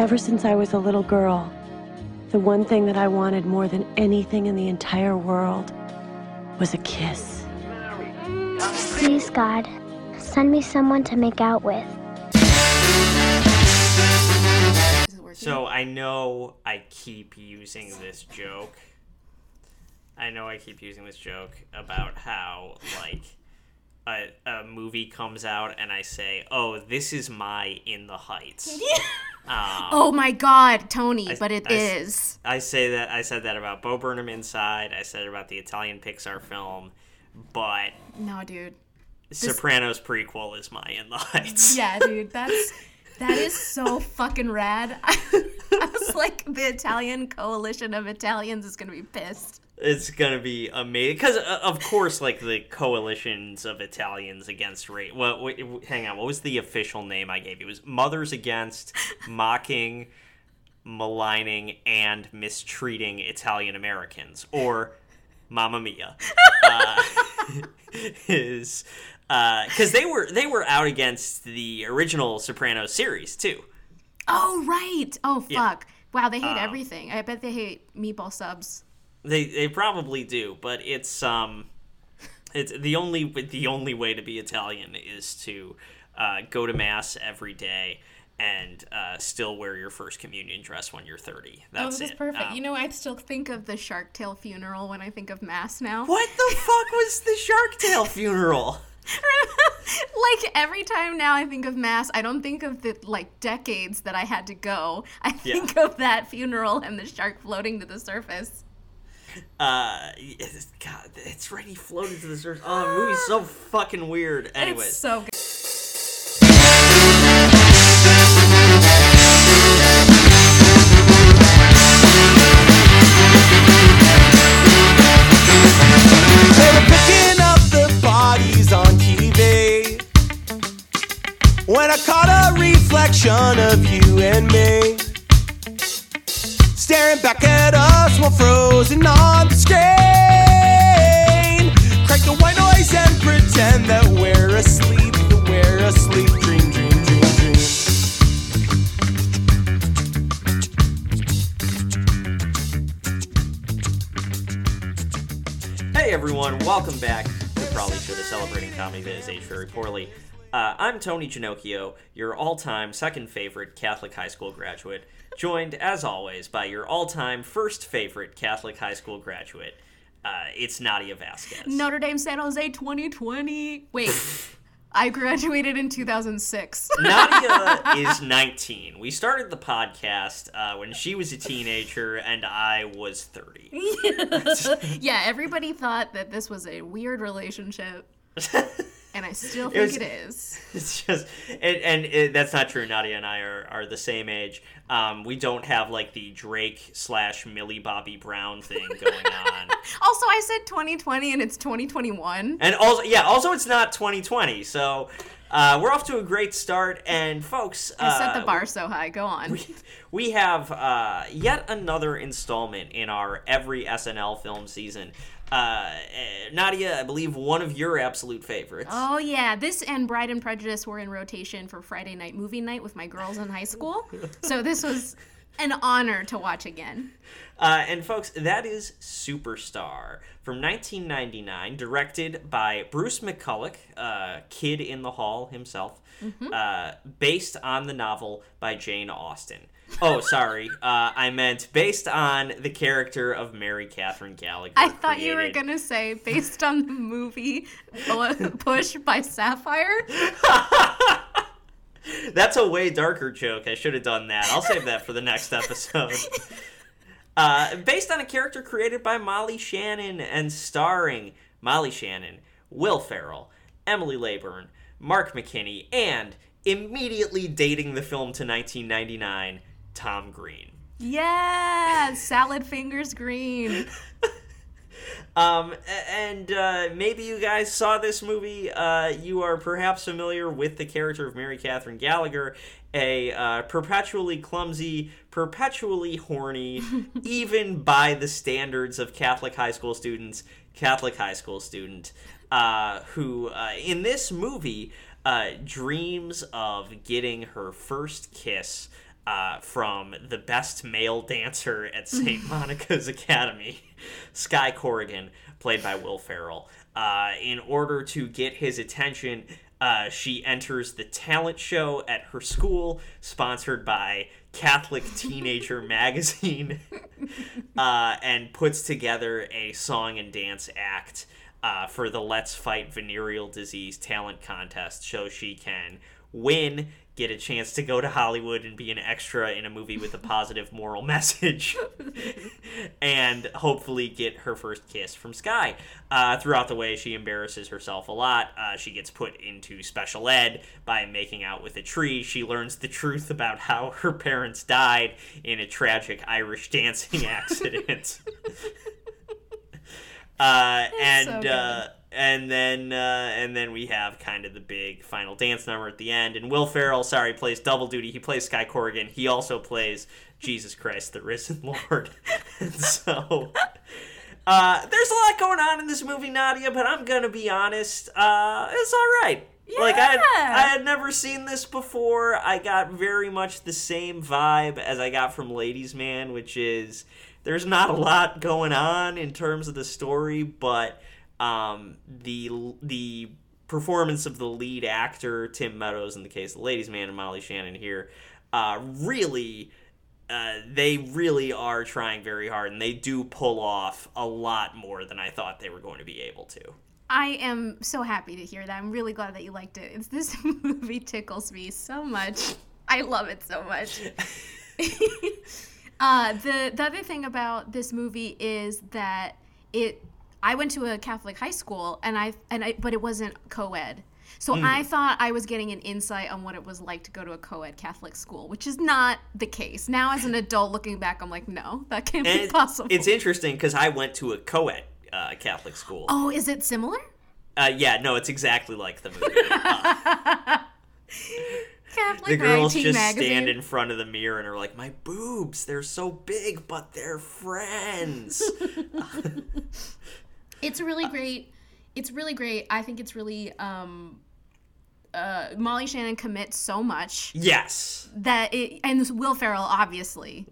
Ever 0.00 0.16
since 0.16 0.46
I 0.46 0.54
was 0.54 0.72
a 0.72 0.78
little 0.78 1.02
girl, 1.02 1.52
the 2.30 2.38
one 2.38 2.64
thing 2.64 2.86
that 2.86 2.96
I 2.96 3.06
wanted 3.06 3.44
more 3.44 3.68
than 3.68 3.86
anything 3.98 4.46
in 4.46 4.56
the 4.56 4.66
entire 4.66 5.14
world 5.14 5.74
was 6.58 6.72
a 6.72 6.78
kiss. 6.78 7.44
Please, 8.96 9.28
God, 9.28 9.68
send 10.16 10.50
me 10.50 10.62
someone 10.62 11.04
to 11.04 11.16
make 11.16 11.42
out 11.42 11.62
with. 11.62 11.84
Is 15.06 15.14
it 15.14 15.22
working? 15.22 15.34
So 15.34 15.66
I 15.66 15.84
know 15.84 16.54
I 16.64 16.82
keep 16.88 17.36
using 17.36 17.92
this 18.00 18.22
joke. 18.22 18.78
I 20.16 20.30
know 20.30 20.48
I 20.48 20.56
keep 20.56 20.80
using 20.80 21.04
this 21.04 21.18
joke 21.18 21.60
about 21.74 22.16
how 22.16 22.78
like 23.02 23.20
a, 24.16 24.30
a 24.46 24.64
movie 24.64 25.06
comes 25.06 25.44
out 25.44 25.74
and 25.78 25.90
I 25.92 26.02
say, 26.02 26.46
"Oh, 26.50 26.78
this 26.80 27.12
is 27.12 27.28
my 27.30 27.80
In 27.86 28.06
the 28.06 28.16
Heights." 28.16 28.72
um, 29.46 29.88
oh 29.92 30.12
my 30.12 30.30
God, 30.32 30.88
Tony! 30.90 31.30
I- 31.30 31.36
but 31.36 31.52
it 31.52 31.66
I 31.70 31.74
s- 31.74 32.00
is. 32.02 32.38
I 32.44 32.58
say 32.58 32.90
that 32.92 33.10
I 33.10 33.22
said 33.22 33.42
that 33.44 33.56
about 33.56 33.82
Bo 33.82 33.98
Burnham 33.98 34.28
Inside. 34.28 34.92
I 34.96 35.02
said 35.02 35.22
it 35.22 35.28
about 35.28 35.48
the 35.48 35.56
Italian 35.58 35.98
Pixar 36.00 36.40
film, 36.40 36.92
but 37.52 37.90
No, 38.18 38.42
dude. 38.44 38.74
Sopranos 39.32 40.00
prequel 40.00 40.58
is 40.58 40.72
my 40.72 40.82
In 40.98 41.08
the 41.08 41.16
Heights. 41.18 41.76
Yeah, 41.76 41.98
dude, 42.00 42.30
that's 42.32 42.72
that 43.20 43.38
is 43.38 43.54
so 43.54 44.00
fucking 44.00 44.50
rad. 44.50 44.96
I, 45.04 45.16
was 45.92 46.14
like, 46.16 46.44
the 46.52 46.62
Italian 46.68 47.28
coalition 47.28 47.94
of 47.94 48.06
Italians 48.08 48.64
is 48.64 48.76
gonna 48.76 48.90
be 48.92 49.02
pissed. 49.02 49.60
It's 49.82 50.10
gonna 50.10 50.38
be 50.38 50.68
amazing 50.68 51.16
because, 51.16 51.36
of 51.36 51.80
course, 51.82 52.20
like 52.20 52.40
the 52.40 52.60
coalitions 52.60 53.64
of 53.64 53.80
Italians 53.80 54.48
against 54.48 54.88
race. 54.90 55.12
Well, 55.14 55.42
wait, 55.42 55.58
hang 55.86 56.06
on. 56.06 56.16
What 56.18 56.26
was 56.26 56.40
the 56.40 56.58
official 56.58 57.02
name 57.02 57.30
I 57.30 57.38
gave 57.40 57.60
you? 57.60 57.66
It 57.66 57.70
was 57.70 57.82
Mothers 57.86 58.32
Against 58.32 58.92
Mocking, 59.28 60.08
Maligning, 60.84 61.78
and 61.86 62.28
Mistreating 62.32 63.20
Italian 63.20 63.74
Americans, 63.74 64.46
or 64.52 64.92
Mamma 65.48 65.80
Mia. 65.80 66.16
Uh, 66.62 67.02
is 68.28 68.84
because 69.28 69.92
they 69.92 70.04
were 70.04 70.30
they 70.30 70.46
were 70.46 70.64
out 70.66 70.86
against 70.86 71.44
the 71.44 71.86
original 71.88 72.38
Sopranos 72.38 72.92
series 72.92 73.36
too. 73.36 73.62
Oh 74.28 74.62
right. 74.66 75.16
Oh 75.24 75.44
Yeah. 75.48 75.68
fuck. 75.70 75.86
Wow, 76.12 76.28
they 76.28 76.40
hate 76.40 76.48
Um, 76.52 76.58
everything. 76.58 77.12
I 77.12 77.22
bet 77.22 77.40
they 77.40 77.52
hate 77.52 77.94
meatball 77.94 78.32
subs. 78.32 78.84
They 79.22 79.44
they 79.44 79.68
probably 79.68 80.24
do, 80.24 80.56
but 80.60 80.80
it's 80.84 81.22
um, 81.22 81.66
it's 82.54 82.72
the 82.78 82.96
only 82.96 83.24
the 83.24 83.66
only 83.66 83.94
way 83.94 84.14
to 84.14 84.22
be 84.22 84.38
Italian 84.38 84.94
is 84.94 85.34
to 85.42 85.76
uh, 86.16 86.38
go 86.48 86.66
to 86.66 86.72
mass 86.72 87.16
every 87.22 87.54
day 87.54 88.00
and 88.38 88.82
uh, 88.90 89.18
still 89.18 89.56
wear 89.58 89.76
your 89.76 89.90
first 89.90 90.18
communion 90.18 90.62
dress 90.62 90.94
when 90.94 91.04
you're 91.04 91.18
30. 91.18 91.62
That's 91.72 91.96
oh, 91.96 91.98
that's 91.98 92.12
it. 92.12 92.16
perfect. 92.16 92.42
Um, 92.50 92.56
you 92.56 92.62
know, 92.62 92.72
I 92.74 92.88
still 92.88 93.14
think 93.14 93.50
of 93.50 93.66
the 93.66 93.76
Shark 93.76 94.14
Tale 94.14 94.34
funeral 94.34 94.88
when 94.88 95.02
I 95.02 95.10
think 95.10 95.28
of 95.28 95.42
mass 95.42 95.82
now. 95.82 96.06
what 96.06 96.28
the 96.36 96.56
fuck 96.58 96.90
was 96.92 97.20
the 97.20 97.36
Shark 97.36 97.76
Tale 97.78 98.06
funeral? 98.06 98.78
like 99.52 100.52
every 100.54 100.84
time 100.84 101.18
now 101.18 101.34
I 101.34 101.44
think 101.46 101.66
of 101.66 101.76
mass, 101.76 102.10
I 102.14 102.22
don't 102.22 102.42
think 102.42 102.62
of 102.62 102.82
the 102.82 102.96
like 103.04 103.40
decades 103.40 104.02
that 104.02 104.14
I 104.14 104.20
had 104.20 104.46
to 104.48 104.54
go. 104.54 105.04
I 105.22 105.30
Yeah. 105.44 105.54
think 105.54 105.76
of 105.76 105.96
that 105.98 106.28
funeral 106.28 106.78
and 106.78 106.98
the 106.98 107.04
shark 107.06 107.40
floating 107.42 107.80
to 107.80 107.86
the 107.86 107.98
surface. 107.98 108.64
Uh, 109.60 110.12
it's, 110.16 110.68
God, 110.82 111.10
it's 111.16 111.52
already 111.52 111.74
floated 111.74 112.18
to 112.22 112.28
the 112.28 112.36
surface. 112.36 112.62
Oh, 112.66 112.88
the 112.88 112.94
movie's 112.94 113.22
so 113.26 113.42
fucking 113.42 114.08
weird. 114.08 114.50
Anyways, 114.54 114.88
It's 114.88 114.96
so 114.96 115.20
good. 115.20 115.30
They 125.40 126.68
were 126.74 126.86
picking 126.92 127.40
up 127.40 127.60
the 127.70 127.98
bodies 128.02 128.72
on 128.72 128.86
TV. 128.98 130.02
When 131.66 131.90
I 131.90 131.96
caught 132.04 132.28
a 132.28 132.58
reflection 132.60 133.58
of 133.70 133.84
you 133.86 134.18
and 134.18 134.50
me. 134.52 134.98
Staring 136.26 137.20
back 137.22 137.44
at 137.44 137.74
us 137.74 137.89
while 138.18 138.30
frozen 138.30 139.06
on 139.06 139.48
the 139.48 139.54
screen. 139.54 139.76
Crank 142.06 142.24
the 142.24 142.34
white 142.40 142.56
noise 142.56 142.92
and 142.94 143.20
pretend 143.20 143.84
that 143.86 144.06
we're 144.08 144.56
asleep. 144.56 145.14
We're 145.48 145.78
asleep. 145.78 146.28
Dream, 146.40 146.70
dream, 146.70 146.90
dream, 146.90 147.20
dream. 147.20 147.54
Hey 155.94 156.12
everyone, 156.12 156.58
welcome 156.60 156.98
back 156.98 157.26
to 157.26 157.66
Probably 157.72 157.98
Shoulda 157.98 158.22
Celebrating 158.22 158.72
Comedy 158.72 159.02
That 159.02 159.14
Is 159.14 159.28
Aged 159.28 159.44
Very 159.44 159.66
Poorly. 159.66 160.08
Uh, 160.52 160.74
I'm 160.78 160.98
Tony 160.98 161.28
Ginocchio, 161.28 161.94
your 162.14 162.34
all-time 162.34 162.92
second 162.92 163.30
favorite 163.30 163.76
Catholic 163.76 164.12
high 164.12 164.26
school 164.26 164.50
graduate, 164.50 165.04
joined 165.40 165.72
as 165.76 166.04
always 166.04 166.48
by 166.48 166.66
your 166.66 166.86
all-time 166.86 167.42
first 167.42 167.86
favorite 167.86 168.36
Catholic 168.36 168.76
high 168.76 168.92
school 168.92 169.18
graduate. 169.18 169.72
Uh, 170.22 170.44
it's 170.54 170.82
Nadia 170.82 171.14
Vasquez. 171.14 171.66
Notre 171.66 171.98
Dame 171.98 172.18
San 172.18 172.38
Jose 172.38 172.68
2020. 172.68 173.88
Wait. 173.90 174.14
I 174.92 175.08
graduated 175.08 175.78
in 175.78 175.88
2006. 175.88 176.90
Nadia 177.00 177.82
is 177.96 178.20
19. 178.20 178.98
We 178.98 179.10
started 179.10 179.48
the 179.48 179.56
podcast 179.56 180.50
uh, 180.52 180.76
when 180.76 180.92
she 180.92 181.14
was 181.14 181.32
a 181.32 181.38
teenager 181.38 182.16
and 182.16 182.44
I 182.44 182.84
was 182.94 183.24
30. 183.24 183.70
yeah, 185.00 185.22
everybody 185.24 185.72
thought 185.72 186.12
that 186.12 186.30
this 186.30 186.50
was 186.50 186.66
a 186.66 186.82
weird 186.82 187.22
relationship, 187.22 188.06
and 189.14 189.24
I 189.26 189.32
still 189.32 189.68
It 189.68 189.72
think 189.72 189.82
was- 189.86 189.96
it 189.96 190.02
is. 190.02 190.56
It's 190.72 191.02
just, 191.02 191.26
and, 191.48 191.76
and 191.78 192.04
it, 192.04 192.32
that's 192.32 192.52
not 192.52 192.68
true. 192.68 192.86
Nadia 192.86 193.16
and 193.16 193.26
I 193.26 193.40
are, 193.40 193.66
are 193.72 193.86
the 193.86 193.96
same 193.96 194.28
age. 194.28 194.62
Um, 194.88 195.24
we 195.24 195.34
don't 195.34 195.64
have 195.64 195.90
like 195.90 196.12
the 196.12 196.30
Drake 196.30 196.90
slash 196.92 197.44
Millie 197.44 197.80
Bobby 197.80 198.16
Brown 198.16 198.62
thing 198.62 198.86
going 199.00 199.26
on. 199.26 199.68
Also, 200.00 200.26
I 200.26 200.40
said 200.46 200.66
2020 200.66 201.32
and 201.32 201.42
it's 201.42 201.56
2021. 201.56 202.58
and 202.60 202.74
also, 202.76 203.02
yeah, 203.02 203.22
also 203.22 203.50
it's 203.50 203.66
not 203.66 203.90
2020. 203.90 204.62
So 204.62 205.08
uh, 205.50 205.80
we're 205.82 205.90
off 205.90 206.04
to 206.04 206.18
a 206.18 206.22
great 206.22 206.54
start. 206.54 207.02
And 207.04 207.44
folks, 207.44 207.90
I 207.98 208.16
set 208.16 208.34
the 208.34 208.42
uh, 208.42 208.46
bar 208.46 208.64
so 208.64 208.86
high. 208.86 209.08
Go 209.08 209.26
on. 209.26 209.58
we 210.12 210.30
have 210.30 210.70
uh, 210.70 211.24
yet 211.32 211.68
another 211.68 212.16
installment 212.16 212.92
in 212.92 213.08
our 213.10 213.42
every 213.48 213.86
SNL 213.86 214.40
film 214.40 214.68
season. 214.68 215.10
Uh, 215.50 215.90
eh, 216.14 216.50
Nadia, 216.52 217.00
I 217.00 217.02
believe 217.02 217.34
one 217.34 217.62
of 217.62 217.76
your 217.76 217.98
absolute 217.98 218.44
favorites. 218.44 218.90
Oh 218.92 219.18
yeah, 219.18 219.56
this 219.56 219.82
and 219.82 220.06
Bride 220.06 220.30
and 220.30 220.40
Prejudice 220.40 220.86
were 220.86 220.98
in 220.98 221.10
rotation 221.10 221.66
for 221.66 221.82
Friday 221.82 222.14
night 222.14 222.34
movie 222.34 222.60
night 222.60 222.82
with 222.82 222.94
my 222.94 223.06
girls 223.06 223.38
in 223.38 223.48
high 223.48 223.64
school. 223.64 224.08
So 224.42 224.62
this 224.62 224.82
was 224.82 225.16
an 225.58 225.72
honor 225.82 226.24
to 226.24 226.38
watch 226.38 226.66
again. 226.66 227.12
Uh, 227.58 227.84
and 227.86 228.04
folks, 228.04 228.30
that 228.30 228.64
is 228.64 228.92
Superstar 229.00 230.20
from 230.42 230.60
1999, 230.60 231.76
directed 231.76 232.48
by 232.48 232.84
Bruce 232.90 233.20
McCulloch, 233.20 233.74
uh, 233.96 234.40
Kid 234.48 234.80
in 234.80 235.02
the 235.02 235.10
Hall 235.12 235.46
himself, 235.46 236.00
uh, 236.52 236.92
based 237.18 237.56
on 237.62 237.86
the 237.86 237.92
novel 237.92 238.42
by 238.58 238.74
Jane 238.74 239.10
Austen. 239.10 239.60
Oh, 240.02 240.20
sorry, 240.20 240.70
uh, 240.82 241.12
I 241.14 241.30
meant 241.30 241.68
based 241.72 242.08
on 242.08 242.52
the 242.58 242.70
character 242.70 243.32
of 243.32 243.54
Mary 243.54 243.86
Catherine 243.86 244.34
Gallagher. 244.34 244.74
I 244.76 244.88
thought 244.88 245.20
you 245.20 245.34
were 245.34 245.50
gonna 245.50 245.78
say 245.78 246.14
based 246.14 246.62
on 246.62 246.86
the 246.86 246.92
movie 246.92 247.66
Push 248.58 248.96
by 249.04 249.20
Sapphire. 249.20 250.06
That's 252.32 252.56
a 252.56 252.66
way 252.66 252.90
darker 252.90 253.30
joke. 253.30 253.68
I 253.68 253.74
should 253.74 253.94
have 253.94 254.02
done 254.02 254.28
that. 254.28 254.48
I'll 254.50 254.62
save 254.62 254.86
that 254.86 255.04
for 255.04 255.12
the 255.12 255.20
next 255.20 255.52
episode. 255.52 256.12
Uh, 257.36 257.76
based 257.76 258.10
on 258.10 258.20
a 258.20 258.24
character 258.24 258.60
created 258.60 259.02
by 259.02 259.16
Molly 259.16 259.56
Shannon 259.56 260.20
and 260.20 260.52
starring 260.52 261.32
Molly 261.62 261.90
Shannon, 261.90 262.40
Will 262.68 262.98
Ferrell, 262.98 263.50
Emmy 263.86 264.16
Laybourne, 264.16 264.66
Mark 264.98 265.32
McKinney, 265.32 265.86
and 265.92 266.36
immediately 266.64 267.48
dating 267.48 267.94
the 267.94 268.02
film 268.02 268.32
to 268.32 268.44
1999, 268.44 269.60
Tom 269.94 270.30
Green. 270.30 270.70
Yeah, 270.98 272.14
salad 272.14 272.64
fingers 272.64 273.14
green. 273.14 273.86
Um, 275.36 275.74
and 276.08 276.50
uh, 276.50 276.88
maybe 276.94 277.22
you 277.22 277.40
guys 277.40 277.72
saw 277.72 277.98
this 277.98 278.22
movie. 278.22 278.70
Uh, 278.70 279.08
you 279.08 279.42
are 279.42 279.56
perhaps 279.56 280.04
familiar 280.04 280.50
with 280.50 280.76
the 280.76 280.84
character 280.84 281.26
of 281.26 281.36
Mary 281.36 281.56
Catherine 281.56 281.98
Gallagher, 281.98 282.56
a 282.92 283.32
uh, 283.32 283.62
perpetually 283.62 284.38
clumsy, 284.38 285.12
perpetually 285.30 286.16
horny, 286.16 286.82
even 287.22 287.82
by 287.82 288.14
the 288.14 288.28
standards 288.28 288.98
of 288.98 289.14
Catholic 289.14 289.54
high 289.54 289.70
school 289.70 289.94
students, 289.94 290.42
Catholic 290.74 291.16
high 291.16 291.34
school 291.34 291.60
student, 291.60 292.12
uh, 292.50 293.00
who 293.14 293.48
uh, 293.48 293.70
in 293.82 294.02
this 294.02 294.32
movie 294.32 294.92
uh, 295.24 295.50
dreams 295.64 296.42
of 296.52 297.04
getting 297.04 297.42
her 297.42 297.72
first 297.72 298.32
kiss. 298.32 298.88
Uh, 299.30 299.60
from 299.60 300.12
the 300.28 300.38
best 300.38 300.82
male 300.82 301.22
dancer 301.22 301.88
at 301.94 302.08
St. 302.08 302.42
Monica's 302.48 303.06
Academy, 303.06 303.80
Sky 304.32 304.72
Corrigan, 304.72 305.30
played 305.60 305.84
by 305.84 305.94
Will 305.94 306.18
Ferrell. 306.18 306.68
Uh, 306.96 307.34
in 307.40 307.60
order 307.60 308.02
to 308.02 308.26
get 308.26 308.54
his 308.54 308.80
attention, 308.80 309.44
uh, 309.80 310.08
she 310.08 310.44
enters 310.44 310.94
the 310.94 311.04
talent 311.04 311.60
show 311.60 312.02
at 312.08 312.22
her 312.32 312.40
school, 312.40 313.00
sponsored 313.20 313.84
by 313.84 314.26
Catholic 314.50 315.04
Teenager 315.16 315.80
Magazine, 315.80 316.80
uh, 317.78 318.16
and 318.24 318.52
puts 318.52 318.82
together 318.82 319.46
a 319.52 319.72
song 319.74 320.18
and 320.18 320.32
dance 320.32 320.68
act 320.76 321.26
uh, 321.62 321.86
for 321.86 322.10
the 322.10 322.20
Let's 322.20 322.56
Fight 322.56 322.92
Venereal 322.92 323.46
Disease 323.48 323.96
talent 323.96 324.42
contest 324.42 325.04
so 325.08 325.28
she 325.28 325.54
can 325.54 325.98
win, 326.32 326.88
get 327.20 327.30
a 327.30 327.36
chance 327.36 327.74
to 327.74 327.82
go 327.82 328.00
to 328.00 328.08
Hollywood 328.08 328.64
and 328.64 328.78
be 328.78 328.90
an 328.90 328.98
extra 328.98 329.52
in 329.52 329.66
a 329.66 329.70
movie 329.70 329.98
with 329.98 330.14
a 330.14 330.18
positive 330.34 330.72
moral 330.72 331.02
message, 331.02 331.76
and 333.02 333.44
hopefully 333.56 334.08
get 334.08 334.38
her 334.38 334.56
first 334.56 334.88
kiss 334.88 335.14
from 335.14 335.34
Sky. 335.34 335.76
Uh, 336.10 336.38
throughout 336.38 336.68
the 336.68 336.74
way, 336.74 336.96
she 336.96 337.12
embarrasses 337.12 337.68
herself 337.68 338.08
a 338.08 338.12
lot. 338.12 338.48
Uh, 338.58 338.76
she 338.78 338.90
gets 338.90 339.10
put 339.10 339.38
into 339.38 339.82
special 339.82 340.30
ed 340.30 340.62
by 340.86 341.04
making 341.04 341.44
out 341.44 341.62
with 341.62 341.76
a 341.76 341.82
tree. 341.82 342.22
She 342.22 342.42
learns 342.42 342.76
the 342.76 342.88
truth 342.88 343.30
about 343.30 343.58
how 343.58 343.90
her 343.98 344.12
parents 344.12 344.62
died 344.64 345.14
in 345.44 345.60
a 345.60 345.66
tragic 345.66 346.24
Irish 346.26 346.70
dancing 346.70 347.26
accident. 347.26 348.18
Uh, 350.38 350.86
and 350.98 351.42
so 351.44 351.50
uh, 351.50 351.88
and 352.12 352.50
then 352.50 352.92
uh, 352.92 353.32
and 353.34 353.54
then 353.56 353.72
we 353.72 353.86
have 353.86 354.18
kind 354.18 354.44
of 354.44 354.54
the 354.54 354.60
big 354.60 355.04
final 355.04 355.34
dance 355.34 355.66
number 355.66 355.88
at 355.88 355.98
the 355.98 356.10
end. 356.10 356.36
And 356.36 356.50
Will 356.50 356.66
Ferrell, 356.66 357.04
sorry, 357.04 357.32
plays 357.32 357.60
double 357.60 357.86
duty. 357.86 358.10
He 358.10 358.18
plays 358.18 358.46
Sky 358.46 358.64
Corrigan. 358.64 359.06
He 359.06 359.28
also 359.28 359.58
plays 359.58 360.06
Jesus 360.38 360.74
Christ, 360.74 361.12
the 361.12 361.22
Risen 361.22 361.60
Lord. 361.90 362.10
and 362.58 362.74
so. 362.74 363.52
Uh, 364.46 364.86
there's 364.86 365.10
a 365.10 365.14
lot 365.14 365.38
going 365.38 365.60
on 365.60 365.80
in 365.80 365.86
this 365.86 366.02
movie, 366.02 366.30
Nadia, 366.30 366.70
but 366.70 366.86
I'm 366.86 367.04
gonna 367.04 367.28
be 367.28 367.48
honest. 367.48 368.08
Uh, 368.16 368.68
it's 368.70 368.92
all 368.92 369.08
right. 369.22 369.46
Like 369.78 369.94
I. 369.96 370.16
I 370.16 370.62
had 370.62 370.84
never 370.84 371.12
seen 371.12 371.44
this 371.44 371.64
before. 371.64 372.34
I 372.36 372.58
got 372.58 372.90
very 372.90 373.30
much 373.30 373.62
the 373.62 373.72
same 373.72 374.20
vibe 374.20 374.78
as 374.78 374.98
I 374.98 375.10
got 375.10 375.32
from 375.32 375.52
Ladies 375.52 375.94
Man, 375.94 376.32
which 376.32 376.56
is 376.56 377.04
there's 377.44 377.64
not 377.64 377.90
a 377.90 377.92
lot 377.92 378.40
going 378.40 378.72
on 378.72 379.16
in 379.16 379.32
terms 379.32 379.68
of 379.68 379.74
the 379.74 379.84
story, 379.84 380.42
but 380.42 381.00
um, 381.40 381.96
the 382.06 382.74
the 382.82 383.30
performance 383.66 384.26
of 384.26 384.38
the 384.38 384.46
lead 384.46 384.84
actor 384.84 385.48
Tim 385.48 385.78
Meadows 385.78 386.16
in 386.16 386.22
the 386.22 386.28
case 386.28 386.52
of 386.52 386.58
the 386.58 386.64
Ladies 386.64 386.88
Man 386.90 387.08
and 387.08 387.16
Molly 387.16 387.40
Shannon 387.40 387.74
here 387.74 388.10
uh, 388.52 388.80
really 388.82 389.70
uh, 390.28 390.60
they 390.72 390.96
really 390.98 391.52
are 391.52 391.82
trying 391.82 392.22
very 392.22 392.48
hard 392.48 392.72
and 392.72 392.80
they 392.80 392.92
do 392.92 393.24
pull 393.24 393.58
off 393.58 394.08
a 394.14 394.24
lot 394.24 394.76
more 394.76 395.04
than 395.04 395.18
I 395.18 395.30
thought 395.30 395.58
they 395.58 395.70
were 395.70 395.80
going 395.80 395.98
to 395.98 396.04
be 396.04 396.20
able 396.20 396.44
to. 396.46 396.60
I 397.08 397.30
am 397.40 397.82
so 397.82 398.02
happy 398.02 398.36
to 398.36 398.44
hear 398.44 398.64
that. 398.64 398.78
I'm 398.78 398.92
really 398.92 399.12
glad 399.12 399.34
that 399.34 399.42
you 399.42 399.50
liked 399.50 399.78
it. 399.78 399.90
It's, 399.92 400.06
this 400.06 400.36
movie 400.62 401.00
tickles 401.00 401.50
me 401.50 401.70
so 401.72 402.04
much. 402.04 402.54
I 402.86 403.00
love 403.00 403.28
it 403.28 403.42
so 403.42 403.64
much. 403.64 404.00
uh, 406.00 406.32
the 406.34 406.70
the 406.74 406.82
other 406.82 407.02
thing 407.02 407.24
about 407.24 407.72
this 407.72 407.92
movie 407.92 408.36
is 408.38 408.80
that 408.92 409.32
it. 409.72 410.02
I 410.42 410.54
went 410.54 410.70
to 410.72 410.86
a 410.86 410.98
Catholic 410.98 411.38
high 411.38 411.50
school, 411.50 411.98
and 412.02 412.16
I 412.18 412.32
and 412.50 412.64
I, 412.64 412.74
but 412.78 412.92
it 412.92 413.02
wasn't 413.02 413.34
co-ed. 413.50 414.02
So 414.38 414.54
I 414.54 414.84
thought 414.84 415.16
I 415.20 415.32
was 415.32 415.44
getting 415.44 415.70
an 415.70 415.80
insight 415.80 416.30
on 416.30 416.42
what 416.44 416.54
it 416.54 416.64
was 416.64 416.80
like 416.80 417.02
to 417.02 417.10
go 417.10 417.24
to 417.24 417.32
a 417.32 417.38
co-ed 417.38 417.76
Catholic 417.76 418.16
school, 418.16 418.48
which 418.48 418.66
is 418.66 418.78
not 418.78 419.18
the 419.34 419.44
case. 419.46 419.86
Now, 419.88 420.12
as 420.14 420.24
an 420.24 420.34
adult 420.34 420.72
looking 420.72 420.98
back, 420.98 421.20
I'm 421.20 421.28
like, 421.28 421.46
no, 421.46 421.84
that 421.90 422.06
can't 422.06 422.26
And 422.26 422.42
be 422.42 422.46
possible. 422.48 422.88
it's 422.90 423.06
interesting 423.08 423.56
because 423.56 423.74
I 423.74 423.88
went 423.90 424.14
to 424.14 424.32
a 424.32 424.38
co-ed 424.38 424.84
uh, 425.12 425.34
Catholic 425.38 425.76
school. 425.76 426.06
oh, 426.08 426.30
is 426.30 426.48
it 426.48 426.62
similar? 426.64 426.96
Uh, 427.56 427.70
yeah, 427.76 428.00
no, 428.00 428.14
it's 428.14 428.28
exactly 428.30 428.76
like 428.76 429.02
the 429.02 429.10
movie. 429.10 430.60
Uh, 431.92 431.94
Catholic 431.96 432.26
the 432.30 432.36
girls 432.36 432.72
just 432.72 432.94
magazine. 432.96 433.24
stand 433.30 433.48
in 433.48 433.60
front 433.60 433.90
of 433.90 433.98
the 433.98 434.06
mirror 434.06 434.38
and 434.38 434.46
are 434.46 434.56
like, 434.56 434.76
"My 434.76 434.90
boobs, 435.02 435.64
they're 435.64 435.82
so 435.82 436.08
big, 436.12 436.68
but 436.68 436.92
they're 436.92 437.18
friends." 437.18 438.40
It's 440.62 440.80
really 440.80 441.06
great. 441.08 441.52
It's 441.94 442.10
really 442.10 442.34
great. 442.34 442.66
I 442.70 442.82
think 442.82 443.00
it's 443.00 443.14
really 443.16 443.52
um 443.58 444.20
uh 445.12 445.48
Molly 445.56 445.86
Shannon 445.86 446.16
commits 446.16 446.56
so 446.56 446.82
much 446.82 447.32
yes. 447.34 448.08
that 448.16 448.54
it 448.54 448.80
and 448.84 449.08
Will 449.18 449.34
Ferrell 449.34 449.62
obviously 449.64 450.46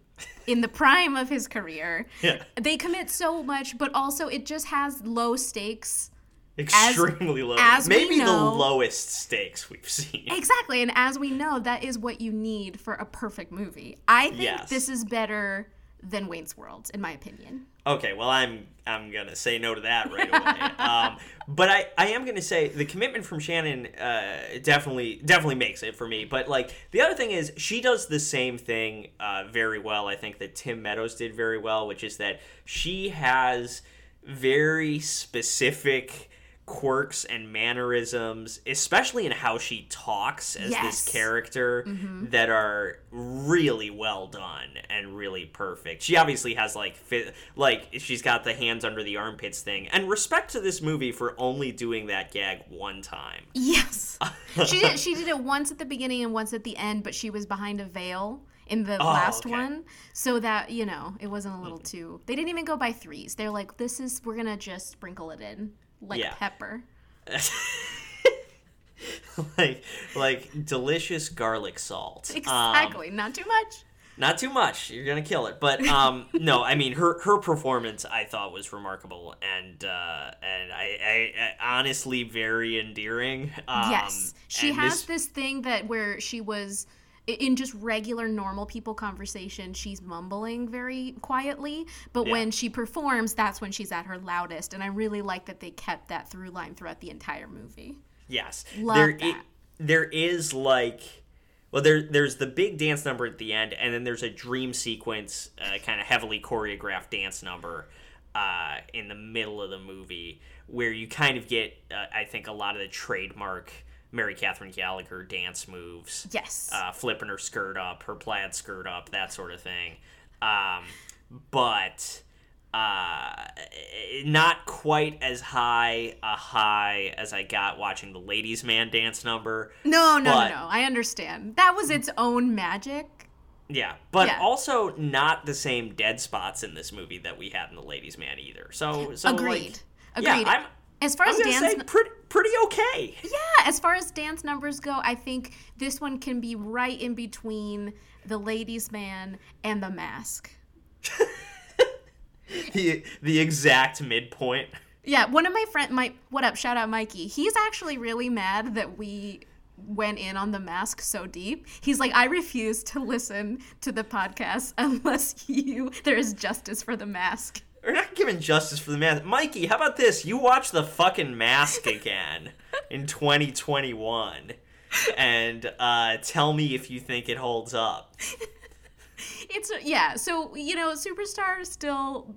in 0.46 0.60
the 0.62 0.68
prime 0.68 1.14
of 1.16 1.28
his 1.28 1.46
career. 1.46 2.06
Yeah. 2.22 2.42
They 2.60 2.76
commit 2.76 3.10
so 3.10 3.42
much, 3.42 3.78
but 3.78 3.90
also 3.94 4.28
it 4.28 4.46
just 4.46 4.66
has 4.66 5.02
low 5.04 5.36
stakes. 5.36 6.10
Extremely 6.58 7.44
low. 7.44 7.54
as 7.56 7.88
we 7.88 7.94
Maybe 7.94 8.18
the 8.18 8.32
lowest 8.32 9.10
stakes 9.12 9.70
we've 9.70 9.88
seen. 9.88 10.24
Exactly, 10.26 10.82
and 10.82 10.90
as 10.96 11.16
we 11.16 11.30
know, 11.30 11.60
that 11.60 11.84
is 11.84 11.96
what 11.96 12.20
you 12.20 12.32
need 12.32 12.80
for 12.80 12.94
a 12.94 13.04
perfect 13.04 13.52
movie. 13.52 13.96
I 14.08 14.30
think 14.30 14.42
Yes. 14.42 14.68
this 14.68 14.88
is 14.88 15.04
better 15.04 15.70
than 16.02 16.28
Wayne's 16.28 16.56
World, 16.56 16.90
in 16.94 17.00
my 17.00 17.12
opinion. 17.12 17.66
Okay, 17.86 18.12
well, 18.12 18.28
I'm 18.28 18.66
I'm 18.86 19.10
gonna 19.10 19.36
say 19.36 19.58
no 19.58 19.74
to 19.74 19.80
that 19.82 20.12
right 20.12 20.28
away. 20.28 20.60
um, 20.78 21.16
but 21.48 21.68
I, 21.68 21.86
I 21.96 22.08
am 22.08 22.24
gonna 22.24 22.42
say 22.42 22.68
the 22.68 22.84
commitment 22.84 23.24
from 23.24 23.38
Shannon 23.38 23.86
uh, 23.96 24.58
definitely 24.62 25.20
definitely 25.24 25.56
makes 25.56 25.82
it 25.82 25.96
for 25.96 26.06
me. 26.06 26.24
But 26.24 26.48
like 26.48 26.74
the 26.90 27.00
other 27.00 27.14
thing 27.14 27.30
is 27.30 27.52
she 27.56 27.80
does 27.80 28.06
the 28.06 28.20
same 28.20 28.58
thing 28.58 29.08
uh, 29.18 29.44
very 29.50 29.78
well. 29.78 30.06
I 30.06 30.16
think 30.16 30.38
that 30.38 30.54
Tim 30.54 30.82
Meadows 30.82 31.14
did 31.14 31.34
very 31.34 31.58
well, 31.58 31.86
which 31.86 32.04
is 32.04 32.18
that 32.18 32.40
she 32.64 33.08
has 33.10 33.82
very 34.24 34.98
specific 34.98 36.30
quirks 36.68 37.24
and 37.24 37.50
mannerisms, 37.50 38.60
especially 38.66 39.24
in 39.24 39.32
how 39.32 39.56
she 39.56 39.86
talks 39.88 40.54
as 40.54 40.70
Yes. 40.70 40.84
this 40.84 41.12
character, 41.12 41.82
mm-hmm. 41.88 42.26
that 42.26 42.50
are 42.50 42.98
really 43.10 43.88
well 43.88 44.26
done 44.26 44.68
and 44.90 45.16
really 45.16 45.46
perfect. 45.46 46.02
She 46.02 46.18
obviously 46.18 46.54
has 46.54 46.76
like 46.76 46.96
fi- 46.96 47.32
like 47.56 47.88
she's 47.94 48.20
got 48.20 48.44
the 48.44 48.52
hands 48.52 48.84
under 48.84 49.02
the 49.02 49.16
armpits 49.16 49.62
thing, 49.62 49.88
and 49.88 50.10
respect 50.10 50.52
to 50.52 50.60
this 50.60 50.82
movie 50.82 51.10
for 51.10 51.34
only 51.38 51.72
doing 51.72 52.06
that 52.08 52.32
gag 52.32 52.64
one 52.68 53.00
time. 53.00 53.44
Yes. 53.54 54.18
she 54.66 54.78
did 54.78 54.98
she 54.98 55.14
did 55.14 55.26
it 55.26 55.38
once 55.38 55.70
at 55.70 55.78
the 55.78 55.86
beginning 55.86 56.22
and 56.22 56.34
once 56.34 56.52
at 56.52 56.64
the 56.64 56.76
end, 56.76 57.02
but 57.02 57.14
she 57.14 57.30
was 57.30 57.46
behind 57.46 57.80
a 57.80 57.86
veil 57.86 58.42
in 58.66 58.84
the 58.84 58.98
oh, 59.00 59.06
last 59.06 59.46
okay. 59.46 59.54
one. 59.54 59.84
So 60.12 60.38
that, 60.40 60.70
you 60.70 60.84
know, 60.84 61.14
it 61.18 61.28
wasn't 61.28 61.54
a 61.54 61.62
little 61.62 61.78
mm-hmm. 61.78 61.96
too 61.98 62.20
They 62.26 62.36
didn't 62.36 62.50
even 62.50 62.66
go 62.66 62.76
by 62.76 62.92
threes. 62.92 63.36
They're 63.36 63.50
like 63.50 63.78
this 63.78 64.00
is 64.00 64.20
we're 64.22 64.34
going 64.34 64.46
to 64.46 64.58
just 64.58 64.90
sprinkle 64.90 65.30
it 65.30 65.40
in 65.40 65.72
like 66.00 66.20
Yeah. 66.20 66.34
pepper. 66.34 66.82
like 69.56 69.82
like 70.16 70.64
delicious 70.66 71.28
garlic 71.28 71.78
salt. 71.78 72.30
Um, 72.30 72.36
Exactly. 72.36 73.10
Not 73.10 73.34
too 73.34 73.44
much. 73.46 73.84
not 74.16 74.36
too 74.36 74.50
much 74.50 74.90
you're 74.90 75.04
gonna 75.04 75.22
kill 75.22 75.46
it 75.46 75.60
but 75.60 75.80
um 75.86 76.26
no 76.32 76.64
i 76.64 76.74
mean 76.74 76.92
her 76.94 77.20
her 77.20 77.38
performance 77.38 78.04
i 78.04 78.24
thought 78.24 78.52
was 78.52 78.72
remarkable 78.72 79.32
and 79.56 79.84
uh 79.84 80.30
and 80.42 80.72
i 80.72 80.98
i, 81.04 81.32
I 81.62 81.78
honestly 81.78 82.24
very 82.24 82.80
endearing 82.80 83.52
um 83.68 83.90
yes. 83.92 84.34
She 84.48 84.72
has 84.72 84.92
this- 84.92 85.02
this 85.04 85.26
thing 85.26 85.62
that 85.62 85.86
where 85.86 86.18
she 86.20 86.40
was 86.40 86.86
in 87.28 87.56
just 87.56 87.74
regular 87.74 88.26
normal 88.26 88.64
people 88.66 88.94
conversation 88.94 89.74
she's 89.74 90.00
mumbling 90.00 90.68
very 90.68 91.14
quietly 91.20 91.86
but 92.12 92.26
Yeah. 92.26 92.32
when 92.32 92.50
she 92.50 92.68
performs 92.70 93.34
that's 93.34 93.60
when 93.60 93.70
she's 93.70 93.92
at 93.92 94.06
her 94.06 94.18
loudest 94.18 94.72
and 94.74 94.82
i 94.82 94.86
really 94.86 95.20
like 95.22 95.44
that 95.46 95.60
they 95.60 95.70
kept 95.70 96.08
that 96.08 96.30
through 96.30 96.50
line 96.50 96.74
throughout 96.74 97.00
the 97.00 97.10
entire 97.10 97.46
movie 97.46 97.96
yes 98.28 98.64
Love 98.78 98.96
there 98.96 99.18
that. 99.18 99.42
there 99.78 100.04
is 100.04 100.54
like 100.54 101.02
well 101.70 101.82
there 101.82 102.02
there's 102.02 102.36
the 102.36 102.46
big 102.46 102.78
dance 102.78 103.04
number 103.04 103.26
at 103.26 103.36
the 103.38 103.52
end 103.52 103.74
and 103.74 103.92
then 103.92 104.04
there's 104.04 104.22
a 104.22 104.30
dream 104.30 104.72
sequence 104.72 105.50
uh, 105.60 105.76
kind 105.84 106.00
of 106.00 106.06
heavily 106.06 106.40
choreographed 106.40 107.10
dance 107.10 107.42
number 107.42 107.88
uh, 108.34 108.76
in 108.94 109.08
the 109.08 109.14
middle 109.14 109.60
of 109.60 109.70
the 109.70 109.78
movie 109.78 110.40
where 110.66 110.92
you 110.92 111.06
kind 111.08 111.36
of 111.36 111.46
get 111.46 111.76
uh, 111.90 112.06
i 112.14 112.24
think 112.24 112.46
a 112.46 112.52
lot 112.52 112.74
of 112.74 112.80
the 112.80 112.88
trademark 112.88 113.70
mary 114.12 114.34
catherine 114.34 114.70
gallagher 114.70 115.22
dance 115.22 115.68
moves 115.68 116.26
yes 116.30 116.70
uh, 116.72 116.90
flipping 116.92 117.28
her 117.28 117.38
skirt 117.38 117.76
up, 117.76 118.02
her 118.04 118.14
plaid 118.14 118.54
skirt 118.54 118.86
up, 118.86 119.10
that 119.10 119.32
sort 119.32 119.52
of 119.52 119.60
thing. 119.60 119.96
Um, 120.40 120.84
but 121.50 122.22
uh, 122.72 123.44
not 124.24 124.64
quite 124.66 125.18
as 125.22 125.40
high 125.40 126.14
a 126.22 126.36
high 126.36 127.14
as 127.16 127.32
I 127.32 127.42
got 127.42 127.78
watching 127.78 128.12
the 128.12 128.18
ladies' 128.20 128.62
man 128.62 128.90
dance 128.90 129.24
number. 129.24 129.72
No, 129.84 130.18
no, 130.18 130.32
But- 130.32 130.48
no, 130.50 130.54
no. 130.60 130.66
I 130.68 130.82
understand. 130.84 131.56
That 131.56 131.74
was 131.74 131.90
its 131.90 132.08
own 132.18 132.54
magic. 132.54 133.06
Yeah, 133.70 133.94
but 134.12 134.28
Yeah. 134.28 134.38
also 134.40 134.94
not 134.96 135.44
the 135.44 135.54
same 135.54 135.94
dead 135.94 136.20
spots 136.20 136.62
in 136.62 136.74
this 136.74 136.92
movie 136.92 137.18
that 137.18 137.36
we 137.38 137.50
had 137.50 137.68
in 137.70 137.74
the 137.76 137.82
ladies' 137.82 138.16
man 138.16 138.38
either. 138.38 138.68
So, 138.72 139.14
so 139.14 139.30
Agreed. 139.34 139.80
Like, 140.16 140.24
Agreed. 140.24 140.46
Yeah, 140.46 140.50
I'm 140.52 140.64
As 141.00 141.14
far 141.14 141.26
I'm 141.26 141.34
as 141.34 141.38
dance, 141.38 141.72
say 141.72 141.82
pretty 141.84 142.10
pretty 142.28 142.50
okay. 142.64 143.14
yeah, 143.22 143.64
as 143.64 143.78
far 143.78 143.94
as 143.94 144.10
dance 144.10 144.44
numbers 144.44 144.80
go, 144.80 145.00
I 145.02 145.14
think 145.14 145.54
this 145.76 146.00
one 146.00 146.18
can 146.18 146.40
be 146.40 146.56
right 146.56 147.00
in 147.00 147.14
between 147.14 147.92
the 148.26 148.38
Ladies' 148.38 148.90
Man 148.90 149.38
and 149.64 149.82
the 149.82 149.90
Mask. 149.90 150.50
The 152.72 153.04
the 153.22 153.38
exact 153.38 154.02
midpoint. 154.02 154.68
Yeah, 155.04 155.26
one 155.26 155.46
of 155.46 155.52
my 155.52 155.64
friend, 155.70 155.92
my 155.92 156.12
what 156.30 156.44
up? 156.44 156.56
Shout 156.56 156.76
out 156.76 156.88
Mikey. 156.88 157.26
He's 157.26 157.54
actually 157.56 157.98
really 157.98 158.28
mad 158.28 158.74
that 158.74 158.98
we 158.98 159.40
went 159.86 160.18
in 160.18 160.36
on 160.36 160.50
the 160.50 160.58
mask 160.58 161.00
so 161.00 161.26
deep. 161.26 161.66
He's 161.80 162.00
like, 162.00 162.12
I 162.14 162.24
refuse 162.24 162.82
to 162.84 163.00
listen 163.00 163.58
to 163.82 163.92
the 163.92 164.02
podcast 164.02 164.74
unless 164.78 165.44
you 165.48 165.90
there 166.04 166.16
is 166.16 166.32
justice 166.34 166.82
for 166.82 166.96
the 166.96 167.06
mask. 167.06 167.62
We're 167.88 167.94
not 167.94 168.14
giving 168.14 168.38
justice 168.38 168.78
for 168.78 168.90
the 168.90 168.98
man. 168.98 169.24
Mikey, 169.24 169.64
how 169.64 169.76
about 169.76 169.96
this? 169.96 170.26
You 170.26 170.36
watch 170.36 170.72
the 170.72 170.82
fucking 170.82 171.38
mask 171.38 171.86
again 171.86 172.50
in 172.90 173.06
2021 173.06 174.52
and 175.16 175.72
uh, 175.78 176.18
tell 176.22 176.52
me 176.52 176.74
if 176.74 176.90
you 176.90 177.00
think 177.00 177.30
it 177.30 177.38
holds 177.38 177.72
up. 177.72 178.14
It's 179.50 179.72
yeah. 179.82 180.16
So 180.16 180.54
you 180.54 180.76
know, 180.76 180.92
Superstar 180.92 181.62
is 181.62 181.70
still 181.70 182.34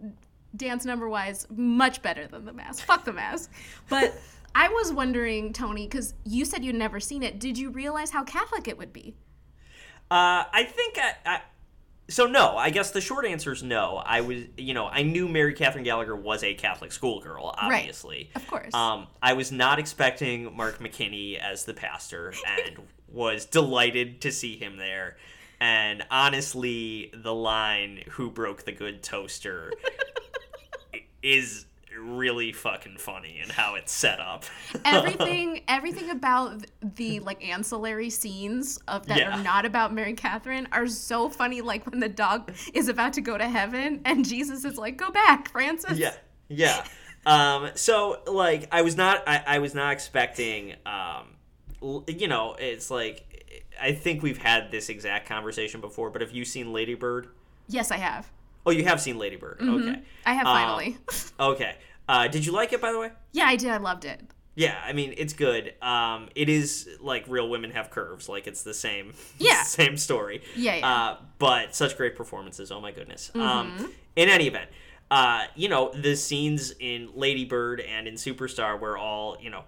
dance 0.56 0.86
number 0.86 1.10
wise 1.10 1.46
much 1.54 2.02
better 2.02 2.26
than 2.28 2.46
the 2.46 2.54
mask. 2.54 2.86
Fuck 2.86 3.04
the 3.04 3.12
mask. 3.12 3.52
But 3.90 4.16
I 4.56 4.70
was 4.70 4.94
wondering, 4.94 5.52
Tony, 5.52 5.86
because 5.86 6.14
you 6.24 6.46
said 6.46 6.64
you'd 6.64 6.76
never 6.76 7.02
seen 7.02 7.24
it. 7.24 7.40
Did 7.42 7.58
you 7.58 7.72
realize 7.72 8.10
how 8.10 8.24
Catholic 8.24 8.70
it 8.70 8.78
would 8.78 8.94
be? 8.94 9.18
Uh, 10.10 10.48
I 10.54 10.64
think 10.64 10.98
I, 10.98 11.16
I. 11.26 11.42
So 12.12 12.26
no, 12.26 12.58
I 12.58 12.72
guess 12.72 12.92
the 12.92 13.00
short 13.00 13.26
answer 13.26 13.54
is 13.54 13.64
no. 13.64 14.02
I 14.06 14.20
was, 14.22 14.44
you 14.58 14.74
know, 14.74 14.88
I 14.88 15.04
knew 15.04 15.30
Mary 15.30 15.54
Catherine 15.54 15.86
Gallagher 15.86 16.16
was 16.16 16.44
a 16.44 16.54
Catholic 16.54 16.92
schoolgirl, 16.92 17.56
obviously. 17.58 18.30
Of 18.36 18.46
course. 18.48 18.74
Um, 18.74 19.08
I 19.22 19.34
was 19.34 19.52
not 19.52 19.80
expecting 19.80 20.56
Mark 20.56 20.80
McKinney 20.80 21.40
as 21.40 21.64
the 21.64 21.74
pastor, 21.74 22.34
and 22.46 22.80
was 23.08 23.46
delighted 23.46 24.22
to 24.22 24.32
see 24.32 24.58
him 24.58 24.76
there. 24.76 25.16
And 25.62 26.04
honestly, 26.12 27.14
the 27.14 27.34
line 27.34 28.04
"Who 28.12 28.30
broke 28.30 28.66
the 28.66 28.74
good 28.74 29.04
toaster" 29.04 29.72
is 31.24 31.66
really 32.00 32.52
fucking 32.52 32.98
funny 32.98 33.40
and 33.42 33.52
how 33.52 33.76
it's 33.76 33.92
set 33.92 34.20
up. 34.20 34.46
everything 34.86 35.62
everything 35.68 36.10
about 36.10 36.66
the 36.82 37.20
like 37.22 37.44
ancillary 37.46 38.10
scenes 38.10 38.80
of 38.88 39.06
that 39.08 39.18
Yeah. 39.18 39.40
are 39.40 39.44
not 39.44 39.66
about 39.66 39.94
Mary 39.94 40.14
Catherine 40.14 40.68
are 40.72 40.88
so 40.88 41.30
funny 41.30 41.62
like 41.62 41.86
when 41.90 42.00
the 42.00 42.10
dog 42.10 42.52
is 42.74 42.88
about 42.88 43.14
to 43.14 43.22
go 43.22 43.38
to 43.38 43.48
heaven 43.48 44.02
and 44.06 44.26
Jesus 44.26 44.66
is 44.66 44.78
like 44.78 44.98
go 44.98 45.12
back 45.12 45.50
Francis 45.52 45.98
yeah 45.98 46.14
yeah 46.50 46.86
um 47.26 47.70
so 47.76 48.20
like 48.28 48.68
i 48.72 48.82
was 48.82 48.98
not 48.98 49.24
i, 49.28 49.44
I 49.46 49.60
was 49.60 49.76
not 49.76 49.94
expecting 49.94 50.74
um 50.86 51.28
you 52.08 52.28
know 52.28 52.56
it's 52.60 52.90
like 52.90 53.64
i 53.80 53.92
think 53.94 54.22
we've 54.24 54.40
had 54.40 54.72
this 54.72 54.90
exact 54.90 55.30
conversation 55.30 55.82
before 55.82 56.10
but 56.10 56.22
have 56.22 56.32
you 56.32 56.44
seen 56.46 56.74
ladybird 56.74 57.28
yes 57.68 57.92
I 57.92 57.98
have 57.98 58.30
oh 58.66 58.72
you 58.72 58.84
have 58.86 59.02
seen 59.02 59.18
ladybird 59.18 59.58
okay. 59.62 60.02
I 60.26 60.34
have 60.34 60.46
Um, 60.48 60.54
finally. 60.56 60.98
okay. 61.40 61.76
Uh 62.08 62.28
did 62.28 62.46
you 62.46 62.52
like 62.52 62.74
it 62.74 62.82
by 62.82 62.92
the 62.92 63.00
way? 63.00 63.12
Yeah 63.32 63.46
I 63.46 63.56
did. 63.56 63.70
I 63.72 63.78
loved 63.78 64.06
it. 64.06 64.22
Yeah 64.56 64.78
i 64.84 64.92
mean 64.92 65.14
it's 65.18 65.34
good. 65.34 65.74
Um 65.82 66.30
it 66.36 66.50
is 66.50 66.90
like 67.00 67.26
real 67.28 67.50
women 67.50 67.72
have 67.72 67.90
curves. 67.90 68.28
Like 68.30 68.48
it's 68.48 68.64
the 68.64 68.74
same 68.74 69.14
Yeah. 69.38 69.64
same 69.64 69.98
story. 69.98 70.42
Yeah, 70.56 70.76
yeah. 70.76 70.88
uh 70.94 71.18
but 71.40 71.76
such 71.76 71.96
great 71.98 72.16
performances. 72.16 72.72
Oh 72.72 72.82
my 72.82 72.92
goodness. 72.92 73.32
Um 73.36 73.92
in 74.16 74.28
any 74.30 74.48
event 74.48 74.70
uh 75.10 75.46
you 75.56 75.68
know 75.70 75.92
the 75.94 76.16
scenes 76.16 76.74
in 76.80 77.10
ladybird 77.16 77.80
and 77.82 78.08
in 78.08 78.16
superstar 78.16 78.80
where 78.80 78.98
all 78.98 79.38
you 79.42 79.50
know 79.50 79.64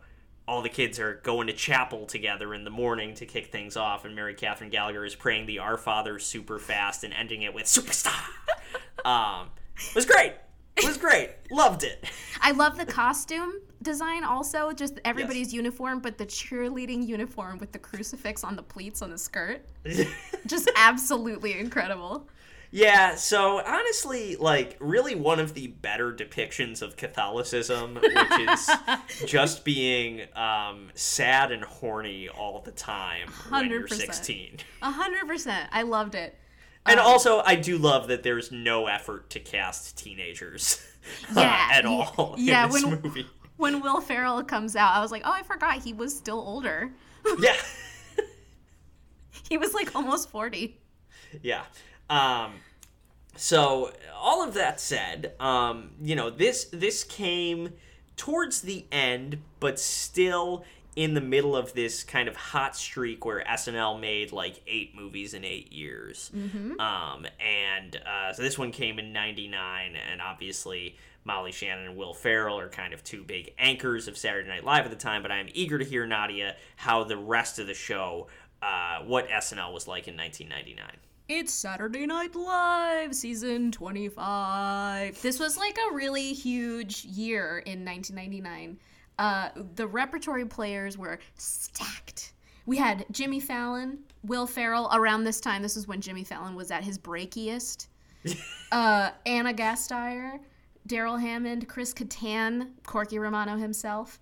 all 0.45 0.61
the 0.61 0.69
kids 0.69 0.99
are 0.99 1.15
going 1.23 1.47
to 1.47 1.53
chapel 1.53 2.05
together 2.05 2.53
in 2.53 2.65
the 2.65 2.69
morning 2.69 3.13
to 3.15 3.25
kick 3.25 3.47
things 3.47 3.77
off 3.77 4.03
and 4.05 4.13
mary 4.15 4.33
catherine 4.33 4.69
gallagher 4.69 5.05
is 5.05 5.15
praying 5.15 5.45
the 5.45 5.59
our 5.59 5.77
father 5.77 6.19
super 6.19 6.59
fast 6.59 7.03
and 7.05 7.13
ending 7.13 7.41
it 7.43 7.53
with 7.53 7.63
superstar 7.65 8.11
um 9.05 9.49
it 9.75 9.95
was 9.95 10.05
great. 10.05 10.33
It 10.75 10.85
was 10.85 10.97
great. 10.97 11.29
Loved 11.51 11.83
it. 11.83 12.03
I 12.41 12.51
love 12.51 12.77
the 12.77 12.85
costume 12.85 13.61
design 13.83 14.23
also 14.23 14.71
just 14.71 14.99
everybody's 15.03 15.53
uniform 15.53 15.99
but 15.99 16.17
the 16.17 16.25
cheerleading 16.25 17.05
uniform 17.05 17.57
with 17.57 17.71
the 17.73 17.79
crucifix 17.79 18.43
on 18.43 18.55
the 18.55 18.63
pleats 18.63 19.01
on 19.01 19.11
the 19.11 19.17
skirt. 19.17 19.65
Just 20.47 20.71
absolutely 20.75 21.59
incredible. 21.59 22.27
Yeah, 22.75 23.13
so 23.13 23.63
honestly, 23.63 24.35
like, 24.35 24.77
really 24.79 25.13
one 25.13 25.39
of 25.39 25.53
the 25.53 25.67
better 25.67 26.11
depictions 26.11 26.81
of 26.81 26.97
Catholicism, 26.97 27.99
which 28.01 28.49
is 28.49 28.71
just 29.27 29.63
being 29.63 30.21
um, 30.35 30.89
sad 30.95 31.51
and 31.51 31.63
horny 31.63 32.29
all 32.29 32.61
the 32.61 32.71
time 32.71 33.29
when 33.49 33.69
you're 33.69 33.87
16. 33.87 34.57
a 34.81 34.89
hundred 34.89 35.27
percent. 35.27 35.69
I 35.71 35.83
loved 35.83 36.15
it 36.15 36.35
And 36.85 36.99
Um, 36.99 37.05
also, 37.05 37.41
I 37.45 37.55
do 37.55 37.77
love 37.77 38.07
that 38.07 38.23
there's 38.23 38.51
no 38.51 38.87
effort 38.87 39.29
to 39.31 39.39
cast 39.39 39.97
teenagers 39.97 40.85
uh, 41.35 41.39
Yeah, 41.41 41.69
at 41.71 41.85
all 41.85 42.35
yeah, 42.37 42.65
in 42.65 42.71
this 42.71 42.83
when- 42.83 43.01
movie. 43.01 43.27
when 43.57 43.81
Will 43.81 44.01
Ferrell 44.01 44.43
comes 44.43 44.75
out, 44.75 44.93
I 44.95 44.99
was 45.01 45.11
like, 45.11 45.21
oh, 45.25 45.31
I 45.31 45.43
forgot 45.43 45.81
he 45.83 45.93
was 45.93 46.15
still 46.15 46.39
older. 46.39 46.91
Yeah. 47.39 47.55
he 49.49 49.57
was 49.57 49.73
like 49.73 49.95
almost 49.95 50.29
40. 50.29 50.77
Yeah. 51.41 51.63
Um, 52.09 52.53
so 53.35 53.91
all 54.15 54.47
of 54.47 54.53
that 54.55 54.79
said, 54.79 55.33
um, 55.39 55.91
you 56.01 56.15
know, 56.15 56.29
this 56.29 56.65
this 56.65 57.03
came 57.03 57.73
towards 58.17 58.61
the 58.61 58.85
end, 58.91 59.39
but 59.59 59.79
still 59.79 60.65
in 60.95 61.13
the 61.13 61.21
middle 61.21 61.55
of 61.55 61.73
this 61.73 62.03
kind 62.03 62.27
of 62.27 62.35
hot 62.35 62.75
streak 62.75 63.25
where 63.25 63.43
SNL 63.43 63.99
made 63.99 64.31
like 64.31 64.61
eight 64.67 64.95
movies 64.95 65.33
in 65.33 65.43
eight 65.43 65.71
years. 65.71 66.31
Um, 66.79 67.25
and 67.39 67.95
uh, 67.95 68.33
so 68.33 68.41
this 68.41 68.57
one 68.57 68.71
came 68.71 68.99
in 68.99 69.13
'99, 69.13 69.95
and 69.95 70.21
obviously 70.21 70.97
Molly 71.25 71.51
Shannon 71.51 71.87
and 71.87 71.97
Will 71.97 72.13
Ferrell 72.13 72.59
are 72.59 72.69
kind 72.69 72.93
of 72.93 73.03
two 73.03 73.23
big 73.23 73.53
anchors 73.57 74.07
of 74.07 74.17
Saturday 74.17 74.47
Night 74.47 74.63
Live 74.63 74.85
at 74.85 74.91
the 74.91 74.97
time. 74.97 75.21
But 75.21 75.31
I'm 75.31 75.47
eager 75.53 75.77
to 75.77 75.85
hear 75.85 76.05
Nadia 76.05 76.55
how 76.75 77.03
the 77.03 77.17
rest 77.17 77.59
of 77.59 77.67
the 77.67 77.73
show, 77.73 78.27
uh, 78.61 78.99
what 79.05 79.27
SNL 79.29 79.73
was 79.73 79.87
like 79.87 80.07
in 80.07 80.17
1999. 80.17 80.97
It's 81.29 81.53
Saturday 81.53 82.05
Night 82.05 82.35
Live, 82.35 83.15
season 83.15 83.71
25. 83.71 85.21
This 85.21 85.39
was 85.39 85.57
like 85.57 85.77
a 85.89 85.95
really 85.95 86.33
huge 86.33 87.05
year 87.05 87.63
in 87.65 87.85
1999. 87.85 88.77
Uh, 89.19 89.49
the 89.75 89.87
repertory 89.87 90.45
players 90.45 90.97
were 90.97 91.19
stacked. 91.37 92.33
We 92.65 92.77
had 92.77 93.05
Jimmy 93.11 93.39
Fallon, 93.39 93.99
Will 94.23 94.47
Ferrell 94.47 94.89
around 94.93 95.23
this 95.25 95.41
time. 95.41 95.61
This 95.61 95.75
is 95.75 95.87
when 95.87 96.01
Jimmy 96.01 96.23
Fallon 96.23 96.55
was 96.55 96.71
at 96.71 96.83
his 96.83 96.97
breakiest. 96.97 97.89
uh, 98.71 99.11
Anna 99.25 99.53
Gasteyer, 99.53 100.39
Darrell 100.87 101.17
Hammond, 101.17 101.67
Chris 101.67 101.93
Kattan, 101.93 102.69
Corky 102.85 103.19
Romano 103.19 103.57
himself, 103.57 104.19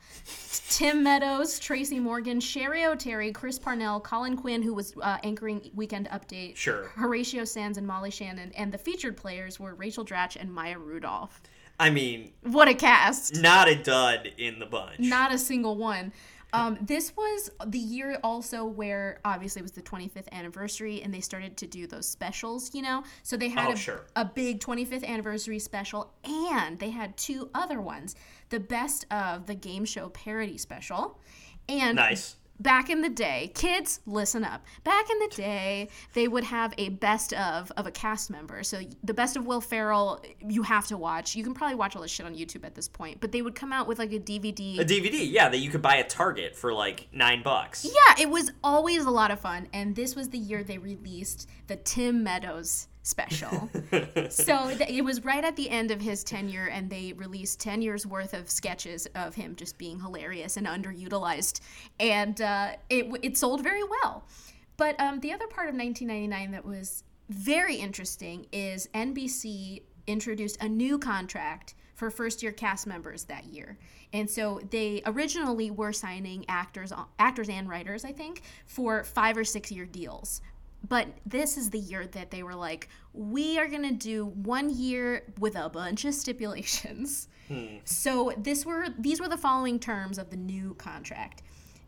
Tim 0.69 1.03
Meadows, 1.03 1.59
Tracy 1.59 1.99
Morgan, 1.99 2.39
Cheri 2.39 2.81
Oteri, 2.81 3.33
Chris 3.33 3.59
Parnell, 3.59 3.99
Colin 3.99 4.35
Quinn, 4.35 4.61
who 4.61 4.73
was 4.73 4.93
uh, 5.01 5.17
anchoring 5.23 5.69
Weekend 5.75 6.07
Update, 6.09 6.55
Sure. 6.55 6.89
Horatio 6.95 7.45
Sanz, 7.45 7.77
and 7.77 7.85
Molly 7.85 8.11
Shannon, 8.11 8.51
and 8.55 8.71
the 8.71 8.77
featured 8.77 9.17
players 9.17 9.59
were 9.59 9.75
Rachel 9.75 10.05
Dratch 10.05 10.35
and 10.39 10.51
Maya 10.53 10.77
Rudolph. 10.77 11.41
I 11.81 11.89
mean, 11.89 12.31
What 12.43 12.67
a 12.67 12.73
cast! 12.75 13.41
not 13.41 13.67
a 13.67 13.75
dud 13.75 14.31
in 14.37 14.59
the 14.59 14.65
bunch. 14.67 14.99
Not 14.99 15.33
a 15.33 15.37
single 15.37 15.75
one. 15.75 16.13
Um, 16.53 16.77
this 16.81 17.15
was 17.15 17.49
the 17.65 17.79
year 17.79 18.19
also 18.23 18.65
where 18.65 19.19
obviously 19.23 19.61
it 19.61 19.63
was 19.63 19.71
the 19.71 19.81
25th 19.81 20.29
anniversary 20.33 21.01
and 21.01 21.13
they 21.13 21.21
started 21.21 21.55
to 21.57 21.65
do 21.67 21.87
those 21.87 22.05
specials, 22.07 22.75
you 22.75 22.81
know? 22.81 23.03
So 23.23 23.37
they 23.37 23.47
had 23.47 23.69
Oh, 23.69 23.71
a, 23.71 23.75
sure. 23.77 24.05
a 24.17 24.25
big 24.25 24.59
25th 24.59 25.05
anniversary 25.05 25.59
special 25.59 26.13
and 26.25 26.77
they 26.77 26.89
had 26.89 27.15
two 27.17 27.49
other 27.55 27.79
ones 27.81 28.15
the 28.49 28.59
best 28.59 29.05
of 29.11 29.45
the 29.45 29.55
game 29.55 29.85
show 29.85 30.09
parody 30.09 30.57
special. 30.57 31.17
And 31.69 31.95
Nice. 31.95 32.35
Back 32.61 32.89
in 32.89 33.01
the 33.01 33.09
day, 33.09 33.51
kids, 33.53 33.99
listen 34.05 34.43
up. 34.43 34.63
Back 34.83 35.09
in 35.09 35.19
the 35.19 35.35
day, 35.35 35.89
they 36.13 36.27
would 36.27 36.43
have 36.43 36.73
a 36.77 36.89
best 36.89 37.33
of 37.33 37.71
of 37.77 37.87
a 37.87 37.91
cast 37.91 38.29
member. 38.29 38.63
So 38.63 38.81
the 39.03 39.13
best 39.13 39.35
of 39.35 39.45
Will 39.45 39.61
Ferrell, 39.61 40.23
you 40.39 40.63
have 40.63 40.87
to 40.87 40.97
watch. 40.97 41.35
You 41.35 41.43
can 41.43 41.53
probably 41.53 41.75
watch 41.75 41.95
all 41.95 42.01
this 42.01 42.11
shit 42.11 42.25
on 42.25 42.35
YouTube 42.35 42.65
at 42.65 42.75
this 42.75 42.87
point. 42.87 43.19
But 43.19 43.31
they 43.31 43.41
would 43.41 43.55
come 43.55 43.73
out 43.73 43.87
with 43.87 43.99
like 43.99 44.13
a 44.13 44.19
DVD. 44.19 44.79
A 44.79 44.85
DVD, 44.85 45.29
yeah, 45.29 45.49
that 45.49 45.57
you 45.57 45.69
could 45.69 45.81
buy 45.81 45.97
at 45.97 46.09
Target 46.09 46.55
for 46.55 46.73
like 46.73 47.07
nine 47.13 47.43
bucks. 47.43 47.85
Yeah, 47.85 48.21
it 48.21 48.29
was 48.29 48.51
always 48.63 49.05
a 49.05 49.11
lot 49.11 49.31
of 49.31 49.39
fun. 49.39 49.67
And 49.73 49.95
this 49.95 50.15
was 50.15 50.29
the 50.29 50.37
year 50.37 50.63
they 50.63 50.77
released 50.77 51.49
the 51.67 51.75
Tim 51.75 52.23
Meadows 52.23 52.87
special. 53.03 53.69
so 54.29 54.73
th- 54.75 54.89
it 54.89 55.03
was 55.03 55.23
right 55.23 55.43
at 55.43 55.55
the 55.55 55.69
end 55.69 55.91
of 55.91 56.01
his 56.01 56.23
tenure, 56.23 56.67
and 56.67 56.89
they 56.89 57.13
released 57.13 57.59
10 57.59 57.81
years 57.81 58.05
worth 58.05 58.33
of 58.33 58.49
sketches 58.49 59.07
of 59.15 59.35
him 59.35 59.55
just 59.55 59.77
being 59.77 59.99
hilarious 59.99 60.57
and 60.57 60.67
underutilized. 60.67 61.61
And 61.99 62.39
uh, 62.41 62.71
it, 62.89 63.07
it 63.21 63.37
sold 63.37 63.63
very 63.63 63.83
well. 63.83 64.25
But 64.77 64.99
um, 64.99 65.19
the 65.19 65.31
other 65.31 65.47
part 65.47 65.69
of 65.69 65.75
1999 65.75 66.51
that 66.51 66.65
was 66.65 67.03
very 67.29 67.75
interesting 67.75 68.47
is 68.51 68.87
NBC 68.93 69.83
introduced 70.07 70.61
a 70.61 70.67
new 70.67 70.97
contract 70.97 71.75
for 71.95 72.09
first 72.09 72.41
year 72.41 72.51
cast 72.51 72.87
members 72.87 73.25
that 73.25 73.45
year. 73.45 73.77
And 74.13 74.29
so 74.29 74.59
they 74.71 75.01
originally 75.05 75.69
were 75.69 75.93
signing 75.93 76.45
actors 76.47 76.91
actors 77.19 77.47
and 77.47 77.69
writers, 77.69 78.03
I 78.03 78.11
think, 78.11 78.41
for 78.65 79.03
5 79.03 79.37
or 79.37 79.43
6 79.43 79.71
year 79.71 79.85
deals. 79.85 80.41
But 80.87 81.07
this 81.25 81.57
is 81.57 81.69
the 81.69 81.79
year 81.79 82.07
that 82.07 82.31
they 82.31 82.43
were 82.43 82.55
like, 82.55 82.89
we 83.13 83.59
are 83.59 83.67
going 83.67 83.83
to 83.83 83.93
do 83.93 84.25
one 84.25 84.69
year 84.69 85.23
with 85.39 85.55
a 85.55 85.69
bunch 85.69 86.05
of 86.05 86.13
stipulations. 86.13 87.27
Hmm. 87.47 87.77
So 87.85 88.33
this 88.37 88.65
were 88.65 88.87
these 88.97 89.19
were 89.19 89.27
the 89.27 89.37
following 89.37 89.79
terms 89.79 90.17
of 90.17 90.29
the 90.29 90.37
new 90.37 90.73
contract. 90.75 91.43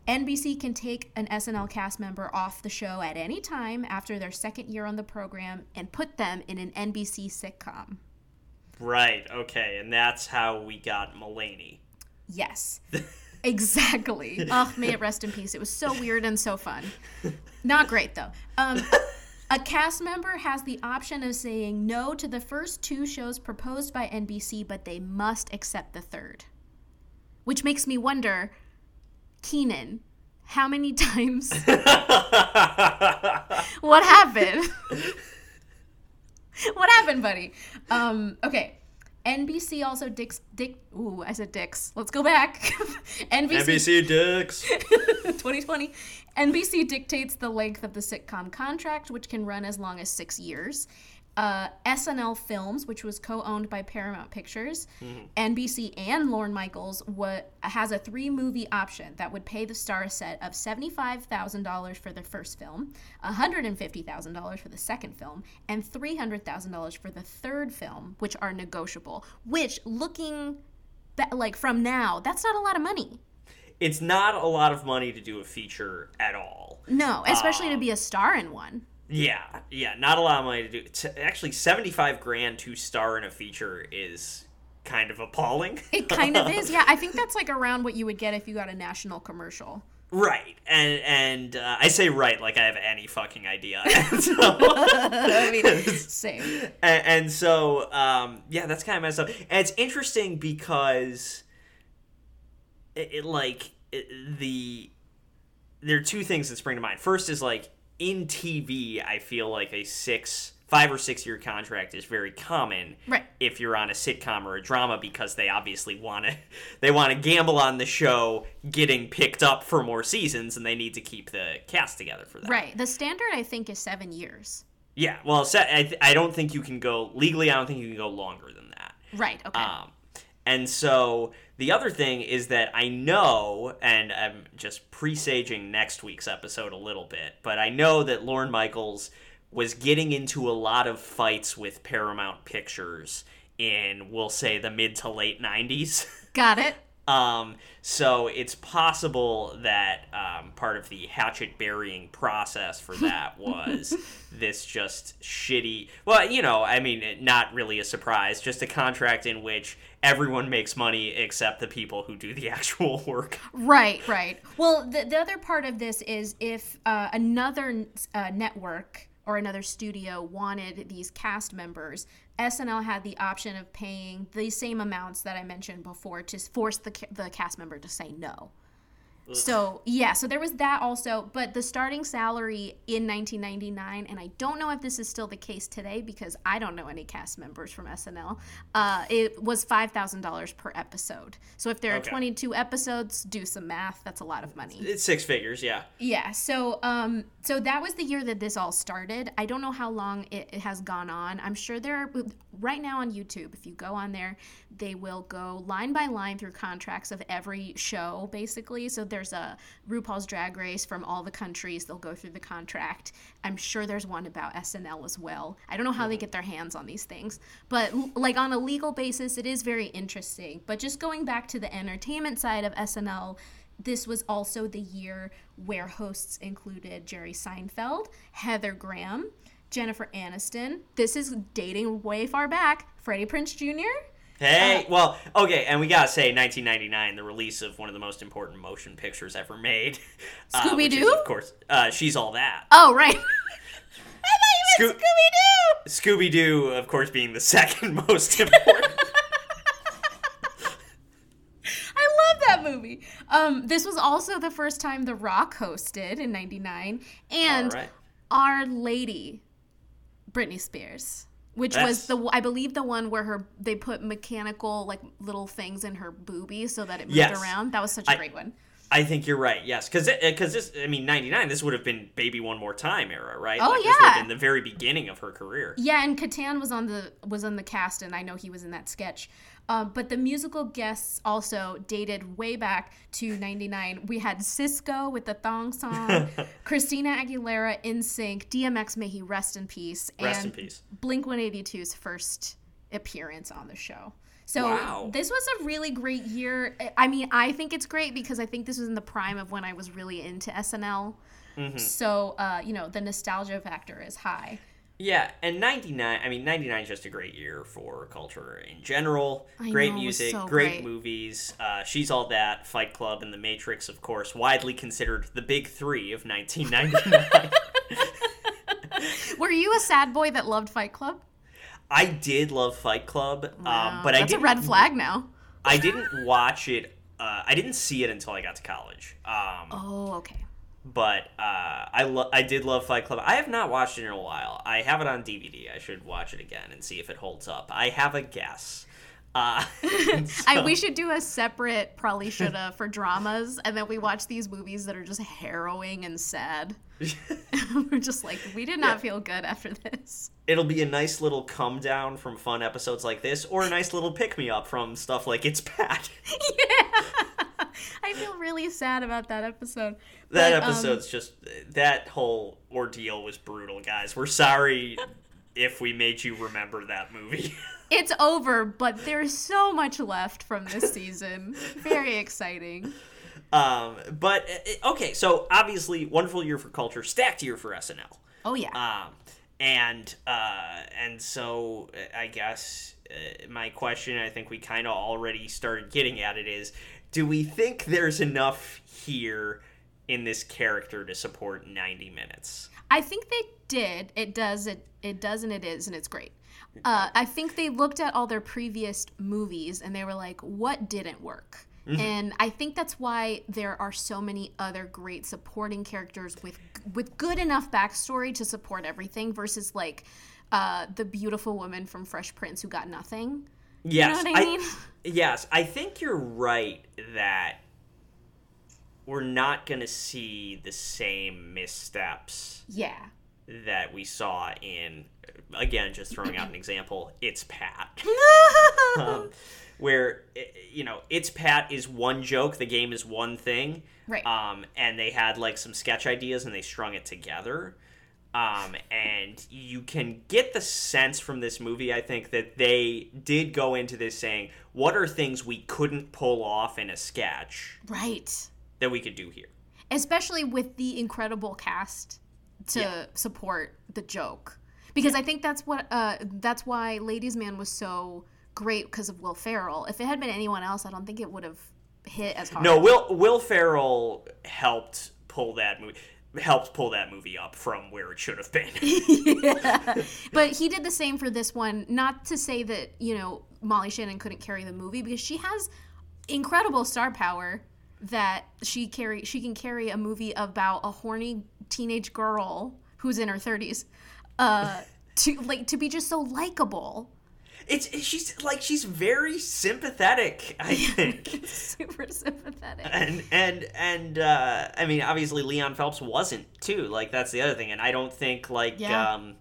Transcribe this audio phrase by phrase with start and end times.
[0.06, 4.30] NBC can take an SNL cast member off the show at any time after their
[4.30, 7.96] second year on the program and put them in an NBC sitcom.
[8.78, 9.26] Right.
[9.30, 11.78] Okay, and that's how we got Mulaney.
[12.28, 12.80] Yes.
[13.48, 14.46] exactly.
[14.50, 15.54] Oh, may it rest in peace.
[15.54, 16.84] It was so weird and so fun.
[17.62, 18.30] Not great though.
[18.58, 18.80] Um,
[19.50, 23.92] a cast member has the option of saying no to the first two shows proposed
[23.92, 26.44] by NBC, but they must accept the third.
[27.44, 28.50] Which makes me wonder,
[29.42, 30.00] Kenan,
[30.44, 31.52] how many times?
[33.80, 34.64] what happened?
[36.74, 37.52] what happened, buddy?
[37.90, 38.78] Um, okay.
[39.24, 40.76] NBC also dicks dick.
[40.94, 41.92] Ooh, I said dicks.
[41.96, 42.60] Let's go back.
[43.32, 44.62] NBC, NBC Dicks.
[45.24, 45.92] 2020.
[46.36, 50.38] NBC dictates the length of the sitcom contract, which can run as long as six
[50.38, 50.88] years.
[51.36, 54.86] Uh, SNL Films, which was co-owned by Paramount Pictures,
[55.36, 60.10] NBC and Lorne Michaels, wa- has a three-movie option that would pay the star a
[60.10, 64.68] set of seventy-five thousand dollars for the first film, hundred and fifty thousand dollars for
[64.68, 69.24] the second film, and three hundred thousand dollars for the third film, which are negotiable.
[69.44, 70.58] Which, looking
[71.16, 73.18] ba- like from now, that's not a lot of money.
[73.80, 76.80] It's not a lot of money to do a feature at all.
[76.86, 78.86] No, especially to be a star in one.
[79.08, 80.82] Yeah, yeah, not a lot of money to do.
[80.84, 84.46] T- actually, seventy-five grand to star in a feature is
[84.84, 85.78] kind of appalling.
[85.92, 86.70] It kind of is.
[86.74, 89.20] Yeah, I think that's like around what you would get if you got a national
[89.20, 89.82] commercial.
[90.10, 93.82] right, and and uh, I say right like I have any fucking idea.
[93.84, 96.42] And so, I mean, same.
[96.82, 99.28] and, and so um, yeah, that's kind of messed up.
[99.50, 101.44] And it's interesting because
[102.94, 104.90] it, it like it, the
[105.82, 107.00] there are two things that spring to mind.
[107.00, 111.94] First is like in TV, I feel like a six, five or six year contract
[111.94, 112.96] is very common.
[113.06, 113.24] Right.
[113.40, 116.36] If you're on a sitcom or a drama, because they obviously want to,
[116.80, 120.74] they want to gamble on the show getting picked up for more seasons, and they
[120.74, 122.50] need to keep the cast together for that.
[122.50, 122.76] Right.
[122.76, 124.64] The standard, I think, is seven years.
[124.96, 125.16] Yeah.
[125.24, 127.50] Well, I, I don't think you can go legally.
[127.50, 128.94] I don't think you can go longer than that.
[129.16, 129.40] Right.
[129.46, 129.60] Okay.
[129.60, 129.90] Um,
[130.46, 136.26] and so the other thing is that I know, and I'm just presaging next week's
[136.26, 139.10] episode a little bit, but I know that Lorne Michaels
[139.50, 143.24] was getting into a lot of fights with Paramount Pictures
[143.56, 146.06] in, we'll say, the mid to late 90s.
[146.32, 146.74] Got it.
[147.06, 153.94] Um, so it's possible that um, part of the hatchet burying process for that was
[154.32, 155.88] this just shitty.
[156.04, 160.48] Well, you know, I mean, not really a surprise, just a contract in which everyone
[160.48, 163.38] makes money except the people who do the actual work.
[163.52, 164.06] Right.
[164.08, 164.40] Right.
[164.56, 169.62] Well, the, the other part of this is if uh, another uh, network or another
[169.62, 172.06] studio wanted these cast members,
[172.38, 176.78] SNL had the option of paying the same amounts that I mentioned before to force
[176.78, 178.50] the the cast member to say no.
[179.32, 184.28] So yeah, so there was that also, but the starting salary in 1999, and I
[184.36, 187.38] don't know if this is still the case today because I don't know any cast
[187.38, 188.38] members from SNL.
[188.74, 191.38] Uh, it was five thousand dollars per episode.
[191.56, 192.10] So if there are Okay.
[192.10, 194.02] 22 episodes, do some math.
[194.04, 194.76] That's a lot of money.
[194.80, 195.84] It's six figures, yeah.
[195.98, 196.30] Yeah.
[196.32, 199.30] So um, so that was the year that this all started.
[199.38, 201.40] I don't know how long it, it has gone on.
[201.42, 202.10] I'm sure there are
[202.60, 203.54] right now on YouTube.
[203.54, 204.36] If you go on there,
[204.76, 208.88] they will go line by line through contracts of every show, basically.
[208.88, 209.56] So there's a
[209.88, 211.84] RuPaul's Drag Race from all the countries.
[211.84, 213.12] They'll go through the contract.
[213.44, 215.56] I'm sure there's one about SNL as well.
[215.68, 218.58] I don't know how they get their hands on these things, but like on a
[218.58, 220.62] legal basis, it is very interesting.
[220.66, 223.38] But just going back to the entertainment side of SNL,
[223.78, 225.30] this was also the year
[225.64, 229.30] where hosts included Jerry Seinfeld, Heather Graham,
[229.70, 230.80] Jennifer Aniston.
[230.96, 232.88] This is dating way far back.
[233.00, 234.13] Freddie Prinze Jr.
[234.40, 238.20] Hey, well, okay, and we gotta say, 1999, the release of one of the most
[238.20, 239.98] important motion pictures ever made.
[240.54, 241.12] uh, Scooby-Doo?
[241.18, 242.64] of course, uh, She's All That.
[242.72, 243.16] Oh, right.
[244.80, 245.88] Scoo- Scooby Doo.
[245.88, 248.86] Scooby Doo, of course, being the second most important.
[251.96, 253.02] I love that movie.
[253.28, 257.88] Um, this was also the first time The Rock hosted in '99, and right.
[258.30, 259.42] Our Lady,
[260.30, 264.86] Britney Spears, which That's- was the I believe the one where her they put mechanical
[264.86, 267.40] like little things in her boobie so that it moved Yes.
[267.42, 267.72] around.
[267.72, 268.52] That was such a I- great one.
[268.90, 269.64] I think you're right.
[269.64, 271.48] Yes, because because eh, this, I mean, '99.
[271.48, 273.58] This would have been Baby One More Time era, right?
[273.60, 274.22] Oh, like, This would have yeah.
[274.22, 275.74] been the very beginning of her career.
[275.78, 278.62] Yeah, and Kattan was on the was on the cast, and I know he was
[278.62, 279.28] in that sketch.
[279.68, 284.04] Um, but the musical guests also dated way back to '99.
[284.06, 286.28] We had Sisqó with the thong song,
[286.64, 290.82] Christina Aguilera NSYNC, DMX may he rest in peace, Rest in and peace.
[291.00, 292.56] Blink 182's first
[292.92, 294.12] appearance on the show.
[294.46, 295.08] So Wow.
[295.10, 296.76] this was a really great year.
[296.98, 299.50] I mean, I think it's great because I think this was in the prime of
[299.50, 301.14] when I was really into SNL.
[301.56, 301.78] Mm-hmm.
[301.78, 304.58] So uh, you know, the nostalgia factor is high.
[304.96, 306.20] Yeah, and '99.
[306.24, 309.46] I mean, '99 is just a great year for culture in general.
[309.58, 310.84] I great know, music, so great, great.
[310.84, 311.52] movies.
[311.58, 315.66] Uh, She's all that, Fight Club, and The Matrix, of course, widely considered the big
[315.66, 317.50] three of 1999.
[319.38, 321.20] Were you a sad boy that loved Fight Club?
[321.90, 324.42] I did love Fight Club, um, but I That's a didn't.
[324.42, 325.28] red flag now.
[325.64, 326.96] I didn't watch it.
[327.18, 329.16] Uh, I didn't see it until I got to college.
[329.24, 330.43] Um, Oh, okay.
[330.84, 333.20] But uh, I lo- I did love Fight Club.
[333.24, 334.60] I have not watched it in a while.
[334.66, 335.74] I have it on DVD.
[335.74, 337.70] I should watch it again and see if it holds up.
[337.72, 338.86] I have a guess.
[339.34, 339.64] Uh,
[340.46, 344.48] I we should do a separate probably shoulda for dramas, and then we watch these
[344.48, 346.76] movies that are just harrowing and sad.
[347.90, 350.30] We're just like, we did not feel good after this.
[350.46, 353.92] it'll be a nice little come down from fun episodes like this, or a nice
[353.92, 356.08] little pick me up from stuff like It's Pat.
[356.30, 357.66] Yeah,
[358.04, 359.96] I feel really sad about that episode.
[360.34, 361.32] That But, um, episode's just
[361.74, 364.16] that whole ordeal was brutal, guys.
[364.16, 364.98] We're sorry
[365.54, 367.54] if we made you remember that movie.
[367.90, 371.54] it's over, but there's so much left from this season.
[371.76, 372.92] Very exciting.
[373.52, 374.48] um, but
[374.84, 378.18] uh, okay, so obviously, wonderful year for culture, stacked year for SNL.
[378.44, 378.70] Oh yeah.
[378.74, 379.12] Um,
[379.60, 384.96] and uh, and so uh, I guess uh, my question, I think we kind of
[384.96, 386.72] already started getting at it, is
[387.12, 389.60] do we think there's enough here
[390.08, 392.68] in this character to support 90 minutes?
[392.90, 394.12] I think they did.
[394.14, 394.66] It does.
[394.66, 396.32] It it does, and it is, and it's great.
[396.84, 400.88] Uh, I think they looked at all their previous movies and they were like, "What
[400.88, 406.34] didn't work?" And I think that's why there are so many other great supporting characters
[406.42, 406.58] with
[406.94, 410.04] with good enough backstory to support everything, versus like
[410.50, 413.48] uh, the beautiful woman from Fresh Prince who got nothing.
[413.82, 414.60] Yes, what I mean?
[415.04, 416.82] yes, I think you're right
[417.14, 417.58] that
[419.06, 422.96] we're not going to see the same missteps Yeah.
[423.46, 425.04] that we saw in
[425.56, 428.02] again just throwing out an example it's pat
[428.98, 429.30] um,
[429.78, 430.22] where
[430.70, 434.24] you know it's pat is one joke the game is one thing Right.
[434.26, 437.76] um, and they had like some sketch ideas and they strung it together
[438.34, 443.52] um, and you can get the sense from this movie i think that they did
[443.52, 448.48] go into this saying what are things we couldn't pull off in a sketch Right.
[448.84, 449.46] That we could do here.
[449.90, 452.20] Especially with the incredible cast
[452.68, 453.06] to Yeah.
[453.14, 454.58] support the joke.
[454.94, 459.20] Because i think that's what uh that's why ladies man was so great because of
[459.20, 459.86] will ferrell.
[459.86, 461.58] If it had been anyone else i don't think it would have
[462.06, 462.62] hit as hard.
[462.64, 465.98] No, Will Will Ferrell helped pull that movie
[466.40, 468.68] helped pull that movie up from where it should have been.
[470.32, 471.86] but he did the same for this one.
[471.88, 475.70] Not to say that you know molly shannon couldn't carry the movie because she has
[476.28, 477.62] incredible star power
[478.10, 483.28] that she carry she can carry a movie about a horny teenage girl who's in
[483.28, 483.84] her 30s
[484.38, 484.80] uh
[485.16, 487.08] to like to be just so likable
[487.66, 491.46] it's she's like she's very sympathetic, I think.
[491.46, 496.82] super sympathetic and and and uh I mean obviously Leon Phelps wasn't too.
[496.88, 497.72] Like that's the other thing.
[497.72, 499.14] And I don't think like Yeah.
[499.14, 499.36] um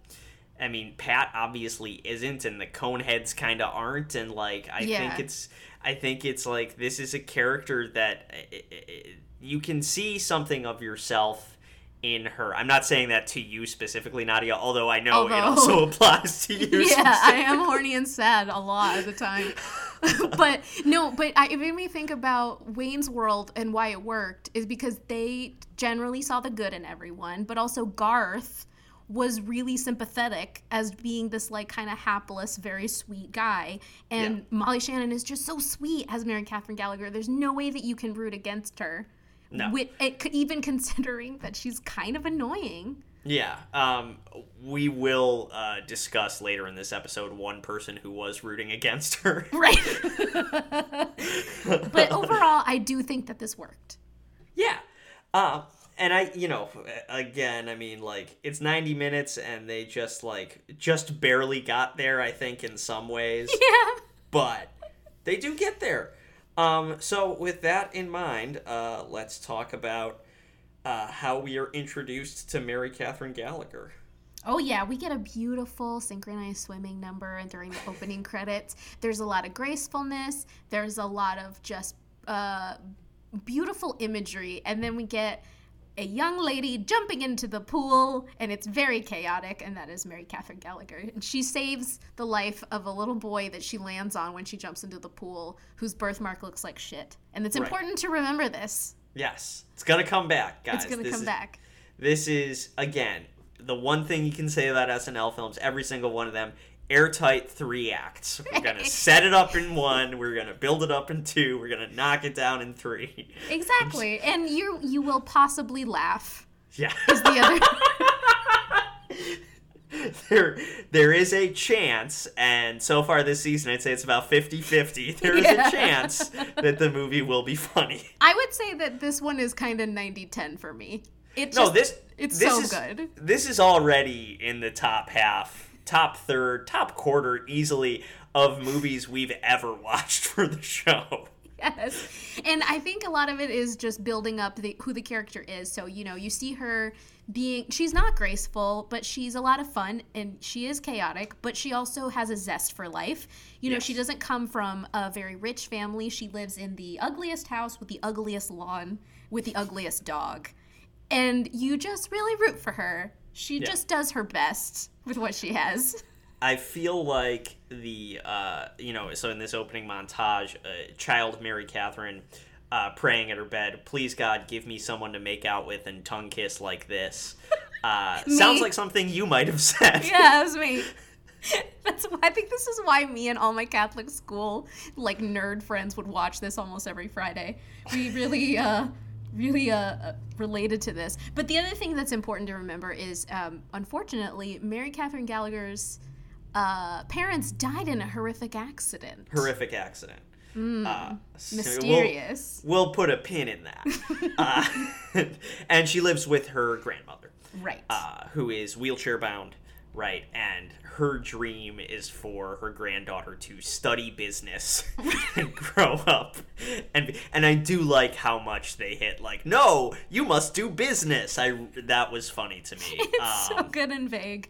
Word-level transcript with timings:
I 0.58 0.70
mean 0.70 0.94
Pat 0.98 1.32
obviously 1.34 1.96
isn't 2.06 2.46
and 2.46 2.62
the 2.62 2.66
Coneheads 2.68 3.36
kind 3.36 3.62
of 3.62 3.74
aren't 3.76 4.16
and 4.16 4.32
like 4.32 4.70
I 4.72 4.82
Yeah. 4.82 5.00
think 5.00 5.20
it's 5.20 5.50
I 5.84 5.96
think 5.96 6.26
it's 6.26 6.46
like 6.46 6.78
this 6.78 7.00
is 7.00 7.14
a 7.14 7.20
character 7.20 7.88
that 7.90 8.32
uh, 8.32 8.56
uh, 8.56 8.94
you 9.42 9.60
can 9.60 9.82
see 9.82 10.18
something 10.20 10.66
of 10.66 10.82
yourself 10.82 11.58
in 12.02 12.26
her. 12.26 12.54
I'm 12.56 12.68
not 12.68 12.86
saying 12.86 13.10
that 13.10 13.28
to 13.28 13.42
you 13.42 13.66
specifically, 13.66 14.26
Nadia, 14.26 14.56
although 14.56 14.90
I 14.90 15.00
know 15.00 15.28
it 15.28 15.32
also 15.32 15.84
applies 15.88 16.46
to 16.48 16.54
you. 16.54 16.80
yeah 16.82 17.18
i 17.24 17.34
am 17.34 17.60
horny 17.60 17.96
and 17.96 18.08
sad 18.08 18.50
a 18.50 18.60
lot 18.60 19.00
of 19.00 19.06
the 19.06 19.14
time 19.14 19.54
but 20.38 20.60
no 20.84 21.12
but 21.12 21.32
I, 21.38 21.48
it 21.48 21.58
made 21.58 21.74
me 21.74 21.88
think 21.88 22.12
about 22.12 22.76
wayne's 22.76 23.10
world 23.10 23.54
and 23.56 23.74
why 23.74 23.88
it 23.88 24.04
worked 24.04 24.50
is 24.54 24.66
because 24.66 25.00
they 25.08 25.56
generally 25.78 26.22
saw 26.22 26.42
the 26.42 26.50
good 26.50 26.74
in 26.74 26.84
everyone 26.86 27.46
but 27.46 27.58
also 27.58 27.86
garth 27.86 28.66
was 29.10 29.42
really 29.42 29.76
sympathetic 29.78 30.64
as 30.72 30.92
being 30.92 31.30
this 31.30 31.52
like 31.52 31.68
kind 31.68 31.90
of 31.90 31.98
hapless 31.98 32.58
very 32.58 32.88
sweet 32.88 33.32
guy 33.32 33.80
and 34.10 34.38
Yeah. 34.38 34.44
molly 34.50 34.80
shannon 34.80 35.12
is 35.12 35.24
just 35.24 35.46
so 35.46 35.60
sweet 35.60 36.06
as 36.10 36.26
mary 36.26 36.44
catherine 36.44 36.76
gallagher 36.78 37.10
there's 37.10 37.30
no 37.30 37.54
way 37.54 37.70
that 37.70 37.84
you 37.84 37.96
can 37.96 38.14
root 38.14 38.34
against 38.34 38.80
her 38.80 39.08
No. 39.52 39.70
With, 39.72 39.90
it, 40.00 40.26
even 40.32 40.62
considering 40.62 41.38
that 41.40 41.56
she's 41.56 41.80
kind 41.80 42.16
of 42.16 42.26
annoying 42.26 43.04
Yeah, 43.26 43.56
um, 43.74 44.18
we 44.62 44.90
will 44.90 45.50
uh, 45.54 45.78
discuss 45.88 46.42
later 46.42 46.68
in 46.68 46.76
this 46.76 46.92
episode 46.92 47.32
one 47.34 47.62
person 47.62 47.96
who 47.98 48.12
was 48.12 48.44
rooting 48.44 48.72
against 48.72 49.16
her. 49.24 49.48
Right. 49.54 49.78
but 51.92 52.12
overall, 52.12 52.64
I 52.66 52.80
do 52.84 53.02
think 53.02 53.28
that 53.28 53.40
this 53.40 53.58
worked. 53.58 53.98
yeah, 54.56 54.78
um, 55.34 55.64
and 55.98 56.14
I, 56.14 56.32
you 56.36 56.48
know, 56.48 56.70
again, 57.10 57.70
I 57.70 57.76
mean, 57.76 58.02
like 58.02 58.38
it's 58.44 58.62
ninety 58.62 58.94
minutes, 58.94 59.38
and 59.38 59.70
they 59.70 59.86
just 59.86 60.24
like 60.24 60.64
just 60.78 61.20
barely 61.22 61.62
got 61.62 61.98
there. 61.98 62.22
I 62.22 62.32
think 62.32 62.64
in 62.64 62.78
some 62.78 63.08
ways, 63.10 63.50
Yeah. 63.62 64.02
but 64.32 64.72
they 65.24 65.38
do 65.38 65.56
get 65.56 65.80
there. 65.80 66.14
Um, 66.58 66.98
so 67.00 67.34
with 67.34 67.62
that 67.62 67.96
in 67.96 68.10
mind, 68.10 68.62
uh, 68.66 69.06
let's 69.10 69.40
talk 69.40 69.74
about 69.74 70.24
uh, 70.86 71.08
how 71.08 71.40
we 71.40 71.58
are 71.58 71.72
introduced 71.72 72.50
to 72.52 72.60
Mary 72.60 72.90
Catherine 72.92 73.34
Gallagher. 73.34 73.94
Oh 74.46 74.60
yeah, 74.60 74.84
we 74.84 74.98
get 74.98 75.12
a 75.12 75.18
beautiful 75.18 76.02
synchronized 76.02 76.58
swimming 76.58 77.00
number 77.00 77.38
and 77.38 77.50
during 77.50 77.72
the 77.72 77.78
opening 77.88 78.22
credits. 78.32 78.76
There's 79.00 79.20
a 79.22 79.26
lot 79.26 79.46
of 79.48 79.54
gracefulness. 79.54 80.46
There's 80.70 80.98
a 80.98 81.06
lot 81.06 81.38
of 81.40 81.62
just 81.64 81.96
uh, 82.28 82.76
beautiful 83.46 83.96
imagery, 84.00 84.62
and 84.66 84.84
then 84.84 84.96
we 84.96 85.04
get 85.06 85.46
a 85.98 86.04
young 86.06 86.40
lady 86.40 86.78
jumping 86.78 87.22
into 87.22 87.48
the 87.48 87.60
pool, 87.60 88.28
and 88.40 88.52
it's 88.52 88.66
very 88.66 89.00
chaotic, 89.02 89.62
and 89.64 89.78
that 89.78 89.90
is 89.90 90.06
Mary 90.06 90.24
Catherine 90.24 90.60
Gallagher. 90.60 90.98
And 91.14 91.24
she 91.24 91.44
saves 91.44 92.00
the 92.16 92.26
life 92.26 92.64
of 92.72 92.86
a 92.86 92.92
little 92.92 93.16
boy 93.16 93.50
that 93.50 93.62
she 93.64 93.78
lands 93.78 94.16
on 94.16 94.34
when 94.34 94.46
she 94.46 94.58
jumps 94.58 94.84
into 94.84 95.00
the 95.00 95.10
pool, 95.10 95.60
whose 95.76 95.94
birthmark 95.94 96.42
looks 96.42 96.64
like 96.64 96.80
shit. 96.80 97.18
And 97.34 97.46
it's 97.46 97.58
Right. 97.58 97.66
important 97.68 97.98
to 98.00 98.10
remember 98.10 98.50
this. 98.50 98.96
Yes, 99.14 99.66
it's 99.74 99.84
gonna 99.84 100.04
come 100.04 100.28
back, 100.28 100.64
guys. 100.64 100.84
It's 100.84 100.86
gonna 100.86 101.04
come 101.10 101.22
is- 101.22 101.26
back. 101.26 101.60
This 102.00 102.28
is 102.28 102.70
again 102.78 103.26
the 103.60 103.76
one 103.76 104.04
thing 104.06 104.26
you 104.26 104.32
can 104.32 104.50
say 104.50 104.68
about 104.68 104.90
SNL 104.90 105.32
films. 105.32 105.58
Every 105.60 105.84
single 105.84 106.12
one 106.12 106.28
of 106.28 106.34
them, 106.34 106.52
airtight 106.90 107.50
three 107.50 107.92
acts. 107.92 108.42
We're 108.54 108.62
gonna 108.62 108.86
set 108.86 109.24
it 109.26 109.34
up 109.34 109.56
in 109.56 109.76
one. 109.76 110.18
We're 110.18 110.36
gonna 110.36 110.54
build 110.54 110.84
it 110.84 110.92
up 110.92 111.10
in 111.12 111.24
two. 111.24 111.60
We're 111.60 111.70
gonna 111.70 111.92
knock 111.92 112.24
it 112.24 112.36
down 112.36 112.62
in 112.62 112.74
three. 112.74 113.30
Exactly. 113.50 114.20
and 114.24 114.50
you 114.50 114.80
you 114.82 115.02
will 115.02 115.22
possibly 115.22 115.86
laugh. 115.86 116.48
Yeah. 116.76 116.92
Is 117.10 117.22
the 117.22 117.40
other 117.40 117.60
there 120.30 120.58
there 120.92 121.14
is 121.14 121.34
a 121.34 121.52
chance 121.52 122.28
and 122.36 122.82
so 122.82 123.04
far 123.04 123.22
this 123.22 123.42
season 123.42 123.72
i'd 123.72 123.82
say 123.82 123.92
it's 123.92 124.04
about 124.04 124.30
50-50 124.30 125.18
there 125.20 125.38
is 125.38 125.44
Yeah. 125.44 125.68
a 125.68 125.72
chance 125.72 126.30
that 126.30 126.80
the 126.80 126.90
movie 126.90 127.22
will 127.22 127.44
be 127.44 127.54
funny 127.56 128.02
I 128.20 128.34
would 128.34 128.52
say 128.54 128.74
that 128.74 129.00
this 129.00 129.22
one 129.22 129.40
is 129.40 129.54
kind 129.54 129.80
of 129.80 129.90
90-10 129.90 130.58
for 130.60 130.74
me. 130.74 131.04
It 131.36 131.54
no 131.56 131.66
just, 131.66 131.74
this 131.76 132.00
it's 132.18 132.40
this 132.40 132.52
so 132.52 132.60
is, 132.62 132.72
good. 132.72 133.10
this 133.18 133.48
is 133.48 133.60
already 133.60 134.38
in 134.42 134.60
the 134.62 134.72
top 134.72 135.10
half 135.10 135.70
top 135.86 136.18
third 136.18 136.68
top 136.68 136.96
quarter 136.96 137.46
easily 137.48 138.04
of 138.36 138.62
movies 138.64 139.08
we've 139.10 139.34
ever 139.44 139.74
watched 139.90 140.26
for 140.26 140.48
the 140.48 140.62
show 140.62 141.28
Yes. 141.60 142.08
And 142.44 142.62
I 142.64 142.80
think 142.80 143.08
a 143.08 143.10
lot 143.10 143.30
of 143.30 143.40
it 143.40 143.50
is 143.50 143.78
just 143.78 144.04
building 144.04 144.38
up 144.42 144.58
the, 144.58 144.76
who 144.82 144.92
the 144.92 145.02
character 145.02 145.46
is. 145.48 145.72
So, 145.72 145.86
you 145.86 146.04
know, 146.04 146.16
you 146.16 146.30
see 146.30 146.52
her 146.54 146.92
being, 147.32 147.70
she's 147.70 147.94
not 147.94 148.18
graceful, 148.18 148.88
but 148.90 149.06
she's 149.06 149.36
a 149.36 149.40
lot 149.40 149.62
of 149.62 149.72
fun 149.72 150.02
and 150.14 150.36
she 150.42 150.66
is 150.66 150.82
chaotic, 150.82 151.34
but 151.42 151.56
she 151.56 151.72
also 151.72 152.10
has 152.10 152.30
a 152.30 152.36
zest 152.36 152.74
for 152.74 152.90
life. 152.90 153.30
You 153.62 153.70
know, 153.70 153.76
Yes. 153.76 153.84
she 153.84 153.94
doesn't 153.94 154.20
come 154.20 154.46
from 154.46 154.86
a 154.94 155.10
very 155.10 155.38
rich 155.38 155.68
family. 155.68 156.10
She 156.10 156.28
lives 156.28 156.58
in 156.58 156.76
the 156.76 157.00
ugliest 157.00 157.48
house 157.48 157.80
with 157.80 157.88
the 157.88 158.00
ugliest 158.04 158.52
lawn 158.52 159.00
with 159.30 159.46
the 159.46 159.56
ugliest 159.56 160.04
dog. 160.04 160.50
And 161.10 161.50
you 161.54 161.78
just 161.78 162.12
really 162.12 162.36
root 162.46 162.60
for 162.60 162.74
her. 162.74 163.14
She 163.32 163.60
Yeah. 163.60 163.68
just 163.68 163.88
does 163.88 164.12
her 164.12 164.24
best 164.24 164.90
with 165.06 165.18
what 165.18 165.36
she 165.36 165.54
has. 165.54 166.04
I 166.42 166.58
feel 166.58 167.06
like 167.06 167.56
the 167.70 168.20
uh, 168.24 168.68
you 168.78 168.94
know 168.94 169.14
so 169.14 169.30
in 169.30 169.40
this 169.40 169.54
opening 169.54 169.88
montage, 169.88 170.56
uh, 170.58 170.94
child 170.98 171.42
Mary 171.42 171.66
Catherine 171.66 172.22
uh, 172.74 172.90
praying 172.96 173.30
at 173.30 173.38
her 173.38 173.46
bed, 173.46 173.86
please 173.86 174.16
God, 174.16 174.48
give 174.48 174.66
me 174.66 174.80
someone 174.80 175.14
to 175.14 175.20
make 175.20 175.46
out 175.46 175.68
with 175.68 175.86
and 175.86 176.04
tongue 176.04 176.30
kiss 176.30 176.60
like 176.60 176.88
this. 176.88 177.36
Uh, 177.84 178.24
sounds 178.28 178.62
like 178.62 178.74
something 178.74 179.08
you 179.08 179.28
might 179.28 179.48
have 179.48 179.62
said. 179.62 180.04
Yeah, 180.06 180.20
that 180.20 180.44
was 180.44 180.58
me. 180.58 180.84
That's 181.84 182.06
why 182.06 182.18
I 182.24 182.30
think 182.32 182.50
this 182.50 182.66
is 182.68 182.82
why 182.84 183.06
me 183.06 183.30
and 183.30 183.38
all 183.38 183.54
my 183.54 183.66
Catholic 183.66 184.10
school 184.10 184.68
like 184.96 185.20
nerd 185.20 185.62
friends 185.62 185.96
would 185.98 186.08
watch 186.08 186.40
this 186.40 186.58
almost 186.58 186.88
every 186.88 187.08
Friday. 187.08 187.60
We 187.94 188.10
really 188.10 188.58
uh 188.58 188.88
really 189.36 189.72
uh 189.72 189.78
uh, 189.78 190.14
related 190.38 190.82
to 190.84 190.92
this. 190.94 191.18
But 191.36 191.48
the 191.48 191.58
other 191.58 191.76
thing 191.76 191.96
that's 191.96 192.12
important 192.12 192.48
to 192.50 192.56
remember 192.56 192.92
is 192.92 193.26
um 193.32 193.62
unfortunately 193.74 194.60
Mary 194.62 194.90
Catherine 194.90 195.26
Gallagher's 195.26 196.00
uh 196.56 197.04
parents 197.06 197.52
died 197.52 197.88
in 197.88 198.02
a 198.02 198.08
horrific 198.08 198.56
accident. 198.56 199.28
Horrific 199.34 199.74
accident. 199.74 200.20
Uh, 200.56 201.16
so 201.38 201.56
we'll- 201.56 201.64
Mysterious. 201.66 202.62
We'll, 202.64 202.92
put 202.92 203.10
a 203.10 203.18
pin 203.18 203.48
in 203.48 203.64
that. 203.64 203.88
uh, 204.38 205.26
and 205.70 205.90
she 205.90 206.00
lives 206.00 206.28
with 206.28 206.50
her 206.50 206.78
grandmother. 206.78 207.32
right. 207.60 207.82
uh, 207.90 208.28
who 208.34 208.52
is 208.52 208.78
wheelchair 208.78 209.18
bound, 209.18 209.56
right? 209.94 210.24
And 210.34 210.70
her 210.84 211.18
dream 211.20 211.80
is 211.80 212.10
for 212.10 212.58
her 212.62 212.72
granddaughter 212.72 213.36
to 213.36 213.62
study 213.62 214.10
business 214.12 214.84
and 215.36 215.54
grow 215.56 215.94
up. 216.08 216.38
And 216.94 217.16
and 217.32 217.46
I 217.46 217.56
do 217.56 217.82
like 217.82 218.16
how 218.16 218.40
much 218.40 218.78
they 218.78 218.96
hit 218.96 219.22
like, 219.22 219.46
no, 219.46 219.94
you 220.10 220.24
must 220.24 220.54
do 220.54 220.70
business. 220.70 221.38
I 221.38 221.68
that 221.86 222.12
was 222.12 222.30
funny 222.30 222.62
to 222.62 222.76
me. 222.76 222.82
it's 222.92 223.48
so 223.48 223.58
Um, 223.58 223.68
good 223.72 223.90
and 223.92 224.10
vague. 224.10 224.50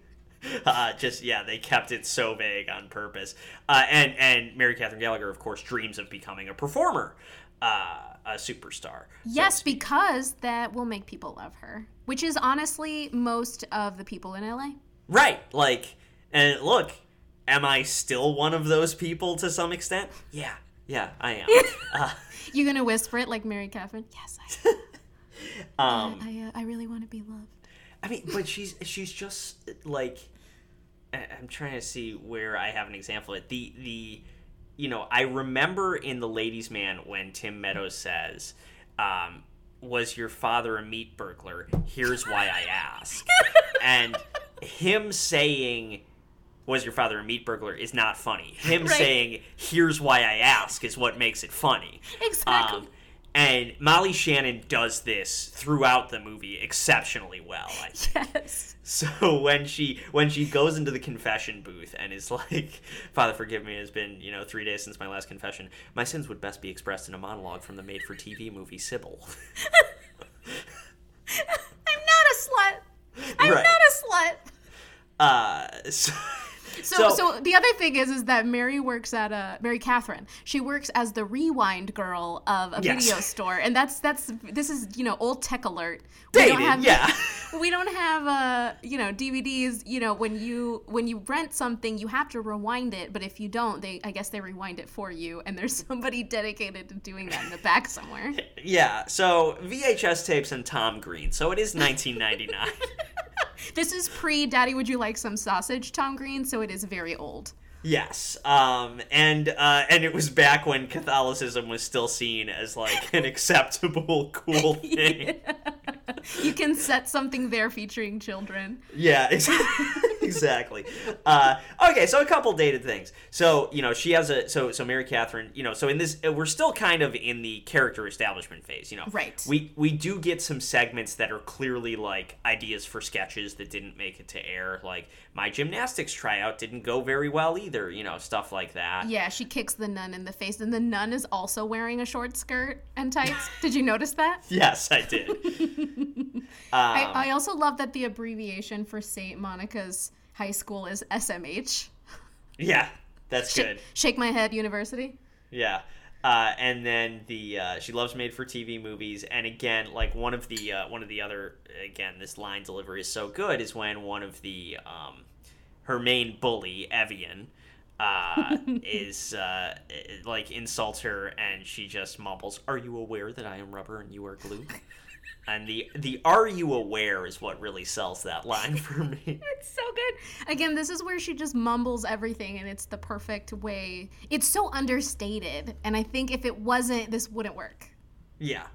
uh, 0.65 0.91
just 0.93 1.23
yeah, 1.23 1.43
they 1.43 1.57
kept 1.57 1.91
it 1.93 2.05
so 2.05 2.35
vague 2.35 2.69
on 2.69 2.89
purpose. 2.89 3.35
Uh, 3.69 3.83
and 3.89 4.13
and 4.17 4.57
Mary 4.57 4.75
Catherine 4.75 4.99
Gallagher, 4.99 5.29
of 5.29 5.39
course, 5.39 5.61
dreams 5.61 5.97
of 5.97 6.09
becoming 6.09 6.49
a 6.49 6.53
performer, 6.53 7.15
uh, 7.61 7.99
a 8.25 8.33
superstar. 8.35 9.03
Yes, 9.25 9.59
speak. 9.59 9.79
because 9.79 10.33
that 10.41 10.73
will 10.73 10.83
make 10.85 11.05
people 11.05 11.33
love 11.37 11.55
her, 11.61 11.87
which 12.05 12.23
is 12.23 12.35
honestly 12.37 13.09
most 13.13 13.63
of 13.71 13.97
the 13.97 14.03
people 14.03 14.33
in 14.35 14.45
LA. 14.49 14.71
Right. 15.07 15.39
Like, 15.53 15.95
and 16.31 16.61
look, 16.61 16.91
am 17.47 17.65
I 17.65 17.83
still 17.83 18.33
one 18.35 18.53
of 18.53 18.65
those 18.65 18.93
people 18.95 19.35
to 19.37 19.49
some 19.49 19.71
extent? 19.71 20.09
Yeah. 20.31 20.53
Yeah, 20.87 21.09
I 21.21 21.33
am. 21.35 21.47
uh, 21.93 22.11
You 22.51 22.65
gonna 22.65 22.83
whisper 22.83 23.17
it 23.17 23.29
like 23.29 23.45
Mary 23.45 23.67
Catherine? 23.69 24.05
Yes, 24.13 24.37
I. 24.41 24.69
um, 25.79 26.19
I, 26.21 26.47
uh, 26.47 26.59
I 26.59 26.63
really 26.63 26.87
want 26.87 27.01
to 27.03 27.07
be 27.07 27.19
loved. 27.27 27.47
I 28.03 28.09
mean, 28.09 28.23
but 28.33 28.47
she's 28.47 28.75
she's 28.81 29.11
just 29.11 29.55
like 29.85 30.17
I- 31.13 31.27
I'm 31.39 31.47
trying 31.47 31.73
to 31.73 31.81
see 31.81 32.11
where 32.11 32.57
I 32.57 32.71
have 32.71 32.87
an 32.87 32.95
example 32.95 33.33
of 33.33 33.39
it. 33.43 33.49
The 33.49 33.73
the 33.77 34.21
you 34.75 34.89
know, 34.89 35.07
I 35.09 35.21
remember 35.21 35.95
in 35.95 36.19
The 36.19 36.27
Ladies 36.27 36.69
Man 36.69 36.97
when 37.05 37.31
Tim 37.31 37.61
Meadows 37.61 37.95
says, 37.95 38.55
um, 38.99 39.43
was 39.81 40.17
your 40.17 40.29
father 40.29 40.77
a 40.77 40.83
meat 40.83 41.15
burglar? 41.15 41.67
Here's 41.85 42.27
why 42.27 42.47
I 42.47 42.63
ask. 42.69 43.25
and 43.81 44.17
him 44.61 45.11
saying 45.11 46.01
was 46.65 46.85
your 46.85 46.93
father 46.93 47.19
a 47.19 47.23
meat 47.23 47.45
burglar 47.45 47.73
is 47.73 47.93
not 47.93 48.17
funny. 48.17 48.53
Him 48.59 48.83
Right. 48.83 48.91
saying 48.91 49.41
here's 49.57 49.99
why 49.99 50.19
I 50.19 50.37
ask 50.37 50.83
is 50.85 50.97
what 50.97 51.17
makes 51.17 51.43
it 51.43 51.51
funny. 51.51 51.99
Exactly. 52.21 52.79
Um, 52.79 52.87
and 53.35 53.73
Molly 53.79 54.13
Shannon 54.13 54.61
does 54.69 55.01
this 55.01 55.47
throughout 55.49 56.09
the 56.09 56.19
movie 56.21 56.59
exceptionally 56.61 57.41
well. 57.41 57.67
I 57.83 57.89
think. 57.89 58.29
yes. 58.35 58.75
So 58.83 59.39
when 59.41 59.65
she 59.65 59.99
when 60.11 60.29
she 60.29 60.45
goes 60.45 60.77
into 60.77 60.91
the 60.91 60.99
confession 60.99 61.61
booth 61.63 61.95
and 61.97 62.13
is 62.13 62.29
like, 62.29 62.81
"Father, 63.11 63.33
forgive 63.33 63.65
me. 63.65 63.75
It 63.75 63.79
has 63.79 63.91
been 63.91 64.21
you 64.21 64.31
know 64.31 64.43
three 64.43 64.63
days 64.63 64.83
since 64.83 64.99
my 64.99 65.07
last 65.07 65.27
confession. 65.27 65.69
My 65.95 66.03
sins 66.03 66.29
would 66.29 66.39
best 66.39 66.61
be 66.61 66.69
expressed 66.69 67.07
in 67.09 67.13
a 67.15 67.17
monologue 67.17 67.63
from 67.63 67.75
the 67.75 67.83
made-for-TV 67.83 68.53
movie 68.53 68.77
Sybil." 68.77 69.19
I'm 71.27 72.01
not 72.05 72.25
a 72.31 72.35
slut. 72.35 72.75
I'm 73.39 73.51
Right. 73.51 73.63
not 73.63 73.81
a 73.89 73.91
slut. 73.99 74.35
uh, 75.19 75.67
so, 75.91 76.11
So, 76.81 77.09
so, 77.09 77.39
the 77.41 77.55
other 77.55 77.71
thing 77.77 77.95
is, 77.95 78.09
is 78.09 78.25
that 78.25 78.45
Mary 78.45 78.79
works 78.79 79.13
at 79.13 79.31
a 79.31 79.57
Mary 79.61 79.79
Catherine. 79.79 80.27
She 80.43 80.59
works 80.61 80.89
as 80.95 81.11
the 81.13 81.23
rewind 81.25 81.93
girl 81.93 82.43
of 82.47 82.73
a 82.73 82.81
Yes. 82.81 83.03
video 83.03 83.21
store, 83.21 83.55
and 83.57 83.75
that's 83.75 83.99
that's 83.99 84.31
this 84.51 84.69
is 84.69 84.87
you 84.97 85.03
know 85.03 85.15
old 85.19 85.41
tech 85.41 85.65
alert. 85.65 86.01
We 86.33 86.41
Dated, 86.41 86.57
don't 86.57 86.61
have, 86.63 86.83
yeah. 86.83 87.11
we 87.59 87.69
don't 87.69 87.93
have 87.93 88.27
uh 88.27 88.73
you 88.81 88.97
know 88.97 89.11
DVDs. 89.13 89.83
You 89.85 89.99
know 89.99 90.13
when 90.13 90.39
you 90.39 90.83
when 90.87 91.07
you 91.07 91.21
rent 91.27 91.53
something, 91.53 91.97
you 91.97 92.07
have 92.07 92.29
to 92.29 92.41
rewind 92.41 92.93
it, 92.93 93.13
but 93.13 93.21
if 93.23 93.39
you 93.39 93.47
don't, 93.49 93.81
they 93.81 94.01
I 94.03 94.11
guess 94.11 94.29
they 94.29 94.41
rewind 94.41 94.79
it 94.79 94.89
for 94.89 95.11
you, 95.11 95.41
and 95.45 95.57
there's 95.57 95.75
somebody 95.87 96.23
dedicated 96.23 96.89
to 96.89 96.95
doing 96.95 97.29
that 97.29 97.43
in 97.43 97.49
the 97.51 97.57
back 97.59 97.87
somewhere. 97.87 98.33
yeah, 98.63 99.05
so 99.07 99.57
VHS 99.63 100.25
tapes 100.25 100.51
and 100.51 100.65
Tom 100.65 100.99
Green. 100.99 101.31
So 101.31 101.51
it 101.51 101.59
is 101.59 101.75
1999. 101.75 102.69
This 103.73 103.91
is 103.91 104.09
pre 104.09 104.45
Daddy 104.45 104.73
Would 104.73 104.89
You 104.89 104.97
Like 104.97 105.17
Some 105.17 105.37
Sausage, 105.37 105.91
Tom 105.91 106.15
Green, 106.15 106.45
so 106.45 106.61
it 106.61 106.71
is 106.71 106.83
very 106.83 107.15
old. 107.15 107.53
Yes, 107.85 108.37
um, 108.45 109.01
and 109.11 109.49
uh, 109.49 109.83
and 109.89 110.05
it 110.05 110.13
was 110.13 110.29
back 110.29 110.65
when 110.65 110.87
Catholicism 110.87 111.67
was 111.67 111.83
still 111.83 112.07
seen 112.07 112.47
as 112.47 112.77
like 112.77 113.13
an 113.13 113.25
acceptable, 113.25 114.29
cool 114.31 114.73
thing. 114.95 115.35
You 116.43 116.53
can 116.53 116.75
set 116.75 117.07
something 117.07 117.49
there 117.49 117.69
featuring 117.69 118.19
children. 118.19 118.79
Yeah, 118.95 119.29
exactly. 120.21 120.85
Uh, 121.25 121.55
okay, 121.89 122.05
so 122.05 122.21
a 122.21 122.25
couple 122.25 122.53
dated 122.53 122.83
things. 122.83 123.13
So 123.31 123.69
you 123.71 123.81
know, 123.81 123.93
she 123.93 124.11
has 124.11 124.29
a 124.29 124.49
so 124.49 124.71
so 124.71 124.83
Mary 124.85 125.03
Catherine. 125.05 125.51
You 125.53 125.63
know, 125.63 125.73
so 125.73 125.87
in 125.87 125.97
this, 125.97 126.17
we're 126.23 126.45
still 126.45 126.73
kind 126.73 127.01
of 127.01 127.15
in 127.15 127.41
the 127.41 127.61
character 127.61 128.07
establishment 128.07 128.65
phase. 128.65 128.91
You 128.91 128.97
know, 128.97 129.05
Right. 129.11 129.43
We 129.47 129.71
we 129.75 129.91
do 129.91 130.19
get 130.19 130.41
some 130.41 130.59
segments 130.59 131.15
that 131.15 131.31
are 131.31 131.39
clearly 131.39 131.95
like 131.95 132.37
ideas 132.45 132.85
for 132.85 133.01
sketches 133.01 133.55
that 133.55 133.69
didn't 133.69 133.97
make 133.97 134.19
it 134.19 134.27
to 134.29 134.45
air. 134.45 134.81
Like 134.83 135.07
my 135.33 135.49
gymnastics 135.49 136.13
tryout 136.13 136.57
didn't 136.57 136.83
go 136.83 137.01
very 137.01 137.29
well 137.29 137.57
either. 137.57 137.89
You 137.91 138.03
know, 138.03 138.17
stuff 138.17 138.51
like 138.51 138.73
that. 138.73 139.07
Yeah, 139.09 139.29
she 139.29 139.45
kicks 139.45 139.73
the 139.73 139.87
nun 139.87 140.13
in 140.13 140.25
the 140.25 140.33
face, 140.33 140.59
and 140.61 140.73
the 140.73 140.79
nun 140.79 141.13
is 141.13 141.25
also 141.31 141.65
wearing 141.65 142.01
a 142.01 142.05
short 142.05 142.35
skirt 142.37 142.83
and 142.95 143.11
tights. 143.11 143.49
Did 143.61 143.73
you 143.75 143.83
notice 143.83 144.11
that? 144.11 144.41
Yes, 144.53 144.91
I 144.91 145.01
did. 145.01 145.27
I, 146.93 147.05
Um, 147.05 147.11
I 147.13 147.29
also 147.31 147.55
love 147.55 147.77
that 147.77 147.93
the 147.93 148.05
abbreviation 148.05 148.85
for 148.85 149.01
St. 149.01 149.39
Monica's 149.39 150.11
high 150.33 150.51
school 150.51 150.85
is 150.85 151.03
SMH. 151.11 151.89
yeah, 152.57 152.89
that's 153.29 153.51
Sh- 153.51 153.55
good. 153.55 153.81
Shake 153.93 154.17
My 154.17 154.27
Head 154.31 154.53
University. 154.53 155.17
Yeah. 155.51 155.81
Uh, 156.23 156.53
and 156.57 156.85
then 156.85 157.21
the 157.27 157.59
uh, 157.59 157.79
she 157.79 157.91
loves 157.91 158.15
made 158.15 158.33
for 158.33 158.45
TV 158.45 158.81
movies, 158.81 159.25
and 159.25 159.45
again, 159.45 159.91
like 159.91 160.15
one 160.15 160.33
of 160.33 160.47
the 160.47 160.71
uh, 160.71 160.87
one 160.87 161.03
of 161.03 161.09
the 161.09 161.21
other 161.21 161.55
again, 161.83 162.15
this 162.17 162.37
line 162.37 162.63
delivery 162.63 163.01
is 163.01 163.11
so 163.11 163.27
good 163.27 163.59
is 163.59 163.75
when 163.75 164.03
one 164.03 164.23
of 164.23 164.41
the 164.41 164.77
um, 164.85 165.25
her 165.83 165.99
main 165.99 166.37
bully 166.39 166.89
Evian 166.91 167.47
uh, 167.99 168.57
is 168.83 169.33
uh, 169.33 169.77
like 170.25 170.49
insults 170.51 171.01
her, 171.01 171.27
and 171.37 171.65
she 171.67 171.87
just 171.87 172.19
mumbles, 172.19 172.61
"Are 172.69 172.77
you 172.77 172.97
aware 172.97 173.33
that 173.33 173.45
I 173.45 173.57
am 173.57 173.75
rubber 173.75 173.99
and 173.99 174.13
you 174.13 174.25
are 174.25 174.37
glue?" 174.37 174.65
And 175.47 175.67
the 175.67 175.89
the 175.95 176.21
"Are 176.25 176.47
you 176.47 176.73
aware?" 176.73 177.25
is 177.25 177.41
what 177.41 177.59
really 177.59 177.83
sells 177.83 178.23
that 178.23 178.45
line 178.45 178.77
for 178.77 179.03
me. 179.03 179.39
It's 179.57 179.73
so 179.73 179.81
good. 179.95 180.51
Again, 180.51 180.75
this 180.75 180.89
is 180.89 181.03
where 181.03 181.19
she 181.19 181.33
just 181.33 181.55
mumbles 181.55 182.03
everything, 182.05 182.59
and 182.59 182.67
it's 182.67 182.85
the 182.85 182.97
perfect 182.97 183.53
way. 183.53 184.09
It's 184.29 184.47
so 184.47 184.71
understated, 184.73 185.75
and 185.83 185.95
I 185.95 186.03
think 186.03 186.31
if 186.31 186.43
it 186.43 186.57
wasn't, 186.57 187.11
this 187.11 187.29
wouldn't 187.29 187.55
work. 187.55 187.87
Yeah. 188.39 188.67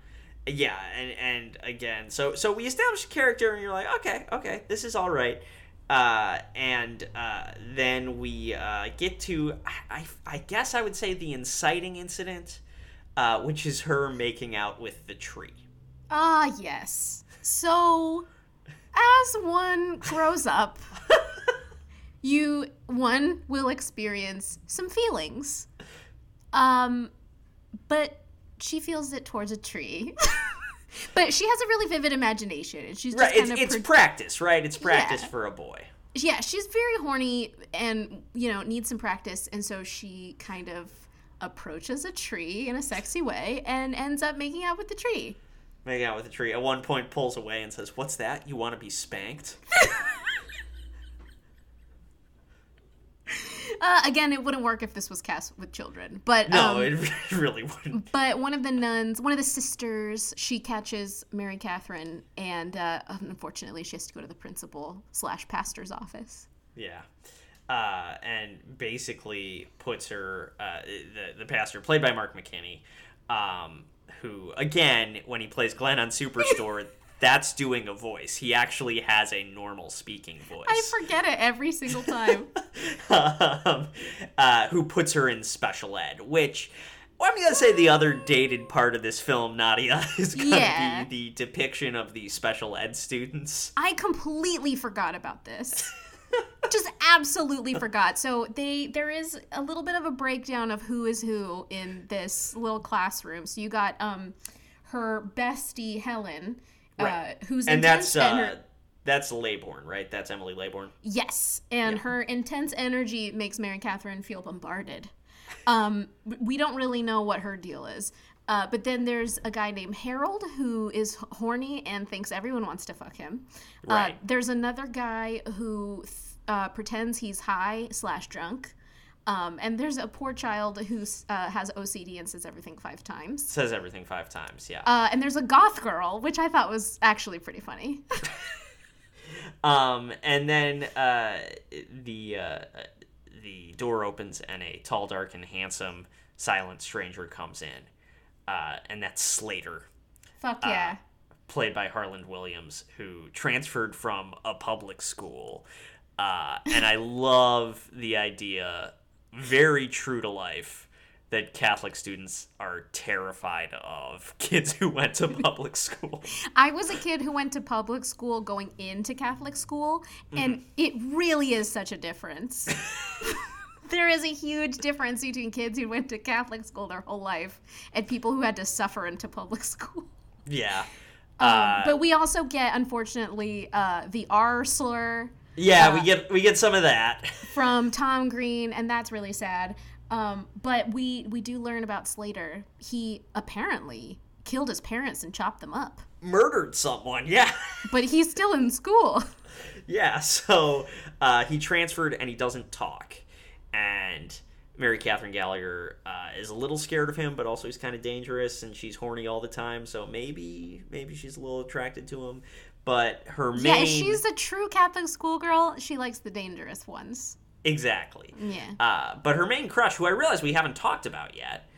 Yeah, 0.46 0.78
and 0.96 1.10
and 1.12 1.58
again, 1.62 2.08
so 2.08 2.34
so 2.34 2.52
we 2.52 2.66
establish 2.66 3.04
a 3.04 3.08
character 3.08 3.52
and 3.52 3.60
you're 3.60 3.72
like, 3.72 3.86
okay, 3.96 4.26
okay, 4.32 4.62
this 4.68 4.82
is 4.84 4.94
all 4.94 5.10
right. 5.10 5.42
Uh, 5.90 6.38
and 6.54 7.08
uh, 7.14 7.52
then 7.74 8.18
we 8.18 8.54
uh, 8.54 8.88
get 8.98 9.20
to, 9.20 9.54
I, 9.90 10.04
I 10.26 10.38
guess 10.38 10.74
I 10.74 10.82
would 10.82 10.94
say 10.94 11.14
the 11.14 11.32
inciting 11.32 11.96
incident, 11.96 12.60
uh, 13.16 13.40
which 13.40 13.64
is 13.64 13.82
her 13.82 14.10
making 14.10 14.54
out 14.54 14.80
with 14.80 15.06
the 15.06 15.14
tree. 15.14 15.54
Ah, 16.10 16.54
yes. 16.58 17.24
So, 17.42 18.26
as 18.66 19.36
one 19.42 19.96
grows 19.98 20.46
up, 20.46 20.78
you 22.22 22.66
one 22.86 23.42
will 23.48 23.68
experience 23.68 24.58
some 24.66 24.88
feelings. 24.88 25.68
Um, 26.52 27.10
but 27.88 28.22
she 28.60 28.80
feels 28.80 29.12
it 29.12 29.24
towards 29.24 29.52
a 29.52 29.56
tree. 29.56 30.14
but 31.14 31.32
she 31.32 31.46
has 31.46 31.60
a 31.60 31.66
really 31.66 31.88
vivid 31.88 32.12
imagination, 32.12 32.84
and 32.86 32.98
she's 32.98 33.14
just 33.14 33.22
Right, 33.22 33.36
it's, 33.36 33.74
it's 33.74 33.78
practice, 33.86 34.40
right? 34.40 34.64
It's 34.64 34.78
practice 34.78 35.22
Yeah. 35.22 35.28
for 35.28 35.46
a 35.46 35.50
boy. 35.50 35.82
yeah, 36.14 36.40
she's 36.40 36.66
very 36.68 36.96
horny 37.00 37.54
and 37.74 38.22
you 38.34 38.50
know 38.52 38.62
needs 38.62 38.88
some 38.88 38.98
practice, 38.98 39.48
and 39.52 39.64
so 39.64 39.84
she 39.84 40.34
kind 40.38 40.68
of 40.68 40.90
approaches 41.40 42.04
a 42.04 42.10
tree 42.10 42.68
in 42.68 42.74
a 42.76 42.82
sexy 42.82 43.22
way 43.22 43.62
and 43.64 43.94
ends 43.94 44.22
up 44.22 44.36
making 44.36 44.64
out 44.64 44.76
with 44.76 44.88
the 44.88 44.94
tree. 44.94 45.36
Making 45.88 46.04
out 46.06 46.16
with 46.16 46.26
a 46.26 46.28
tree. 46.28 46.52
At 46.52 46.60
one 46.60 46.82
point, 46.82 47.08
pulls 47.08 47.38
away 47.38 47.62
and 47.62 47.72
says, 47.72 47.96
"What's 47.96 48.16
that? 48.16 48.46
You 48.46 48.56
want 48.56 48.74
to 48.74 48.78
be 48.78 48.90
spanked?" 48.90 49.56
Uh, 53.80 54.00
again, 54.06 54.32
it 54.32 54.42
wouldn't 54.42 54.64
work 54.64 54.82
if 54.82 54.92
this 54.92 55.08
was 55.08 55.22
cast 55.22 55.56
with 55.56 55.70
children, 55.70 56.20
but 56.24 56.48
No, 56.48 56.78
um, 56.78 56.82
it 56.82 57.32
really 57.32 57.62
wouldn't. 57.62 58.10
but 58.10 58.36
one 58.38 58.52
of 58.52 58.64
the 58.64 58.72
nuns, 58.72 59.20
one 59.20 59.30
of 59.30 59.38
the 59.38 59.44
sisters, 59.44 60.34
she 60.36 60.58
catches 60.58 61.24
Mary 61.30 61.56
Catherine, 61.56 62.22
and 62.36 62.76
uh, 62.76 63.00
unfortunately, 63.08 63.84
she 63.84 63.94
has 63.94 64.06
to 64.08 64.14
go 64.14 64.20
to 64.20 64.26
the 64.26 64.34
principal 64.34 65.00
slash 65.12 65.46
pastor's 65.46 65.92
office. 65.92 66.48
Yeah. 66.74 67.02
Uh, 67.68 68.14
and 68.22 68.58
basically 68.78 69.68
puts 69.78 70.08
her, 70.08 70.54
uh, 70.58 70.80
the, 70.84 71.38
the 71.38 71.46
pastor, 71.46 71.80
played 71.80 72.02
by 72.02 72.10
Mark 72.12 72.36
McKinney, 72.36 72.80
um, 73.30 73.84
who, 74.22 74.52
again, 74.56 75.20
when 75.26 75.40
he 75.40 75.46
plays 75.46 75.74
Glenn 75.74 75.98
on 75.98 76.08
Superstore, 76.08 76.86
that's 77.20 77.52
doing 77.52 77.88
a 77.88 77.94
voice. 77.94 78.36
He 78.36 78.54
actually 78.54 79.00
has 79.00 79.32
a 79.32 79.42
normal 79.44 79.90
speaking 79.90 80.38
voice. 80.48 80.66
I 80.68 80.82
forget 81.00 81.24
it 81.24 81.38
every 81.38 81.72
single 81.72 82.02
time. 82.02 82.46
um, 83.10 83.88
uh, 84.36 84.68
who 84.68 84.84
puts 84.84 85.12
her 85.14 85.28
in 85.28 85.42
special 85.42 85.98
ed, 85.98 86.20
which 86.20 86.70
well, 87.18 87.28
I'm 87.32 87.42
gonna 87.42 87.54
say 87.56 87.72
the 87.72 87.88
other 87.88 88.12
dated 88.12 88.68
part 88.68 88.94
of 88.94 89.02
this 89.02 89.18
film, 89.20 89.56
Nadia, 89.56 90.04
is 90.18 90.34
gonna 90.36 90.50
Yeah. 90.56 91.04
be 91.04 91.08
the 91.30 91.30
depiction 91.34 91.96
of 91.96 92.12
the 92.12 92.28
special 92.28 92.76
ed 92.76 92.94
students. 92.94 93.72
I 93.76 93.94
completely 93.94 94.76
forgot 94.76 95.16
about 95.16 95.44
this. 95.44 95.90
Just 96.70 96.90
absolutely 97.14 97.74
forgot. 97.74 98.18
So 98.18 98.46
they 98.54 98.88
there 98.88 99.08
is 99.10 99.40
a 99.52 99.62
little 99.62 99.82
bit 99.82 99.94
of 99.94 100.04
a 100.04 100.10
breakdown 100.10 100.70
of 100.70 100.82
who 100.82 101.06
is 101.06 101.22
who 101.22 101.66
in 101.70 102.04
this 102.08 102.54
little 102.56 102.80
classroom. 102.80 103.46
So 103.46 103.60
you 103.60 103.68
got 103.68 103.96
um 104.00 104.34
her 104.84 105.30
bestie 105.36 106.00
Helen, 106.00 106.60
Right. 106.98 107.36
uh, 107.40 107.46
who's 107.46 107.66
and 107.68 107.82
that's 107.82 108.14
uh, 108.16 108.20
and 108.20 108.38
her- 108.38 108.58
that's 109.04 109.32
Laybourne, 109.32 109.86
right? 109.86 110.10
That's 110.10 110.30
Emmy 110.30 110.54
Laybourne. 110.54 110.90
yes, 111.02 111.62
and 111.70 111.98
her 112.00 112.20
intense 112.22 112.74
energy 112.76 113.30
makes 113.32 113.58
Mary 113.58 113.78
Catherine 113.78 114.22
feel 114.22 114.42
bombarded. 114.42 115.08
Um, 115.66 116.08
we 116.26 116.58
don't 116.58 116.74
really 116.76 117.02
know 117.02 117.22
what 117.22 117.40
her 117.40 117.56
deal 117.56 117.86
is. 117.86 118.12
Uh, 118.48 118.66
but 118.70 118.82
then 118.82 119.04
there's 119.04 119.38
a 119.44 119.50
guy 119.50 119.70
named 119.70 119.94
Harold 119.94 120.42
who 120.56 120.90
is 120.90 121.16
horny 121.32 121.86
and 121.86 122.08
thinks 122.08 122.32
everyone 122.32 122.64
wants 122.66 122.84
to 122.86 122.94
fuck 122.94 123.14
him. 123.14 123.46
Uh, 123.86 124.10
there's 124.24 124.48
another 124.48 124.86
guy 124.86 125.42
who 125.56 126.04
uh, 126.48 126.68
pretends 126.70 127.18
he's 127.18 127.40
high 127.40 127.88
slash 127.90 128.26
drunk. 128.28 128.74
Um, 129.26 129.58
and 129.60 129.78
there's 129.78 129.98
a 129.98 130.08
poor 130.08 130.32
child 130.32 130.80
who 130.80 131.04
uh, 131.28 131.50
has 131.50 131.70
OCD 131.72 132.18
and 132.18 132.26
says 132.26 132.46
everything 132.46 132.78
five 132.78 133.04
times. 133.04 133.46
Says 133.46 133.74
everything 133.74 134.06
five 134.06 134.30
times. 134.30 134.70
Yeah. 134.70 134.80
Uh, 134.86 135.08
and 135.12 135.20
there's 135.20 135.36
a 135.36 135.42
goth 135.42 135.82
girl, 135.82 136.18
which 136.20 136.38
I 136.38 136.48
thought 136.48 136.70
was 136.70 136.98
actually 137.02 137.38
pretty 137.38 137.60
funny. 137.60 138.00
Um, 139.64 140.12
and 140.22 140.48
then 140.48 140.84
uh, 140.96 141.38
the 142.04 142.38
uh, 142.38 142.58
the 143.42 143.74
door 143.76 144.04
opens 144.04 144.40
and 144.40 144.62
a 144.62 144.80
tall, 144.84 145.06
dark, 145.06 145.34
and 145.34 145.44
handsome, 145.44 146.06
silent 146.36 146.82
stranger 146.82 147.26
comes 147.26 147.62
in, 147.62 147.88
uh, 148.48 148.76
and 148.90 149.02
that's 149.02 149.20
Slater, 149.22 149.82
Fuck 150.40 150.64
yeah. 150.64 150.96
played 151.48 151.74
by 151.74 151.88
Harland 151.88 152.26
Williams, 152.26 152.84
who 152.96 153.28
transferred 153.32 153.94
from 153.94 154.34
a 154.44 154.54
public 154.54 155.02
school. 155.02 155.66
Uh, 156.18 156.58
and 156.66 156.84
I 156.84 156.96
love 156.96 157.88
the 157.92 158.16
idea, 158.16 158.94
very 159.32 159.86
true 159.86 160.20
to 160.20 160.28
life, 160.28 160.88
that 161.30 161.52
Catholic 161.52 161.94
students 161.94 162.48
are 162.58 162.86
terrified 162.92 163.74
of 163.84 164.34
kids 164.48 164.72
who 164.72 164.88
went 164.88 165.14
to 165.16 165.28
public 165.28 165.76
school. 165.76 166.22
I 166.56 166.70
was 166.70 166.88
a 166.90 166.96
kid 166.96 167.20
who 167.20 167.32
went 167.32 167.52
to 167.52 167.60
public 167.60 168.04
school 168.04 168.40
going 168.40 168.70
into 168.78 169.14
Catholic 169.14 169.54
school, 169.56 170.02
and 170.32 170.54
Mm-hmm. 170.56 170.62
it 170.78 170.92
really 171.16 171.52
is 171.54 171.70
such 171.70 171.92
a 171.92 171.98
difference. 171.98 172.66
there 173.90 174.08
is 174.08 174.24
a 174.24 174.32
huge 174.32 174.78
difference 174.78 175.20
between 175.22 175.50
kids 175.50 175.78
who 175.78 175.88
went 175.88 176.08
to 176.10 176.18
Catholic 176.18 176.64
school 176.64 176.86
their 176.88 177.02
whole 177.02 177.20
life 177.20 177.60
and 177.92 178.06
people 178.06 178.32
who 178.32 178.42
had 178.42 178.56
to 178.56 178.64
suffer 178.64 179.06
into 179.06 179.28
public 179.28 179.64
school. 179.74 180.04
Yeah. 180.46 180.84
Um, 181.40 181.48
Uh, 181.50 181.82
but 181.84 181.98
we 181.98 182.12
also 182.12 182.44
get, 182.44 182.74
unfortunately, 182.74 183.68
uh, 183.72 184.06
the 184.10 184.26
R 184.30 184.64
slur 184.64 185.30
yeah, 185.56 185.88
uh, 185.88 185.94
we 185.94 186.00
get 186.02 186.30
we 186.30 186.40
get 186.40 186.56
some 186.56 186.74
of 186.74 186.82
that. 186.82 187.26
from 187.52 187.90
Tom 187.90 188.28
Green, 188.28 188.72
and 188.72 188.88
that's 188.88 189.10
really 189.10 189.32
sad. 189.32 189.74
Um, 190.10 190.46
but 190.62 190.88
we 190.92 191.26
we 191.28 191.40
do 191.40 191.58
learn 191.58 191.84
about 191.84 192.06
Slater. 192.08 192.64
He 192.78 193.22
apparently 193.34 194.18
killed 194.44 194.68
his 194.68 194.80
parents 194.80 195.24
and 195.24 195.34
chopped 195.34 195.60
them 195.60 195.74
up, 195.74 196.00
Murdered 196.20 196.74
someone. 196.74 197.26
Yeah. 197.26 197.50
but 197.92 198.04
he's 198.04 198.30
still 198.30 198.52
in 198.54 198.70
school. 198.70 199.22
Yeah, 199.86 200.20
so 200.20 200.86
uh, 201.20 201.44
he 201.44 201.58
transferred 201.58 202.14
and 202.14 202.28
he 202.28 202.34
doesn't 202.36 202.70
talk. 202.70 203.14
And 203.72 204.38
Mary 204.76 204.98
Catherine 204.98 205.32
Gallagher 205.32 205.96
uh, 206.06 206.30
is 206.38 206.50
a 206.50 206.54
little 206.54 206.78
scared 206.78 207.08
of 207.08 207.16
him, 207.16 207.34
but 207.34 207.46
also 207.46 207.66
he's 207.68 207.76
kind 207.78 207.94
of 207.94 208.02
dangerous 208.02 208.62
and 208.62 208.74
she's 208.74 208.96
horny 208.96 209.26
all 209.26 209.40
the 209.40 209.48
time. 209.48 209.86
So 209.86 210.06
maybe 210.06 210.82
maybe 210.90 211.14
she's 211.14 211.36
a 211.36 211.40
little 211.40 211.60
attracted 211.60 212.06
to 212.08 212.28
him. 212.28 212.42
But 212.84 213.22
her 213.26 213.52
main 213.52 213.64
Yeah, 213.80 213.84
she's 213.84 214.24
a 214.24 214.32
true 214.32 214.68
Catholic 214.68 215.08
schoolgirl. 215.08 215.76
She 215.78 215.98
likes 215.98 216.18
the 216.20 216.30
dangerous 216.30 216.86
ones. 216.86 217.36
exactly. 217.64 218.32
Yeah. 218.40 218.60
Uh, 218.80 219.16
but 219.22 219.36
her 219.36 219.46
main 219.46 219.68
crush, 219.68 219.96
who 219.96 220.06
I 220.06 220.10
realize 220.10 220.42
we 220.42 220.54
haven't 220.54 220.76
talked 220.76 221.04
about 221.04 221.36
yet, 221.36 221.68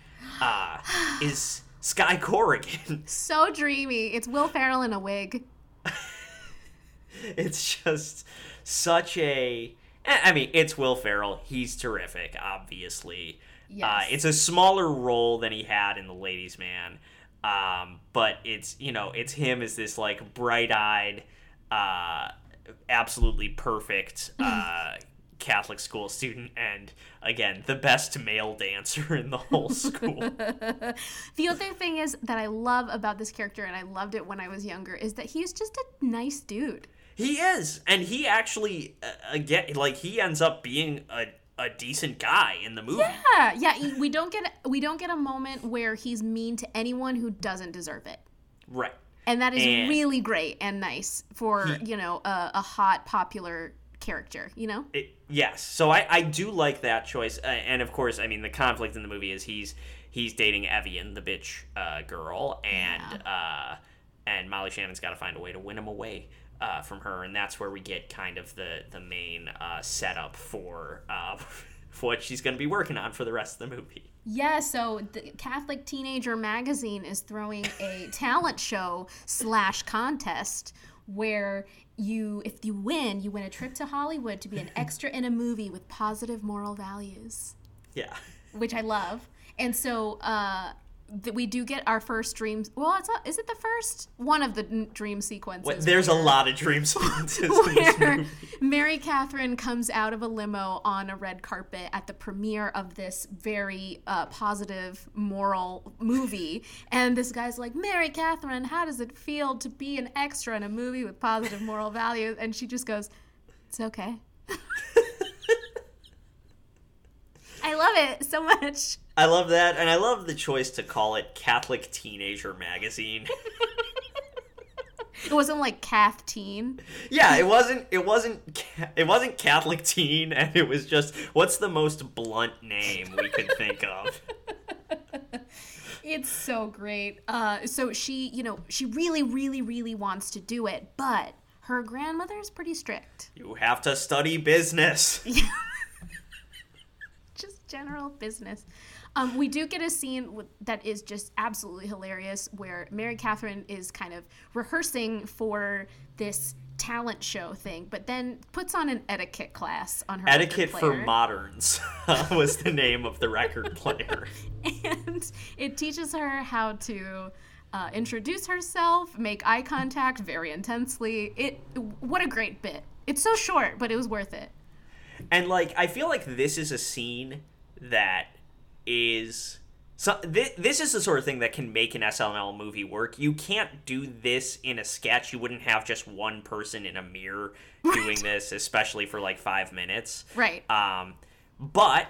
uh, 0.40 0.78
is 1.22 1.62
Sky 1.80 2.16
Corrigan. 2.16 3.02
So 3.06 3.50
dreamy. 3.52 4.08
It's 4.14 4.28
Will 4.28 4.46
Ferrell 4.46 4.82
in 4.82 4.92
a 4.92 5.00
wig. 5.00 5.42
it's 7.36 7.76
just 7.82 8.26
such 8.62 9.16
a. 9.18 9.74
eh, 10.04 10.18
I 10.24 10.32
mean, 10.32 10.50
it's 10.52 10.76
Will 10.78 10.96
Ferrell. 10.96 11.40
He's 11.44 11.76
terrific, 11.76 12.36
obviously. 12.40 13.38
Uh, 13.40 13.74
Yes. 13.76 14.06
it's 14.10 14.24
a 14.24 14.32
smaller 14.32 14.90
role 14.92 15.38
than 15.38 15.52
he 15.52 15.62
had 15.62 15.96
in 15.96 16.08
The 16.08 16.12
Ladies' 16.14 16.58
Man, 16.58 16.98
um, 17.44 18.00
but 18.12 18.38
it's 18.44 18.74
you 18.80 18.90
know 18.90 19.12
it's 19.12 19.32
him 19.32 19.62
as 19.62 19.76
this 19.76 19.96
like 19.96 20.34
bright-eyed, 20.34 21.22
uh, 21.70 22.28
absolutely 22.88 23.48
perfect 23.50 24.32
uh, 24.40 24.96
Catholic 25.38 25.78
school 25.78 26.08
student, 26.08 26.50
and 26.56 26.92
again 27.22 27.62
the 27.66 27.76
best 27.76 28.18
male 28.18 28.56
dancer 28.56 29.14
in 29.14 29.30
the 29.30 29.38
whole 29.38 29.68
school. 29.70 30.20
The 31.36 31.48
other 31.48 31.72
thing 31.72 31.98
is 31.98 32.16
that 32.24 32.38
I 32.38 32.46
love 32.46 32.88
about 32.90 33.18
this 33.18 33.30
character, 33.30 33.64
and 33.64 33.76
I 33.76 33.82
loved 33.82 34.14
it 34.16 34.26
when 34.26 34.40
I 34.40 34.48
was 34.48 34.64
younger, 34.66 34.94
is 34.94 35.14
that 35.14 35.26
he's 35.26 35.52
just 35.52 35.76
a 35.76 36.04
nice 36.04 36.40
dude. 36.40 36.88
He 37.14 37.34
is, 37.38 37.80
and 37.86 38.02
he 38.02 38.26
actually 38.26 38.96
uh, 39.02 39.06
again 39.32 39.74
like 39.74 39.96
he 39.96 40.20
ends 40.20 40.40
up 40.40 40.62
being 40.62 41.02
a, 41.10 41.26
a 41.58 41.68
decent 41.70 42.18
guy 42.18 42.56
in 42.64 42.74
the 42.74 42.82
movie. 42.82 43.02
Yeah, 43.36 43.52
yeah. 43.56 43.98
We 43.98 44.08
don't 44.08 44.32
get 44.32 44.50
we 44.66 44.80
don't 44.80 44.98
get 44.98 45.10
a 45.10 45.16
moment 45.16 45.64
where 45.64 45.94
he's 45.94 46.22
mean 46.22 46.56
to 46.56 46.76
anyone 46.76 47.16
who 47.16 47.30
doesn't 47.30 47.72
deserve 47.72 48.06
it, 48.06 48.18
Right. 48.68 48.94
and 49.26 49.42
that 49.42 49.52
is 49.54 49.62
And- 49.62 49.88
really 49.88 50.20
great 50.20 50.56
and 50.60 50.80
nice 50.80 51.24
for 51.34 51.66
you 51.84 51.96
know 51.96 52.20
a, 52.24 52.50
a 52.54 52.62
hot 52.62 53.04
popular 53.06 53.74
character. 54.00 54.50
You 54.54 54.66
know. 54.68 54.84
It, 54.94 55.14
yes. 55.28 55.62
So 55.62 55.90
I, 55.90 56.06
I 56.08 56.22
do 56.22 56.50
like 56.50 56.80
that 56.82 57.04
choice, 57.06 57.38
uh, 57.42 57.46
and 57.46 57.82
of 57.82 57.92
course, 57.92 58.18
I 58.18 58.26
mean 58.28 58.40
the 58.40 58.48
conflict 58.48 58.96
in 58.96 59.02
the 59.02 59.08
movie 59.08 59.30
is 59.32 59.42
he's 59.42 59.74
he's 60.10 60.32
dating 60.32 60.66
Evian, 60.68 61.12
the 61.12 61.20
bitch 61.22 61.64
uh, 61.76 62.00
girl, 62.02 62.62
and 62.64 63.22
uh, 63.26 63.74
and 64.26 64.48
Molly 64.48 64.70
Shannon's 64.70 65.00
got 65.00 65.10
to 65.10 65.16
find 65.16 65.36
a 65.36 65.40
way 65.40 65.52
to 65.52 65.58
win 65.58 65.76
him 65.76 65.86
away. 65.86 66.28
Uh, 66.60 66.82
from 66.82 67.00
her, 67.00 67.24
and 67.24 67.34
that's 67.34 67.58
where 67.58 67.70
we 67.70 67.80
get 67.80 68.08
kind 68.10 68.36
of 68.36 68.54
the 68.54 68.80
the 68.90 69.00
main 69.00 69.48
uh, 69.48 69.80
setup 69.80 70.36
for 70.36 71.02
uh, 71.08 71.36
for 71.90 72.06
what 72.08 72.22
she's 72.22 72.40
going 72.42 72.54
to 72.54 72.58
be 72.58 72.66
working 72.66 72.96
on 72.98 73.12
for 73.12 73.24
the 73.24 73.32
rest 73.32 73.60
of 73.60 73.70
the 73.70 73.76
movie. 73.76 74.10
Yeah, 74.26 74.60
so 74.60 75.00
the 75.12 75.32
Catholic 75.38 75.86
Teenager 75.86 76.36
magazine 76.36 77.04
is 77.06 77.20
throwing 77.20 77.64
a 77.80 78.08
talent 78.12 78.60
show 78.60 79.06
slash 79.24 79.82
contest 79.84 80.74
where 81.06 81.64
you, 81.96 82.42
if 82.44 82.62
you 82.64 82.74
win, 82.74 83.20
you 83.22 83.30
win 83.30 83.44
a 83.44 83.48
trip 83.50 83.72
to 83.74 83.86
Hollywood 83.86 84.40
to 84.42 84.48
be 84.48 84.58
an 84.58 84.70
extra 84.76 85.08
in 85.10 85.24
a 85.24 85.30
movie 85.30 85.70
with 85.70 85.88
positive 85.88 86.42
moral 86.44 86.74
values, 86.74 87.54
Yeah. 87.94 88.14
which 88.52 88.74
I 88.74 88.82
love. 88.82 89.28
And 89.58 89.74
so 89.74 90.18
uh, 90.20 90.72
th- 91.22 91.34
we 91.34 91.46
do 91.46 91.64
get 91.64 91.82
our 91.86 92.00
first 92.00 92.36
dream. 92.36 92.64
Well, 92.74 92.94
it's 92.98 93.08
not, 93.08 93.26
is 93.26 93.38
it 93.38 93.46
the 93.46 93.56
first? 93.56 94.10
One 94.16 94.42
of 94.42 94.54
the 94.54 94.62
dream 94.92 95.20
sequences. 95.20 95.66
What, 95.66 95.80
there's 95.80 96.08
a 96.08 96.14
lot 96.14 96.48
of 96.48 96.54
dream 96.54 96.84
sequences 96.86 97.38
in 97.44 97.74
this 97.74 97.98
where 97.98 98.16
movie. 98.18 98.28
Mary 98.60 98.98
Catherine 98.98 99.56
comes 99.56 99.90
out 99.90 100.12
of 100.12 100.22
a 100.22 100.28
limo 100.28 100.80
on 100.84 101.10
a 101.10 101.16
red 101.16 101.42
carpet 101.42 101.88
at 101.92 102.06
the 102.06 102.12
premiere 102.12 102.68
of 102.68 102.94
this 102.94 103.26
very 103.30 104.02
uh, 104.06 104.26
positive, 104.26 105.08
moral 105.14 105.92
movie. 105.98 106.64
And 106.92 107.16
this 107.16 107.32
guy's 107.32 107.58
like, 107.58 107.74
Mary 107.74 108.10
Catherine, 108.10 108.64
how 108.64 108.84
does 108.84 109.00
it 109.00 109.16
feel 109.16 109.56
to 109.56 109.68
be 109.68 109.98
an 109.98 110.10
extra 110.16 110.56
in 110.56 110.62
a 110.62 110.68
movie 110.68 111.04
with 111.04 111.18
positive 111.20 111.60
moral 111.60 111.90
values? 111.90 112.36
And 112.38 112.54
she 112.54 112.66
just 112.66 112.86
goes, 112.86 113.10
It's 113.68 113.80
okay. 113.80 114.16
I 117.62 117.74
love 117.74 117.92
it 117.96 118.24
so 118.24 118.42
much. 118.42 118.98
I 119.20 119.26
love 119.26 119.50
that, 119.50 119.76
and 119.76 119.90
I 119.90 119.96
love 119.96 120.26
the 120.26 120.34
choice 120.34 120.70
to 120.70 120.82
call 120.82 121.16
it 121.16 121.34
Catholic 121.34 121.90
Teenager 121.90 122.54
Magazine. 122.54 123.26
It 125.26 125.32
wasn't 125.32 125.58
like 125.58 125.82
Cath 125.82 126.24
Teen. 126.24 126.80
yeah, 127.10 127.36
it 127.36 127.46
wasn't. 127.46 127.86
It 127.90 128.06
wasn't. 128.06 128.64
It 128.96 129.06
wasn't 129.06 129.36
Catholic 129.36 129.82
Teen, 129.82 130.32
and 130.32 130.56
it 130.56 130.66
was 130.66 130.86
just 130.86 131.14
what's 131.34 131.58
the 131.58 131.68
most 131.68 132.14
blunt 132.14 132.54
name 132.62 133.14
we 133.18 133.28
could 133.28 133.52
think 133.58 133.84
of. 133.84 134.20
It's 136.02 136.30
so 136.30 136.66
great. 136.66 137.20
Uh, 137.28 137.66
so 137.66 137.92
she, 137.92 138.28
you 138.28 138.42
know, 138.42 138.58
she 138.68 138.86
really, 138.86 139.22
really, 139.22 139.60
really 139.60 139.94
wants 139.94 140.30
to 140.30 140.40
do 140.40 140.66
it, 140.66 140.92
but 140.96 141.34
her 141.60 141.82
grandmother 141.82 142.36
is 142.38 142.48
pretty 142.48 142.72
strict. 142.72 143.30
You 143.36 143.54
have 143.54 143.82
to 143.82 143.94
study 143.94 144.38
business. 144.38 145.22
Just 147.34 147.68
general 147.68 148.08
business. 148.08 148.64
Um, 149.16 149.36
we 149.36 149.48
do 149.48 149.66
get 149.66 149.82
a 149.82 149.90
scene 149.90 150.32
with, 150.34 150.46
that 150.62 150.84
is 150.86 151.02
just 151.02 151.32
absolutely 151.36 151.86
hilarious 151.86 152.48
where 152.56 152.86
Mary 152.90 153.16
Catherine 153.16 153.64
is 153.66 153.90
kind 153.90 154.14
of 154.14 154.24
rehearsing 154.54 155.26
for 155.26 155.86
this 156.16 156.54
talent 156.80 157.22
show 157.22 157.52
thing, 157.52 157.86
but 157.90 158.06
then 158.06 158.38
puts 158.52 158.74
on 158.74 158.88
an 158.88 159.02
etiquette 159.08 159.52
class 159.52 160.02
on 160.08 160.20
her 160.20 160.28
Etiquette 160.28 160.70
for. 160.70 160.94
Moderns 160.94 161.80
was 162.30 162.56
the 162.56 162.72
name 162.72 163.04
of 163.04 163.18
the 163.18 163.28
record 163.28 163.72
player. 163.76 164.26
and 164.84 165.30
it 165.58 165.76
teaches 165.76 166.12
her 166.12 166.42
how 166.42 166.72
to 166.72 167.30
uh, 167.72 167.90
introduce 167.92 168.46
herself, 168.46 169.18
make 169.18 169.46
eye 169.46 169.62
contact 169.62 170.20
very 170.20 170.52
intensely. 170.52 171.32
It 171.36 171.60
what 172.00 172.22
a 172.22 172.26
great 172.26 172.62
bit. 172.62 172.82
It's 173.06 173.22
so 173.22 173.34
short, 173.34 173.78
but 173.78 173.90
it 173.90 173.96
was 173.96 174.08
worth 174.08 174.32
it. 174.32 174.50
And 175.30 175.48
like, 175.48 175.74
I 175.76 175.86
feel 175.86 176.08
like 176.08 176.24
this 176.24 176.56
is 176.56 176.72
a 176.72 176.78
scene 176.78 177.42
that 177.80 178.28
is 178.86 179.58
so. 179.96 180.18
Th- 180.20 180.54
this 180.56 180.80
is 180.80 180.92
the 180.92 181.00
sort 181.00 181.18
of 181.18 181.24
thing 181.24 181.40
that 181.40 181.52
can 181.52 181.72
make 181.72 181.94
an 181.94 182.02
SNL 182.02 182.56
movie 182.56 182.84
work. 182.84 183.18
You 183.18 183.32
can't 183.32 183.84
do 183.84 184.06
this 184.06 184.58
in 184.62 184.78
a 184.78 184.84
sketch. 184.84 185.32
You 185.32 185.38
wouldn't 185.38 185.62
have 185.62 185.84
just 185.84 186.06
one 186.08 186.42
person 186.42 186.86
in 186.86 186.96
a 186.96 187.02
mirror 187.02 187.52
doing 187.82 188.18
this, 188.22 188.52
especially 188.52 189.06
for 189.06 189.20
like 189.20 189.38
five 189.38 189.72
minutes. 189.72 190.24
Right. 190.34 190.68
Um, 190.70 191.14
but 191.58 192.06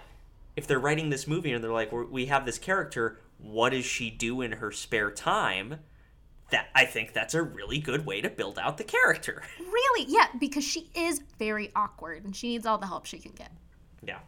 if 0.57 0.67
they're 0.67 0.79
writing 0.81 1.11
this 1.11 1.27
movie 1.27 1.53
and 1.53 1.63
they're 1.63 1.73
like, 1.73 1.93
"We're- 1.93 2.07
we 2.09 2.27
have 2.27 2.45
this 2.47 2.59
character, 2.59 3.19
what 3.39 3.71
does 3.71 3.85
she 3.85 4.11
do 4.11 4.41
in 4.41 4.53
her 4.53 4.71
spare 4.73 5.11
time? 5.11 5.81
That 6.51 6.69
I 6.75 6.85
think 6.85 7.13
that's 7.13 7.35
a 7.35 7.43
really 7.43 7.79
good 7.79 8.05
way 8.05 8.21
to 8.21 8.29
build 8.29 8.59
out 8.59 8.77
the 8.77 8.83
character. 8.85 9.43
really? 9.61 10.07
Yeah, 10.09 10.27
because 10.41 10.65
she 10.65 10.91
is 10.97 11.21
very 11.39 11.71
awkward 11.77 12.25
and 12.25 12.35
she 12.35 12.49
needs 12.49 12.67
all 12.67 12.77
the 12.79 12.89
help 12.89 13.07
she 13.07 13.19
can 13.19 13.31
get. 13.33 13.53
Yeah. 14.05 14.19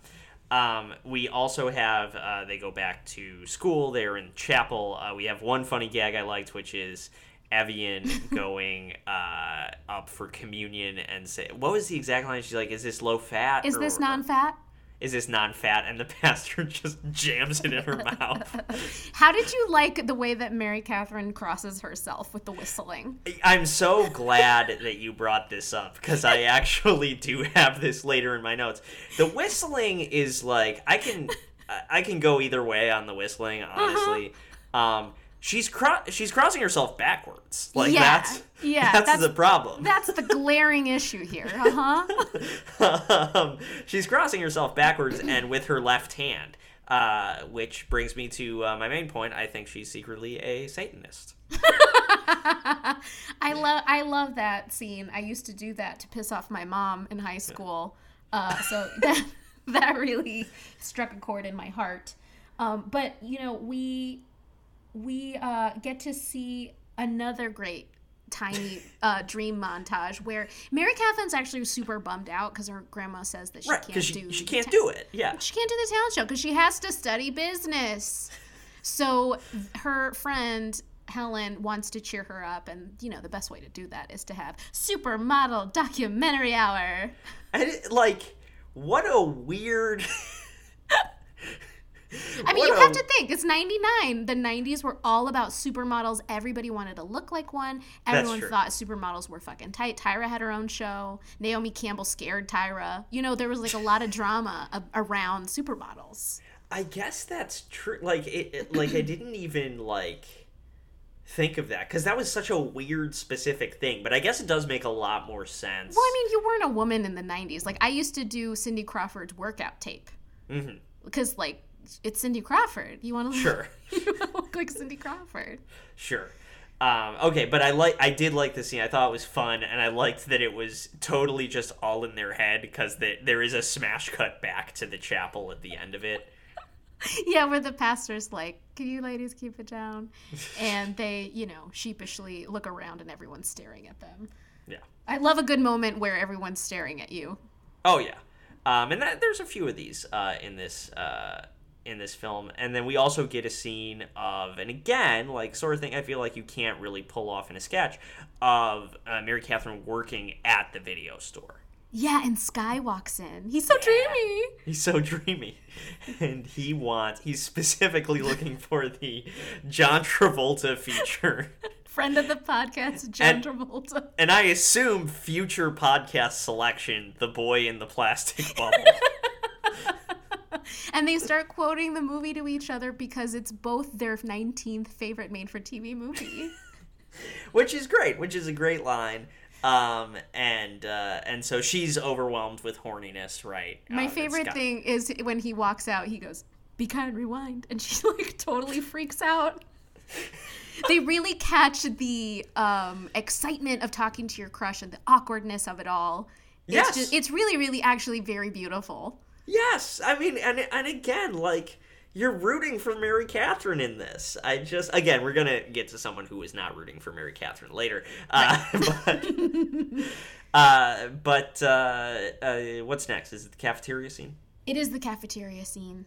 Um, 0.52 0.92
we 1.02 1.28
also 1.28 1.70
have, 1.70 2.14
uh, 2.14 2.44
they 2.44 2.58
go 2.58 2.70
back 2.70 3.06
to 3.06 3.46
school. 3.46 3.90
They're 3.90 4.18
in 4.18 4.32
chapel. 4.34 4.98
Uh, 5.00 5.14
we 5.14 5.24
have 5.24 5.40
one 5.40 5.64
funny 5.64 5.88
gag 5.88 6.14
I 6.14 6.20
liked, 6.20 6.52
which 6.52 6.74
is 6.74 7.08
Evian 7.50 8.06
going 8.34 8.92
uh, 9.06 9.68
up 9.88 10.10
for 10.10 10.28
communion 10.28 10.98
and 10.98 11.26
say, 11.26 11.48
what 11.58 11.72
was 11.72 11.88
the 11.88 11.96
exact 11.96 12.26
line? 12.26 12.42
She's 12.42 12.52
like, 12.52 12.70
is 12.70 12.82
this 12.82 13.00
low 13.00 13.16
fat? 13.16 13.64
Is 13.64 13.76
or- 13.76 13.80
this 13.80 13.98
non-fat? 13.98 14.58
Is 15.02 15.12
this 15.12 15.28
non 15.28 15.52
fat? 15.52 15.84
And 15.86 15.98
the 15.98 16.04
pastor 16.22 16.64
just 16.64 16.98
jams 17.10 17.60
it 17.60 17.72
in 17.72 17.82
her 17.82 17.96
mouth. 17.96 19.10
How 19.12 19.32
did 19.32 19.52
you 19.52 19.66
like 19.68 20.06
the 20.06 20.14
way 20.14 20.34
that 20.34 20.52
Mary 20.52 20.80
Catherine 20.80 21.32
crosses 21.32 21.80
herself 21.80 22.32
with 22.32 22.44
the 22.44 22.52
whistling? 22.52 23.18
I'm 23.42 23.66
so 23.66 24.08
glad 24.08 24.78
that 24.82 24.98
you 24.98 25.12
brought 25.12 25.50
this 25.50 25.72
up 25.74 25.96
because 25.96 26.24
I 26.24 26.42
actually 26.42 27.14
do 27.14 27.42
have 27.54 27.80
this 27.80 28.04
later 28.04 28.34
in 28.36 28.42
my 28.42 28.54
notes. 28.54 28.80
The 29.18 29.26
whistling 29.26 30.00
is 30.00 30.44
like 30.44 30.82
I 30.86 30.98
can 30.98 31.28
I- 31.68 31.82
I 31.90 32.02
can 32.02 32.20
go 32.20 32.40
either 32.40 32.62
way 32.62 32.90
on 32.90 33.06
the 33.06 33.14
whistling, 33.14 33.62
honestly. 33.62 34.34
Um, 34.74 35.14
she's 35.42 35.68
cro- 35.68 35.98
she's 36.08 36.30
crossing 36.30 36.62
herself 36.62 36.96
backwards. 36.96 37.70
Like 37.74 37.92
Yeah, 37.92 38.00
that's 38.00 38.42
yeah, 38.62 38.92
that's, 38.92 39.06
that's- 39.06 39.20
the 39.20 39.34
problem. 39.34 39.82
That's 39.82 40.10
the 40.10 40.22
glaring 40.22 40.86
issue 40.86 41.26
here. 41.26 41.50
Uh-huh. 41.52 43.28
um, 43.34 43.58
she's 43.84 44.06
crossing 44.06 44.40
herself 44.40 44.74
backwards 44.74 45.20
and 45.20 45.50
with 45.50 45.66
her 45.66 45.80
left 45.80 46.14
hand. 46.14 46.56
Uh, 46.88 47.42
which 47.44 47.88
brings 47.88 48.16
me 48.16 48.28
to 48.28 48.64
uh, 48.64 48.76
my 48.76 48.88
main 48.88 49.08
point. 49.08 49.32
I 49.32 49.46
think 49.46 49.66
she's 49.66 49.90
secretly 49.90 50.38
a 50.38 50.66
Satanist. 50.66 51.34
I 53.40 53.52
love 53.54 53.82
I 53.86 54.02
love 54.02 54.34
that 54.34 54.72
scene. 54.72 55.10
I 55.14 55.20
used 55.20 55.46
to 55.46 55.52
do 55.54 55.72
that 55.74 56.00
to 56.00 56.08
piss 56.08 56.32
off 56.32 56.50
my 56.50 56.64
mom 56.64 57.08
in 57.10 57.18
high 57.18 57.38
school. 57.38 57.96
Uh, 58.32 58.56
so 58.62 58.88
that 59.00 59.24
that 59.68 59.96
really 59.96 60.46
struck 60.78 61.12
a 61.12 61.16
chord 61.16 61.46
in 61.46 61.54
my 61.54 61.68
heart. 61.68 62.14
Um, 62.58 62.84
but 62.90 63.14
you 63.22 63.38
know, 63.38 63.54
we 63.54 64.20
we 64.94 65.36
uh, 65.36 65.70
get 65.82 66.00
to 66.00 66.14
see 66.14 66.72
another 66.98 67.48
great 67.48 67.88
tiny 68.30 68.82
uh, 69.02 69.22
dream 69.26 69.56
montage 69.60 70.18
where 70.20 70.48
Mary 70.70 70.92
Catherine's 70.94 71.34
actually 71.34 71.64
super 71.64 71.98
bummed 71.98 72.28
out 72.30 72.52
because 72.54 72.68
her 72.68 72.84
grandma 72.90 73.22
says 73.22 73.50
that 73.50 73.64
she 73.64 73.70
Right, 73.70 73.82
can't 73.86 74.02
she, 74.04 74.12
do 74.14 74.32
she 74.32 74.44
can't 74.44 74.66
ta- 74.66 74.70
do 74.70 74.88
it. 74.88 75.08
Yeah. 75.12 75.36
she 75.38 75.54
can't 75.54 75.68
do 75.68 75.76
the 75.84 75.94
talent 75.94 76.12
show 76.14 76.22
because 76.22 76.40
she 76.40 76.52
has 76.54 76.78
to 76.80 76.92
study 76.92 77.30
business. 77.30 78.30
So 78.82 79.38
her 79.78 80.12
friend 80.14 80.80
Helen 81.08 81.62
wants 81.62 81.90
to 81.90 82.00
cheer 82.00 82.22
her 82.24 82.44
up, 82.44 82.68
and 82.68 82.96
you 83.00 83.10
know 83.10 83.20
the 83.20 83.28
best 83.28 83.50
way 83.50 83.60
to 83.60 83.68
do 83.68 83.86
that 83.88 84.10
is 84.10 84.24
to 84.24 84.34
have 84.34 84.56
supermodel 84.72 85.72
documentary 85.72 86.54
hour. 86.54 87.10
And 87.52 87.62
it, 87.64 87.92
like, 87.92 88.34
what 88.72 89.04
a 89.06 89.20
weird. 89.20 90.04
I 92.12 92.52
mean, 92.52 92.58
What 92.58 92.68
you 92.68 92.74
a- 92.74 92.80
have 92.80 92.92
to 92.92 93.04
think 93.04 93.30
it's 93.30 93.44
'99. 93.44 94.26
The 94.26 94.34
'90s 94.34 94.84
were 94.84 94.98
all 95.02 95.28
about 95.28 95.50
supermodels. 95.50 96.20
Everybody 96.28 96.70
wanted 96.70 96.96
to 96.96 97.02
look 97.02 97.32
like 97.32 97.52
one. 97.52 97.82
Everyone 98.06 98.40
thought 98.40 98.68
supermodels 98.68 99.28
were 99.28 99.40
fucking 99.40 99.72
tight. 99.72 99.96
Tyra 99.96 100.28
had 100.28 100.40
her 100.40 100.50
own 100.50 100.68
show. 100.68 101.20
Naomi 101.40 101.70
Campbell 101.70 102.04
scared 102.04 102.48
Tyra. 102.48 103.04
You 103.10 103.22
know, 103.22 103.34
there 103.34 103.48
was 103.48 103.60
like 103.60 103.74
a 103.74 103.78
lot 103.78 104.02
of 104.02 104.10
drama 104.10 104.68
a- 104.72 104.82
around 104.94 105.46
supermodels. 105.46 106.40
I 106.70 106.82
guess 106.84 107.24
that's 107.24 107.62
true. 107.70 107.98
Like 108.02 108.26
it, 108.26 108.54
it- 108.54 108.76
like 108.76 108.94
I 108.94 109.00
didn't 109.00 109.34
even 109.34 109.78
like 109.78 110.26
think 111.24 111.56
of 111.56 111.68
that 111.68 111.88
because 111.88 112.04
that 112.04 112.16
was 112.16 112.30
such 112.30 112.50
a 112.50 112.58
weird 112.58 113.14
specific 113.14 113.74
thing. 113.76 114.02
But 114.02 114.12
I 114.12 114.18
guess 114.20 114.40
it 114.40 114.46
does 114.46 114.66
make 114.66 114.84
a 114.84 114.88
lot 114.90 115.26
more 115.26 115.46
sense. 115.46 115.94
Well, 115.94 116.04
I 116.04 116.12
mean, 116.14 116.32
you 116.32 116.42
weren't 116.44 116.64
a 116.64 116.68
woman 116.74 117.04
in 117.04 117.14
the 117.14 117.22
'90s. 117.22 117.64
Like 117.64 117.78
I 117.80 117.88
used 117.88 118.14
to 118.16 118.24
do 118.24 118.54
Cindy 118.54 118.82
Crawford's 118.82 119.36
workout 119.36 119.80
tape 119.80 120.10
mm-hmm. 120.50 120.76
because, 121.04 121.38
like, 121.38 121.62
it's 122.02 122.20
Cindy 122.20 122.40
Crawford. 122.40 122.98
You 123.02 123.14
want 123.14 123.32
to 123.32 123.38
Sure. 123.38 123.68
you 123.90 124.04
want 124.06 124.18
to 124.20 124.36
look 124.36 124.56
like 124.56 124.70
Cindy 124.70 124.96
Crawford. 124.96 125.58
Sure. 125.96 126.30
Um, 126.80 127.14
okay, 127.22 127.44
but 127.44 127.62
I 127.62 127.70
like 127.70 127.96
I 128.00 128.10
did 128.10 128.34
like 128.34 128.54
the 128.54 128.64
scene. 128.64 128.80
I 128.80 128.88
thought 128.88 129.08
it 129.08 129.12
was 129.12 129.24
fun, 129.24 129.62
and 129.62 129.80
I 129.80 129.88
liked 129.88 130.26
that 130.26 130.42
it 130.42 130.52
was 130.52 130.88
totally 131.00 131.46
just 131.46 131.70
all 131.80 132.04
in 132.04 132.16
their 132.16 132.32
head 132.32 132.60
because 132.60 132.96
the, 132.96 133.18
there 133.22 133.40
is 133.40 133.54
a 133.54 133.62
smash 133.62 134.08
cut 134.10 134.42
back 134.42 134.72
to 134.74 134.86
the 134.86 134.98
chapel 134.98 135.52
at 135.52 135.62
the 135.62 135.76
end 135.76 135.94
of 135.94 136.04
it. 136.04 136.28
Yeah, 137.26 137.46
where 137.46 137.58
the 137.58 137.72
pastor's 137.72 138.32
like, 138.32 138.60
"Can 138.76 138.86
you 138.86 139.00
ladies 139.00 139.34
keep 139.34 139.58
it 139.58 139.66
down?" 139.66 140.10
And 140.60 140.96
they, 140.96 141.32
you 141.34 141.46
know, 141.46 141.70
sheepishly 141.72 142.46
look 142.46 142.68
around 142.68 143.00
and 143.00 143.10
everyone's 143.10 143.48
staring 143.48 143.88
at 143.88 143.98
them. 143.98 144.28
Yeah. 144.68 144.76
I 145.08 145.18
love 145.18 145.36
a 145.36 145.42
good 145.42 145.58
moment 145.58 145.98
where 145.98 146.16
everyone's 146.16 146.60
staring 146.60 147.00
at 147.00 147.10
you. 147.10 147.38
Oh 147.84 147.98
yeah, 147.98 148.18
um, 148.64 148.92
and 148.92 149.02
that, 149.02 149.20
there's 149.20 149.40
a 149.40 149.44
few 149.44 149.66
of 149.66 149.76
these 149.76 150.06
uh, 150.12 150.34
in 150.40 150.56
this 150.56 150.90
uh, 150.92 151.46
in 151.84 151.98
this 151.98 152.14
film, 152.14 152.50
and 152.56 152.74
then 152.74 152.84
we 152.86 152.96
also 152.96 153.26
get 153.26 153.44
a 153.44 153.50
scene 153.50 154.04
of, 154.16 154.58
and 154.58 154.70
again, 154.70 155.28
like 155.28 155.54
sort 155.56 155.74
of 155.74 155.80
thing 155.80 155.94
I 155.94 156.02
feel 156.02 156.18
like 156.18 156.36
you 156.36 156.42
can't 156.42 156.80
really 156.80 157.02
pull 157.02 157.28
off 157.28 157.50
in 157.50 157.56
a 157.56 157.60
sketch 157.60 157.98
of 158.40 158.96
uh, 159.06 159.20
Mary 159.22 159.40
Catherine 159.40 159.84
working 159.84 160.34
at 160.44 160.70
the 160.72 160.80
video 160.80 161.18
store. 161.18 161.56
Yeah, 161.94 162.24
and 162.24 162.38
Sky 162.38 162.78
walks 162.80 163.20
in. 163.20 163.50
He's 163.50 163.66
so 163.66 163.76
dreamy. 163.78 164.42
He's 164.64 164.80
so 164.80 164.98
dreamy, 165.00 165.58
and 166.20 166.46
he 166.46 166.72
wants. 166.72 167.20
He's 167.20 167.42
specifically 167.42 168.22
looking 168.22 168.56
for 168.56 168.88
the 168.88 169.24
John 169.68 170.02
Travolta 170.02 170.78
feature. 170.78 171.52
Friend 171.84 172.16
of 172.16 172.26
the 172.28 172.36
podcast, 172.36 173.10
John 173.10 173.26
And- 173.34 173.44
Travolta. 173.44 174.06
And 174.16 174.30
I 174.30 174.42
assume 174.44 175.06
future 175.06 175.70
podcast 175.70 176.32
selection, 176.32 177.12
The 177.18 177.28
Boy 177.28 177.68
in 177.68 177.78
the 177.80 177.84
Plastic 177.86 178.56
Bubble. 178.56 178.78
And 180.94 181.06
they 181.08 181.18
start 181.18 181.48
quoting 181.48 181.94
the 181.94 182.02
movie 182.02 182.34
to 182.34 182.46
each 182.48 182.70
other 182.70 182.92
because 182.92 183.34
it's 183.34 183.50
both 183.52 183.92
their 183.98 184.16
19th 184.16 184.88
favorite 184.88 185.30
made 185.30 185.48
for 185.50 185.60
TV 185.60 185.96
movie. 185.96 186.50
which 187.52 187.74
is 187.74 187.86
great, 187.86 188.18
which 188.18 188.34
is 188.34 188.46
a 188.46 188.52
great 188.52 188.84
line. 188.84 189.26
Um, 189.64 190.16
and 190.34 190.84
uh, 190.84 191.20
and 191.24 191.44
so 191.44 191.60
she's 191.60 191.96
overwhelmed 191.96 192.60
with 192.62 192.78
horniness, 192.80 193.44
right? 193.44 193.80
My 193.88 194.04
Um, 194.06 194.10
favorite 194.10 194.46
Scott- 194.46 194.54
thing 194.54 194.82
is 194.82 195.12
when 195.22 195.38
he 195.38 195.52
walks 195.54 195.86
out, 195.88 196.06
he 196.08 196.18
goes, 196.18 196.44
Be 196.76 196.86
kind, 196.86 197.14
rewind. 197.16 197.66
And 197.70 197.80
she 197.82 198.06
like 198.08 198.38
totally 198.38 198.80
freaks 198.80 199.22
out. 199.22 199.62
they 200.88 200.98
really 200.98 201.34
catch 201.34 201.82
the 201.84 202.44
um, 202.56 203.08
excitement 203.14 203.82
of 203.84 203.90
talking 203.92 204.26
to 204.26 204.40
your 204.40 204.50
crush 204.50 204.82
and 204.82 204.92
the 204.92 204.98
awkwardness 205.06 205.68
of 205.68 205.78
it 205.80 205.86
all. 205.86 206.28
It's 206.66 206.74
Yes. 206.74 206.94
just, 206.96 207.12
it's 207.12 207.30
really, 207.30 207.56
really 207.56 207.82
actually 207.82 208.20
very 208.20 208.50
beautiful. 208.50 209.18
Yes, 209.46 210.00
I 210.04 210.18
mean, 210.18 210.38
and 210.38 210.66
and 210.70 210.86
again, 210.86 211.34
like 211.34 211.78
you're 212.14 212.32
rooting 212.32 212.78
for 212.78 212.98
Mary 212.98 213.24
Catherine 213.24 213.80
in 213.80 213.98
this. 213.98 214.36
I 214.44 214.58
just 214.58 214.90
again, 214.92 215.22
we're 215.22 215.32
gonna 215.32 215.60
get 215.60 215.88
to 215.88 215.98
someone 215.98 216.26
who 216.26 216.42
is 216.42 216.54
not 216.54 216.76
rooting 216.76 217.00
for 217.00 217.12
Mary 217.12 217.32
Catherine 217.32 217.72
later. 217.72 218.04
Uh, 218.30 218.62
but 219.06 219.26
uh, 220.54 221.08
but 221.22 221.62
uh, 221.62 222.18
uh, 222.42 222.60
what's 222.84 223.08
next? 223.08 223.32
Is 223.32 223.46
it 223.46 223.52
the 223.52 223.58
cafeteria 223.58 224.10
scene? 224.10 224.36
It 224.66 224.76
is 224.76 224.90
the 224.90 225.00
cafeteria 225.00 225.64
scene. 225.64 226.04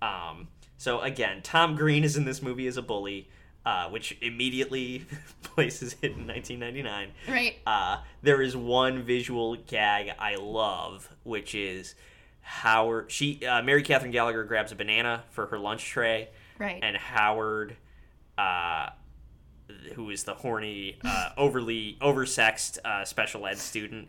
Um, 0.00 0.48
so 0.78 1.00
again, 1.00 1.42
Tom 1.42 1.76
Green 1.76 2.04
is 2.04 2.16
in 2.16 2.24
this 2.24 2.42
movie 2.42 2.66
as 2.66 2.76
a 2.76 2.82
bully, 2.82 3.28
uh, 3.64 3.88
which 3.90 4.16
immediately 4.20 5.06
places 5.42 5.94
it 6.02 6.12
in 6.12 6.26
1999. 6.26 7.10
Right. 7.28 7.56
Uh, 7.66 7.98
there 8.22 8.42
is 8.42 8.56
one 8.56 9.02
visual 9.02 9.56
gag 9.56 10.10
I 10.18 10.34
love, 10.36 11.08
which 11.22 11.54
is 11.54 11.94
Howard. 12.42 13.10
She 13.10 13.44
uh, 13.46 13.62
Mary 13.62 13.82
Catherine 13.82 14.12
Gallagher 14.12 14.44
grabs 14.44 14.72
a 14.72 14.74
banana 14.74 15.24
for 15.30 15.46
her 15.46 15.58
lunch 15.58 15.84
tray, 15.86 16.28
Right. 16.58 16.80
and 16.82 16.96
Howard, 16.96 17.76
uh, 18.36 18.90
who 19.94 20.10
is 20.10 20.24
the 20.24 20.34
horny, 20.34 20.98
uh, 21.04 21.30
overly 21.36 21.96
oversexed 22.00 22.78
uh, 22.84 23.04
special 23.04 23.46
ed 23.46 23.58
student, 23.58 24.08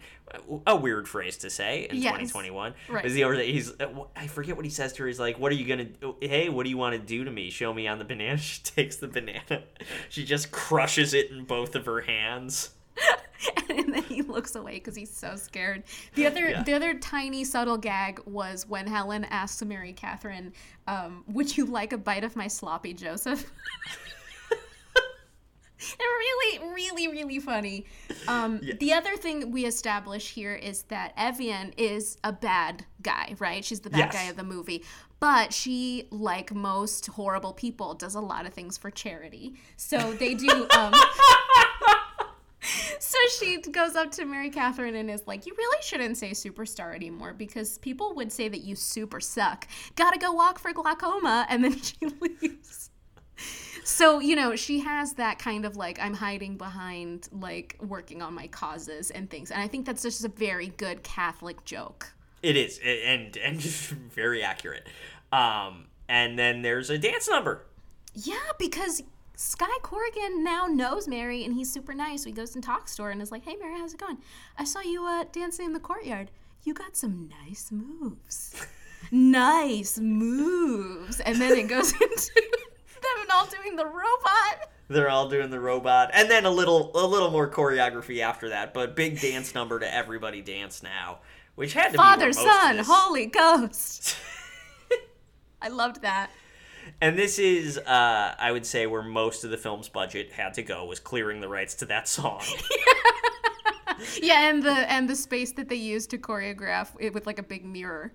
a 0.68 0.76
weird 0.76 1.08
phrase 1.08 1.38
to 1.38 1.50
say 1.50 1.88
in 1.90 1.98
Yes. 1.98 2.06
2021. 2.32 2.74
Right. 2.90 3.06
Is 3.06 3.14
he 3.14 3.24
over? 3.24 3.36
He's 3.36 3.72
uh, 3.80 3.88
I 4.16 4.28
forget 4.28 4.56
what 4.56 4.66
he 4.66 4.72
says 4.72 4.94
to 4.94 5.04
her. 5.04 5.08
He's 5.08 5.20
like, 5.20 5.38
"What 5.40 5.52
are 5.52 5.56
you 5.56 5.66
gonna? 5.68 6.16
Hey, 6.22 6.50
what 6.50 6.64
do 6.64 6.70
you 6.70 6.78
want 6.78 6.94
to 6.94 7.00
do 7.00 7.24
to 7.24 7.32
me? 7.32 7.50
Show 7.50 7.74
me 7.74 7.88
on 7.88 8.00
the 8.00 8.06
banana." 8.06 8.38
She 8.38 8.62
takes 8.64 8.98
the 8.98 9.08
banana. 9.08 9.64
She 10.10 10.26
just 10.26 10.52
crushes 10.52 11.14
it 11.14 11.30
in 11.32 11.46
both 11.46 11.76
of 11.76 11.86
her 11.86 12.02
hands. 12.02 12.72
and 13.70 13.94
then 13.94 14.04
he 14.04 14.22
looks 14.22 14.56
away 14.56 14.74
because 14.76 14.96
he's 14.96 15.16
so 15.16 15.36
scared. 15.36 15.84
The 16.16 16.28
other, 16.28 16.50
Yeah. 16.50 16.64
the 16.64 16.74
other 16.74 16.94
tiny 16.94 17.44
subtle 17.44 17.78
gag 17.78 18.22
was 18.26 18.68
when 18.68 18.88
Helen 18.88 19.26
asks 19.26 19.64
Mary 19.64 19.94
Catherine, 19.94 20.54
um, 20.88 21.24
"Would 21.28 21.58
you 21.58 21.66
like 21.66 21.92
a 21.94 21.98
bite 21.98 22.24
of 22.24 22.36
my 22.36 22.48
sloppy 22.48 22.94
Joseph?" 22.94 23.52
Really, 26.00 26.60
really, 26.74 27.08
really 27.10 27.40
funny. 27.40 27.86
Um, 28.30 28.62
The 28.80 28.94
other 28.94 29.18
thing 29.18 29.52
we 29.52 29.66
establish 29.66 30.32
here 30.32 30.54
is 30.56 30.84
that 30.84 31.12
Evian 31.18 31.74
is 31.76 32.18
a 32.24 32.32
bad 32.32 32.86
guy, 33.02 33.36
right? 33.38 33.66
She's 33.66 33.82
the 33.82 33.90
bad 33.90 33.98
Yes. 34.00 34.14
guy 34.14 34.24
of 34.24 34.38
the 34.38 34.44
movie. 34.46 34.86
But 35.20 35.54
she, 35.54 36.08
like 36.10 36.54
most 36.54 37.08
horrible 37.08 37.52
people, 37.52 37.96
does 37.96 38.16
a 38.16 38.22
lot 38.22 38.46
of 38.46 38.54
things 38.54 38.78
for 38.78 38.92
charity. 38.92 39.56
So 39.76 40.14
they 40.14 40.36
do. 40.36 40.68
Um, 40.70 40.94
so 43.00 43.18
she 43.40 43.62
goes 43.62 43.96
up 43.96 44.12
to 44.12 44.26
Mary 44.26 44.50
Catherine 44.50 44.96
and 44.96 45.10
is 45.10 45.24
like, 45.28 45.46
You 45.46 45.54
really 45.58 45.82
shouldn't 45.82 46.18
say 46.18 46.32
superstar 46.32 46.96
anymore 46.96 47.34
because 47.34 47.78
people 47.80 48.14
would 48.16 48.32
say 48.32 48.48
that 48.48 48.62
you 48.62 48.76
super 48.76 49.20
suck. 49.20 49.68
Gotta 49.96 50.20
go 50.20 50.32
walk 50.32 50.60
for 50.60 50.72
glaucoma. 50.74 51.46
And 51.50 51.64
then 51.64 51.78
she 51.82 51.98
leaves. 52.22 52.90
So, 53.84 54.20
you 54.20 54.36
know, 54.36 54.56
she 54.56 54.80
has 54.80 55.14
that 55.14 55.40
kind 55.40 55.66
of 55.66 55.76
like, 55.76 56.00
I'm 56.00 56.14
hiding 56.14 56.58
behind 56.58 57.28
like 57.32 57.78
working 57.82 58.22
on 58.22 58.34
my 58.34 58.48
causes 58.48 59.12
and 59.12 59.30
things. 59.30 59.52
And 59.52 59.62
I 59.62 59.68
think 59.68 59.86
that's 59.86 60.04
just 60.04 60.24
a 60.24 60.30
very 60.30 60.68
good 60.68 61.04
Catholic 61.04 61.66
joke. 61.66 62.14
It 62.42 62.58
is, 62.58 62.80
and 62.84 63.38
and 63.38 63.62
very 63.62 64.44
accurate. 64.44 64.88
Um, 65.32 65.86
and 66.10 66.38
then 66.38 66.62
there's 66.62 66.90
a 66.90 66.98
dance 66.98 67.30
number. 67.30 67.66
Yeah, 68.14 68.36
because 68.60 69.02
Sky 69.36 69.78
Corrigan 69.82 70.44
now 70.44 70.68
knows 70.68 71.08
Mary 71.08 71.44
and 71.44 71.54
he's 71.54 71.72
super 71.72 71.94
nice. 71.94 72.24
He 72.24 72.32
goes 72.32 72.56
and 72.56 72.64
talks 72.64 72.96
to 72.96 73.04
her 73.04 73.12
and 73.12 73.22
is 73.22 73.32
like, 73.32 73.44
Hey, 73.44 73.56
Mary, 73.56 73.78
how's 73.78 73.94
it 73.94 74.00
going? 74.00 74.18
I 74.58 74.64
saw 74.64 74.82
you 74.82 75.06
uh, 75.06 75.26
dancing 75.32 75.66
in 75.66 75.74
the 75.74 75.80
courtyard. 75.80 76.32
You 76.64 76.74
got 76.74 76.96
some 76.96 77.30
nice 77.46 77.72
moves. 77.72 78.66
nice 79.12 80.00
moves. 80.00 81.20
And 81.20 81.42
then 81.42 81.58
it 81.58 81.68
goes 81.68 81.92
into 82.02 82.32
them 82.36 83.24
all 83.34 83.46
doing 83.48 83.76
the 83.76 83.86
robot. 83.86 84.70
They're 84.90 85.10
all 85.10 85.30
doing 85.30 85.50
the 85.50 85.60
robot, 85.60 86.12
and 86.14 86.30
then 86.30 86.46
a 86.46 86.50
little 86.52 86.92
a 86.96 87.06
little 87.06 87.32
more 87.32 87.50
choreography 87.50 88.20
after 88.20 88.50
that. 88.50 88.74
But 88.74 88.96
big 88.96 89.20
dance 89.20 89.56
number 89.56 89.80
to 89.80 89.94
everybody 89.94 90.42
dance 90.42 90.84
now, 90.84 91.20
which 91.56 91.74
had 91.74 91.88
to 91.88 91.92
be 91.94 91.98
Father, 91.98 92.34
Son, 92.34 92.80
Holy 92.80 93.26
Ghost. 93.26 94.16
I 95.62 95.70
loved 95.70 96.02
that. 96.02 96.30
And 97.02 97.18
this 97.18 97.40
is, 97.40 97.78
uh, 97.78 98.36
I 98.38 98.52
would 98.52 98.66
say, 98.66 98.88
where 98.88 99.04
most 99.04 99.44
of 99.44 99.52
the 99.52 99.58
film's 99.58 99.90
budget 99.90 100.32
had 100.32 100.54
to 100.56 100.62
go 100.64 100.86
was 100.86 101.00
clearing 101.00 101.42
the 101.42 101.48
rights 101.50 101.76
to 101.76 101.86
that 101.88 102.08
song. 102.08 102.42
Yeah, 104.22 104.50
and 104.50 104.62
the 104.64 104.72
and 104.92 105.08
the 105.10 105.16
space 105.16 105.54
that 105.54 105.70
they 105.70 105.76
used 105.76 106.10
to 106.10 106.18
choreograph 106.18 106.90
it 107.00 107.14
with 107.14 107.26
like 107.26 107.40
a 107.40 107.44
big 107.44 107.64
mirror. 107.64 108.12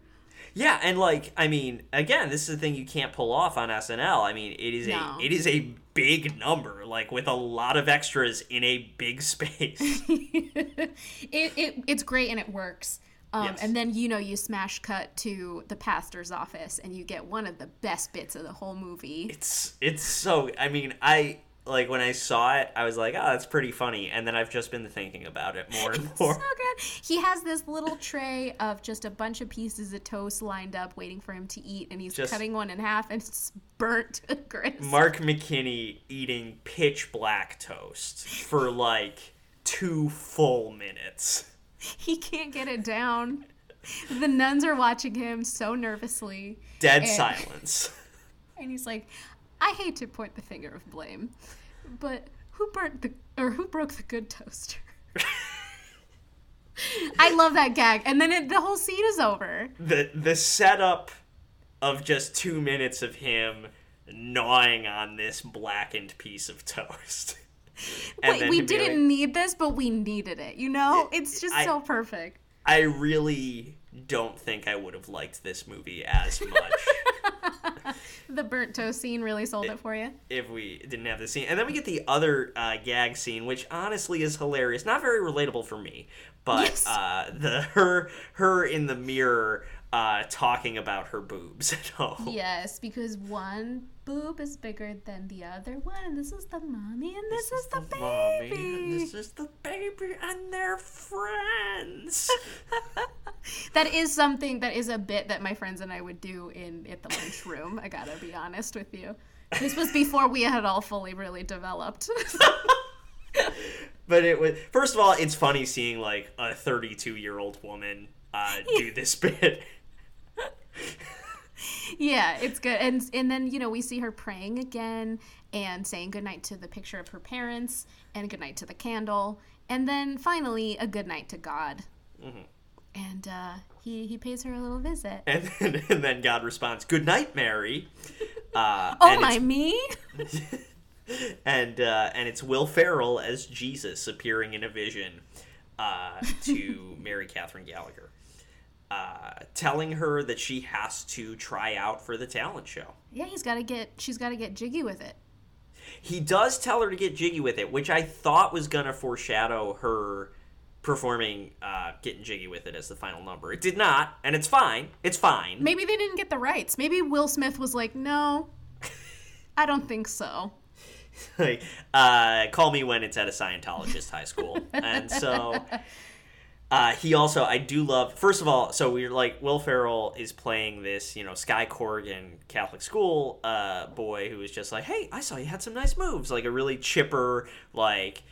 yeah, 0.52 0.78
and 0.82 0.98
like, 0.98 1.32
I 1.36 1.48
mean, 1.48 1.82
again, 1.92 2.28
this 2.30 2.42
is 2.48 2.56
the 2.56 2.60
thing 2.60 2.74
you 2.74 2.84
can't 2.84 3.12
pull 3.12 3.32
off 3.32 3.56
on 3.56 3.68
SNL. 3.70 4.22
I 4.22 4.32
mean, 4.32 4.52
it 4.58 4.74
is 4.74 4.86
No. 4.88 5.16
a 5.18 5.24
it 5.24 5.32
is 5.32 5.46
a 5.46 5.72
big 5.94 6.36
number, 6.38 6.84
like 6.84 7.10
with 7.12 7.26
a 7.26 7.32
lot 7.32 7.76
of 7.76 7.88
extras 7.88 8.42
in 8.50 8.64
a 8.64 8.92
big 8.98 9.22
space. 9.22 9.78
it, 10.08 10.90
it 11.32 11.84
it's 11.86 12.02
great 12.02 12.28
and 12.30 12.38
it 12.40 12.52
works. 12.52 13.00
Um, 13.32 13.44
Yes. 13.44 13.62
And 13.62 13.76
then 13.76 13.92
you 13.94 14.08
know 14.08 14.18
you 14.18 14.36
smash 14.36 14.78
cut 14.78 15.14
to 15.18 15.64
the 15.68 15.76
pastor's 15.76 16.32
office 16.32 16.78
and 16.82 16.94
you 16.94 17.04
get 17.04 17.24
one 17.26 17.46
of 17.46 17.58
the 17.58 17.66
best 17.66 18.12
bits 18.12 18.34
of 18.36 18.42
the 18.42 18.52
whole 18.52 18.74
movie. 18.74 19.28
it's 19.30 19.74
it's 19.80 20.02
so. 20.02 20.50
I 20.58 20.68
mean, 20.68 20.94
I 21.02 21.40
like 21.66 21.90
when 21.90 22.00
I 22.00 22.12
saw 22.12 22.56
it, 22.56 22.70
I 22.74 22.84
was 22.84 22.96
like, 22.96 23.14
"Oh, 23.14 23.20
that's 23.32 23.44
pretty 23.44 23.70
funny," 23.72 24.08
and 24.08 24.26
then 24.26 24.34
I've 24.34 24.48
just 24.48 24.70
been 24.70 24.88
thinking 24.88 25.26
about 25.26 25.56
it 25.56 25.66
more 25.82 25.92
and 25.92 26.04
more. 26.20 26.32
so 26.32 26.40
good. 26.40 26.82
He 27.04 27.20
has 27.20 27.42
this 27.42 27.68
little 27.68 27.96
tray 27.96 28.56
of 28.60 28.80
just 28.80 29.04
a 29.04 29.10
bunch 29.10 29.42
of 29.42 29.50
pieces 29.50 29.92
of 29.92 30.02
toast 30.04 30.40
lined 30.40 30.74
up, 30.74 30.96
waiting 30.96 31.20
for 31.20 31.34
him 31.34 31.46
to 31.48 31.60
eat, 31.60 31.88
and 31.90 32.00
he's 32.00 32.14
Just- 32.14 32.32
cutting 32.32 32.54
one 32.54 32.70
in 32.70 32.78
half, 32.78 33.10
and 33.10 33.20
it's 33.20 33.52
burnt 33.76 34.22
to 34.28 34.36
crisp. 34.36 34.80
Mark 34.80 35.18
McKinney 35.18 35.98
eating 36.08 36.58
pitch 36.64 37.12
black 37.12 37.60
toast 37.60 38.26
for 38.26 38.70
like 38.70 39.34
two 39.64 40.08
full 40.08 40.72
minutes. 40.72 41.44
he 41.98 42.16
can't 42.16 42.52
get 42.52 42.68
it 42.68 42.84
down. 42.84 43.44
The 44.10 44.28
nuns 44.28 44.64
are 44.64 44.74
watching 44.74 45.14
him 45.14 45.44
so 45.44 45.74
nervously, 45.74 46.58
Dead 46.80 47.02
And- 47.02 47.10
silence. 47.10 47.90
and 48.58 48.70
he's 48.70 48.86
like, 48.86 49.06
"I 49.60 49.72
hate 49.78 49.96
to 49.96 50.06
point 50.06 50.34
the 50.34 50.42
finger 50.42 50.68
of 50.68 50.88
blame, 50.90 51.30
but 52.00 52.26
who 52.52 52.70
burnt 52.72 53.02
the 53.02 53.12
or 53.36 53.50
who 53.50 53.66
broke 53.66 53.92
the 53.94 54.02
good 54.02 54.28
toaster?" 54.28 54.78
I 57.18 57.34
love 57.34 57.54
that 57.54 57.74
gag, 57.74 58.02
and 58.04 58.20
then 58.20 58.30
it, 58.30 58.48
the 58.48 58.60
whole 58.60 58.76
scene 58.76 59.04
is 59.06 59.18
over. 59.18 59.68
the 59.80 60.10
the 60.14 60.36
setup 60.36 61.10
of 61.82 62.04
just 62.04 62.34
two 62.36 62.60
minutes 62.60 63.02
of 63.02 63.16
him 63.16 63.66
gnawing 64.12 64.86
on 64.86 65.16
this 65.16 65.40
blackened 65.40 66.16
piece 66.18 66.48
of 66.48 66.64
toast. 66.64 67.36
And 68.22 68.40
Wait, 68.40 68.50
we 68.50 68.60
didn't 68.62 68.98
like, 68.98 69.06
need 69.06 69.34
this, 69.34 69.54
but 69.54 69.70
we 69.76 69.90
needed 69.90 70.38
it. 70.40 70.56
You 70.56 70.68
know, 70.70 71.08
it's 71.12 71.40
just 71.40 71.54
I- 71.54 71.64
so 71.64 71.80
perfect. 71.80 72.38
I 72.66 72.80
really 72.80 73.78
don't 74.06 74.38
think 74.38 74.68
I 74.68 74.76
would 74.76 74.92
have 74.94 75.08
liked 75.08 75.42
this 75.42 75.66
movie 75.66 76.04
as 76.04 76.40
much 76.42 77.94
The 78.28 78.44
burnt 78.44 78.74
toast 78.74 79.00
scene 79.00 79.22
really 79.22 79.46
sold 79.46 79.66
it 79.66 79.80
for 79.80 79.94
you. 79.94 80.10
if 80.28 80.50
we 80.50 80.78
didn't 80.78 81.06
have 81.06 81.18
the 81.18 81.26
scene. 81.26 81.46
And 81.48 81.58
then 81.58 81.66
we 81.66 81.72
get 81.72 81.86
the 81.86 82.02
other 82.06 82.52
uh, 82.54 82.76
gag 82.84 83.16
scene, 83.16 83.46
which 83.46 83.66
honestly 83.70 84.22
is 84.22 84.36
hilarious. 84.36 84.84
Not 84.84 85.00
very 85.00 85.20
relatable 85.20 85.64
for 85.64 85.78
me, 85.78 86.08
but 86.44 86.64
Yes. 86.68 86.86
uh, 86.86 87.30
the 87.34 87.62
her 87.62 88.10
her 88.34 88.64
in 88.66 88.86
the 88.86 88.94
mirror 88.94 89.64
uh, 89.92 90.24
talking 90.28 90.76
about 90.76 91.08
her 91.08 91.22
boobs 91.22 91.72
at. 91.72 91.90
Yes, 92.26 92.78
because 92.78 93.16
one 93.16 93.84
boob 94.08 94.40
is 94.40 94.56
bigger 94.56 94.96
than 95.04 95.28
the 95.28 95.44
other 95.44 95.74
one, 95.74 96.02
and 96.06 96.16
this 96.16 96.32
is 96.32 96.46
the 96.46 96.58
mommy, 96.60 97.14
and 97.14 97.30
this, 97.30 97.52
is 97.52 97.66
the, 97.66 97.80
mommy, 98.00 98.48
baby. 98.48 98.54
and 98.56 98.92
this 98.94 99.12
is 99.12 99.32
the 99.32 99.46
baby, 99.62 100.16
and 100.22 100.50
they're 100.50 100.78
friends. 100.78 102.30
That 103.72 103.94
is 103.94 104.12
something 104.12 104.60
that 104.60 104.74
is 104.74 104.88
a 104.88 104.98
bit 104.98 105.28
that 105.28 105.40
my 105.40 105.54
friends 105.54 105.80
and 105.80 105.90
I 105.90 106.02
would 106.02 106.20
do 106.20 106.50
in 106.50 106.86
at 106.90 107.02
the 107.02 107.08
lunchroom. 107.08 107.80
I 107.82 107.88
gotta 107.88 108.16
be 108.20 108.34
honest 108.34 108.74
with 108.74 108.92
you. 108.92 109.14
This 109.58 109.74
was 109.74 109.90
before 109.90 110.28
we 110.28 110.42
had 110.42 110.66
all 110.66 110.82
fully 110.82 111.14
really 111.14 111.44
developed. 111.44 112.10
but 114.06 114.24
it 114.24 114.38
was 114.38 114.52
first 114.70 114.94
of 114.94 115.00
all, 115.00 115.12
it's 115.12 115.34
funny 115.34 115.64
seeing 115.64 115.98
like 115.98 116.28
a 116.38 116.54
32 116.54 117.16
year 117.16 117.38
old 117.38 117.62
woman 117.62 118.08
uh, 118.34 118.56
do 118.76 118.90
this 118.94 119.14
bit. 119.14 119.62
Yeah, 121.98 122.38
it's 122.40 122.58
good. 122.58 122.76
And 122.76 123.02
and 123.12 123.30
then 123.30 123.46
you 123.46 123.58
know 123.58 123.70
we 123.70 123.80
see 123.80 124.00
her 124.00 124.12
praying 124.12 124.58
again 124.58 125.18
and 125.52 125.86
saying 125.86 126.10
goodnight 126.10 126.42
to 126.44 126.56
the 126.56 126.68
picture 126.68 126.98
of 126.98 127.08
her 127.08 127.20
parents 127.20 127.86
and 128.14 128.28
goodnight 128.28 128.56
to 128.58 128.66
the 128.66 128.74
candle, 128.74 129.40
and 129.68 129.88
then 129.88 130.18
finally 130.18 130.76
a 130.78 130.86
goodnight 130.86 131.28
to 131.30 131.38
God. 131.38 131.84
And 132.94 133.28
uh, 133.28 133.54
he 133.82 134.06
he 134.06 134.18
pays 134.18 134.42
her 134.42 134.52
a 134.52 134.60
little 134.60 134.80
visit. 134.80 135.22
And 135.26 135.50
then, 135.58 135.82
and 135.88 136.04
then 136.04 136.20
God 136.20 136.44
responds, 136.44 136.84
"Good 136.84 137.06
night, 137.06 137.34
Mary." 137.34 137.88
Uh, 138.54 138.94
Oh 139.00 139.20
my 139.20 139.38
me! 139.38 139.78
and 141.44 141.80
uh, 141.80 142.10
and 142.14 142.28
it's 142.28 142.42
Will 142.42 142.66
Ferrell 142.66 143.20
as 143.20 143.46
Jesus 143.46 144.08
appearing 144.08 144.54
in 144.54 144.64
a 144.64 144.68
vision 144.68 145.20
uh, 145.78 146.20
to 146.42 146.96
Mary 147.00 147.26
Catherine 147.26 147.64
Gallagher, 147.64 148.10
uh, 148.90 149.30
telling 149.54 149.92
her 149.92 150.22
that 150.22 150.38
she 150.38 150.60
has 150.62 151.04
to 151.04 151.36
try 151.36 151.74
out 151.76 152.04
for 152.04 152.16
the 152.16 152.26
talent 152.26 152.66
show. 152.66 152.94
Yeah, 153.12 153.26
he's 153.26 153.42
got 153.42 153.54
to 153.54 153.62
get. 153.62 153.92
She's 153.98 154.18
got 154.18 154.30
to 154.30 154.36
get 154.36 154.54
jiggy 154.54 154.82
with 154.82 155.00
it. 155.00 155.14
He 156.00 156.20
does 156.20 156.58
tell 156.58 156.82
her 156.82 156.90
to 156.90 156.96
get 156.96 157.16
jiggy 157.16 157.40
with 157.40 157.58
it, 157.58 157.72
which 157.72 157.90
I 157.90 158.02
thought 158.02 158.52
was 158.52 158.68
gonna 158.68 158.92
foreshadow 158.92 159.74
her 159.80 160.32
performing 160.82 161.52
uh, 161.62 161.92
"Getting 162.02 162.22
Jiggy 162.22 162.46
with 162.46 162.66
It" 162.66 162.74
as 162.74 162.88
the 162.88 162.94
final 162.96 163.22
number. 163.22 163.52
It 163.52 163.60
did 163.60 163.76
not, 163.76 164.18
and 164.22 164.36
it's 164.36 164.46
fine. 164.46 164.88
It's 165.02 165.16
fine. 165.16 165.62
Maybe 165.62 165.84
they 165.84 165.96
didn't 165.96 166.16
get 166.16 166.30
the 166.30 166.38
rights. 166.38 166.78
Maybe 166.78 167.02
Will 167.02 167.28
Smith 167.28 167.58
was 167.58 167.74
like, 167.74 167.94
"No, 167.94 168.48
I 169.56 169.66
don't 169.66 169.88
think 169.88 170.08
so." 170.08 170.52
like, 171.38 171.62
uh, 171.92 172.46
call 172.52 172.70
me 172.70 172.84
when 172.84 173.02
it's 173.02 173.16
at 173.16 173.28
a 173.28 173.32
Scientologist 173.32 174.10
high 174.10 174.24
school. 174.24 174.60
And 174.72 175.10
so 175.10 175.64
uh, 176.70 176.92
he 176.92 177.14
also, 177.14 177.44
I 177.44 177.58
do 177.58 177.82
love, 177.84 178.14
first 178.14 178.40
of 178.42 178.48
all, 178.48 178.72
so 178.72 178.90
we're 178.90 179.10
like, 179.10 179.40
Will 179.42 179.58
Ferrell 179.58 180.14
is 180.18 180.32
playing 180.32 180.82
this, 180.82 181.16
you 181.16 181.24
know, 181.24 181.34
Sky 181.34 181.64
Corrigan 181.66 182.38
Catholic 182.48 182.82
school 182.82 183.40
uh, 183.44 183.86
boy 183.88 184.28
who 184.30 184.40
is 184.42 184.50
just 184.50 184.70
like, 184.72 184.84
hey, 184.84 185.08
I 185.10 185.20
saw 185.20 185.36
you 185.36 185.46
had 185.46 185.62
some 185.62 185.74
nice 185.74 185.96
moves. 185.96 186.30
Like 186.30 186.44
a 186.44 186.50
really 186.50 186.76
chipper, 186.76 187.48
like, 187.72 188.22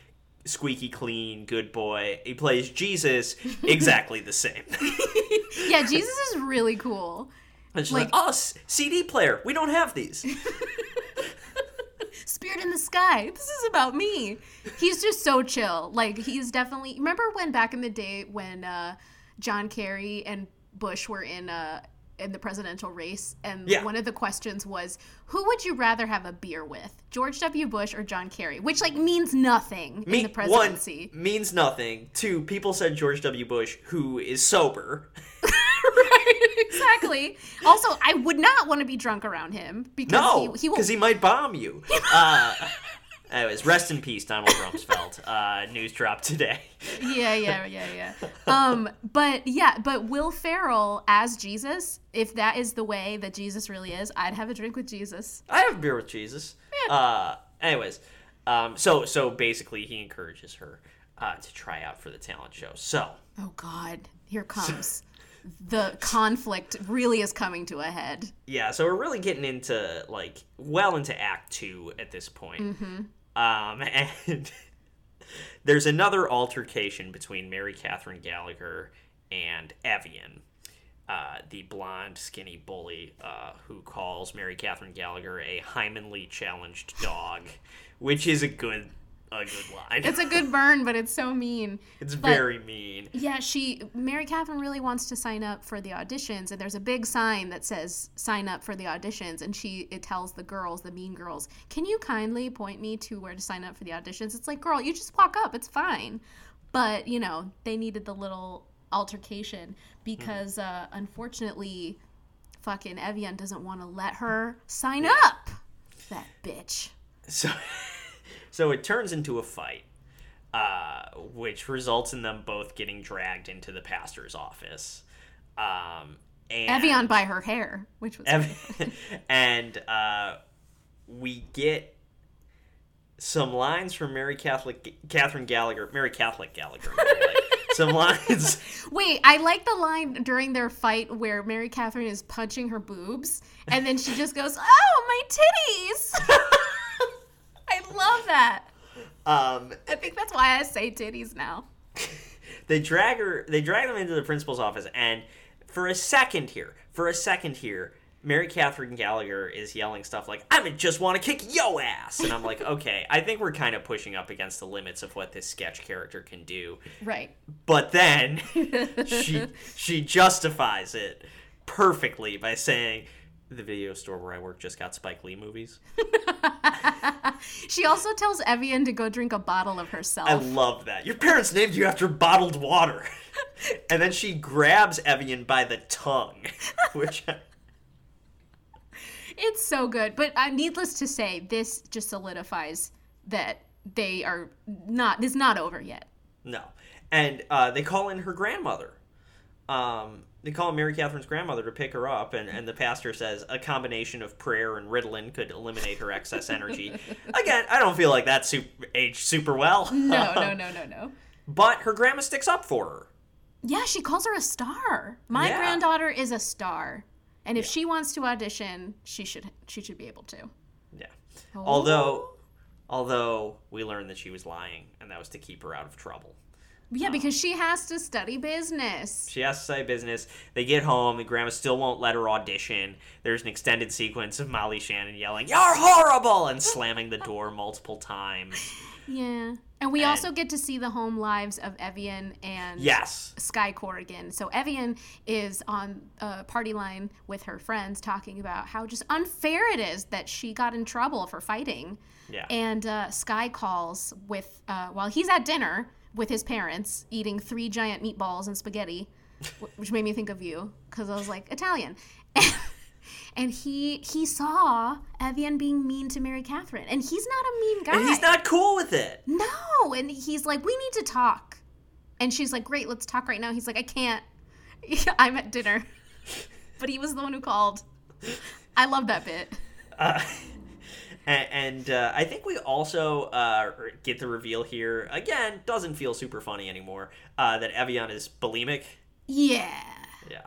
squeaky 0.45 0.89
clean, 0.89 1.45
good 1.45 1.71
boy. 1.71 2.19
He 2.25 2.33
plays 2.35 2.69
Jesus 2.69 3.35
exactly 3.63 4.19
the 4.21 4.33
same. 4.33 4.63
Yeah, 5.69 5.81
Jesus 5.85 6.15
is 6.33 6.41
really 6.41 6.75
cool. 6.75 7.29
And 7.73 7.85
she's 7.85 7.93
like, 7.93 8.11
Like- 8.13 8.23
oh, 8.25 8.29
s- 8.29 8.53
CD 8.67 9.03
player. 9.03 9.41
We 9.43 9.53
don't 9.53 9.69
have 9.69 9.93
these. 9.95 10.23
Spirit 12.27 12.59
in 12.61 12.69
the 12.71 12.77
sky. 12.77 13.31
This 13.33 13.47
is 13.47 13.67
about 13.69 13.95
me. 13.95 14.37
He's 14.79 15.01
just 15.01 15.23
so 15.23 15.41
chill. 15.43 15.91
Like 15.93 16.17
he's 16.17 16.51
definitely. 16.51 16.95
Remember 16.97 17.23
when 17.33 17.51
back 17.51 17.73
in 17.73 17.81
the 17.81 17.89
day 17.89 18.25
when 18.29 18.63
uh, 18.65 18.95
John 19.39 19.69
Kerry 19.69 20.25
and 20.25 20.45
Bush 20.73 21.07
were 21.07 21.23
in 21.23 21.49
uh, 21.49 21.81
in 22.19 22.31
the 22.31 22.39
presidential 22.39 22.91
race, 22.91 23.35
and 23.43 23.69
Yeah. 23.69 23.83
one 23.83 23.95
of 23.95 24.03
the 24.03 24.11
questions 24.11 24.65
was, 24.65 24.97
"Who 25.27 25.45
would 25.45 25.63
you 25.63 25.75
rather 25.75 26.05
have 26.05 26.25
a 26.25 26.33
beer 26.33 26.65
with, 26.65 26.91
George 27.11 27.39
W. 27.39 27.65
Bush 27.67 27.93
or 27.93 28.03
John 28.03 28.29
Kerry?" 28.29 28.59
Which 28.59 28.81
like 28.81 28.95
means 28.95 29.33
nothing 29.33 30.03
Me- 30.05 30.17
in 30.17 30.23
the 30.23 30.29
presidency. 30.29 31.09
One 31.13 31.23
means 31.23 31.53
nothing. 31.53 32.09
Two 32.13 32.41
people 32.41 32.73
said 32.73 32.95
George 32.95 33.21
W. 33.21 33.45
Bush, 33.45 33.77
who 33.85 34.19
is 34.19 34.45
sober. 34.45 35.09
right, 35.95 36.49
exactly. 36.57 37.37
Also, 37.65 37.97
I 38.03 38.13
would 38.15 38.39
not 38.39 38.67
want 38.67 38.81
to 38.81 38.85
be 38.85 38.97
drunk 38.97 39.25
around 39.25 39.53
him 39.53 39.89
because 39.95 40.11
No, 40.11 40.53
he, 40.53 40.59
he 40.61 40.69
will 40.69 40.75
because 40.75 40.87
he, 40.87 40.95
might 40.95 41.21
bomb 41.21 41.55
you. 41.55 41.83
uh, 42.13 42.53
anyways, 43.31 43.65
rest 43.65 43.91
in 43.91 44.01
peace, 44.01 44.25
Donald 44.25 44.49
Rumsfeld. 44.49 45.19
Uh, 45.27 45.71
news 45.71 45.91
drop 45.91 46.21
today. 46.21 46.59
yeah, 47.01 47.33
yeah, 47.33 47.65
yeah, 47.67 47.85
yeah. 47.95 48.13
Um, 48.47 48.89
but 49.13 49.45
yeah, 49.47 49.77
but 49.83 50.05
Will 50.05 50.31
Ferrell 50.31 51.03
as 51.07 51.37
Jesus, 51.37 51.99
if 52.13 52.33
that 52.35 52.57
is 52.57 52.73
the 52.73 52.83
way 52.83 53.17
that 53.17 53.33
Jesus 53.33 53.69
really 53.69 53.93
is, 53.93 54.11
I'd 54.15 54.33
have 54.33 54.49
a 54.49 54.53
drink 54.53 54.75
with 54.75 54.87
Jesus. 54.87 55.43
I 55.49 55.59
have 55.61 55.75
a 55.75 55.79
beer 55.79 55.95
with 55.95 56.07
Jesus. 56.07 56.55
Uh, 56.89 57.35
anyways, 57.61 57.99
um, 58.45 58.77
so 58.77 59.05
so 59.05 59.29
basically, 59.29 59.85
he 59.85 60.01
encourages 60.01 60.53
her 60.55 60.79
uh, 61.17 61.35
to 61.35 61.53
try 61.53 61.83
out 61.83 61.99
for 62.01 62.09
the 62.09 62.17
talent 62.17 62.53
show. 62.53 62.71
So 62.75 63.09
Oh 63.39 63.51
God, 63.55 63.99
here 64.25 64.43
comes 64.43 65.03
the 65.65 65.97
conflict. 65.99 66.77
Really 66.87 67.21
is 67.21 67.33
coming 67.33 67.65
to 67.67 67.79
a 67.79 67.83
head. 67.85 68.31
yeah, 68.45 68.71
so 68.71 68.85
we're 68.85 68.95
really 68.95 69.19
getting 69.19 69.45
into 69.45 70.05
like 70.09 70.43
well 70.57 70.95
into 70.95 71.19
Act 71.19 71.51
Two 71.51 71.93
at 71.99 72.11
this 72.11 72.29
point. 72.29 72.61
Um, 72.61 73.07
and 74.27 74.51
there's 75.63 75.85
another 75.85 76.31
altercation 76.31 77.11
between 77.11 77.49
Mary 77.49 77.73
Catherine 77.73 78.21
Gallagher 78.21 78.91
and 79.31 79.73
Evian, 79.83 80.41
uh, 81.09 81.37
the 81.49 81.63
blonde, 81.63 82.17
skinny 82.17 82.57
bully 82.57 83.13
uh, 83.21 83.51
who 83.67 83.81
calls 83.81 84.33
Mary 84.33 84.55
Catherine 84.55 84.93
Gallagher 84.93 85.39
a 85.39 85.61
hymenly 85.61 86.29
challenged 86.29 86.99
dog, 87.01 87.41
which 87.99 88.27
is 88.27 88.43
a 88.43 88.47
good 88.47 88.89
a 89.31 89.45
good 89.45 89.75
line. 89.75 90.01
It's 90.03 90.19
a 90.19 90.25
good 90.25 90.51
burn, 90.51 90.85
but 90.85 90.95
it's 90.95 91.11
so 91.13 91.33
mean. 91.33 91.79
It's 91.99 92.15
but- 92.15 92.29
very 92.29 92.59
mean. 92.59 93.09
Yeah, 93.11 93.39
she 93.39 93.81
Mary 93.93 94.25
Catherine 94.25 94.59
really 94.59 94.79
wants 94.79 95.07
to 95.09 95.15
sign 95.15 95.43
up 95.43 95.63
for 95.63 95.81
the 95.81 95.91
auditions, 95.91 96.51
and 96.51 96.59
there's 96.59 96.75
a 96.75 96.79
big 96.79 97.05
sign 97.05 97.49
that 97.49 97.65
says 97.65 98.09
"sign 98.15 98.47
up 98.47 98.63
for 98.63 98.75
the 98.75 98.85
auditions," 98.85 99.41
and 99.41 99.55
she 99.55 99.87
it 99.91 100.01
tells 100.03 100.33
the 100.33 100.43
girls, 100.43 100.81
the 100.81 100.91
mean 100.91 101.13
girls, 101.13 101.49
"Can 101.69 101.85
you 101.85 101.97
kindly 101.99 102.49
point 102.49 102.81
me 102.81 102.97
to 102.97 103.19
where 103.19 103.35
to 103.35 103.41
sign 103.41 103.63
up 103.63 103.77
for 103.77 103.83
the 103.83 103.91
auditions?" 103.91 104.35
It's 104.35 104.47
like, 104.47 104.61
girl, 104.61 104.81
you 104.81 104.93
just 104.93 105.17
walk 105.17 105.35
up, 105.37 105.53
it's 105.55 105.67
fine. 105.67 106.19
But 106.71 107.07
you 107.07 107.19
know, 107.19 107.51
they 107.63 107.77
needed 107.77 108.05
the 108.05 108.13
little 108.13 108.65
altercation 108.91 109.75
because 110.03 110.57
uh, 110.57 110.87
unfortunately, 110.91 111.97
fucking 112.61 112.97
Evian 112.99 113.35
doesn't 113.35 113.63
want 113.63 113.81
to 113.81 113.87
let 113.87 114.15
her 114.15 114.57
sign 114.67 115.05
up. 115.05 115.49
That 116.09 116.25
bitch. 116.43 116.89
So, 117.27 117.49
so 118.51 118.71
it 118.71 118.83
turns 118.83 119.11
into 119.11 119.39
a 119.39 119.43
fight, 119.43 119.83
uh, 120.53 121.09
which 121.33 121.69
results 121.69 122.13
in 122.13 122.21
them 122.21 122.43
both 122.45 122.75
getting 122.75 123.01
dragged 123.01 123.49
into 123.49 123.71
the 123.71 123.81
pastor's 123.81 124.35
office. 124.35 125.03
Um, 125.57 126.17
and 126.49 126.69
Evian 126.69 127.07
by 127.07 127.21
her 127.23 127.41
hair, 127.41 127.87
which 127.99 128.17
was 128.17 128.27
Ev- 128.27 128.93
and 129.29 129.77
uh, 129.87 130.35
we 131.07 131.43
get 131.53 131.95
some 133.17 133.53
lines 133.53 133.93
from 133.93 134.13
Mary 134.13 134.35
Catholic 134.35 134.95
Catherine 135.09 135.45
Gallagher, 135.45 135.89
Mary 135.93 136.09
Catholic 136.09 136.53
Gallagher. 136.53 136.91
by 136.95 137.03
the 137.03 137.27
way. 137.27 137.33
some 137.73 137.89
lines. 137.89 138.59
Wait, 138.91 139.19
I 139.23 139.37
like 139.37 139.65
the 139.65 139.75
line 139.75 140.23
during 140.23 140.53
their 140.53 140.69
fight 140.69 141.15
where 141.15 141.43
Mary 141.43 141.69
Catherine 141.69 142.07
is 142.07 142.21
punching 142.23 142.69
her 142.69 142.79
boobs, 142.79 143.41
and 143.67 143.85
then 143.85 143.97
she 143.97 144.15
just 144.15 144.35
goes, 144.35 144.57
"Oh, 144.59 145.05
my 145.07 145.21
titties!" 145.29 146.13
I 147.99 148.15
love 148.17 148.25
that. 148.27 148.63
Um, 149.25 149.73
I 149.87 149.95
think 149.95 150.15
that's 150.15 150.33
why 150.33 150.57
I 150.59 150.63
say 150.63 150.91
titties 150.91 151.35
now. 151.35 151.65
they 152.67 152.79
drag 152.79 153.17
her 153.17 153.45
they 153.49 153.61
drag 153.61 153.87
them 153.87 153.97
into 153.97 154.13
the 154.15 154.21
principal's 154.21 154.59
office 154.59 154.85
and 154.93 155.23
for 155.67 155.87
a 155.87 155.95
second 155.95 156.49
here 156.51 156.75
for 156.91 157.07
a 157.07 157.13
second 157.13 157.57
here 157.57 157.93
mary 158.23 158.47
catherine 158.47 158.93
gallagher 158.95 159.47
is 159.47 159.73
yelling 159.75 160.03
stuff 160.03 160.27
like 160.27 160.43
i 160.51 160.69
just 160.71 160.99
want 160.99 161.19
to 161.19 161.21
kick 161.21 161.55
yo 161.55 161.79
ass 161.79 162.19
and 162.19 162.31
i'm 162.31 162.43
like 162.43 162.61
okay 162.73 163.05
i 163.09 163.19
think 163.19 163.39
we're 163.39 163.51
kind 163.51 163.75
of 163.75 163.83
pushing 163.83 164.15
up 164.15 164.29
against 164.29 164.59
the 164.59 164.67
limits 164.67 165.01
of 165.01 165.15
what 165.15 165.31
this 165.31 165.47
sketch 165.47 165.81
character 165.85 166.21
can 166.21 166.43
do 166.43 166.77
Right. 167.03 167.31
but 167.65 167.91
then 167.91 168.41
she 169.07 169.47
she 169.75 170.01
justifies 170.01 170.93
it 170.93 171.23
perfectly 171.65 172.37
by 172.37 172.53
saying 172.55 173.05
the 173.49 173.63
video 173.63 173.93
store 173.93 174.17
where 174.17 174.33
i 174.33 174.39
work 174.39 174.59
just 174.59 174.77
got 174.77 174.93
spike 174.93 175.23
lee 175.23 175.35
movies 175.35 175.79
She 177.67 177.85
also 177.85 178.13
tells 178.13 178.41
Evian 178.45 178.85
to 178.85 178.91
go 178.91 179.09
drink 179.09 179.33
a 179.33 179.39
bottle 179.39 179.79
of 179.79 179.89
herself. 179.89 180.29
I 180.29 180.33
love 180.35 180.85
that. 180.85 181.05
Your 181.05 181.15
parents 181.15 181.53
named 181.53 181.75
you 181.75 181.85
after 181.85 182.07
bottled 182.07 182.55
water. 182.55 183.05
and 183.89 184.01
then 184.01 184.11
she 184.11 184.33
grabs 184.33 184.99
Evian 184.99 185.43
by 185.43 185.63
the 185.63 185.77
tongue, 185.89 186.45
which 186.93 187.23
It's 189.37 189.63
so 189.65 189.87
good. 189.87 190.15
But 190.15 190.33
uh, 190.35 190.47
needless 190.49 190.97
to 190.99 191.07
say, 191.07 191.45
this 191.47 191.81
just 191.81 192.09
solidifies 192.09 192.91
that 193.27 193.61
they 193.95 194.23
are 194.23 194.49
not, 194.87 195.23
it's 195.23 195.35
not 195.35 195.57
over 195.57 195.79
yet. 195.79 196.05
no. 196.43 196.61
And 197.09 197.41
uh, 197.49 197.71
they 197.71 197.83
call 197.83 198.09
in 198.09 198.19
her 198.19 198.33
grandmother. 198.33 198.96
Um, 199.69 200.23
they 200.43 200.51
call 200.51 200.71
Mary 200.71 200.93
Catherine's 200.95 201.25
grandmother 201.25 201.63
to 201.63 201.71
pick 201.71 201.93
her 201.93 202.07
up, 202.07 202.33
and, 202.33 202.47
and 202.49 202.67
the 202.67 202.73
pastor 202.73 203.11
says 203.13 203.43
a 203.49 203.59
combination 203.59 204.21
of 204.21 204.37
prayer 204.37 204.77
and 204.77 204.89
Ritalin 204.89 205.33
could 205.33 205.51
eliminate 205.51 205.97
her 205.97 206.11
excess 206.11 206.49
energy. 206.49 206.97
Again, 207.41 207.65
I 207.69 207.79
don't 207.79 207.97
feel 207.97 208.09
like 208.09 208.25
that 208.25 208.45
super, 208.45 208.87
aged 208.95 209.17
super 209.17 209.57
well. 209.57 209.89
No, 209.91 210.33
no, 210.35 210.53
no, 210.53 210.71
no, 210.71 210.85
no. 210.85 211.11
But 211.47 211.79
her 211.79 211.93
grandma 211.93 212.21
sticks 212.21 212.47
up 212.47 212.63
for 212.63 212.85
her. 212.89 213.07
Yeah, 213.63 213.83
she 213.85 214.01
calls 214.01 214.25
her 214.25 214.35
a 214.35 214.41
star. 214.41 215.17
My 215.27 215.49
Yeah. 215.49 215.57
granddaughter 215.57 216.09
is 216.09 216.31
a 216.31 216.39
star. 216.39 217.03
And 217.45 217.57
if 217.57 217.65
she 217.65 217.85
wants 217.85 218.13
to 218.13 218.25
audition, 218.25 218.93
she 219.03 219.23
should 219.25 219.49
she 219.67 219.81
should 219.81 219.97
be 219.97 220.07
able 220.07 220.23
to. 220.23 220.49
Yeah. 220.97 221.05
Oh. 221.55 221.63
Although, 221.65 222.29
although 222.89 223.57
we 223.71 223.83
learned 223.85 224.09
that 224.09 224.17
she 224.17 224.29
was 224.29 224.45
lying, 224.45 224.83
and 225.01 225.09
that 225.11 225.17
was 225.19 225.29
to 225.29 225.37
keep 225.39 225.63
her 225.63 225.73
out 225.73 225.85
of 225.85 225.95
trouble. 225.95 226.35
Yeah, 226.89 227.09
because 227.09 227.37
she 227.37 227.51
has 227.53 227.85
to 227.87 227.99
study 227.99 228.37
business. 228.37 229.27
She 229.29 229.41
has 229.41 229.59
to 229.59 229.65
say 229.65 229.83
business. 229.83 230.27
They 230.53 230.63
get 230.65 230.83
home. 230.83 231.19
and 231.19 231.27
grandma 231.27 231.49
still 231.49 231.77
won't 231.77 231.99
let 231.99 232.15
her 232.15 232.29
audition. 232.29 232.95
There's 233.23 233.41
an 233.41 233.49
extended 233.49 233.91
sequence 233.91 234.39
of 234.39 234.49
Molly 234.49 234.79
Shannon 234.79 235.15
yelling, 235.15 235.47
"You're 235.49 235.57
horrible!" 235.59 236.47
and 236.47 236.63
slamming 236.63 237.09
the 237.09 237.17
door 237.17 237.51
multiple 237.51 237.97
times. 237.97 238.55
Yeah. 239.09 239.55
And 239.79 239.93
we 239.93 240.01
And- 240.01 240.09
also 240.09 240.33
get 240.33 240.49
to 240.49 240.57
see 240.57 240.77
the 240.79 240.89
home 240.89 241.17
lives 241.17 241.59
of 241.59 241.77
Evian 241.79 242.33
and 242.43 242.81
Yes. 242.81 243.33
Sky 243.37 243.71
Corrigan. 243.71 244.31
So 244.31 244.47
Evian 244.49 244.97
is 245.25 245.63
on 245.65 246.01
a 246.19 246.43
party 246.43 246.73
line 246.73 247.09
with 247.25 247.43
her 247.43 247.57
friends 247.57 248.01
talking 248.01 248.41
about 248.41 248.67
how 248.67 248.85
just 248.85 249.03
unfair 249.09 249.61
it 249.71 249.79
is 249.79 250.03
that 250.05 250.27
she 250.27 250.51
got 250.51 250.73
in 250.73 250.83
trouble 250.83 251.25
for 251.25 251.39
fighting. 251.39 251.97
Yeah. 252.29 252.45
And 252.49 252.85
uh, 252.85 253.09
Sky 253.09 253.47
calls 253.47 254.13
with 254.27 254.61
uh, 254.67 254.87
while 254.89 255.07
he's 255.07 255.29
at 255.29 255.45
dinner 255.45 255.89
with 256.15 256.29
his 256.29 256.43
parents 256.43 257.05
eating 257.09 257.39
three 257.39 257.69
giant 257.69 258.03
meatballs 258.03 258.47
and 258.47 258.57
spaghetti, 258.57 259.07
which 259.75 259.91
made 259.91 260.03
me 260.03 260.13
think 260.13 260.29
of 260.29 260.41
you 260.41 260.71
because 260.89 261.09
I 261.09 261.15
was 261.15 261.27
like 261.27 261.51
Italian. 261.51 261.95
And 263.37 263.51
he 263.51 263.97
he 263.99 264.25
saw 264.25 264.97
Evian 265.19 265.59
being 265.59 265.85
mean 265.85 266.09
to 266.09 266.19
Mary 266.19 266.41
Catherine, 266.41 266.87
and 266.89 267.01
he's 267.03 267.27
not 267.27 267.45
a 267.45 267.59
mean 267.61 267.83
guy. 267.83 267.95
And 267.97 268.09
he's 268.09 268.21
not 268.21 268.43
cool 268.43 268.75
with 268.75 268.93
it. 268.93 269.21
No, 269.27 269.93
and 269.95 270.09
he's 270.09 270.47
like, 270.47 270.65
we 270.65 270.75
need 270.75 270.93
to 270.93 271.03
talk. 271.03 271.59
And 272.19 272.33
she's 272.33 272.51
like, 272.51 272.63
great, 272.63 272.89
let's 272.89 273.05
talk 273.05 273.27
right 273.27 273.39
now. 273.39 273.53
He's 273.53 273.67
like, 273.67 273.77
I 273.77 273.83
can't. 273.83 274.23
I'm 275.19 275.37
at 275.37 275.51
dinner. 275.51 275.85
But 276.79 276.89
he 276.89 276.99
was 276.99 277.15
the 277.15 277.23
one 277.23 277.33
who 277.33 277.41
called. 277.41 277.81
I 278.75 278.85
love 278.85 279.07
that 279.07 279.25
bit. 279.25 279.51
Uh, 279.97 280.21
and 281.27 281.47
and 281.51 281.89
uh, 281.89 282.11
I 282.15 282.23
think 282.23 282.45
we 282.45 282.57
also 282.57 283.23
uh, 283.23 283.71
get 284.03 284.19
the 284.19 284.27
reveal 284.27 284.63
here. 284.63 285.07
Again, 285.11 285.61
doesn't 285.65 285.95
feel 285.95 286.13
super 286.13 286.41
funny 286.41 286.69
anymore. 286.69 287.11
Uh, 287.37 287.59
that 287.59 287.71
Evian 287.71 288.09
is 288.09 288.29
bulimic. 288.41 288.83
Yeah. 289.27 289.69
Yeah. 290.31 290.45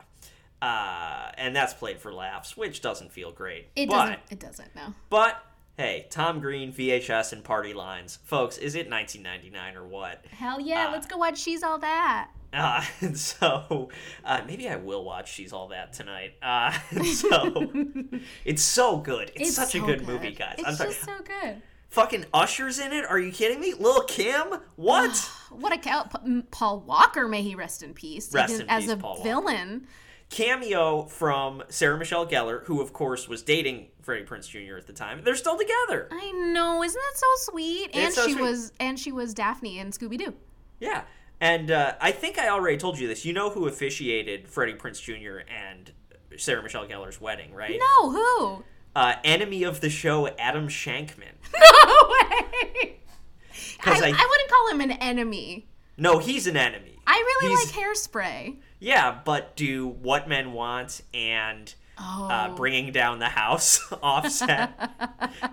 Uh, 0.62 1.30
and 1.36 1.54
that's 1.54 1.74
played 1.74 2.00
for 2.00 2.12
laughs, 2.12 2.56
which 2.56 2.80
doesn't 2.80 3.12
feel 3.12 3.30
great. 3.30 3.68
It 3.76 3.88
but, 3.88 3.96
doesn't. 3.96 4.20
It 4.30 4.40
doesn't. 4.40 4.74
No. 4.74 4.94
But 5.10 5.42
hey, 5.76 6.06
Tom 6.10 6.40
Green, 6.40 6.72
VHS, 6.72 7.32
and 7.32 7.44
party 7.44 7.74
lines, 7.74 8.18
folks. 8.24 8.56
Is 8.58 8.74
it 8.74 8.90
1999 8.90 9.76
or 9.76 9.86
what? 9.86 10.24
Hell 10.30 10.60
yeah. 10.60 10.88
Uh, 10.88 10.92
let's 10.92 11.06
go 11.06 11.18
watch 11.18 11.38
She's 11.38 11.62
All 11.62 11.78
That. 11.78 12.30
Uh, 12.52 12.84
and 13.00 13.16
so 13.16 13.88
uh, 14.24 14.40
maybe 14.46 14.68
I 14.68 14.76
will 14.76 15.04
watch 15.04 15.32
She's 15.32 15.52
All 15.52 15.68
That 15.68 15.92
tonight. 15.92 16.34
Uh, 16.42 16.76
and 16.90 17.06
so 17.06 17.72
it's 18.44 18.62
so 18.62 18.98
good. 18.98 19.32
It's, 19.34 19.54
such 19.54 19.74
a 19.74 19.78
so 19.78 19.86
good, 19.86 20.06
movie, 20.06 20.32
guys. 20.32 20.56
It's 20.58 20.68
I'm 20.68 20.74
sorry. 20.74 20.90
just 20.90 21.04
so 21.04 21.16
good. 21.24 21.62
Fucking 21.88 22.26
Usher's 22.32 22.78
in 22.78 22.92
it? 22.92 23.04
Are 23.04 23.18
you 23.18 23.32
kidding 23.32 23.60
me? 23.60 23.74
Lil 23.74 24.02
Kim? 24.04 24.60
What? 24.76 25.30
What 25.50 25.72
a 25.72 25.78
cow. 25.78 26.08
Paul 26.52 26.78
Walker, 26.86 27.26
may 27.26 27.42
he 27.42 27.56
rest 27.56 27.82
in 27.82 27.92
peace. 27.92 28.32
Rest 28.32 28.60
in 28.60 28.70
as 28.70 28.84
peace, 28.84 28.92
a 28.92 28.96
Paul 28.96 29.16
Walker. 29.16 29.22
villain. 29.24 29.88
Cameo 30.30 31.02
from 31.06 31.64
Sarah 31.68 31.98
Michelle 31.98 32.24
Gellar, 32.24 32.64
who 32.66 32.80
of 32.80 32.92
course 32.92 33.26
was 33.28 33.42
dating 33.42 33.88
Freddie 34.00 34.24
Prinze 34.24 34.48
Jr. 34.48 34.76
at 34.76 34.86
the 34.86 34.92
time. 34.92 35.22
They're 35.24 35.34
still 35.34 35.58
together. 35.58 36.08
I 36.12 36.30
know, 36.52 36.84
isn't 36.84 37.00
that 37.00 37.18
so 37.18 37.50
sweet? 37.50 37.90
And 37.94 38.14
so 38.14 38.26
she 38.26 38.34
sweet. 38.34 38.42
was 38.42 38.72
and 38.78 38.96
she 38.96 39.10
was 39.10 39.34
Daphne 39.34 39.80
in 39.80 39.90
Scooby 39.90 40.18
Doo. 40.18 40.34
Yeah. 40.78 41.02
And 41.40 41.70
uh, 41.70 41.94
I 42.00 42.10
think 42.12 42.38
I 42.38 42.48
already 42.50 42.76
told 42.76 42.98
you 42.98 43.08
this. 43.08 43.24
You 43.24 43.32
know 43.32 43.50
who 43.50 43.66
officiated 43.66 44.48
Freddie 44.48 44.74
Prinze 44.74 45.00
Jr. 45.00 45.40
and 45.50 45.90
Sarah 46.36 46.62
Michelle 46.62 46.86
Gellar's 46.86 47.20
wedding, 47.20 47.54
right? 47.54 47.78
No, 47.80 48.10
who? 48.10 48.64
Uh, 48.94 49.14
enemy 49.24 49.62
of 49.62 49.80
the 49.80 49.88
show, 49.90 50.28
Adam 50.38 50.68
Shankman. 50.68 51.32
No 51.54 52.08
way. 52.08 52.96
I, 53.84 53.90
I, 53.90 53.94
I- 53.94 54.28
wouldn't 54.28 54.50
call 54.50 54.68
him 54.72 54.80
an 54.82 54.90
enemy. 54.92 55.66
No, 55.96 56.18
he's 56.18 56.46
an 56.46 56.56
enemy. 56.56 56.98
I 57.06 57.14
really 57.14 57.54
He's- 57.56 57.74
like 57.74 57.84
hairspray. 57.84 58.56
Yeah, 58.78 59.18
but 59.24 59.56
do 59.56 59.86
What 59.88 60.28
Men 60.28 60.52
Want 60.52 61.00
and 61.14 61.72
Oh, 61.98 62.28
uh, 62.30 62.54
Bringing 62.56 62.92
Down 62.92 63.18
the 63.18 63.28
House 63.28 63.80
offset 64.02 64.78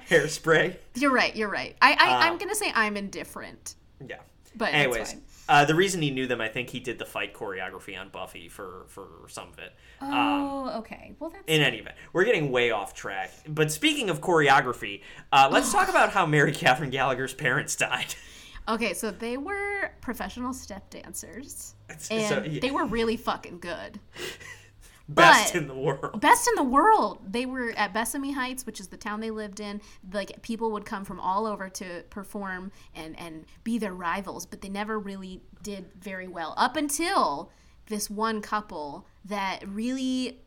hairspray? 0.10 0.78
you're 0.96 1.12
right. 1.12 1.36
You're 1.36 1.50
right. 1.50 1.76
I, 1.82 1.94
I 2.00 2.14
Um, 2.16 2.22
I'm 2.34 2.38
gonna 2.38 2.56
say 2.56 2.72
I'm 2.74 2.96
indifferent, 2.96 3.76
Yeah. 4.08 4.18
but 4.56 4.74
Anyways. 4.74 5.16
Uh, 5.50 5.66
the 5.66 5.76
reason 5.76 6.02
he 6.02 6.12
knew 6.12 6.28
them, 6.28 6.41
I 6.41 6.48
think 6.48 6.70
he 6.70 6.80
did 6.80 7.00
the 7.00 7.06
fight 7.06 7.34
choreography 7.34 8.00
on 8.00 8.10
Buffy 8.10 8.50
for 8.50 8.86
for 8.88 9.08
some 9.28 9.50
of 9.50 9.60
it. 9.60 9.74
Um, 10.02 10.14
Oh, 10.14 10.74
okay. 10.80 11.16
Well, 11.20 11.30
that's 11.30 11.43
in 11.48 11.62
any 11.62 11.78
event, 11.78 11.95
we're 12.14 12.26
getting 12.26 12.52
way 12.52 12.72
off 12.72 12.93
track. 12.93 13.32
But 13.48 13.72
speaking 13.72 14.10
of 14.10 14.22
choreography, 14.22 15.02
uh, 15.32 15.50
let's 15.52 15.72
talk 15.72 15.89
about 15.95 16.12
how 16.12 16.26
Mary 16.26 16.52
Catherine 16.52 16.89
Gallagher's 16.89 17.34
parents 17.34 17.76
died. 17.76 18.14
okay. 18.68 18.93
So 18.93 19.12
they 19.12 19.38
were 19.38 19.91
professional 20.02 20.54
step 20.54 20.89
dancers, 20.89 21.76
and 21.89 22.00
so, 22.02 22.43
yeah, 22.43 22.60
they 22.60 22.72
were 22.72 22.86
really 22.86 23.18
fucking 23.18 23.60
good. 23.60 24.00
best 25.10 25.53
but- 25.53 25.62
in 25.62 25.68
the 25.68 25.76
world. 25.76 26.20
best 26.22 26.47
in 26.47 26.55
the 26.55 26.64
world. 26.64 27.20
They 27.32 27.45
were 27.45 27.72
at 27.78 27.93
Besame 27.93 28.34
Heights, 28.34 28.66
which 28.66 28.80
is 28.80 28.88
the 28.88 28.97
town 28.97 29.20
they 29.20 29.32
lived 29.32 29.60
in. 29.60 29.82
Like 30.12 30.41
people 30.41 30.72
would 30.72 30.86
come 30.86 31.05
from 31.05 31.20
all 31.20 31.45
over 31.45 31.70
to 31.70 32.03
perform 32.10 32.72
and 32.95 33.18
and 33.20 33.45
be 33.64 33.78
their 33.78 33.93
rivals, 33.93 34.45
but 34.45 34.62
they 34.62 34.70
never 34.70 34.99
really 34.99 35.41
did 35.64 35.86
very 35.99 36.28
well 36.28 36.53
up 36.58 36.76
until 36.76 37.51
this 37.88 38.10
one 38.10 38.41
couple 38.41 39.08
that 39.26 39.64
really 39.68 40.41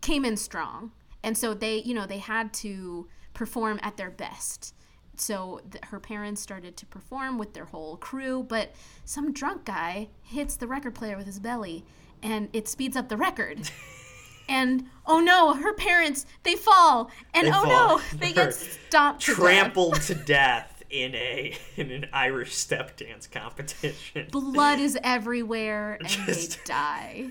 came 0.00 0.24
in 0.24 0.36
strong. 0.36 0.92
And 1.22 1.38
so 1.38 1.54
they, 1.54 1.78
you 1.78 1.94
know, 1.94 2.06
they 2.06 2.18
had 2.18 2.52
to 2.54 3.08
perform 3.34 3.78
at 3.82 3.96
their 3.96 4.10
best. 4.10 4.74
So 5.14 5.60
th- 5.70 5.84
her 5.84 6.00
parents 6.00 6.40
started 6.40 6.76
to 6.78 6.86
perform 6.86 7.38
with 7.38 7.52
their 7.52 7.66
whole 7.66 7.96
crew, 7.96 8.42
but 8.48 8.72
some 9.04 9.32
drunk 9.32 9.64
guy 9.64 10.08
hits 10.22 10.56
the 10.56 10.66
record 10.66 10.94
player 10.94 11.16
with 11.16 11.26
his 11.26 11.38
belly 11.38 11.84
and 12.22 12.48
it 12.52 12.68
speeds 12.68 12.96
up 12.96 13.08
the 13.08 13.16
record. 13.16 13.70
and 14.48 14.84
oh 15.06 15.20
no, 15.20 15.54
her 15.54 15.72
parents, 15.74 16.26
they 16.42 16.54
fall. 16.56 17.10
And 17.34 17.46
They 17.46 17.50
oh 17.50 17.62
fall. 17.64 17.66
no, 17.98 18.00
they 18.18 18.32
They're 18.32 18.46
get 18.46 18.54
stomped 18.54 19.22
to 19.22 19.32
death. 19.32 19.36
Trampled 19.40 20.00
to 20.02 20.14
death 20.26 20.82
in 20.90 21.14
a 21.14 21.56
in 21.76 21.90
an 21.90 22.06
Irish 22.12 22.54
step 22.54 22.96
dance 22.96 23.26
competition. 23.26 24.28
Blood 24.30 24.78
is 24.80 24.98
everywhere 25.02 25.94
and 25.94 26.08
Just- 26.08 26.58
they 26.58 26.64
die. 26.72 27.26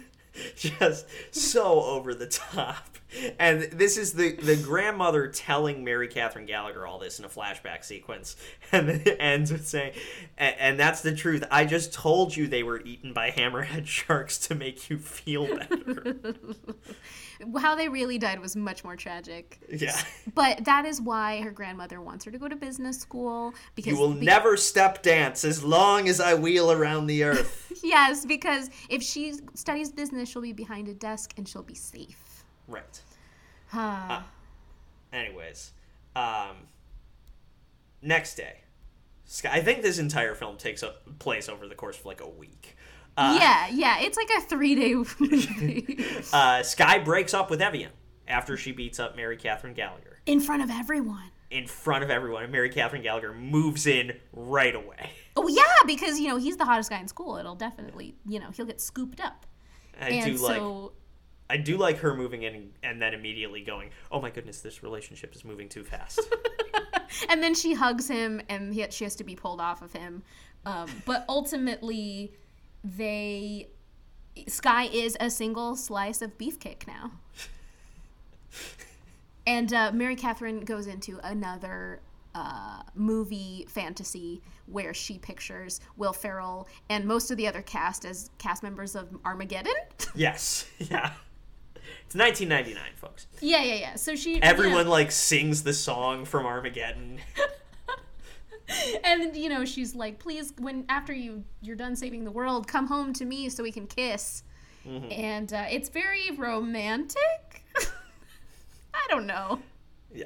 Just 0.55 1.05
so 1.31 1.81
over 1.83 2.13
the 2.13 2.25
top. 2.27 2.90
And 3.39 3.63
this 3.63 3.97
is 3.97 4.13
the 4.13 4.35
the 4.35 4.55
grandmother 4.55 5.27
telling 5.27 5.83
Mary 5.83 6.07
Catherine 6.07 6.45
Gallagher 6.45 6.87
all 6.87 6.99
this 6.99 7.19
in 7.19 7.25
a 7.25 7.29
flashback 7.29 7.83
sequence, 7.83 8.35
and 8.71 8.87
then 8.87 9.01
it 9.05 9.17
ends 9.19 9.51
with 9.51 9.67
saying, 9.67 9.93
and, 10.37 10.79
that's 10.79 11.01
the 11.01 11.13
truth. 11.15 11.43
I 11.51 11.65
just 11.65 11.93
told 11.93 12.35
you 12.35 12.47
they 12.47 12.63
were 12.63 12.81
eaten 12.81 13.13
by 13.13 13.29
hammerhead 13.29 13.85
sharks 13.85 14.37
to 14.47 14.55
make 14.55 14.89
you 14.89 14.97
feel 14.97 15.45
better. 15.45 16.15
How 17.59 17.75
they 17.75 17.89
really 17.89 18.17
died 18.19 18.39
was 18.39 18.55
much 18.55 18.83
more 18.83 18.95
tragic. 18.95 19.59
yeah, 19.69 19.99
But 20.35 20.63
that 20.65 20.85
is 20.85 21.01
why 21.01 21.41
her 21.41 21.51
grandmother 21.51 21.99
wants 21.99 22.23
her 22.25 22.31
to 22.31 22.37
go 22.37 22.47
to 22.47 22.55
business 22.55 22.99
school 22.99 23.53
because 23.75 23.93
you 23.93 23.99
will 23.99 24.13
be- 24.13 24.25
never 24.25 24.55
step 24.57 25.01
dance 25.01 25.43
as 25.43 25.63
long 25.63 26.07
as 26.07 26.19
I 26.19 26.35
wheel 26.35 26.71
around 26.71 27.07
the 27.07 27.23
earth. 27.23 27.71
Yes, 27.83 28.25
because 28.25 28.69
if 28.89 29.01
she 29.01 29.33
studies 29.55 29.91
business, 29.91 30.29
she'll 30.29 30.43
be 30.43 30.53
behind 30.53 30.87
a 30.87 30.93
desk 30.93 31.33
and 31.37 31.47
she'll 31.47 31.63
be 31.63 31.73
safe. 31.73 32.30
Right. 32.67 33.01
Ah. 33.73 34.25
Anyways, 35.13 35.71
um, 36.15 36.67
next 38.01 38.35
day, 38.35 38.61
Sky. 39.25 39.49
I 39.53 39.61
think 39.61 39.81
this 39.81 39.99
entire 39.99 40.35
film 40.35 40.57
takes 40.57 40.83
place 41.19 41.49
over 41.49 41.67
the 41.67 41.75
course 41.75 41.99
of 41.99 42.05
like 42.05 42.21
a 42.21 42.29
week. 42.29 42.75
Uh, 43.17 43.37
yeah, 43.39 43.67
yeah, 43.71 43.99
it's 43.99 44.17
like 44.17 44.29
a 44.37 44.41
three-day 44.41 44.93
movie 45.19 46.05
uh, 46.33 46.63
Sky 46.63 46.97
breaks 46.99 47.33
up 47.33 47.49
with 47.49 47.61
Evian 47.61 47.91
after 48.27 48.55
she 48.55 48.71
beats 48.71 48.99
up 48.99 49.15
Mary 49.17 49.35
Catherine 49.35 49.73
Gallagher 49.73 50.19
in 50.25 50.39
front 50.39 50.63
of 50.63 50.69
everyone. 50.69 51.29
in 51.49 51.67
front 51.67 52.03
of 52.05 52.09
everyone, 52.09 52.43
and 52.43 52.51
Mary 52.51 52.69
Catherine 52.69 53.01
Gallagher 53.03 53.33
moves 53.33 53.85
in 53.87 54.13
right 54.33 54.75
away. 54.75 55.09
Oh 55.37 55.47
yeah, 55.47 55.63
because 55.87 56.19
you 56.19 56.27
know 56.27 56.35
he's 56.35 56.57
the 56.57 56.65
hottest 56.65 56.89
guy 56.89 56.99
in 56.99 57.07
school. 57.07 57.37
It'll 57.37 57.55
definitely, 57.55 58.15
you 58.27 58.37
know, 58.37 58.51
he'll 58.51 58.65
get 58.65 58.81
scooped 58.81 59.21
up. 59.21 59.45
I 59.99 60.09
and 60.09 60.25
do 60.25 60.43
like 60.43 60.57
so 60.57 60.91
I 61.51 61.57
do 61.57 61.77
like 61.77 61.97
her 61.97 62.15
moving 62.15 62.43
in 62.43 62.71
and 62.81 63.01
then 63.01 63.13
immediately 63.13 63.61
going, 63.61 63.89
"Oh 64.11 64.21
my 64.21 64.29
goodness, 64.29 64.61
this 64.61 64.81
relationship 64.83 65.35
is 65.35 65.43
moving 65.43 65.67
too 65.67 65.83
fast." 65.83 66.19
and 67.29 67.41
then 67.41 67.53
she 67.53 67.73
hugs 67.73 68.07
him 68.07 68.41
and 68.49 68.73
he, 68.73 68.85
she 68.89 69.03
has 69.03 69.15
to 69.17 69.23
be 69.23 69.35
pulled 69.35 69.61
off 69.61 69.81
of 69.81 69.93
him 69.93 70.23
um, 70.65 70.89
but 71.05 71.25
ultimately 71.27 72.33
they 72.83 73.67
sky 74.47 74.85
is 74.85 75.17
a 75.19 75.29
single 75.29 75.75
slice 75.75 76.21
of 76.21 76.37
beefcake 76.37 76.87
now 76.87 77.11
and 79.47 79.73
uh, 79.73 79.91
mary 79.91 80.15
catherine 80.15 80.61
goes 80.61 80.87
into 80.87 81.19
another 81.23 82.01
uh, 82.33 82.81
movie 82.95 83.65
fantasy 83.67 84.41
where 84.67 84.93
she 84.93 85.17
pictures 85.17 85.81
will 85.97 86.13
ferrell 86.13 86.67
and 86.89 87.05
most 87.05 87.29
of 87.29 87.35
the 87.35 87.45
other 87.45 87.61
cast 87.61 88.05
as 88.05 88.29
cast 88.37 88.63
members 88.63 88.95
of 88.95 89.09
armageddon 89.25 89.73
yes, 90.15 90.65
yeah. 90.79 91.11
It's 92.13 92.19
1999, 92.19 92.83
folks. 92.97 93.27
yeah 93.39 93.63
yeah 93.63 93.75
yeah 93.75 93.95
so 93.95 94.15
she 94.17 94.41
Everyone 94.41 94.85
yeah. 94.85 94.91
like 94.91 95.11
sings 95.11 95.63
the 95.63 95.71
song 95.71 96.25
from 96.25 96.45
Armageddon. 96.45 97.19
and 99.05 99.35
you 99.35 99.47
know 99.49 99.63
she's 99.65 99.95
like 99.95 100.19
please 100.19 100.53
when 100.59 100.85
after 100.89 101.13
you 101.13 101.43
you're 101.61 101.75
done 101.75 101.95
saving 101.95 102.23
the 102.25 102.31
world 102.31 102.67
come 102.67 102.87
home 102.87 103.11
to 103.13 103.25
me 103.25 103.49
so 103.49 103.63
we 103.63 103.71
can 103.71 103.85
kiss 103.87 104.43
and 104.85 105.51
uh, 105.53 105.65
it's 105.69 105.89
very 105.89 106.31
romantic 106.37 107.63
i 108.93 109.05
don't 109.09 109.27
know 109.27 109.59
Yeah. 110.13 110.25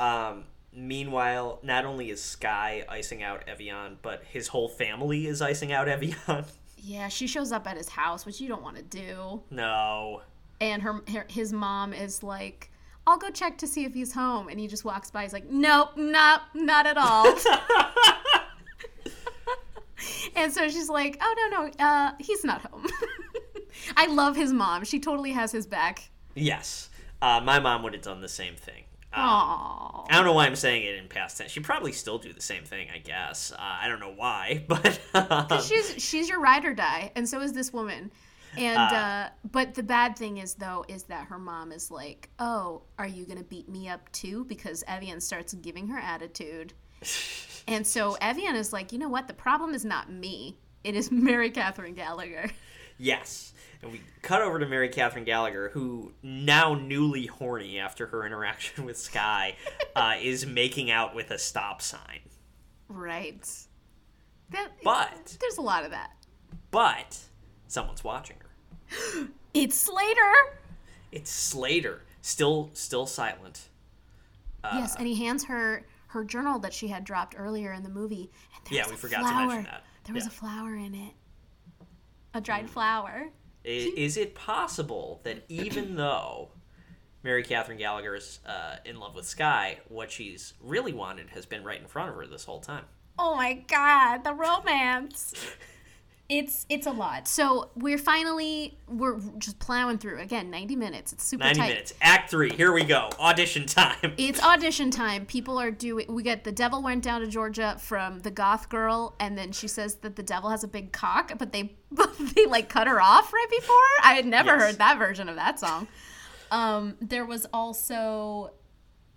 Um, 0.00 0.44
meanwhile, 0.72 1.60
not 1.62 1.84
only 1.84 2.10
is 2.10 2.20
Sky 2.22 2.84
icing 2.88 3.22
out 3.22 3.44
Evian, 3.48 3.98
but 4.02 4.24
his 4.24 4.48
whole 4.48 4.68
family 4.68 5.26
is 5.28 5.40
icing 5.42 5.72
out 5.72 5.86
Evian. 5.88 6.16
yeah 6.78 7.08
she 7.08 7.26
shows 7.26 7.50
up 7.52 7.66
at 7.66 7.76
his 7.76 7.88
house 7.88 8.24
which 8.26 8.40
you 8.40 8.48
don't 8.48 8.62
want 8.62 8.76
to 8.76 8.82
do 8.82 9.42
no. 9.50 10.22
And 10.60 10.82
her, 10.82 11.02
her 11.12 11.26
his 11.28 11.52
mom 11.52 11.92
is 11.92 12.22
like 12.22 12.70
i'll 13.06 13.18
go 13.18 13.30
check 13.30 13.58
to 13.58 13.66
see 13.66 13.84
if 13.84 13.92
he's 13.94 14.12
home 14.12 14.48
and 14.48 14.58
he 14.58 14.66
just 14.66 14.84
walks 14.84 15.10
by 15.10 15.22
he's 15.22 15.32
like 15.32 15.48
nope 15.50 15.96
not 15.96 16.42
not 16.54 16.86
at 16.86 16.96
all 16.96 17.26
and 20.36 20.52
so 20.52 20.68
she's 20.68 20.88
like 20.88 21.18
oh 21.20 21.48
no 21.50 21.62
no 21.62 21.70
uh 21.84 22.12
he's 22.18 22.44
not 22.44 22.62
home 22.62 22.86
i 23.96 24.06
love 24.06 24.36
his 24.36 24.52
mom 24.52 24.84
she 24.84 24.98
totally 24.98 25.32
has 25.32 25.52
his 25.52 25.66
back 25.66 26.10
Yes. 26.34 26.90
Uh, 27.22 27.40
my 27.42 27.58
mom 27.58 27.82
would 27.82 27.94
have 27.94 28.02
done 28.02 28.20
the 28.20 28.28
same 28.28 28.56
thing. 28.56 28.84
Um, 29.12 29.22
Aww. 29.22 30.06
I 30.10 30.16
don't 30.16 30.24
know 30.24 30.32
why 30.32 30.46
I'm 30.46 30.56
saying 30.56 30.82
it 30.82 30.96
in 30.96 31.08
past 31.08 31.38
tense. 31.38 31.52
She'd 31.52 31.64
probably 31.64 31.92
still 31.92 32.18
do 32.18 32.32
the 32.32 32.40
same 32.40 32.64
thing, 32.64 32.88
I 32.92 32.98
guess. 32.98 33.52
Uh, 33.52 33.56
I 33.58 33.88
don't 33.88 34.00
know 34.00 34.12
why, 34.14 34.64
but 34.68 35.00
um, 35.14 35.62
she's 35.62 35.94
she's 36.02 36.28
your 36.28 36.40
ride 36.40 36.64
or 36.64 36.74
die, 36.74 37.12
and 37.14 37.28
so 37.28 37.40
is 37.40 37.52
this 37.52 37.72
woman. 37.72 38.10
And 38.56 38.78
uh, 38.78 39.28
but 39.50 39.74
the 39.74 39.82
bad 39.82 40.16
thing 40.16 40.38
is 40.38 40.54
though 40.54 40.84
is 40.88 41.04
that 41.04 41.26
her 41.26 41.38
mom 41.38 41.72
is 41.72 41.90
like, 41.90 42.30
"Oh, 42.38 42.82
are 42.98 43.06
you 43.06 43.26
gonna 43.26 43.42
beat 43.44 43.68
me 43.68 43.88
up 43.88 44.10
too?" 44.12 44.44
Because 44.44 44.84
Evian 44.86 45.20
starts 45.20 45.54
giving 45.54 45.88
her 45.88 45.98
attitude, 45.98 46.72
and 47.68 47.86
so 47.86 48.16
Evian 48.20 48.56
is 48.56 48.72
like, 48.72 48.92
"You 48.92 48.98
know 48.98 49.08
what? 49.08 49.28
The 49.28 49.34
problem 49.34 49.74
is 49.74 49.84
not 49.84 50.10
me. 50.10 50.56
It 50.82 50.94
is 50.94 51.10
Mary 51.12 51.50
Catherine 51.50 51.94
Gallagher." 51.94 52.50
yes. 52.98 53.52
And 53.82 53.92
we 53.92 54.00
cut 54.22 54.40
over 54.40 54.58
to 54.58 54.66
Mary 54.66 54.88
Catherine 54.88 55.24
Gallagher, 55.24 55.68
who 55.74 56.14
now 56.22 56.72
newly 56.74 57.26
horny 57.26 57.78
after 57.78 58.06
her 58.06 58.24
interaction 58.24 58.86
with 58.86 58.96
Sky, 58.96 59.56
uh, 59.96 60.14
is 60.22 60.46
making 60.46 60.90
out 60.90 61.14
with 61.14 61.30
a 61.30 61.38
stop 61.38 61.82
sign. 61.82 62.20
Right. 62.88 63.46
That, 64.50 64.70
But 64.82 65.36
there's 65.38 65.58
a 65.58 65.62
lot 65.62 65.84
of 65.84 65.90
that. 65.90 66.12
but 66.70 67.18
someone's 67.74 68.04
watching 68.04 68.36
her. 68.38 69.28
It's 69.52 69.76
Slater. 69.76 70.32
It's 71.12 71.30
Slater, 71.30 72.02
still 72.22 72.70
still 72.72 73.06
silent. 73.06 73.68
yes, 74.64 74.96
and 74.96 75.06
he 75.06 75.14
hands 75.14 75.44
her 75.44 75.84
her 76.08 76.24
journal 76.24 76.58
that 76.60 76.72
she 76.74 76.88
had 76.88 77.04
dropped 77.04 77.34
earlier 77.38 77.72
in 77.72 77.82
the 77.84 77.88
movie. 77.88 78.30
And 78.56 78.64
there 78.66 78.78
Yeah, 78.78 78.82
was 78.82 78.90
we 78.90 78.94
a 78.94 78.98
forgot 78.98 79.18
to 79.18 79.22
mention 79.24 79.48
flower. 79.48 79.62
that. 79.62 79.84
There 80.04 80.14
was 80.14 80.24
Yeah. 80.24 80.28
a 80.28 80.32
flower 80.32 80.74
in 80.74 80.94
it. 80.94 81.12
A 82.34 82.40
dried 82.40 82.68
flower. 82.68 83.28
I- 83.64 83.92
Is 83.96 84.16
it 84.16 84.34
possible 84.34 85.20
that 85.24 85.44
even 85.48 85.94
though 86.04 86.50
Mary 87.22 87.44
Catherine 87.44 87.78
Gallagher 87.78 88.16
is 88.16 88.40
uh, 88.44 88.76
in 88.84 88.98
love 88.98 89.14
with 89.14 89.24
Sky, 89.26 89.78
what 89.88 90.10
she's 90.10 90.54
really 90.60 90.92
wanted 90.92 91.30
has 91.30 91.46
been 91.46 91.62
right 91.62 91.80
in 91.80 91.86
front 91.86 92.10
of 92.10 92.16
her 92.16 92.26
this 92.26 92.44
whole 92.44 92.60
time? 92.60 92.84
Oh 93.20 93.36
my 93.36 93.54
god, 93.54 94.24
the 94.24 94.34
romance. 94.34 95.32
It's 96.28 96.64
it's 96.70 96.86
a 96.86 96.90
lot. 96.90 97.28
So 97.28 97.68
we're 97.76 97.98
finally 97.98 98.78
we're 98.88 99.20
just 99.38 99.58
plowing 99.58 99.98
through 99.98 100.20
again. 100.20 100.50
Ninety 100.50 100.74
minutes. 100.74 101.12
It's 101.12 101.22
super 101.22 101.44
90 101.44 101.60
tight. 101.60 101.68
minutes. 101.68 101.92
Act 102.00 102.30
three. 102.30 102.50
Here 102.50 102.72
we 102.72 102.82
go. 102.82 103.10
Audition 103.20 103.66
time. 103.66 104.14
It's 104.16 104.42
audition 104.42 104.90
time. 104.90 105.26
People 105.26 105.58
are 105.60 105.70
doing. 105.70 106.06
We 106.08 106.22
get 106.22 106.42
the 106.44 106.52
devil 106.52 106.82
went 106.82 107.04
down 107.04 107.20
to 107.20 107.26
Georgia 107.26 107.76
from 107.78 108.20
the 108.20 108.30
goth 108.30 108.70
girl, 108.70 109.14
and 109.20 109.36
then 109.36 109.52
she 109.52 109.68
says 109.68 109.96
that 109.96 110.16
the 110.16 110.22
devil 110.22 110.48
has 110.48 110.64
a 110.64 110.68
big 110.68 110.92
cock, 110.92 111.32
but 111.38 111.52
they 111.52 111.76
they 112.34 112.46
like 112.46 112.70
cut 112.70 112.86
her 112.86 113.02
off 113.02 113.30
right 113.30 113.46
before. 113.50 113.76
I 114.02 114.14
had 114.14 114.24
never 114.24 114.48
Yes. 114.52 114.62
heard 114.62 114.78
that 114.78 114.98
version 114.98 115.28
of 115.28 115.36
that 115.36 115.60
song. 115.60 115.88
Um, 116.50 116.96
there 117.02 117.26
was 117.26 117.46
also 117.52 118.52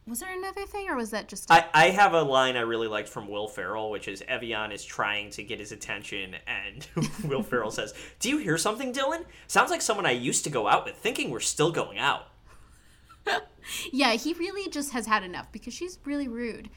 was 0.08 0.20
there 0.22 0.32
another 0.36 0.66
thing, 0.66 0.89
or 0.89 0.95
was 0.95 1.12
that 1.12 1.28
just 1.28 1.51
I, 1.51 1.66
I 1.74 1.89
have 1.89 2.14
a 2.14 2.22
line 2.22 2.55
I 2.55 2.62
really 2.62 2.88
liked 2.88 3.10
from 3.10 3.28
Will 3.28 3.47
Ferrell, 3.47 3.89
which 3.91 4.08
is 4.08 4.24
Evian 4.28 4.72
is 4.72 4.84
trying 4.86 5.30
to 5.32 5.43
get 5.43 5.60
his 5.60 5.72
attention, 5.72 6.36
and 6.47 6.88
Will 7.24 7.43
Ferrell 7.43 7.72
says, 7.72 7.93
Do 8.20 8.30
you 8.30 8.38
hear 8.38 8.58
something, 8.58 8.93
Dylan? 8.93 9.26
Sounds 9.47 9.70
like 9.72 9.82
someone 9.82 10.05
I 10.05 10.12
used 10.12 10.43
to 10.45 10.49
go 10.49 10.68
out 10.68 10.86
with, 10.86 10.95
thinking 10.95 11.30
we're 11.30 11.39
still 11.41 11.72
going 11.72 11.97
out. 11.97 12.28
Yeah, 13.91 14.14
he 14.14 14.34
really 14.34 14.70
just 14.70 14.93
has 14.93 15.08
had 15.08 15.24
enough 15.24 15.51
because 15.51 15.74
she's 15.74 15.99
really 16.05 16.30
rude. 16.30 16.70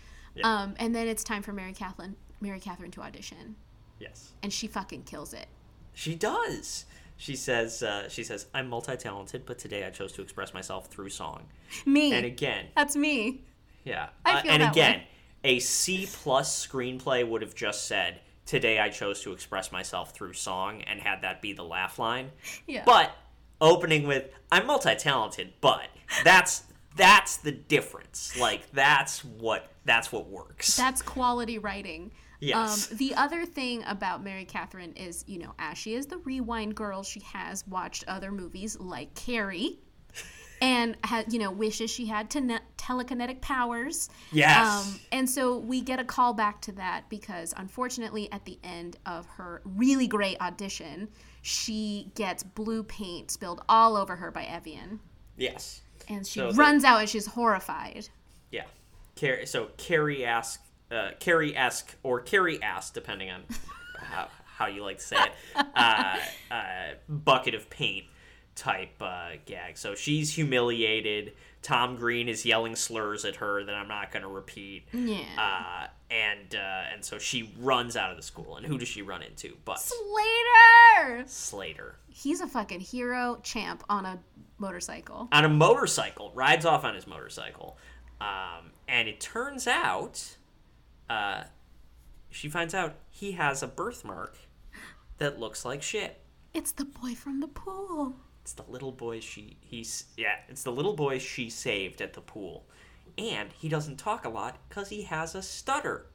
Um, 0.43 0.75
and 0.79 0.93
then 0.93 1.07
it's 1.07 1.23
time 1.23 1.41
for 1.43 1.53
Mary 1.53 1.73
Catherine, 1.73 2.17
Mary 2.41 2.59
Catherine 2.59 2.91
to 2.93 3.01
audition, 3.03 3.55
Yes. 4.01 4.33
and 4.43 4.53
she 4.53 4.67
fucking 4.67 5.03
kills 5.05 5.33
it. 5.33 5.47
She 5.93 6.17
does. 6.17 6.87
She 7.21 7.37
says, 7.37 7.83
uh, 7.83 8.09
she 8.09 8.25
says, 8.25 8.47
I'm 8.55 8.67
multi-talented, 8.71 9.45
but 9.45 9.59
today 9.59 9.85
I 9.85 9.91
chose 9.91 10.11
to 10.13 10.23
express 10.23 10.55
myself 10.55 10.87
through 10.87 11.11
song. 11.11 11.43
Me, 11.85 12.15
And 12.15 12.25
again, 12.25 12.69
that's 12.75 12.97
me. 12.97 13.43
yeah. 13.85 14.09
I 14.25 14.31
feel 14.31 14.39
Uh, 14.39 14.43
feel 14.43 14.53
and 14.53 14.63
that 14.63 14.73
again, 14.73 14.95
way. 15.01 15.07
a 15.45 15.59
C 15.59 16.09
plus 16.11 16.67
screenplay 16.67 17.29
would 17.29 17.43
have 17.43 17.55
just 17.55 17.87
said, 17.87 18.21
Today 18.47 18.79
I 18.81 18.89
chose 18.89 19.21
to 19.25 19.33
express 19.33 19.71
myself 19.71 20.13
through 20.15 20.33
song, 20.33 20.81
and 20.83 20.99
had 20.99 21.21
that 21.23 21.41
be 21.43 21.53
the 21.53 21.63
laugh 21.63 21.99
line. 21.99 22.31
Yeah. 22.67 22.85
But 22.87 23.15
opening 23.61 24.07
with 24.07 24.31
I'm 24.51 24.67
multi-talented, 24.67 25.53
but 25.61 25.87
that's 26.25 26.63
that's 26.97 27.37
the 27.37 27.53
difference. 27.53 28.37
Like 28.41 28.69
that's 28.73 29.23
what 29.25 29.69
that's 29.85 30.11
what 30.11 30.27
works. 30.29 30.75
That's 30.77 31.01
quality 31.03 31.59
writing. 31.59 32.11
Yes. 32.41 32.91
Um, 32.91 32.97
the 32.97 33.15
other 33.15 33.45
thing 33.45 33.85
about 33.87 34.25
Mary 34.25 34.45
Catherine 34.47 34.93
is, 34.95 35.25
you 35.27 35.39
know, 35.39 35.53
as 35.59 35.77
she 35.79 35.95
is 35.95 36.07
the 36.07 36.19
rewind 36.19 36.75
girl, 36.75 37.03
she 37.03 37.21
has 37.21 37.67
watched 37.67 38.05
other 38.09 38.33
movies 38.33 38.79
like 38.81 39.15
Carrie, 39.15 39.79
and 40.63 40.97
had, 41.05 41.33
you 41.33 41.39
know, 41.39 41.51
wishes 41.51 41.91
she 41.91 42.07
had 42.07 42.31
telekinetic 42.31 43.41
powers. 43.41 44.09
Yes. 44.33 44.87
Um, 44.87 45.01
and 45.13 45.29
so 45.31 45.59
we 45.59 45.81
get 45.81 46.01
a 46.01 46.05
call 46.05 46.33
back 46.33 46.61
to 46.63 46.73
that 46.73 47.09
because, 47.09 47.53
unfortunately, 47.57 48.31
at 48.33 48.45
the 48.45 48.59
end 48.65 48.97
of 49.07 49.27
her 49.27 49.63
really 49.65 50.07
great 50.07 50.41
audition, 50.41 51.09
she 51.43 52.11
gets 52.15 52.43
blue 52.43 52.83
paint 52.83 53.31
spilled 53.31 53.63
all 53.69 53.97
over 53.97 54.17
her 54.17 54.31
by 54.31 54.45
Evian. 54.45 55.01
yes. 55.37 55.83
And 56.09 56.27
she 56.27 56.41
So 56.41 56.51
the- 56.51 56.57
runs 56.59 56.83
out 56.85 57.01
and 57.01 57.09
she's 57.09 57.27
horrified. 57.27 58.09
Yeah. 58.51 58.65
Carrie, 59.15 59.47
so 59.47 59.67
Carrie 59.77 60.25
esque, 60.25 60.61
uh, 60.91 61.11
Carrie 61.19 61.57
esque, 61.57 61.95
or 62.03 62.21
Carrie 62.21 62.63
ass, 62.63 62.91
depending 62.91 63.31
on 63.31 63.43
how, 63.99 64.29
how 64.45 64.67
you 64.67 64.83
like 64.83 64.99
to 64.99 65.05
say 65.05 65.17
it, 65.17 65.67
uh, 65.75 66.17
uh, 66.51 66.65
bucket 67.09 67.55
of 67.55 67.71
paint 67.71 68.07
type 68.55 69.01
uh, 69.01 69.31
gag. 69.47 69.79
So 69.79 69.95
she's 69.95 70.35
humiliated. 70.35 71.33
Tom 71.63 71.97
Green 71.97 72.29
is 72.29 72.45
yelling 72.45 72.75
slurs 72.75 73.25
at 73.25 73.37
her 73.37 73.65
that 73.65 73.75
I'm 73.75 73.89
not 73.89 74.13
going 74.13 74.23
to 74.23 74.29
repeat. 74.29 74.85
Yeah. 74.93 75.19
Uh, 75.39 75.87
and 76.11 76.55
uh, 76.55 76.93
and 76.93 77.05
so 77.05 77.19
she 77.19 77.53
runs 77.61 77.97
out 77.97 78.11
of 78.11 78.17
the 78.17 78.23
school. 78.23 78.57
And 78.57 78.67
who 78.67 78.79
does 78.79 78.89
she 78.89 79.03
run 79.03 79.23
into? 79.23 79.57
But 79.65 79.79
Slater! 79.79 81.25
Slater. 81.27 81.97
He's 82.09 82.41
a 82.41 82.47
fucking 82.47 82.81
hero 82.81 83.39
champ 83.43 83.85
on 83.89 84.07
a 84.07 84.19
motorcycle. 84.59 85.29
on 85.33 85.45
a 85.45 85.49
motorcycle, 85.49 86.33
rides 86.35 86.67
off 86.67 86.85
on 86.85 86.95
his 86.95 87.07
motorcycle. 87.07 87.79
Um, 88.21 88.73
and 88.89 89.09
it 89.09 89.21
turns 89.21 89.67
out, 89.67 90.37
uh, 91.11 91.43
she 92.31 92.49
finds 92.49 92.73
out 92.73 92.95
he 93.11 93.33
has 93.33 93.63
a 93.63 93.67
birthmark 93.67 94.39
that 95.19 95.41
looks 95.41 95.65
like 95.65 95.83
shit. 95.83 96.23
It's 96.55 96.73
the 96.73 96.85
boy 96.85 97.15
from 97.15 97.41
the 97.41 97.49
pool. 97.49 98.15
It's 98.43 98.53
the 98.53 98.65
little 98.69 98.93
boy 98.93 99.21
she 99.21 99.57
he's 99.61 100.05
yeah, 100.17 100.37
it's 100.49 100.63
the 100.63 100.73
little 100.73 100.95
boy 100.95 101.19
she 101.19 101.51
saved 101.51 102.01
at 102.01 102.15
the 102.15 102.21
pool. 102.21 102.65
And 103.19 103.53
he 103.53 103.69
doesn't 103.69 103.97
talk 103.97 104.25
a 104.25 104.29
lot 104.29 104.57
cuz 104.71 104.89
he 104.89 105.03
has 105.03 105.35
a 105.35 105.43
stutter. 105.43 106.07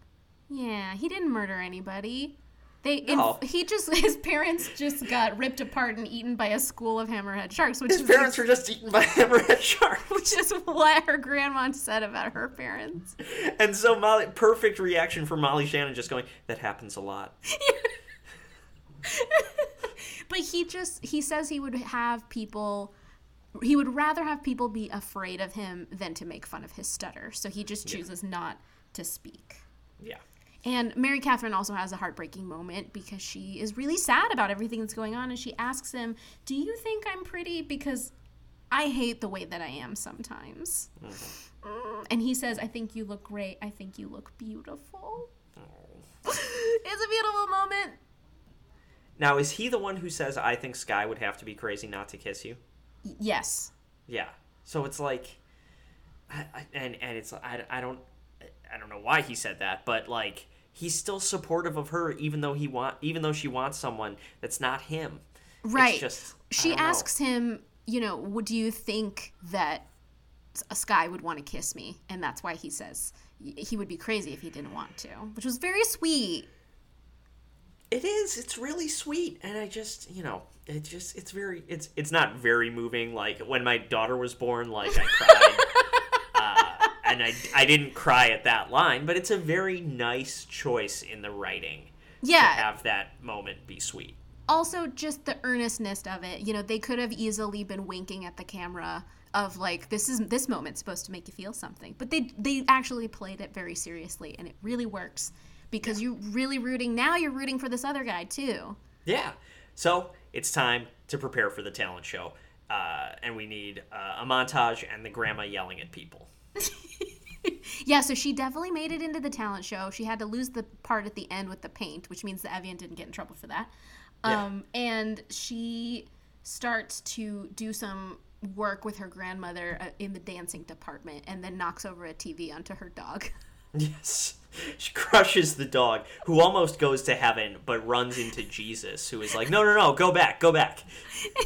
Yeah, 0.50 0.96
he 0.96 1.10
didn't 1.10 1.32
murder 1.32 1.60
anybody. 1.60 2.38
They 2.86 2.98
in- 2.98 3.20
he 3.42 3.66
just 3.66 3.94
his 3.94 4.16
parents 4.18 4.70
just 4.78 5.06
got 5.10 5.38
ripped 5.38 5.60
apart 5.60 5.98
and 5.98 6.08
eaten 6.08 6.36
by 6.36 6.48
a 6.50 6.60
school 6.60 7.00
of 7.00 7.10
hammerhead 7.10 7.52
sharks, 7.52 7.82
which 7.82 7.92
His 7.92 8.02
is 8.02 8.08
parents 8.08 8.38
were 8.38 8.46
just 8.46 8.70
eaten 8.70 8.92
by 8.92 9.04
hammerhead 9.04 9.60
sharks. 9.60 10.08
which 10.12 10.32
is 10.38 10.54
what 10.66 11.04
her 11.06 11.18
grandma 11.18 11.72
said 11.72 12.04
about 12.04 12.32
her 12.34 12.48
parents. 12.48 13.18
And 13.60 13.76
so 13.76 14.00
Molly 14.00 14.28
perfect 14.34 14.78
reaction 14.80 15.26
for 15.26 15.36
Molly 15.36 15.66
Shannon 15.66 15.96
just 15.96 16.10
going, 16.12 16.26
That 16.48 16.60
happens 16.60 16.96
a 16.96 17.02
lot. 17.02 17.36
But 20.28 20.40
he 20.40 20.66
just 20.66 21.06
he 21.06 21.22
says 21.22 21.50
he 21.50 21.60
would 21.60 21.76
have 21.76 22.28
people 22.30 22.94
he 23.62 23.76
would 23.76 23.94
rather 23.96 24.24
have 24.24 24.44
people 24.44 24.68
be 24.68 24.90
afraid 24.90 25.40
of 25.40 25.54
him 25.54 25.88
than 25.92 26.14
to 26.16 26.26
make 26.26 26.46
fun 26.46 26.64
of 26.64 26.72
his 26.74 26.88
stutter. 26.88 27.32
So 27.32 27.50
he 27.50 27.64
just 27.64 27.88
chooses 27.88 28.24
not 28.24 28.60
to 28.94 29.04
speak. 29.04 29.58
Yeah. 30.02 30.18
And 30.66 30.95
Mary 30.97 31.20
Catherine 31.20 31.53
also 31.53 31.74
has 31.76 31.91
a 31.91 31.95
heartbreaking 31.95 32.45
moment 32.45 32.91
because 32.91 33.22
she 33.22 33.59
is 33.59 33.78
really 33.78 33.97
sad 33.97 34.34
about 34.34 34.49
everything 34.49 34.80
that's 34.80 34.95
going 34.95 35.16
on 35.16 35.30
and 35.30 35.38
she 35.39 35.55
asks 35.57 35.91
him, 35.91 36.16
"Do 36.45 36.55
you 36.55 36.76
think 36.78 37.05
I'm 37.07 37.24
pretty 37.24 37.61
because 37.61 38.11
I 38.72 38.88
hate 38.88 39.22
the 39.22 39.30
way 39.30 39.45
that 39.45 39.61
I 39.61 39.68
am 39.68 39.95
sometimes?" 39.95 40.89
Mm, 41.03 42.05
And 42.09 42.22
he 42.22 42.34
says, 42.34 42.57
"I 42.59 42.68
think 42.68 42.95
you 42.95 43.05
look 43.05 43.24
great. 43.24 43.57
I 43.61 43.70
think 43.70 43.99
you 43.99 44.07
look 44.09 44.36
beautiful." 44.38 45.30
it's 46.28 47.05
a 47.05 47.09
beautiful 47.09 47.47
moment. 47.47 47.91
Now 49.20 49.38
is 49.38 49.51
he 49.51 49.70
the 49.70 49.78
one 49.78 49.97
who 49.97 50.09
says 50.09 50.38
I 50.38 50.55
think 50.55 50.76
Sky 50.76 51.05
would 51.05 51.20
have 51.20 51.38
to 51.38 51.45
be 51.45 51.53
crazy 51.53 51.88
not 51.88 52.09
to 52.09 52.18
kiss 52.18 52.43
you? 52.43 52.55
Y- 53.03 53.16
Yes. 53.20 53.72
Yeah. 54.07 54.30
So 54.63 54.86
it's 54.86 54.99
like, 54.99 55.38
I, 56.30 56.45
I, 56.53 56.66
and 56.74 56.95
and 57.01 57.18
it's 57.18 57.32
I, 57.34 57.63
I 57.70 57.82
don't 57.82 57.99
I 58.74 58.78
don't 58.80 58.89
know 58.89 58.99
why 58.99 59.22
he 59.22 59.36
said 59.36 59.59
that, 59.59 59.86
but 59.86 60.07
like 60.07 60.47
he's 60.76 60.93
still 60.93 61.21
supportive 61.21 61.78
of 61.78 61.89
her 61.89 62.11
even 62.11 62.41
though 62.41 62.53
he 62.53 62.67
want 62.67 62.95
even 63.01 63.21
though 63.21 63.32
she 63.32 63.47
wants 63.47 63.78
someone 63.78 64.17
that's 64.41 64.59
not 64.59 64.82
him. 64.82 65.21
Right. 65.63 65.99
just- 65.99 66.36
she 66.51 66.69
don't 66.69 66.78
know. 66.78 66.84
asks 66.84 67.17
him, 67.17 67.61
you 67.88 68.01
know, 68.01 68.17
would 68.17 68.49
you 68.49 68.69
think 68.71 69.34
that 69.51 69.88
a 70.69 70.76
Sky 70.76 71.07
would 71.07 71.21
want 71.21 71.38
to 71.39 71.43
kiss 71.43 71.73
me? 71.76 71.97
And 72.09 72.21
that's 72.21 72.43
why 72.43 72.55
he 72.55 72.69
says 72.69 73.13
he 73.39 73.78
would 73.78 73.88
be 73.88 73.97
crazy 73.97 74.34
if 74.34 74.41
he 74.41 74.49
didn't 74.49 74.73
want 74.73 74.95
to, 74.97 75.09
which 75.36 75.45
was 75.45 75.57
very 75.57 75.84
sweet. 75.86 76.47
It 77.91 78.03
is. 78.03 78.38
It's 78.38 78.57
really 78.57 78.88
sweet, 78.88 79.39
and 79.43 79.57
I 79.57 79.67
just 79.67 80.09
you 80.11 80.23
know 80.23 80.41
it 80.65 80.84
just 80.84 81.15
it's 81.15 81.32
very 81.32 81.63
it's 81.67 81.89
it's 81.95 82.11
not 82.11 82.36
very 82.36 82.69
moving. 82.69 83.13
Like 83.13 83.39
when 83.39 83.63
my 83.63 83.78
daughter 83.78 84.17
was 84.17 84.34
born, 84.34 84.69
like 84.69 84.91
I 84.97 85.03
cried. 85.03 85.65
And 87.22 87.24
I, 87.24 87.61
I 87.61 87.66
didn't 87.66 87.93
cry 87.93 88.30
at 88.30 88.43
that 88.43 88.72
line, 88.72 89.05
but 89.05 89.16
it's 89.18 89.32
a 89.32 89.38
very 89.38 89.82
nice 89.82 90.45
choice 90.45 91.01
in 91.01 91.22
the 91.22 91.32
writing 91.32 91.89
Yeah. 92.22 92.41
to 92.41 92.47
have 92.47 92.84
that 92.84 93.24
moment 93.24 93.66
be 93.68 93.80
sweet. 93.80 94.16
Also, 94.47 94.86
just 94.88 95.26
the 95.26 95.38
earnestness 95.43 96.03
of 96.07 96.24
it. 96.24 96.41
You 96.41 96.53
know, 96.53 96.61
they 96.61 96.78
could 96.80 96.99
have 96.99 97.11
easily 97.11 97.63
been 97.63 97.88
winking 97.88 98.26
at 98.26 98.38
the 98.38 98.43
camera 98.43 99.03
of 99.34 99.57
like 99.57 99.89
this 99.89 100.07
is 100.07 100.20
this 100.20 100.47
moment's 100.47 100.80
supposed 100.80 101.05
to 101.05 101.11
make 101.11 101.28
you 101.28 101.34
feel 101.34 101.51
something, 101.51 101.95
but 101.97 102.09
they 102.09 102.32
they 102.38 102.63
actually 102.68 103.07
played 103.07 103.41
it 103.41 103.53
very 103.53 103.76
seriously, 103.76 104.36
and 104.38 104.47
it 104.47 104.55
really 104.61 104.86
works 104.86 105.34
because 105.72 106.01
you're 106.01 106.13
really 106.32 106.59
rooting. 106.59 106.93
Now 106.95 107.16
you're 107.16 107.32
rooting 107.32 107.57
for 107.59 107.68
this 107.70 107.84
other 107.84 108.03
guy 108.03 108.26
too. 108.26 108.76
Yeah. 109.05 109.32
So 109.74 110.11
it's 110.32 110.51
time 110.51 110.88
to 111.07 111.18
prepare 111.18 111.49
for 111.49 111.61
the 111.61 111.72
talent 111.72 112.05
show. 112.05 112.34
Uh, 112.70 113.09
and 113.22 113.36
we 113.36 113.45
need 113.45 113.84
uh, 113.91 114.22
a 114.22 114.26
montage 114.26 114.84
and 114.91 115.05
the 115.05 115.09
grandma 115.09 115.43
yelling 115.43 115.80
at 115.82 115.91
people. 115.91 116.28
Yeah, 117.86 118.01
so 118.01 118.16
she 118.16 118.34
definitely 118.34 118.72
made 118.72 118.91
it 118.91 119.01
into 119.01 119.20
the 119.20 119.30
talent 119.30 119.64
show. 119.64 119.91
She 119.91 120.06
had 120.06 120.18
to 120.20 120.26
lose 120.26 120.49
the 120.49 120.64
part 120.84 121.06
at 121.06 121.14
the 121.14 121.30
end 121.32 121.49
with 121.49 121.62
the 121.62 121.70
paint, 121.70 122.10
which 122.10 122.24
means 122.24 122.41
that 122.41 122.56
Evian 122.56 122.78
didn't 122.78 122.95
get 122.95 123.06
in 123.06 123.12
trouble 123.12 123.36
for 123.36 123.47
that. 123.47 123.70
Yeah. 124.24 124.45
Um, 124.45 124.64
and 124.74 125.22
she 125.30 126.08
starts 126.41 127.01
to 127.01 127.49
do 127.56 127.74
some 127.74 128.18
work 128.56 128.86
with 128.86 128.97
her 128.97 129.08
grandmother 129.08 129.78
uh, 129.80 129.86
in 129.99 130.14
the 130.14 130.20
dancing 130.20 130.64
department 130.64 131.24
and 131.28 131.43
then 131.43 131.58
knocks 131.58 131.86
over 131.86 132.06
a 132.06 132.14
TV 132.14 132.53
onto 132.53 132.76
her 132.76 132.89
dog. 132.89 133.26
Yes. 133.78 134.36
She 134.78 134.93
crushes 134.93 135.56
the 135.56 135.66
dog, 135.66 136.06
who 136.28 136.39
almost 136.39 136.80
goes 136.80 137.01
to 137.03 137.14
heaven, 137.14 137.58
but 137.66 137.86
runs 137.86 138.18
into 138.18 138.41
Jesus, 138.41 139.10
who 139.10 139.22
is 139.22 139.36
like, 139.36 139.49
no, 139.49 139.66
no, 139.66 139.76
no, 139.76 139.91
go 139.91 140.14
back, 140.14 140.39
go 140.39 140.53
back. 140.53 140.82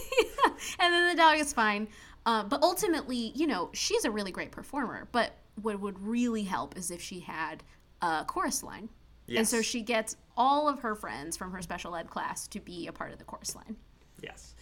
and 0.80 0.94
then 0.94 1.10
the 1.10 1.20
dog 1.20 1.40
is 1.40 1.52
fine. 1.52 1.88
Uh, 2.26 2.44
but 2.44 2.62
ultimately, 2.62 3.32
you 3.36 3.48
know, 3.48 3.70
she's 3.74 4.06
a 4.06 4.12
really 4.12 4.32
great 4.32 4.52
performer. 4.52 5.08
But 5.12 5.32
what 5.62 5.80
would 5.80 6.00
really 6.00 6.44
help 6.44 6.78
is 6.78 6.92
if 6.92 7.02
she 7.02 7.20
had 7.20 7.64
a 8.02 8.24
chorus 8.28 8.64
line. 8.64 8.90
And 9.36 9.48
so 9.48 9.62
she 9.62 9.82
gets 9.82 10.16
all 10.36 10.68
of 10.68 10.80
her 10.80 10.96
friends 10.96 11.38
from 11.38 11.52
her 11.52 11.62
special 11.62 11.96
ed 11.96 12.10
class 12.10 12.48
to 12.48 12.60
be 12.60 12.88
a 12.88 12.92
part 12.92 13.12
of 13.12 13.20
the 13.20 13.24
chorus 13.26 13.56
line. 13.56 13.76
Yes. 14.24 14.56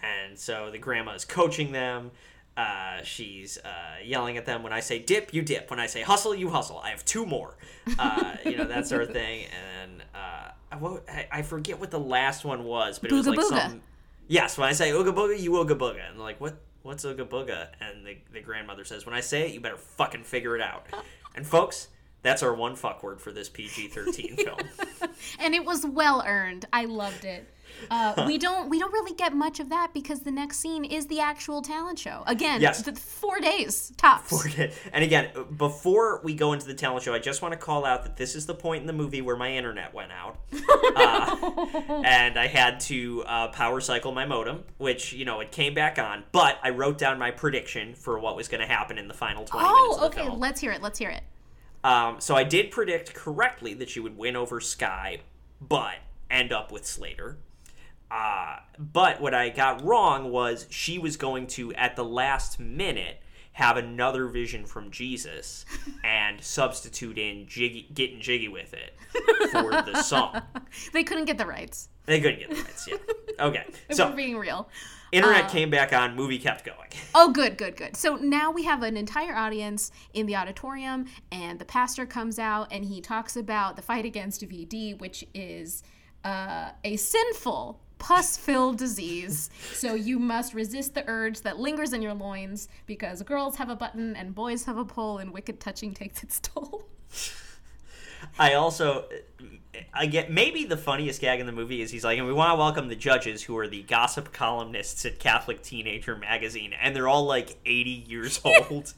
And 0.00 0.38
so 0.38 0.70
the 0.70 0.78
grandma 0.78 1.14
is 1.14 1.24
coaching 1.24 1.72
them. 1.72 2.12
Uh, 2.56 3.02
she's 3.02 3.58
uh, 3.58 3.96
yelling 4.04 4.36
at 4.36 4.46
them 4.46 4.62
when 4.62 4.72
I 4.72 4.78
say 4.80 5.00
dip, 5.00 5.34
you 5.34 5.42
dip. 5.42 5.70
When 5.70 5.80
I 5.80 5.86
say 5.86 6.02
hustle, 6.02 6.34
you 6.34 6.50
hustle. 6.50 6.78
I 6.78 6.90
have 6.90 7.04
two 7.04 7.26
more. 7.26 7.56
Uh, 7.98 8.36
you 8.44 8.56
know 8.56 8.64
that 8.64 8.86
sort 8.86 9.02
of 9.02 9.10
thing. 9.10 9.46
And 9.80 10.04
uh, 10.14 10.50
I, 10.70 10.76
I, 11.08 11.28
I 11.38 11.42
forget 11.42 11.80
what 11.80 11.90
the 11.90 12.00
last 12.00 12.44
one 12.44 12.62
was, 12.64 12.98
but 12.98 13.10
it 13.10 13.14
was 13.14 13.26
Booga 13.26 13.36
like 13.36 13.38
booga. 13.40 13.70
some. 13.70 13.82
Yes, 14.28 14.56
when 14.56 14.68
I 14.68 14.72
say 14.72 14.90
ooga 14.90 15.12
booga, 15.14 15.38
you 15.38 15.50
ooga 15.52 15.76
booga, 15.76 16.08
and 16.08 16.18
like 16.20 16.40
what? 16.40 16.56
What's 16.82 17.04
ooga 17.04 17.26
booga? 17.28 17.68
And 17.80 18.04
the, 18.06 18.18
the 18.32 18.40
grandmother 18.40 18.84
says, 18.84 19.06
when 19.06 19.14
I 19.14 19.20
say 19.20 19.46
it, 19.46 19.52
you 19.54 19.60
better 19.60 19.76
fucking 19.76 20.24
figure 20.24 20.54
it 20.56 20.62
out. 20.62 20.86
And 21.34 21.46
folks, 21.46 21.88
that's 22.20 22.42
our 22.42 22.52
one 22.52 22.76
fuck 22.76 23.02
word 23.02 23.18
for 23.18 23.32
this 23.32 23.48
PG 23.48 23.88
thirteen 23.88 24.36
film. 24.44 24.58
and 25.40 25.54
it 25.54 25.64
was 25.64 25.86
well 25.86 26.22
earned. 26.26 26.66
I 26.74 26.84
loved 26.84 27.24
it. 27.24 27.48
Uh, 27.90 28.24
we 28.26 28.38
don't 28.38 28.68
we 28.68 28.78
don't 28.78 28.92
really 28.92 29.14
get 29.14 29.34
much 29.34 29.60
of 29.60 29.68
that 29.70 29.92
because 29.94 30.20
the 30.20 30.30
next 30.30 30.58
scene 30.58 30.84
is 30.84 31.06
the 31.06 31.20
actual 31.20 31.62
talent 31.62 31.98
show. 31.98 32.22
Again, 32.26 32.60
Yes. 32.60 32.82
th- 32.82 32.96
four 32.98 33.38
days 33.40 33.92
tops. 33.96 34.42
Forget. 34.42 34.72
And 34.92 35.02
again, 35.04 35.30
before 35.56 36.20
we 36.22 36.34
go 36.34 36.52
into 36.52 36.66
the 36.66 36.74
talent 36.74 37.02
show, 37.04 37.14
I 37.14 37.18
just 37.18 37.42
want 37.42 37.52
to 37.52 37.58
call 37.58 37.84
out 37.84 38.02
that 38.04 38.16
this 38.16 38.34
is 38.34 38.46
the 38.46 38.54
point 38.54 38.80
in 38.82 38.86
the 38.86 38.92
movie 38.92 39.20
where 39.22 39.36
my 39.36 39.52
internet 39.52 39.92
went 39.94 40.12
out, 40.12 40.38
uh, 40.96 42.02
and 42.04 42.38
I 42.38 42.46
had 42.46 42.80
to 42.80 43.22
uh, 43.26 43.48
power 43.48 43.80
cycle 43.80 44.12
my 44.12 44.24
modem, 44.26 44.64
which 44.78 45.12
you 45.12 45.24
know 45.24 45.40
it 45.40 45.52
came 45.52 45.74
back 45.74 45.98
on. 45.98 46.24
But 46.32 46.58
I 46.62 46.70
wrote 46.70 46.98
down 46.98 47.18
my 47.18 47.30
prediction 47.30 47.94
for 47.94 48.18
what 48.18 48.36
was 48.36 48.48
going 48.48 48.60
to 48.60 48.66
happen 48.66 48.98
in 48.98 49.08
the 49.08 49.14
final 49.14 49.44
twenty 49.44 49.64
minutes 49.68 49.82
Oh, 49.88 49.94
of 49.94 50.00
the 50.00 50.06
okay. 50.20 50.26
film. 50.28 50.40
Let's 50.40 50.60
hear 50.60 50.72
it. 50.72 50.82
Let's 50.82 50.98
hear 50.98 51.10
it. 51.10 51.22
Um, 51.84 52.20
so 52.20 52.36
I 52.36 52.44
did 52.44 52.70
predict 52.70 53.12
correctly 53.14 53.74
that 53.74 53.90
she 53.90 53.98
would 54.00 54.16
win 54.16 54.36
over 54.36 54.60
Sky, 54.60 55.20
but 55.60 55.96
end 56.30 56.52
up 56.52 56.70
with 56.70 56.86
Slater. 56.86 57.38
Uh, 58.12 58.56
but 58.78 59.20
what 59.20 59.32
I 59.32 59.48
got 59.48 59.82
wrong 59.82 60.30
was 60.30 60.66
she 60.70 60.98
was 60.98 61.16
going 61.16 61.46
to, 61.48 61.72
at 61.74 61.96
the 61.96 62.04
last 62.04 62.60
minute, 62.60 63.22
have 63.52 63.76
another 63.76 64.26
vision 64.28 64.64
from 64.66 64.90
Jesus 64.90 65.64
and 66.04 66.42
substitute 66.42 67.18
in 67.18 67.46
jiggy, 67.46 67.88
getting 67.94 68.20
jiggy 68.20 68.48
with 68.48 68.74
it 68.74 68.94
for 69.50 69.70
the 69.70 70.02
song. 70.02 70.42
They 70.94 71.04
couldn't 71.04 71.26
get 71.26 71.36
the 71.36 71.44
rights. 71.46 71.88
They 72.06 72.20
couldn't 72.20 72.38
get 72.40 72.48
the 72.50 72.56
rights, 72.56 72.88
yeah. 72.88 72.96
Okay, 73.40 73.64
If 73.88 73.96
so 73.96 74.08
we're 74.08 74.16
being 74.16 74.36
real. 74.38 74.68
internet 75.10 75.50
came 75.50 75.68
back 75.70 75.92
on, 75.92 76.14
movie 76.14 76.38
kept 76.38 76.64
going. 76.64 76.88
Oh, 77.14 77.30
good, 77.30 77.58
good, 77.58 77.76
good. 77.76 77.94
So 77.94 78.16
now 78.16 78.50
we 78.50 78.62
have 78.64 78.82
an 78.82 78.96
entire 78.96 79.34
audience 79.34 79.90
in 80.14 80.24
the 80.26 80.34
auditorium, 80.36 81.06
and 81.30 81.58
the 81.58 81.64
pastor 81.66 82.06
comes 82.06 82.38
out 82.38 82.68
and 82.70 82.86
he 82.86 83.02
talks 83.02 83.36
about 83.36 83.76
the 83.76 83.82
fight 83.82 84.06
against 84.06 84.42
VD, 84.48 84.98
which 84.98 85.26
is 85.34 85.82
uh, 86.24 86.70
a 86.84 86.96
sinful 86.96 87.81
pus 88.02 88.36
filled 88.36 88.78
disease. 88.78 89.48
So 89.74 89.94
you 89.94 90.18
must 90.18 90.54
resist 90.54 90.94
the 90.94 91.04
urge 91.06 91.42
that 91.42 91.60
lingers 91.60 91.92
in 91.92 92.02
your 92.02 92.14
loins 92.14 92.68
because 92.84 93.22
girls 93.22 93.56
have 93.56 93.70
a 93.70 93.76
button 93.76 94.16
and 94.16 94.34
boys 94.34 94.64
have 94.64 94.76
a 94.76 94.84
pull, 94.84 95.18
and 95.18 95.32
wicked 95.32 95.60
touching 95.60 95.94
takes 95.94 96.22
its 96.24 96.40
toll. 96.40 96.82
I 98.38 98.54
also, 98.54 99.04
I 99.94 100.06
get 100.06 100.32
maybe 100.32 100.64
the 100.64 100.76
funniest 100.76 101.20
gag 101.20 101.38
in 101.38 101.46
the 101.46 101.52
movie 101.52 101.80
is 101.80 101.92
he's 101.92 102.04
like, 102.04 102.18
and 102.18 102.26
we 102.26 102.32
want 102.32 102.50
to 102.50 102.56
welcome 102.56 102.88
the 102.88 102.96
judges 102.96 103.42
who 103.44 103.56
are 103.56 103.68
the 103.68 103.82
gossip 103.82 104.32
columnists 104.32 105.04
at 105.04 105.20
Catholic 105.20 105.62
Teenager 105.62 106.16
magazine, 106.16 106.72
and 106.72 106.96
they're 106.96 107.08
all 107.08 107.24
like 107.24 107.56
80 107.64 107.90
years 107.90 108.40
old. 108.44 108.94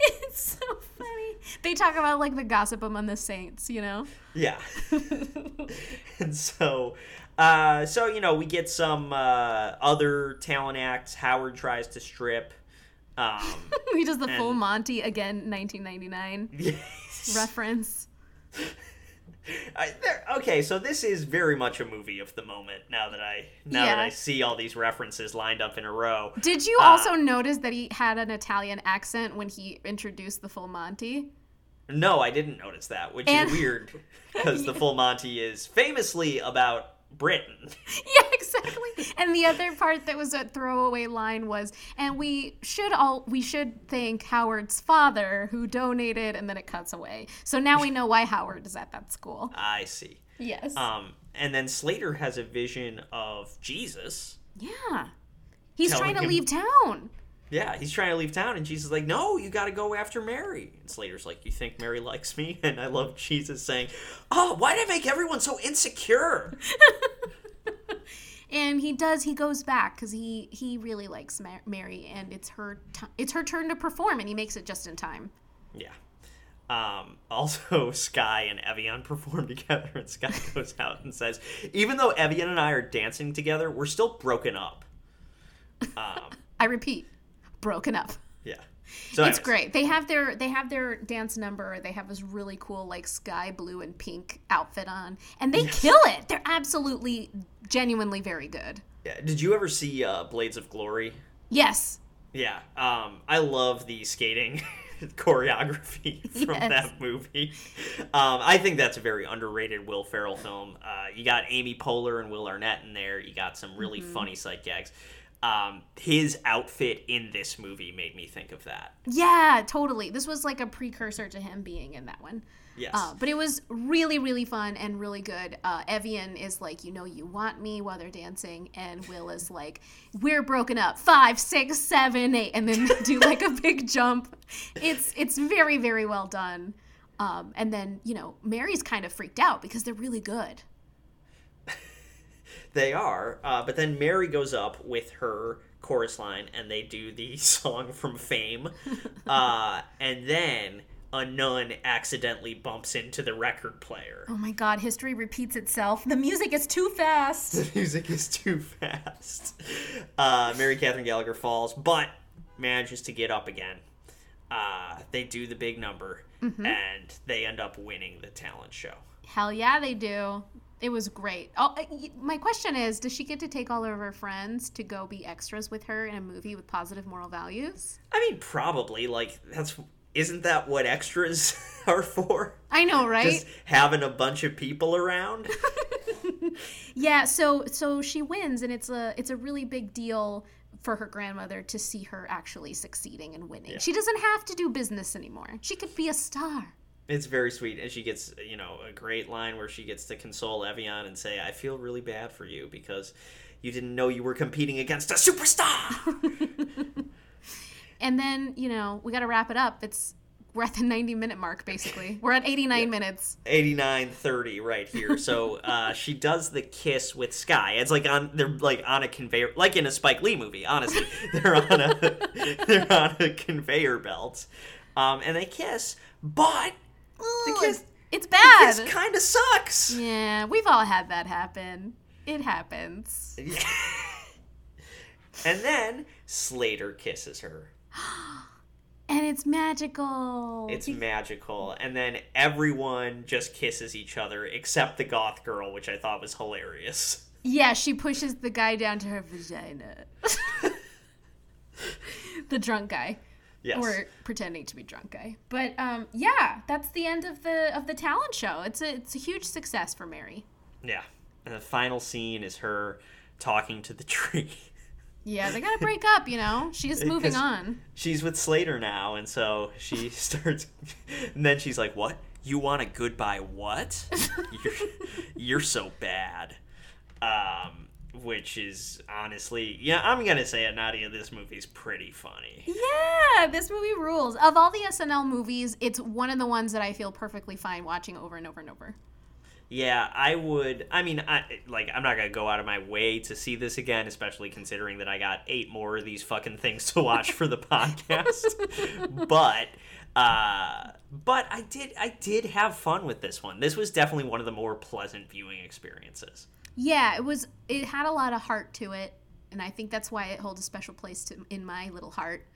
it's 0.00 0.58
so 0.58 0.66
funny. 0.96 1.36
They 1.62 1.74
talk 1.74 1.96
about 1.96 2.20
like 2.20 2.36
the 2.36 2.44
gossip 2.44 2.82
among 2.82 3.06
the 3.06 3.16
saints, 3.16 3.68
you 3.68 3.80
know? 3.80 4.06
yeah. 4.34 4.58
and 6.20 6.34
so, 6.36 6.94
uh, 7.38 7.86
so 7.86 8.06
you 8.06 8.20
know, 8.20 8.34
we 8.34 8.46
get 8.46 8.68
some 8.68 9.12
uh, 9.12 9.72
other 9.80 10.34
talent 10.40 10.78
acts. 10.78 11.14
Howard 11.14 11.56
tries 11.56 11.86
to 11.88 12.00
strip. 12.00 12.52
Um, 13.18 13.40
he 13.94 14.04
does 14.04 14.18
the 14.18 14.28
full 14.28 14.52
Monty 14.52 15.00
again, 15.00 15.50
1999 15.50 16.50
yes. 16.58 17.32
reference. 17.36 18.08
I, 19.76 19.94
there, 20.02 20.24
okay, 20.38 20.60
so 20.60 20.78
this 20.80 21.04
is 21.04 21.22
very 21.22 21.54
much 21.54 21.78
a 21.80 21.84
movie 21.84 22.18
of 22.18 22.34
the 22.34 22.44
moment. 22.44 22.82
Now 22.90 23.10
that 23.10 23.20
I 23.20 23.46
now 23.64 23.84
that 23.86 23.98
I 23.98 24.08
see 24.08 24.42
all 24.42 24.56
these 24.56 24.74
references 24.74 25.34
lined 25.36 25.62
up 25.62 25.78
in 25.78 25.84
a 25.84 25.92
row. 25.92 26.32
Did 26.40 26.66
you 26.66 26.76
Uh, 26.80 26.84
also 26.84 27.14
notice 27.14 27.58
that 27.58 27.72
he 27.72 27.88
had 27.92 28.18
an 28.18 28.30
Italian 28.30 28.80
accent 28.84 29.36
when 29.36 29.48
he 29.48 29.80
introduced 29.84 30.42
the 30.42 30.48
full 30.48 30.66
Monty? 30.66 31.28
No, 31.88 32.18
I 32.18 32.30
didn't 32.30 32.58
notice 32.58 32.88
that, 32.88 33.14
which 33.14 33.28
And- 33.28 33.48
is 33.48 33.56
weird 33.56 33.92
because 34.32 34.64
the 34.64 34.74
Full 34.74 34.94
Monty 34.94 35.40
is 35.40 35.64
famously 35.68 36.40
about 36.40 36.95
Britain. 37.18 37.68
Yeah, 38.18 38.26
exactly. 38.32 39.06
And 39.18 39.34
the 39.34 39.44
other 39.46 39.74
part 39.74 40.06
that 40.06 40.16
was 40.16 40.32
a 40.34 40.44
throwaway 40.44 41.06
line 41.06 41.46
was, 41.46 41.72
and 41.98 42.16
we 42.16 42.58
should 42.62 42.92
all 42.92 43.24
we 43.26 43.42
should 43.42 43.88
thank 43.88 44.22
Howard's 44.24 44.80
father 44.80 45.48
who 45.50 45.66
donated, 45.66 46.36
and 46.36 46.48
then 46.48 46.56
it 46.56 46.66
cuts 46.66 46.92
away. 46.92 47.26
So 47.44 47.58
now 47.58 47.80
we 47.80 47.90
know 47.90 48.06
why 48.06 48.24
Howard 48.24 48.66
is 48.66 48.76
at 48.76 48.92
that 48.92 49.12
school. 49.12 49.52
I 49.54 49.84
see. 49.84 50.20
Yes. 50.38 50.76
Um, 50.76 51.12
and 51.34 51.54
then 51.54 51.68
Slater 51.68 52.14
has 52.14 52.38
a 52.38 52.42
vision 52.44 53.02
of 53.12 53.58
Jesus. 53.60 54.38
yeah. 54.58 55.08
He's 55.76 55.94
trying 55.94 56.14
to 56.14 56.22
him- 56.22 56.28
leave 56.28 56.46
town. 56.46 57.10
Yeah, 57.48 57.76
he's 57.78 57.92
trying 57.92 58.10
to 58.10 58.16
leave 58.16 58.32
town, 58.32 58.56
and 58.56 58.66
Jesus 58.66 58.86
is 58.86 58.90
like, 58.90 59.06
"No, 59.06 59.36
you 59.36 59.50
got 59.50 59.66
to 59.66 59.70
go 59.70 59.94
after 59.94 60.20
Mary." 60.20 60.72
And 60.80 60.90
Slater's 60.90 61.24
like, 61.24 61.44
"You 61.44 61.52
think 61.52 61.80
Mary 61.80 62.00
likes 62.00 62.36
me?" 62.36 62.58
And 62.62 62.80
I 62.80 62.86
love 62.86 63.16
Jesus 63.16 63.62
saying, 63.62 63.88
"Oh, 64.30 64.54
why 64.58 64.74
did 64.74 64.88
I 64.88 64.94
make 64.94 65.06
everyone 65.06 65.40
so 65.40 65.58
insecure?" 65.60 66.56
And 68.50 68.80
he 68.80 68.92
does. 68.92 69.24
He 69.24 69.34
goes 69.34 69.64
back 69.64 69.96
because 69.96 70.12
he 70.12 70.48
he 70.52 70.78
really 70.78 71.08
likes 71.08 71.40
Ma- 71.40 71.58
Mary, 71.66 72.10
and 72.14 72.32
it's 72.32 72.48
her 72.50 72.80
t- 72.92 73.06
it's 73.18 73.32
her 73.32 73.42
turn 73.42 73.68
to 73.70 73.76
perform, 73.76 74.20
and 74.20 74.28
he 74.28 74.34
makes 74.34 74.56
it 74.56 74.64
just 74.64 74.86
in 74.86 74.94
time. 74.94 75.30
Yeah. 75.74 75.92
Um, 76.70 77.16
also, 77.30 77.90
Sky 77.92 78.46
and 78.48 78.60
Evian 78.60 79.02
perform 79.02 79.48
together, 79.48 79.90
and 79.96 80.08
Sky 80.08 80.32
goes 80.54 80.74
out 80.78 81.02
and 81.02 81.12
says, 81.12 81.40
"Even 81.72 81.96
though 81.96 82.10
Evian 82.10 82.48
and 82.48 82.60
I 82.60 82.70
are 82.70 82.82
dancing 82.82 83.32
together, 83.32 83.68
we're 83.68 83.86
still 83.86 84.16
broken 84.18 84.56
up." 84.56 84.84
Um, 85.96 86.30
I 86.60 86.66
repeat, 86.66 87.06
broken 87.66 87.96
up. 87.96 88.12
yeah. 88.44 88.54
So 89.12 89.24
it's 89.24 89.40
great. 89.40 89.72
They 89.72 89.84
have 89.86 90.06
their 90.06 90.36
they 90.36 90.48
have 90.48 90.70
their 90.70 90.94
dance 90.94 91.36
number. 91.36 91.80
They 91.80 91.90
have 91.90 92.06
this 92.08 92.22
really 92.22 92.56
cool 92.60 92.86
like 92.86 93.08
sky 93.08 93.50
blue 93.50 93.80
and 93.82 93.98
pink 93.98 94.40
outfit 94.50 94.86
on, 94.86 95.18
and 95.40 95.52
they 95.52 95.64
kill 95.66 95.98
it. 96.06 96.28
They're 96.28 96.40
absolutely 96.44 97.30
genuinely 97.68 98.20
very 98.20 98.46
good. 98.46 98.80
Yeah. 99.04 99.20
Did 99.24 99.40
you 99.40 99.54
ever 99.54 99.66
see 99.68 100.04
uh, 100.04 100.24
Blades 100.24 100.56
of 100.56 100.70
Glory? 100.70 101.12
Yes. 101.48 101.98
Yeah. 102.32 102.58
Um, 102.76 103.16
I 103.26 103.38
love 103.38 103.86
the 103.86 104.04
skating 104.04 104.62
choreography 105.16 106.22
from 106.44 106.54
Yes. 106.54 106.68
that 106.68 107.00
movie. 107.00 107.52
Um, 108.14 108.40
I 108.42 108.58
think 108.58 108.76
that's 108.76 108.96
a 108.96 109.00
very 109.00 109.24
underrated 109.24 109.86
Will 109.86 110.04
Ferrell 110.04 110.36
film. 110.36 110.76
Uh, 110.82 111.06
you 111.14 111.24
got 111.24 111.44
Amy 111.48 111.74
Poehler 111.74 112.20
and 112.20 112.30
Will 112.30 112.46
Arnett 112.46 112.80
in 112.84 112.94
there. 112.94 113.18
You 113.18 113.34
got 113.34 113.58
some 113.58 113.76
really 113.76 114.00
Mm-hmm. 114.00 114.12
funny 114.12 114.34
sight 114.36 114.62
gags. 114.62 114.92
Um, 115.42 115.82
his 115.98 116.38
outfit 116.44 117.04
in 117.08 117.30
this 117.32 117.58
movie 117.58 117.92
made 117.92 118.16
me 118.16 118.26
think 118.26 118.52
of 118.52 118.64
that. 118.64 118.94
Yeah, 119.06 119.62
totally. 119.66 120.10
This 120.10 120.26
was 120.26 120.44
like 120.44 120.60
a 120.60 120.66
precursor 120.66 121.28
to 121.28 121.40
him 121.40 121.62
being 121.62 121.94
in 121.94 122.06
that 122.06 122.20
one. 122.20 122.42
Yes. 122.76 122.92
Uh, 122.94 123.14
but 123.18 123.28
it 123.28 123.36
was 123.36 123.62
really, 123.68 124.18
really 124.18 124.44
fun 124.44 124.76
and 124.76 125.00
really 125.00 125.22
good. 125.22 125.56
Uh, 125.64 125.82
Evian 125.88 126.36
is 126.36 126.60
like, 126.60 126.84
you 126.84 126.92
know, 126.92 127.04
you 127.04 127.24
want 127.24 127.60
me 127.60 127.80
while 127.80 127.98
they're 127.98 128.10
dancing, 128.10 128.68
and 128.74 129.06
Will 129.06 129.30
is 129.30 129.50
like, 129.50 129.80
we're 130.20 130.42
broken 130.42 130.78
up. 130.78 130.98
Five, 130.98 131.38
six, 131.38 131.78
seven, 131.78 132.34
eight, 132.34 132.52
and 132.54 132.68
then 132.68 132.86
they 132.86 133.00
do 133.02 133.20
like 133.20 133.42
a 133.42 133.50
big 133.50 133.88
jump. 133.88 134.36
It's 134.74 135.12
it's 135.16 135.38
very, 135.38 135.78
very 135.78 136.06
well 136.06 136.26
done. 136.26 136.74
Um, 137.18 137.52
and 137.56 137.72
then 137.72 138.00
you 138.04 138.14
know, 138.14 138.34
Mary's 138.42 138.82
kind 138.82 139.04
of 139.04 139.12
freaked 139.12 139.38
out 139.38 139.62
because 139.62 139.84
they're 139.84 139.94
really 139.94 140.20
good. 140.20 140.62
They 142.76 142.92
are, 142.92 143.38
uh, 143.42 143.62
but 143.64 143.74
then 143.76 143.98
Mary 143.98 144.28
goes 144.28 144.52
up 144.52 144.84
with 144.84 145.10
her 145.12 145.60
chorus 145.80 146.18
line, 146.18 146.50
and 146.52 146.70
they 146.70 146.82
do 146.82 147.10
the 147.10 147.34
song 147.38 147.94
from 147.94 148.18
Fame, 148.18 148.68
uh, 149.26 149.80
and 149.98 150.28
then 150.28 150.82
a 151.10 151.24
nun 151.24 151.72
accidentally 151.86 152.52
bumps 152.52 152.94
into 152.94 153.22
the 153.22 153.32
record 153.32 153.80
player. 153.80 154.26
Oh 154.28 154.36
my 154.36 154.50
God, 154.50 154.80
history 154.80 155.14
repeats 155.14 155.56
itself. 155.56 156.04
The 156.04 156.16
music 156.16 156.52
is 156.52 156.66
too 156.66 156.90
fast. 156.90 157.52
The 157.52 157.70
music 157.74 158.10
is 158.10 158.28
too 158.28 158.60
fast. 158.60 159.58
Uh, 160.18 160.52
Mary 160.58 160.76
Catherine 160.76 161.06
Gallagher 161.06 161.32
falls, 161.32 161.72
but 161.72 162.10
manages 162.58 163.00
to 163.02 163.12
get 163.12 163.30
up 163.30 163.48
again. 163.48 163.78
Uh, 164.50 164.98
they 165.12 165.24
do 165.24 165.46
the 165.46 165.54
big 165.54 165.78
number, 165.78 166.24
and 166.42 167.14
they 167.24 167.46
end 167.46 167.58
up 167.58 167.78
winning 167.78 168.18
the 168.20 168.26
talent 168.28 168.74
show. 168.74 168.94
Hell 169.26 169.50
yeah, 169.50 169.80
they 169.80 169.94
do. 169.94 170.42
It 170.80 170.90
was 170.90 171.08
great. 171.08 171.52
Oh, 171.56 171.74
my 172.20 172.36
question 172.36 172.76
is, 172.76 173.00
does 173.00 173.12
she 173.12 173.24
get 173.24 173.40
to 173.40 173.48
take 173.48 173.70
all 173.70 173.84
of 173.84 173.96
her 173.96 174.12
friends 174.12 174.68
to 174.70 174.82
go 174.82 175.06
be 175.06 175.24
extras 175.24 175.70
with 175.70 175.84
her 175.84 176.06
in 176.06 176.14
a 176.16 176.20
movie 176.20 176.54
with 176.54 176.66
positive 176.66 177.06
moral 177.06 177.28
values? 177.28 177.98
I 178.12 178.20
mean, 178.20 178.38
probably 178.38 179.06
like 179.06 179.40
that's 179.52 179.76
isn't 180.14 180.42
that 180.44 180.68
what 180.68 180.86
extras 180.86 181.58
are 181.86 182.02
for? 182.02 182.54
I 182.70 182.84
know, 182.84 183.06
right? 183.06 183.24
Just 183.32 183.46
having 183.64 184.02
a 184.02 184.08
bunch 184.08 184.44
of 184.44 184.56
people 184.56 184.96
around. 184.96 185.48
Yeah, 186.94 187.24
so 187.24 187.64
so 187.66 188.00
she 188.00 188.22
wins 188.22 188.62
and 188.62 188.72
it's 188.72 188.88
a 188.88 189.14
it's 189.16 189.30
a 189.30 189.36
really 189.36 189.64
big 189.64 189.92
deal 189.92 190.46
for 190.82 190.96
her 190.96 191.06
grandmother 191.06 191.62
to 191.62 191.78
see 191.78 192.04
her 192.04 192.26
actually 192.30 192.72
succeeding 192.72 193.34
and 193.34 193.50
winning. 193.50 193.78
She 193.78 193.92
doesn't 193.92 194.18
have 194.18 194.44
to 194.46 194.54
do 194.54 194.70
business 194.70 195.14
anymore. 195.14 195.58
She 195.60 195.76
could 195.76 195.94
be 195.94 196.08
a 196.08 196.14
star. 196.14 196.74
It's 197.08 197.26
very 197.26 197.50
sweet, 197.50 197.78
and 197.78 197.90
she 197.90 198.02
gets 198.02 198.34
you 198.48 198.56
know 198.56 198.78
a 198.88 198.92
great 198.92 199.28
line 199.28 199.56
where 199.56 199.68
she 199.68 199.84
gets 199.84 200.06
to 200.06 200.16
console 200.16 200.64
Evian 200.64 201.06
and 201.06 201.16
say, 201.16 201.40
"I 201.40 201.52
feel 201.52 201.78
really 201.78 202.00
bad 202.00 202.32
for 202.32 202.44
you 202.44 202.68
because 202.70 203.14
you 203.62 203.72
didn't 203.72 203.94
know 203.94 204.08
you 204.08 204.22
were 204.22 204.34
competing 204.34 204.78
against 204.78 205.10
a 205.10 205.14
superstar." 205.14 207.04
And 208.00 208.18
then, 208.18 208.52
you 208.56 208.68
know, 208.68 209.00
we 209.02 209.12
got 209.12 209.20
to 209.20 209.26
wrap 209.26 209.50
it 209.50 209.56
up. 209.56 209.82
It's 209.82 210.14
we're 210.54 210.62
at 210.62 210.74
the 210.74 210.84
90 210.84 211.14
minute 211.14 211.36
mark 211.36 211.66
basically. 211.66 212.18
We're 212.22 212.32
at 212.32 212.48
89 212.48 212.88
minutes. 212.88 213.36
8930 213.44 214.60
right 214.60 214.88
here. 214.88 215.18
So 215.18 215.56
uh, 215.64 215.92
she 215.92 216.14
does 216.14 216.50
the 216.50 216.62
kiss 216.62 217.14
with 217.14 217.34
Sky. 217.34 217.74
It's 217.74 217.90
like 217.90 218.08
on 218.08 218.30
they're 218.34 218.48
like 218.48 218.82
on 218.86 219.02
a 219.02 219.08
conveyor 219.08 219.50
like 219.56 219.76
in 219.76 219.86
a 219.86 219.90
Spike 219.90 220.22
Lee 220.22 220.36
movie, 220.36 220.64
honestly. 220.64 221.06
They're 221.32 221.56
on 221.56 221.80
a 221.80 222.18
they're 222.66 222.92
on 222.92 223.16
a 223.20 223.30
conveyor 223.34 223.98
belt. 223.98 224.46
Um, 224.96 225.20
and 225.22 225.36
they 225.36 225.44
kiss, 225.44 225.96
but 226.22 226.72
kiss, 227.60 227.84
It's 228.12 228.26
bad. 228.26 228.76
kiss 228.76 228.92
kind 228.92 229.14
of 229.14 229.22
sucks. 229.22 229.94
Yeah, 229.94 230.44
we've 230.46 230.66
all 230.66 230.84
had 230.84 231.08
that 231.10 231.26
happen. 231.26 231.94
It 232.26 232.40
happens. 232.42 233.38
And 235.44 235.60
then 235.60 236.06
Slater 236.24 236.92
kisses 236.92 237.40
her. 237.40 237.68
And 239.08 239.24
it's 239.24 239.46
magical. 239.46 240.66
It's 240.68 240.88
magical. 240.88 241.76
And 241.78 241.94
then 241.94 242.16
everyone 242.34 243.22
just 243.24 243.54
kisses 243.54 243.94
each 243.94 244.18
other 244.18 244.44
except 244.46 244.98
the 244.98 245.04
goth 245.04 245.44
girl, 245.44 245.72
which 245.72 245.88
I 245.88 245.96
thought 245.96 246.20
was 246.20 246.34
hilarious. 246.34 247.24
yeah, 247.44 247.72
she 247.72 247.94
pushes 247.94 248.34
the 248.34 248.50
guy 248.50 248.74
down 248.74 248.98
to 248.98 249.06
her 249.06 249.20
vagina. 249.22 250.06
the 252.48 252.58
drunk 252.58 252.90
guy. 252.90 253.18
Yes. 253.66 253.84
Or 253.84 254.06
pretending 254.22 254.64
to 254.66 254.76
be 254.76 254.84
drunk 254.84 255.10
guy. 255.10 255.36
But 255.48 255.74
um, 255.76 256.06
yeah, 256.12 256.60
that's 256.68 256.88
the 256.90 257.04
end 257.04 257.24
of 257.24 257.42
the 257.42 257.76
of 257.76 257.88
the 257.88 257.94
talent 257.94 258.32
show. 258.32 258.62
It's 258.62 258.80
a 258.80 258.94
it's 258.94 259.16
a 259.16 259.18
huge 259.18 259.42
success 259.42 259.92
for 259.92 260.06
Mary. 260.06 260.44
Yeah. 260.84 261.02
And 261.44 261.52
the 261.52 261.60
final 261.60 261.98
scene 261.98 262.44
is 262.44 262.58
her 262.58 263.00
talking 263.40 263.82
to 263.82 263.92
the 263.92 264.04
tree. 264.16 264.50
Yeah, 265.24 265.50
they 265.50 265.60
gotta 265.60 265.78
break 265.80 266.04
up, 266.04 266.28
you 266.28 266.36
know. 266.36 266.70
She's 266.72 267.04
moving 267.04 267.34
on. 267.34 267.80
She's 267.94 268.22
with 268.22 268.36
Slater 268.36 268.78
now, 268.78 269.16
and 269.16 269.28
so 269.28 269.72
she 269.76 270.08
starts. 270.10 270.68
And 271.34 271.44
then 271.44 271.58
she's 271.58 271.76
like, 271.76 271.96
"What? 271.96 272.16
You 272.44 272.60
want 272.60 272.82
a 272.82 272.84
goodbye? 272.84 273.40
What? 273.40 274.06
You're, 274.64 274.74
you're 275.34 275.60
so 275.60 275.90
bad." 275.98 276.54
Um, 277.20 277.88
which 278.14 278.56
is 278.56 279.00
honestly, 279.08 279.78
yeah, 279.80 280.00
I'm 280.02 280.24
gonna 280.24 280.46
say 280.46 280.64
it, 280.64 280.74
Nadia. 280.74 281.08
This 281.08 281.32
movie's 281.32 281.66
pretty 281.66 282.10
funny. 282.12 282.64
Yeah, 282.66 283.46
this 283.46 283.70
movie 283.70 283.94
rules. 283.94 284.36
Of 284.36 284.56
all 284.56 284.70
the 284.70 284.80
SNL 284.88 285.26
movies, 285.26 285.76
it's 285.80 286.00
one 286.00 286.30
of 286.30 286.38
the 286.38 286.46
ones 286.46 286.72
that 286.72 286.82
I 286.82 286.92
feel 286.92 287.12
perfectly 287.12 287.56
fine 287.56 287.84
watching 287.84 288.16
over 288.16 288.36
and 288.36 288.46
over 288.46 288.60
and 288.60 288.70
over. 288.70 288.94
Yeah, 289.68 290.08
I 290.14 290.36
would. 290.36 290.86
I 290.92 291.02
mean, 291.02 291.22
I 291.26 291.42
like. 291.66 291.90
I'm 291.92 292.02
not 292.04 292.16
gonna 292.16 292.28
go 292.28 292.48
out 292.48 292.60
of 292.60 292.66
my 292.66 292.78
way 292.78 293.18
to 293.20 293.34
see 293.34 293.56
this 293.56 293.78
again, 293.78 294.06
especially 294.06 294.48
considering 294.48 294.98
that 294.98 295.08
I 295.08 295.18
got 295.18 295.40
eight 295.48 295.68
more 295.68 295.96
of 295.96 296.04
these 296.04 296.22
fucking 296.22 296.58
things 296.58 296.92
to 296.92 297.02
watch 297.02 297.32
for 297.32 297.48
the 297.48 297.58
podcast. 297.72 299.26
but, 299.28 299.66
uh, 300.14 300.92
but 301.10 301.46
I 301.50 301.62
did. 301.62 301.92
I 301.98 302.10
did 302.20 302.44
have 302.46 302.76
fun 302.76 303.06
with 303.06 303.20
this 303.20 303.42
one. 303.42 303.58
This 303.58 303.76
was 303.76 303.90
definitely 303.90 304.30
one 304.30 304.38
of 304.38 304.46
the 304.46 304.52
more 304.52 304.76
pleasant 304.76 305.28
viewing 305.28 305.58
experiences. 305.58 306.46
Yeah, 306.76 307.16
it 307.16 307.24
was. 307.24 307.48
It 307.68 307.84
had 307.84 308.06
a 308.06 308.12
lot 308.12 308.32
of 308.32 308.40
heart 308.42 308.72
to 308.74 308.92
it, 308.92 309.14
and 309.50 309.60
I 309.60 309.70
think 309.70 309.90
that's 309.90 310.12
why 310.12 310.26
it 310.26 310.40
holds 310.40 310.60
a 310.60 310.62
special 310.62 310.94
place 310.94 311.24
to, 311.24 311.44
in 311.50 311.64
my 311.64 311.88
little 311.88 312.10
heart. 312.10 312.46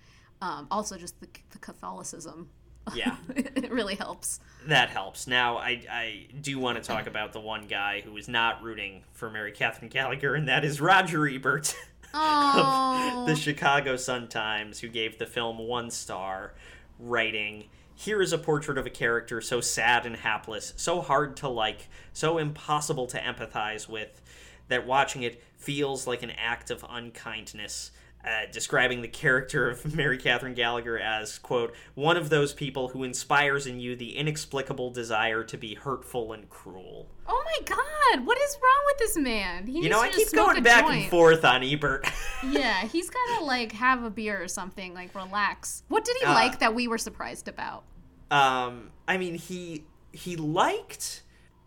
Um, 0.42 0.68
also, 0.70 0.96
just 0.96 1.18
the, 1.20 1.28
the 1.50 1.58
Catholicism. 1.58 2.48
Yeah. 2.94 3.16
it 3.36 3.70
really 3.70 3.94
helps. 3.94 4.40
That 4.66 4.90
helps. 4.90 5.26
Now, 5.26 5.58
I, 5.58 5.82
I 5.90 6.26
do 6.40 6.58
want 6.58 6.82
to 6.82 6.82
talk 6.82 7.06
about 7.06 7.32
the 7.32 7.40
one 7.40 7.66
guy 7.66 8.00
who 8.00 8.16
is 8.16 8.28
not 8.28 8.62
rooting 8.62 9.04
for 9.12 9.30
Mary 9.30 9.52
Catherine 9.52 9.90
Gallagher, 9.90 10.34
and 10.34 10.48
that 10.48 10.64
is 10.64 10.80
Roger 10.80 11.28
Ebert 11.28 11.74
Oh, 12.12 13.18
of 13.20 13.26
the 13.28 13.36
Chicago 13.36 13.96
Sun-Times, 13.96 14.80
who 14.80 14.88
gave 14.88 15.18
the 15.18 15.26
film 15.26 15.58
one 15.58 15.90
star, 15.90 16.54
writing, 16.98 17.68
Here 18.00 18.22
is 18.22 18.32
a 18.32 18.38
portrait 18.38 18.78
of 18.78 18.86
a 18.86 18.90
character 18.90 19.42
so 19.42 19.60
sad 19.60 20.06
and 20.06 20.16
hapless, 20.16 20.72
so 20.76 21.02
hard 21.02 21.36
to 21.38 21.48
like, 21.48 21.88
so 22.14 22.38
impossible 22.38 23.06
to 23.08 23.20
empathize 23.20 23.88
with, 23.90 24.22
that 24.68 24.86
watching 24.86 25.22
it 25.22 25.42
feels 25.58 26.06
like 26.06 26.22
an 26.22 26.30
act 26.30 26.70
of 26.70 26.82
unkindness. 26.88 27.90
Uh, 28.22 28.42
describing 28.52 29.00
the 29.00 29.08
character 29.08 29.70
of 29.70 29.94
Mary 29.96 30.18
Catherine 30.18 30.52
Gallagher 30.52 30.98
as, 30.98 31.38
quote, 31.38 31.74
one 31.94 32.18
of 32.18 32.28
those 32.28 32.52
people 32.52 32.88
who 32.88 33.02
inspires 33.02 33.66
in 33.66 33.80
you 33.80 33.96
the 33.96 34.14
inexplicable 34.14 34.90
desire 34.90 35.42
to 35.44 35.56
be 35.56 35.74
hurtful 35.74 36.34
and 36.34 36.46
cruel. 36.50 37.08
oh 37.26 37.42
my 37.46 37.64
God! 37.64 38.26
What 38.26 38.38
is 38.38 38.58
wrong 38.62 38.82
with 38.88 38.98
this 38.98 39.16
man? 39.16 39.66
He 39.66 39.80
You 39.84 39.88
know, 39.88 40.02
to 40.02 40.08
I 40.08 40.10
keep 40.10 40.30
going 40.32 40.62
back 40.62 40.84
joint. 40.84 41.00
and 41.02 41.10
forth 41.10 41.44
on 41.46 41.62
Ebert. 41.64 42.06
Yeah, 42.50 42.84
he's 42.86 43.08
gotta 43.10 43.44
like 43.44 43.72
have 43.72 44.02
a 44.02 44.10
beer 44.10 44.42
or 44.42 44.48
something, 44.48 44.92
like 44.94 45.14
relax. 45.14 45.82
What 45.88 46.04
did 46.04 46.16
he 46.20 46.24
Uh, 46.26 46.32
like 46.34 46.58
that 46.60 46.74
we 46.74 46.88
were 46.88 46.98
surprised 46.98 47.48
about? 47.48 47.84
Um, 48.30 48.90
I 49.08 49.16
mean, 49.16 49.34
he 49.34 49.84
he 50.12 50.36
liked 50.36 51.22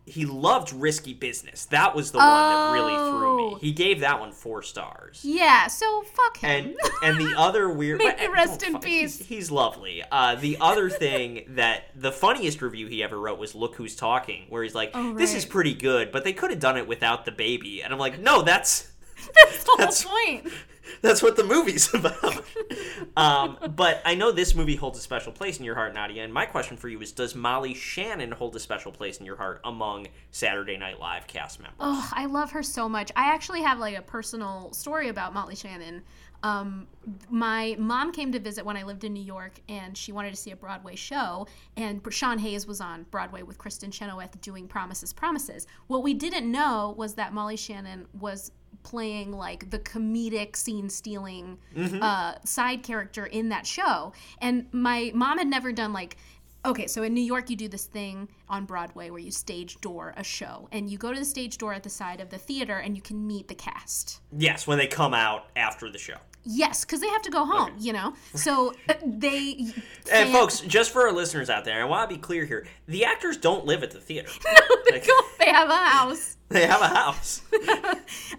he 0.05 0.25
loved 0.25 0.73
risky 0.73 1.13
business. 1.13 1.65
That 1.67 1.95
was 1.95 2.11
the 2.11 2.17
one 2.17 2.27
that 2.27 2.71
really 2.73 2.93
threw 2.93 3.37
me. 3.37 3.43
Oh. 3.55 3.57
He 3.61 3.71
gave 3.71 4.01
that 4.01 4.19
one 4.19 4.33
four 4.33 4.61
stars. 4.61 5.21
Yeah, 5.23 5.67
so 5.67 6.01
fuck 6.03 6.37
him. 6.37 6.49
And 6.49 6.75
and 7.03 7.17
the 7.25 7.33
other 7.37 7.69
weird 7.69 7.97
May 8.03 8.13
but- 8.19 8.31
rest 8.31 8.63
in 8.63 8.73
fuck- 8.73 8.83
he's- 8.83 9.17
peace. 9.17 9.27
He's, 9.27 9.49
lovely. 9.51 10.03
Uh, 10.11 10.35
the 10.35 10.57
other 10.59 10.89
thing 10.89 11.45
that 11.55 11.83
the 11.95 12.11
funniest 12.11 12.61
review 12.61 12.87
he 12.87 13.01
ever 13.01 13.17
wrote 13.17 13.39
was 13.39 13.55
"Look 13.55 13.75
Who's 13.75 13.95
Talking," 13.95 14.45
where 14.49 14.61
he's 14.63 14.75
like, 14.75 14.91
Oh, 14.93 15.13
"This 15.13 15.33
is 15.35 15.45
pretty 15.45 15.73
good, 15.73 16.11
but 16.11 16.25
they 16.25 16.33
could 16.33 16.49
have 16.51 16.59
done 16.59 16.75
it 16.77 16.85
without 16.87 17.23
the 17.23 17.31
baby." 17.31 17.81
And 17.81 17.93
I'm 17.93 17.99
like, 17.99 18.19
"No, 18.19 18.41
that's 18.41 18.89
That's 19.35 19.63
the 19.63 19.71
whole 19.77 20.11
point. 20.41 20.53
That's 21.01 21.21
what 21.21 21.35
the 21.35 21.43
movie's 21.43 21.93
about." 21.93 22.43
um, 23.17 23.57
but 23.75 24.01
I 24.05 24.15
know 24.15 24.31
this 24.31 24.55
movie 24.55 24.75
holds 24.75 24.99
a 24.99 25.01
special 25.01 25.31
place 25.31 25.59
in 25.59 25.65
your 25.65 25.75
heart, 25.75 25.93
Nadia. 25.93 26.23
And 26.23 26.33
my 26.33 26.45
question 26.45 26.77
for 26.77 26.89
you 26.89 27.01
is: 27.01 27.11
Does 27.11 27.35
Molly 27.35 27.73
Shannon 27.73 28.31
hold 28.31 28.55
a 28.55 28.59
special 28.59 28.91
place 28.91 29.17
in 29.17 29.25
your 29.25 29.37
heart 29.37 29.61
among 29.63 30.07
Saturday 30.31 30.77
Night 30.77 30.99
Live 30.99 31.27
cast 31.27 31.59
members? 31.59 31.77
Oh, 31.79 32.09
I 32.13 32.25
love 32.25 32.51
her 32.51 32.63
so 32.63 32.87
much. 32.87 33.11
I 33.15 33.33
actually 33.33 33.61
have 33.61 33.79
like 33.79 33.97
a 33.97 34.01
personal 34.01 34.71
story 34.73 35.09
about 35.09 35.33
Molly 35.33 35.55
Shannon. 35.55 36.03
Um, 36.43 36.87
my 37.29 37.75
mom 37.79 38.11
came 38.11 38.33
to 38.33 38.39
visit 38.39 38.65
when 38.65 38.75
I 38.75 38.83
lived 38.83 39.05
in 39.05 39.13
New 39.13 39.23
York, 39.23 39.53
and 39.69 39.97
she 39.97 40.11
wanted 40.11 40.31
to 40.31 40.35
see 40.35 40.51
a 40.51 40.57
Broadway 40.57 40.95
show. 40.95 41.47
And 41.77 42.01
Sean 42.11 42.37
Hayes 42.37 42.67
was 42.67 42.81
on 42.81 43.05
Broadway 43.11 43.43
with 43.43 43.57
Kristen 43.57 43.91
Chenoweth 43.91 44.39
doing 44.41 44.67
"Promises, 44.67 45.13
Promises." 45.13 45.67
What 45.87 46.03
we 46.03 46.13
didn't 46.13 46.51
know 46.51 46.93
was 46.97 47.15
that 47.15 47.33
Molly 47.33 47.55
Shannon 47.55 48.07
was 48.19 48.51
playing 48.83 49.31
like 49.31 49.69
the 49.69 49.79
comedic 49.79 50.55
scene 50.55 50.89
stealing 50.89 51.57
uh, 52.01 52.35
side 52.43 52.83
character 52.83 53.25
in 53.25 53.49
that 53.49 53.65
show. 53.65 54.13
And 54.39 54.67
my 54.71 55.11
mom 55.13 55.37
had 55.37 55.47
never 55.47 55.71
done 55.71 55.93
like 55.93 56.17
Okay, 56.65 56.87
so 56.87 57.03
in 57.03 57.13
New 57.13 57.21
York, 57.21 57.49
you 57.49 57.57
do 57.57 57.67
this 57.67 57.83
thing 57.83 58.29
on 58.47 58.63
Broadway 58.63 59.09
where 59.09 59.19
you 59.19 59.31
stage 59.31 59.81
door 59.81 60.13
a 60.15 60.23
show, 60.23 60.69
and 60.71 60.89
you 60.89 60.97
go 60.97 61.11
to 61.11 61.19
the 61.19 61.25
stage 61.25 61.57
door 61.57 61.73
at 61.73 61.83
the 61.83 61.89
side 61.89 62.21
of 62.21 62.29
the 62.29 62.37
theater, 62.37 62.77
and 62.77 62.95
you 62.95 63.01
can 63.01 63.27
meet 63.27 63.49
the 63.49 63.55
cast. 63.55 64.21
Yes, 64.31 64.65
when 64.65 64.77
they 64.77 64.87
come 64.87 65.13
out 65.13 65.47
after 65.57 65.91
the 65.91 65.97
show. 65.97 66.15
Yes, 66.45 66.83
because 66.83 66.99
they 66.99 67.07
have 67.07 67.21
to 67.21 67.29
go 67.31 67.45
home, 67.45 67.71
you 67.79 67.93
know. 67.93 68.13
So 68.35 68.73
uh, 68.89 68.93
they. 69.05 69.67
And 70.11 70.29
fan- 70.29 70.33
folks, 70.33 70.59
just 70.59 70.91
for 70.91 71.03
our 71.03 71.13
listeners 71.13 71.49
out 71.49 71.63
there, 71.63 71.81
I 71.81 71.85
want 71.85 72.09
to 72.09 72.15
be 72.15 72.21
clear 72.21 72.45
here: 72.45 72.67
the 72.87 73.05
actors 73.05 73.37
don't 73.37 73.65
live 73.65 73.81
at 73.83 73.91
the 73.91 73.99
theater. 73.99 74.29
Like, 74.91 75.07
they 75.39 75.45
have 75.49 75.69
a 75.69 75.75
house. 75.75 76.37
they 76.49 76.67
have 76.67 76.81
a 76.81 76.87
house. 76.87 77.41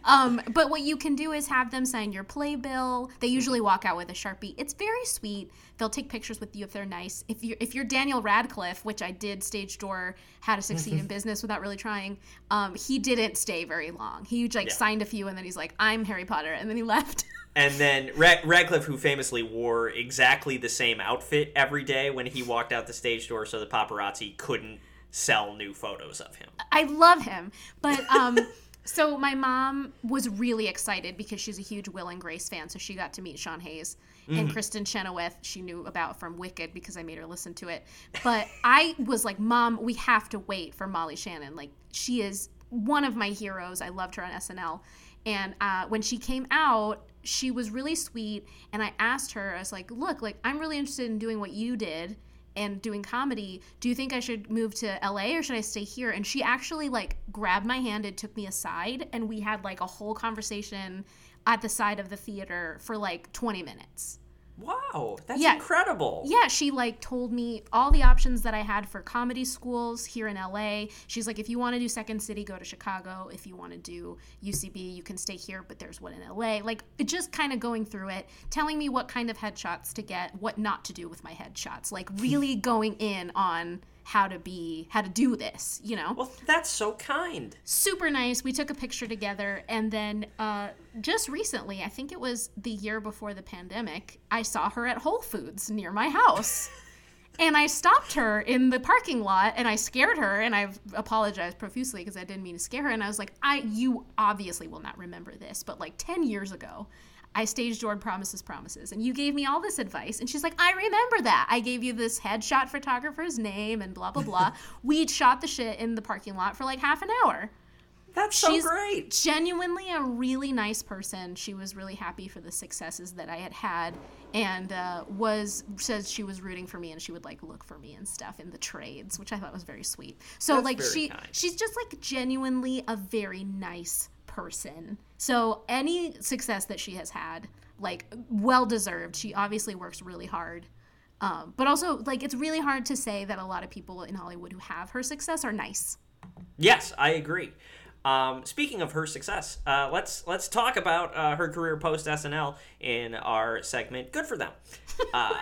Um, 0.05 0.41
but 0.53 0.71
what 0.71 0.83
you 0.83 0.97
can 0.97 1.17
do 1.17 1.33
is 1.33 1.49
have 1.49 1.71
them 1.71 1.85
sign 1.85 2.13
your 2.13 2.23
playbill. 2.23 3.11
They 3.19 3.27
usually 3.27 3.61
walk 3.61 3.85
out 3.85 3.97
with 3.97 4.09
a 4.11 4.13
sharpie. 4.13 4.55
It's 4.57 4.73
very 4.73 5.05
sweet. 5.05 5.51
They'll 5.79 5.89
take 5.91 6.09
pictures 6.09 6.39
with 6.39 6.55
you 6.55 6.65
if 6.65 6.73
they're 6.73 6.85
nice. 6.85 7.25
If 7.27 7.43
you 7.43 7.57
if 7.59 7.75
you're 7.75 7.85
Daniel 7.85 8.23
Radcliffe, 8.23 8.85
which 8.85 9.03
I 9.03 9.11
did 9.11 9.43
stage 9.43 9.79
door 9.79 10.15
How 10.41 10.55
to 10.55 10.63
Succeed 10.63 11.01
in 11.01 11.07
Business 11.07 11.43
without 11.43 11.61
really 11.61 11.77
trying, 11.79 12.19
um, 12.51 12.77
he 12.77 12.99
didn't 13.01 13.37
stay 13.37 13.65
very 13.65 13.91
long. 13.91 14.25
He 14.27 14.47
like 14.51 14.69
Yeah. 14.69 14.75
signed 14.75 15.03
a 15.03 15.07
few 15.07 15.27
and 15.27 15.37
then 15.37 15.45
he's 15.45 15.57
like, 15.57 15.75
"I'm 15.81 16.05
Harry 16.05 16.25
Potter," 16.27 16.53
and 16.53 16.69
then 16.71 16.77
he 16.77 16.83
left. 16.85 17.25
And 17.57 17.75
then 17.75 18.11
Rad- 18.17 18.41
Radcliffe, 18.45 18.85
who 18.85 18.97
famously 18.97 19.43
wore 19.43 19.89
exactly 19.89 20.57
the 20.57 20.69
same 20.69 21.01
outfit 21.01 21.53
every 21.55 21.85
day 21.85 22.11
when 22.11 22.27
he 22.27 22.43
walked 22.43 22.73
out 22.73 22.87
the 22.87 22.93
stage 22.93 23.29
door, 23.29 23.47
so 23.47 23.61
the 23.61 23.67
paparazzi 23.67 24.37
couldn't 24.37 24.81
sell 25.11 25.55
new 25.55 25.73
photos 25.73 26.21
of 26.21 26.35
him. 26.35 26.49
I 26.73 26.83
love 26.85 27.23
him. 27.23 27.53
But 27.81 28.01
um 28.11 28.39
so 28.85 29.17
my 29.17 29.35
mom 29.35 29.93
was 30.03 30.29
really 30.29 30.67
excited 30.67 31.17
because 31.17 31.41
she's 31.41 31.59
a 31.59 31.63
huge 31.63 31.89
Will 31.89 32.09
and 32.09 32.21
Grace 32.21 32.49
fan, 32.49 32.69
so 32.69 32.79
she 32.79 32.95
got 32.95 33.13
to 33.15 33.23
meet 33.23 33.39
Sean 33.39 33.61
Hayes 33.61 33.97
and 34.29 34.51
Kristen 34.51 34.85
Chenoweth. 34.85 35.37
She 35.43 35.61
knew 35.61 35.85
about 35.87 36.19
from 36.19 36.39
Wicked 36.39 36.73
because 36.73 36.97
I 36.97 37.03
made 37.03 37.19
her 37.19 37.27
listen 37.27 37.55
to 37.55 37.69
it. 37.69 37.85
But 38.23 38.49
I 38.65 38.95
was 38.99 39.25
like, 39.25 39.39
"Mom, 39.39 39.79
we 39.81 39.95
have 39.95 40.29
to 40.31 40.39
wait 40.41 40.75
for 40.75 40.87
Molly 40.87 41.17
Shannon. 41.17 41.55
Like 41.55 41.71
she 41.93 42.23
is 42.23 42.49
one 42.71 43.05
of 43.05 43.17
my 43.17 43.29
heroes. 43.29 43.81
I 43.81 43.91
loved 43.91 44.17
her 44.17 44.25
on 44.25 44.33
SNL." 44.33 44.81
And 45.27 45.55
uh, 45.61 45.87
when 45.89 46.03
she 46.03 46.19
came 46.19 46.47
out, 46.51 47.07
she 47.25 47.51
was 47.51 47.71
really 47.71 47.95
sweet. 47.95 48.47
And 48.73 48.83
I 48.83 48.93
asked 48.99 49.33
her, 49.33 49.55
I 49.55 49.59
was 49.59 49.73
like, 49.73 49.91
"Look, 49.91 50.23
like 50.23 50.39
I'm 50.45 50.59
really 50.59 50.79
interested 50.79 51.11
in 51.11 51.19
doing 51.19 51.41
what 51.41 51.51
you 51.51 51.77
did." 51.77 52.17
and 52.57 52.81
doing 52.83 53.03
comedy 53.03 53.61
do 53.81 53.89
you 53.89 53.95
think 53.95 54.13
i 54.13 54.21
should 54.21 54.51
move 54.51 54.75
to 54.75 54.99
la 55.03 55.25
or 55.25 55.43
should 55.43 55.57
i 55.57 55.61
stay 55.61 55.83
here 55.83 56.11
and 56.11 56.27
she 56.27 56.43
actually 56.43 56.89
like 56.89 57.17
grabbed 57.33 57.67
my 57.67 57.79
hand 57.79 58.07
and 58.07 58.17
took 58.17 58.37
me 58.37 58.47
aside 58.47 59.09
and 59.13 59.29
we 59.29 59.41
had 59.41 59.65
like 59.65 59.81
a 59.81 59.87
whole 59.87 60.15
conversation 60.15 61.05
at 61.47 61.61
the 61.61 61.69
side 61.69 61.99
of 61.99 62.09
the 62.09 62.17
theater 62.17 62.79
for 62.81 62.97
like 62.97 63.33
20 63.33 63.63
minutes 63.63 64.21
Wow, 64.57 65.17
that's 65.27 65.41
Yeah. 65.41 65.55
incredible. 65.55 66.23
yeah 66.27 66.47
she 66.47 66.71
like 66.71 67.01
told 67.01 67.33
me 67.33 67.63
all 67.73 67.91
the 67.91 68.03
options 68.05 68.43
that 68.43 68.55
i 68.55 68.61
had 68.61 68.89
for 68.89 69.01
comedy 69.01 69.45
schools 69.45 70.05
here 70.05 70.29
in 70.29 70.37
la 70.37 70.85
she's 71.09 71.27
like 71.27 71.39
if 71.41 71.49
you 71.49 71.59
want 71.59 71.75
to 71.75 71.81
do 71.81 71.89
second 71.89 72.21
city 72.23 72.45
go 72.45 72.57
to 72.57 72.65
chicago 72.65 73.29
if 73.33 73.47
you 73.49 73.57
want 73.57 73.73
to 73.73 73.79
do 73.79 74.17
ucb 74.45 74.95
you 74.95 75.03
can 75.03 75.17
stay 75.17 75.35
here 75.37 75.65
but 75.67 75.79
there's 75.81 76.01
one 76.01 76.13
in 76.13 76.21
la 76.29 76.59
like 76.65 76.85
just 77.05 77.33
kind 77.33 77.53
of 77.53 77.59
going 77.59 77.85
through 77.85 78.09
it 78.11 78.27
telling 78.51 78.79
me 78.79 78.89
what 78.89 79.09
kind 79.09 79.29
of 79.29 79.37
headshots 79.37 79.93
to 79.93 80.03
get 80.03 80.31
what 80.41 80.57
not 80.57 80.85
to 80.85 80.93
do 80.93 81.09
with 81.09 81.25
my 81.25 81.33
headshots 81.33 81.91
like 81.91 82.09
really 82.19 82.55
going 82.71 82.95
in 82.95 83.33
on 83.35 83.81
how 84.05 84.29
to 84.29 84.39
be 84.39 84.87
how 84.91 85.01
to 85.01 85.09
do 85.09 85.35
this 85.35 85.81
you 85.83 85.97
know 85.97 86.15
Well, 86.17 86.31
that's 86.47 86.71
so 86.71 86.93
kind. 86.93 87.57
super 87.65 88.11
nice. 88.11 88.45
We 88.45 88.53
took 88.53 88.71
a 88.71 88.75
picture 88.75 89.07
together, 89.07 89.65
and 89.69 89.91
then 89.91 90.27
uh, 90.39 90.69
just 91.01 91.29
recently, 91.29 91.83
I 91.83 91.89
think 91.89 92.13
it 92.13 92.21
was 92.21 92.51
the 92.57 92.71
year 92.71 93.01
before 93.01 93.35
the 93.35 93.43
pandemic, 93.43 94.21
I 94.31 94.43
saw 94.43 94.71
her 94.71 94.87
at 94.87 94.99
Whole 94.99 95.21
Foods 95.21 95.71
near 95.71 95.91
my 95.91 96.09
house. 96.09 96.71
And 97.37 97.57
I 97.57 97.67
stopped 97.67 98.13
her 98.13 98.43
in 98.43 98.71
the 98.71 98.79
parking 98.79 99.21
lot 99.21 99.55
and 99.57 99.67
I 99.67 99.75
scared 99.75 100.19
her 100.19 100.41
and 100.43 100.55
I've 100.55 100.79
apologized 100.95 101.59
profusely 101.59 102.03
because 102.03 102.17
I 102.17 102.23
didn't 102.23 102.45
mean 102.45 102.55
to 102.55 102.61
scare 102.61 102.85
her. 102.85 102.91
And 102.91 103.03
I 103.03 103.09
was 103.09 103.19
like, 103.19 103.33
I 103.43 103.57
you 103.67 104.07
obviously 104.17 104.69
will 104.69 104.79
not 104.79 104.97
remember 104.97 105.35
this, 105.35 105.65
but 105.65 105.81
like 105.81 105.95
10 105.99 106.23
years 106.23 106.53
ago, 106.53 106.87
I 107.35 107.45
stage 107.45 107.79
doored 107.81 108.01
Promises 108.01 108.43
Promises 108.43 108.93
and 108.93 109.03
you 109.03 109.13
gave 109.13 109.35
me 109.35 109.47
all 109.47 109.61
this 109.61 109.79
advice. 109.79 110.21
And 110.21 110.29
she's 110.29 110.43
like, 110.43 110.55
I 110.61 110.73
remember 110.73 111.23
that. 111.23 111.47
I 111.51 111.61
gave 111.61 111.83
you 111.83 111.93
this 111.93 112.21
headshot 112.21 112.69
photographer's 112.69 113.39
name 113.39 113.83
and 113.83 113.93
blah, 113.95 114.11
blah, 114.11 114.23
blah. 114.23 114.53
we 114.83 115.07
shot 115.07 115.41
the 115.41 115.47
shit 115.47 115.79
in 115.79 115.95
the 115.95 116.03
parking 116.03 116.37
lot 116.37 116.57
for 116.57 116.65
like 116.65 116.79
half 116.79 117.03
an 117.03 117.09
hour 117.25 117.51
That's 118.15 118.37
so 118.37 118.61
great. 118.63 119.11
genuinely 119.11 119.91
a 119.91 120.01
really 120.01 120.53
nice 120.53 120.83
person. 120.83 121.35
She 121.35 121.55
was 121.55 121.75
really 121.75 121.97
happy 121.97 122.29
for 122.29 122.41
the 122.41 122.53
successes 122.53 123.13
that 123.13 123.29
I 123.29 123.37
had 123.37 123.53
had, 123.53 123.95
and 124.33 124.73
uh, 124.73 125.05
was 125.09 125.65
says 125.77 126.09
she 126.11 126.23
was 126.23 126.41
rooting 126.41 126.67
for 126.67 126.79
me 126.79 126.93
and 126.93 127.03
she 127.03 127.11
would 127.13 127.25
like 127.25 127.43
look 127.43 127.65
for 127.65 127.79
me 127.79 127.95
and 127.95 128.07
stuff 128.07 128.39
in 128.39 128.51
the 128.51 128.59
trades, 128.59 129.19
which 129.19 129.33
I 129.33 129.39
thought 129.39 129.53
was 129.53 129.65
very 129.65 129.83
sweet. 129.85 130.21
So 130.39 130.55
That's 130.55 130.65
like 130.65 130.83
she 130.83 131.09
kind. 131.09 131.29
she's 131.33 131.57
just 131.57 131.75
like 131.77 132.01
genuinely 132.01 132.85
a 132.87 132.95
very 132.97 133.43
nice 133.45 134.09
person. 134.27 134.99
So 135.25 135.63
any 135.71 136.21
success 136.21 136.67
that 136.67 136.79
she 136.79 136.97
has 136.97 137.09
had, 137.09 137.49
like 137.81 138.05
well 138.29 138.67
deserved. 138.67 139.17
She 139.17 139.33
obviously 139.33 139.75
works 139.75 140.03
really 140.03 140.27
hard. 140.27 140.67
Um, 141.23 141.55
but 141.57 141.67
also, 141.67 141.97
like, 142.01 142.23
it's 142.23 142.35
really 142.35 142.61
hard 142.61 142.85
to 142.85 142.95
say 142.95 143.25
that 143.25 143.39
a 143.39 143.45
lot 143.47 143.65
of 143.65 143.71
people 143.71 144.03
in 144.03 144.15
Hollywood 144.15 144.53
who 144.53 144.59
have 144.59 144.91
her 144.91 145.03
success 145.03 145.43
are 145.43 145.51
nice. 145.51 145.97
Yes, 146.59 146.93
I 146.99 147.13
agree. 147.13 147.55
Um, 148.05 148.45
speaking 148.45 148.83
of 148.83 148.93
her 148.93 149.07
success, 149.07 149.61
uh, 149.67 149.89
let's 149.91 150.27
let's 150.27 150.47
talk 150.47 150.77
about 150.77 151.17
uh, 151.17 151.37
her 151.37 151.49
career 151.49 151.79
post 151.79 152.05
SNL 152.05 152.57
in 152.81 153.15
our 153.15 153.63
segment. 153.63 154.13
Good 154.13 154.27
for 154.27 154.37
them. 154.37 154.53
Uh, 155.15 155.33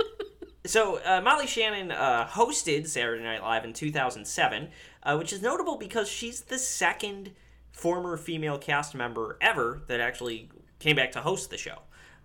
so 0.64 0.98
uh, 1.04 1.20
Molly 1.20 1.46
Shannon 1.46 1.90
uh, 1.90 2.26
hosted 2.26 2.86
Saturday 2.86 3.22
Night 3.22 3.42
Live 3.42 3.66
in 3.66 3.74
2007, 3.74 4.70
uh, 5.02 5.16
which 5.18 5.34
is 5.34 5.42
notable 5.42 5.76
because 5.76 6.08
she's 6.08 6.40
the 6.40 6.58
second 6.58 7.32
former 7.76 8.16
female 8.16 8.56
cast 8.56 8.94
member 8.94 9.36
ever 9.40 9.82
that 9.86 10.00
actually 10.00 10.48
came 10.78 10.96
back 10.96 11.12
to 11.12 11.20
host 11.20 11.50
the 11.50 11.58
show. 11.58 11.78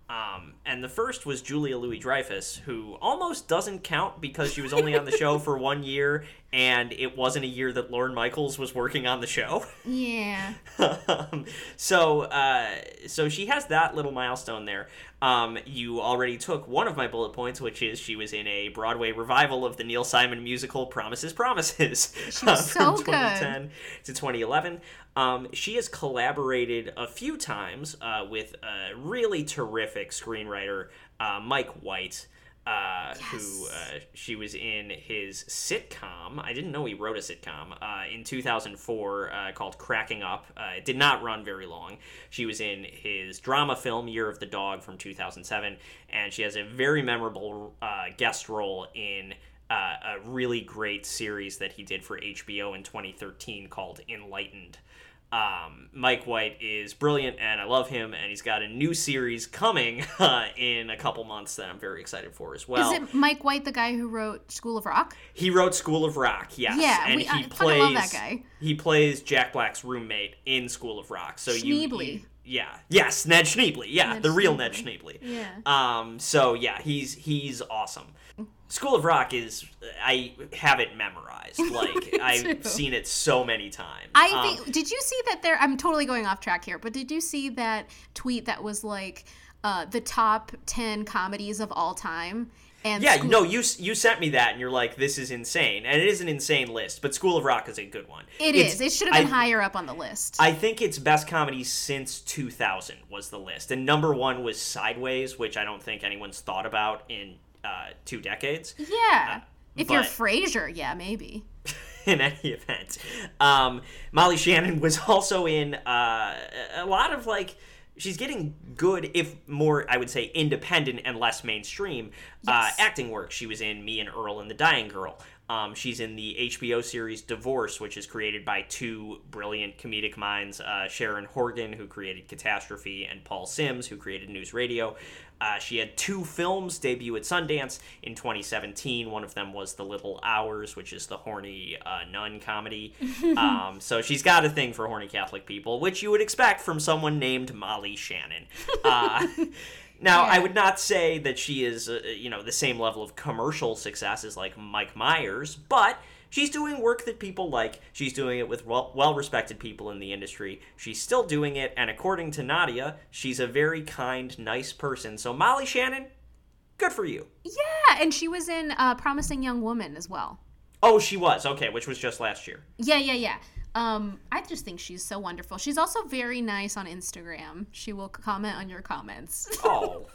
Um, 0.08 0.54
and 0.66 0.82
the 0.82 0.88
first 0.88 1.24
was 1.24 1.40
Julia 1.40 1.78
Louis 1.78 1.98
Dreyfus, 1.98 2.56
who 2.56 2.98
almost 3.00 3.48
doesn't 3.48 3.84
count 3.84 4.20
because 4.20 4.52
she 4.52 4.60
was 4.60 4.72
only 4.72 4.96
on 4.96 5.04
the 5.04 5.10
show 5.10 5.38
for 5.38 5.56
one 5.56 5.82
year, 5.84 6.24
and 6.52 6.92
it 6.92 7.16
wasn't 7.16 7.44
a 7.44 7.48
year 7.48 7.72
that 7.72 7.90
Lorne 7.90 8.12
Michaels 8.12 8.58
was 8.58 8.74
working 8.74 9.06
on 9.06 9.20
the 9.20 9.26
show. 9.26 9.64
Yeah. 9.84 10.54
um, 11.08 11.46
so, 11.76 12.22
uh, 12.22 12.68
so 13.06 13.28
she 13.28 13.46
has 13.46 13.66
that 13.66 13.94
little 13.94 14.12
milestone 14.12 14.64
there. 14.64 14.88
Um, 15.22 15.56
you 15.66 16.00
already 16.00 16.36
took 16.36 16.66
one 16.66 16.88
of 16.88 16.96
my 16.96 17.06
bullet 17.06 17.32
points, 17.32 17.60
which 17.60 17.80
is 17.80 18.00
she 18.00 18.16
was 18.16 18.32
in 18.32 18.48
a 18.48 18.68
Broadway 18.70 19.12
revival 19.12 19.64
of 19.64 19.76
the 19.76 19.84
Neil 19.84 20.02
Simon 20.02 20.42
musical 20.42 20.84
Promises, 20.86 21.32
Promises. 21.32 22.12
She 22.30 22.44
was 22.44 22.68
so 22.72 22.96
from 22.96 22.96
good. 22.96 23.04
2010 23.04 23.70
to 24.02 24.12
2011. 24.12 24.80
Um, 25.14 25.46
she 25.52 25.76
has 25.76 25.88
collaborated 25.88 26.92
a 26.96 27.06
few 27.06 27.36
times 27.36 27.96
uh, 28.00 28.26
with 28.28 28.56
a 28.64 28.96
really 28.96 29.44
terrific 29.44 30.10
screenwriter, 30.10 30.88
uh, 31.20 31.38
Mike 31.40 31.70
White. 31.82 32.26
Uh, 32.64 33.14
Who 33.32 33.66
uh, 33.66 33.98
she 34.14 34.36
was 34.36 34.54
in 34.54 34.90
his 34.90 35.44
sitcom? 35.48 36.38
I 36.38 36.52
didn't 36.52 36.70
know 36.70 36.84
he 36.84 36.94
wrote 36.94 37.16
a 37.16 37.20
sitcom 37.20 37.72
uh, 37.82 38.04
in 38.12 38.22
2004 38.22 39.32
uh, 39.32 39.52
called 39.52 39.78
Cracking 39.78 40.22
Up. 40.22 40.46
Uh, 40.56 40.76
it 40.76 40.84
did 40.84 40.96
not 40.96 41.24
run 41.24 41.44
very 41.44 41.66
long. 41.66 41.98
She 42.30 42.46
was 42.46 42.60
in 42.60 42.84
his 42.84 43.40
drama 43.40 43.74
film 43.74 44.06
Year 44.06 44.28
of 44.28 44.38
the 44.38 44.46
Dog 44.46 44.82
from 44.82 44.96
2007, 44.96 45.76
and 46.10 46.32
she 46.32 46.42
has 46.42 46.54
a 46.54 46.62
very 46.62 47.02
memorable 47.02 47.74
uh, 47.82 48.04
guest 48.16 48.48
role 48.48 48.86
in 48.94 49.34
uh, 49.68 49.96
a 50.04 50.20
really 50.24 50.60
great 50.60 51.06
series 51.06 51.56
that 51.58 51.72
he 51.72 51.82
did 51.82 52.04
for 52.04 52.20
HBO 52.20 52.76
in 52.76 52.82
2013 52.82 53.68
called 53.68 54.00
Enlightened. 54.08 54.78
Um, 55.32 55.88
Mike 55.94 56.26
White 56.26 56.58
is 56.60 56.92
brilliant, 56.94 57.38
and 57.40 57.60
I 57.60 57.64
love 57.64 57.88
him. 57.88 58.12
And 58.12 58.28
he's 58.28 58.42
got 58.42 58.62
a 58.62 58.68
new 58.68 58.92
series 58.94 59.46
coming 59.46 60.04
uh, 60.18 60.46
in 60.56 60.90
a 60.90 60.96
couple 60.96 61.24
months 61.24 61.56
that 61.56 61.68
I'm 61.70 61.78
very 61.78 62.00
excited 62.00 62.34
for 62.34 62.54
as 62.54 62.68
well. 62.68 62.90
Is 62.92 62.98
it 62.98 63.14
Mike 63.14 63.42
White, 63.42 63.64
the 63.64 63.72
guy 63.72 63.94
who 63.96 64.08
wrote 64.08 64.52
School 64.52 64.76
of 64.76 64.84
Rock? 64.86 65.16
He 65.32 65.50
wrote 65.50 65.74
School 65.74 66.04
of 66.04 66.16
Rock, 66.16 66.52
yes. 66.58 66.76
Yeah, 66.78 67.04
and 67.06 67.16
we- 67.16 67.24
he 67.24 67.28
I 67.30 67.42
plays. 67.48 67.80
love 67.80 67.94
that 67.94 68.12
guy. 68.12 68.42
He 68.60 68.74
plays 68.74 69.22
Jack 69.22 69.52
Black's 69.54 69.84
roommate 69.84 70.36
in 70.46 70.68
School 70.68 70.98
of 70.98 71.10
Rock. 71.10 71.38
So 71.38 71.52
you, 71.52 71.88
Schneebly. 71.88 72.12
you- 72.14 72.20
yeah, 72.44 72.76
yes, 72.88 73.24
Ned 73.24 73.44
Schneebly, 73.46 73.86
yeah, 73.88 74.14
Ned 74.14 74.22
the 74.24 74.30
real 74.32 74.54
Schneebly. 74.54 74.58
Ned 74.58 74.72
Schneebly. 74.74 75.18
Yeah. 75.22 75.48
Um. 75.64 76.18
So 76.18 76.54
yeah, 76.54 76.80
he's 76.82 77.14
he's 77.14 77.62
awesome. 77.70 78.08
School 78.72 78.94
of 78.94 79.04
Rock 79.04 79.34
is 79.34 79.66
I 80.02 80.32
have 80.54 80.80
it 80.80 80.96
memorized. 80.96 81.60
Like 81.72 82.18
I've 82.22 82.64
seen 82.66 82.94
it 82.94 83.06
so 83.06 83.44
many 83.44 83.68
times. 83.68 84.08
I 84.14 84.30
Um, 84.30 84.56
think. 84.64 84.72
Did 84.72 84.90
you 84.90 84.98
see 85.02 85.20
that 85.26 85.42
there? 85.42 85.58
I'm 85.60 85.76
totally 85.76 86.06
going 86.06 86.24
off 86.26 86.40
track 86.40 86.64
here, 86.64 86.78
but 86.78 86.94
did 86.94 87.10
you 87.10 87.20
see 87.20 87.50
that 87.50 87.90
tweet 88.14 88.46
that 88.46 88.62
was 88.62 88.82
like 88.82 89.24
uh, 89.62 89.84
the 89.84 90.00
top 90.00 90.52
ten 90.64 91.04
comedies 91.04 91.60
of 91.60 91.70
all 91.72 91.92
time? 91.94 92.50
And 92.84 93.02
Yeah, 93.02 93.16
School- 93.16 93.30
no, 93.30 93.42
you 93.42 93.62
you 93.78 93.94
sent 93.94 94.20
me 94.20 94.30
that, 94.30 94.52
and 94.52 94.60
you're 94.60 94.70
like, 94.70 94.96
"This 94.96 95.18
is 95.18 95.30
insane," 95.30 95.84
and 95.84 96.00
it 96.00 96.08
is 96.08 96.20
an 96.22 96.28
insane 96.28 96.68
list. 96.72 97.02
But 97.02 97.14
School 97.14 97.36
of 97.36 97.44
Rock 97.44 97.68
is 97.68 97.78
a 97.78 97.84
good 97.84 98.08
one. 98.08 98.24
it 98.40 98.54
It's- 98.54 98.74
is. 98.74 98.80
It 98.80 98.92
should 98.92 99.08
have 99.08 99.22
been 99.22 99.32
I- 99.32 99.36
higher 99.44 99.60
up 99.60 99.76
on 99.76 99.84
the 99.84 99.94
list. 99.94 100.36
I 100.38 100.52
think 100.52 100.80
its 100.80 100.98
best 100.98 101.28
comedy 101.28 101.62
since 101.62 102.20
2000 102.20 102.96
was 103.10 103.28
the 103.28 103.38
list, 103.38 103.70
and 103.70 103.84
number 103.84 104.14
one 104.14 104.42
was 104.42 104.58
Sideways, 104.60 105.38
which 105.38 105.56
I 105.58 105.64
don't 105.64 105.82
think 105.82 106.02
anyone's 106.02 106.40
thought 106.40 106.64
about 106.66 107.02
in 107.10 107.36
uh, 107.64 107.88
two 108.04 108.20
decades. 108.20 108.74
yeah. 108.78 109.42
if 109.76 109.90
you're 109.90 110.02
Frasier, 110.02 110.74
yeah, 110.74 110.94
maybe. 110.94 111.44
in 112.06 112.20
any 112.20 112.36
event. 112.50 112.98
Um, 113.40 113.82
Molly 114.10 114.36
Shannon 114.36 114.80
was 114.80 114.98
also 115.06 115.46
in 115.46 115.74
uh, 115.74 116.36
a 116.76 116.86
lot 116.86 117.12
of 117.12 117.26
like. 117.26 117.56
She's 117.98 118.16
getting 118.16 118.54
good, 118.74 119.10
if 119.12 119.36
more, 119.46 119.84
I 119.88 119.98
would 119.98 120.08
say, 120.08 120.24
independent 120.34 121.02
and 121.04 121.18
less 121.18 121.44
mainstream 121.44 122.10
uh, 122.48 122.70
acting 122.78 123.10
work. 123.10 123.30
She 123.30 123.46
was 123.46 123.60
in 123.60 123.84
Me 123.84 124.00
and 124.00 124.08
Earl 124.08 124.40
and 124.40 124.48
the 124.50 124.54
Dying 124.54 124.88
Girl. 124.88 125.18
Um, 125.52 125.74
she's 125.74 126.00
in 126.00 126.16
the 126.16 126.34
HBO 126.40 126.82
series 126.82 127.20
Divorce, 127.20 127.78
which 127.78 127.98
is 127.98 128.06
created 128.06 128.42
by 128.42 128.62
two 128.62 129.20
brilliant 129.30 129.76
comedic 129.76 130.16
minds 130.16 130.62
uh, 130.62 130.88
Sharon 130.88 131.26
Horgan, 131.26 131.74
who 131.74 131.86
created 131.86 132.26
Catastrophe, 132.26 133.04
and 133.04 133.22
Paul 133.22 133.44
Simms, 133.44 133.86
who 133.86 133.98
created 133.98 134.30
News 134.30 134.54
Radio. 134.54 134.96
Uh, 135.42 135.58
she 135.58 135.76
had 135.76 135.94
two 135.98 136.24
films 136.24 136.78
debut 136.78 137.16
at 137.16 137.22
Sundance 137.24 137.80
in 138.02 138.14
2017. 138.14 139.10
One 139.10 139.24
of 139.24 139.34
them 139.34 139.52
was 139.52 139.74
The 139.74 139.84
Little 139.84 140.20
Hours, 140.22 140.74
which 140.74 140.94
is 140.94 141.06
the 141.06 141.18
horny 141.18 141.76
uh, 141.84 142.04
nun 142.10 142.40
comedy. 142.40 142.94
um, 143.36 143.76
so 143.78 144.00
she's 144.00 144.22
got 144.22 144.46
a 144.46 144.48
thing 144.48 144.72
for 144.72 144.86
horny 144.86 145.08
Catholic 145.08 145.44
people, 145.44 145.80
which 145.80 146.02
you 146.02 146.10
would 146.12 146.22
expect 146.22 146.62
from 146.62 146.80
someone 146.80 147.18
named 147.18 147.52
Molly 147.52 147.94
Shannon. 147.94 148.46
Now, 150.02 150.24
I 150.24 150.40
would 150.40 150.54
not 150.54 150.80
say 150.80 151.18
that 151.18 151.38
she 151.38 151.64
is, 151.64 151.88
uh, 151.88 152.00
you 152.04 152.28
know, 152.28 152.42
the 152.42 152.52
same 152.52 152.78
level 152.78 153.04
of 153.04 153.14
commercial 153.14 153.76
success 153.76 154.24
as 154.24 154.36
like 154.36 154.58
Mike 154.58 154.96
Myers, 154.96 155.54
but 155.54 155.96
she's 156.28 156.50
doing 156.50 156.82
work 156.82 157.04
that 157.04 157.20
people 157.20 157.50
like. 157.50 157.80
She's 157.92 158.12
doing 158.12 158.40
it 158.40 158.48
with 158.48 158.66
well 158.66 159.14
respected 159.14 159.60
people 159.60 159.90
in 159.90 160.00
the 160.00 160.12
industry. 160.12 160.60
She's 160.76 161.00
still 161.00 161.24
doing 161.24 161.54
it, 161.54 161.72
and 161.76 161.88
according 161.88 162.32
to 162.32 162.42
Nadia, 162.42 162.96
she's 163.10 163.38
a 163.38 163.46
very 163.46 163.82
kind, 163.82 164.36
nice 164.40 164.72
person. 164.72 165.16
So, 165.16 165.32
Molly 165.32 165.66
Shannon, 165.66 166.06
good 166.78 166.92
for 166.92 167.04
you. 167.04 167.28
Yeah, 167.44 168.00
and 168.00 168.12
she 168.12 168.26
was 168.26 168.48
in 168.48 168.72
uh, 168.72 168.96
Promising 168.96 169.44
Young 169.44 169.62
Woman 169.62 169.96
as 169.96 170.10
well. 170.10 170.40
Oh, 170.82 170.98
she 170.98 171.16
was. 171.16 171.46
Okay, 171.46 171.68
which 171.68 171.86
was 171.86 171.96
just 171.96 172.18
last 172.18 172.48
year. 172.48 172.64
Yeah, 172.78 172.98
yeah, 172.98 173.14
yeah. 173.14 173.36
Um, 173.74 174.20
I 174.30 174.42
just 174.42 174.64
think 174.64 174.80
she's 174.80 175.02
so 175.04 175.18
wonderful. 175.18 175.56
She's 175.58 175.78
also 175.78 176.02
very 176.02 176.40
nice 176.42 176.76
on 176.76 176.86
Instagram. 176.86 177.66
She 177.72 177.92
will 177.92 178.08
comment 178.08 178.56
on 178.56 178.68
your 178.68 178.82
comments. 178.82 179.48
Oh. 179.64 180.06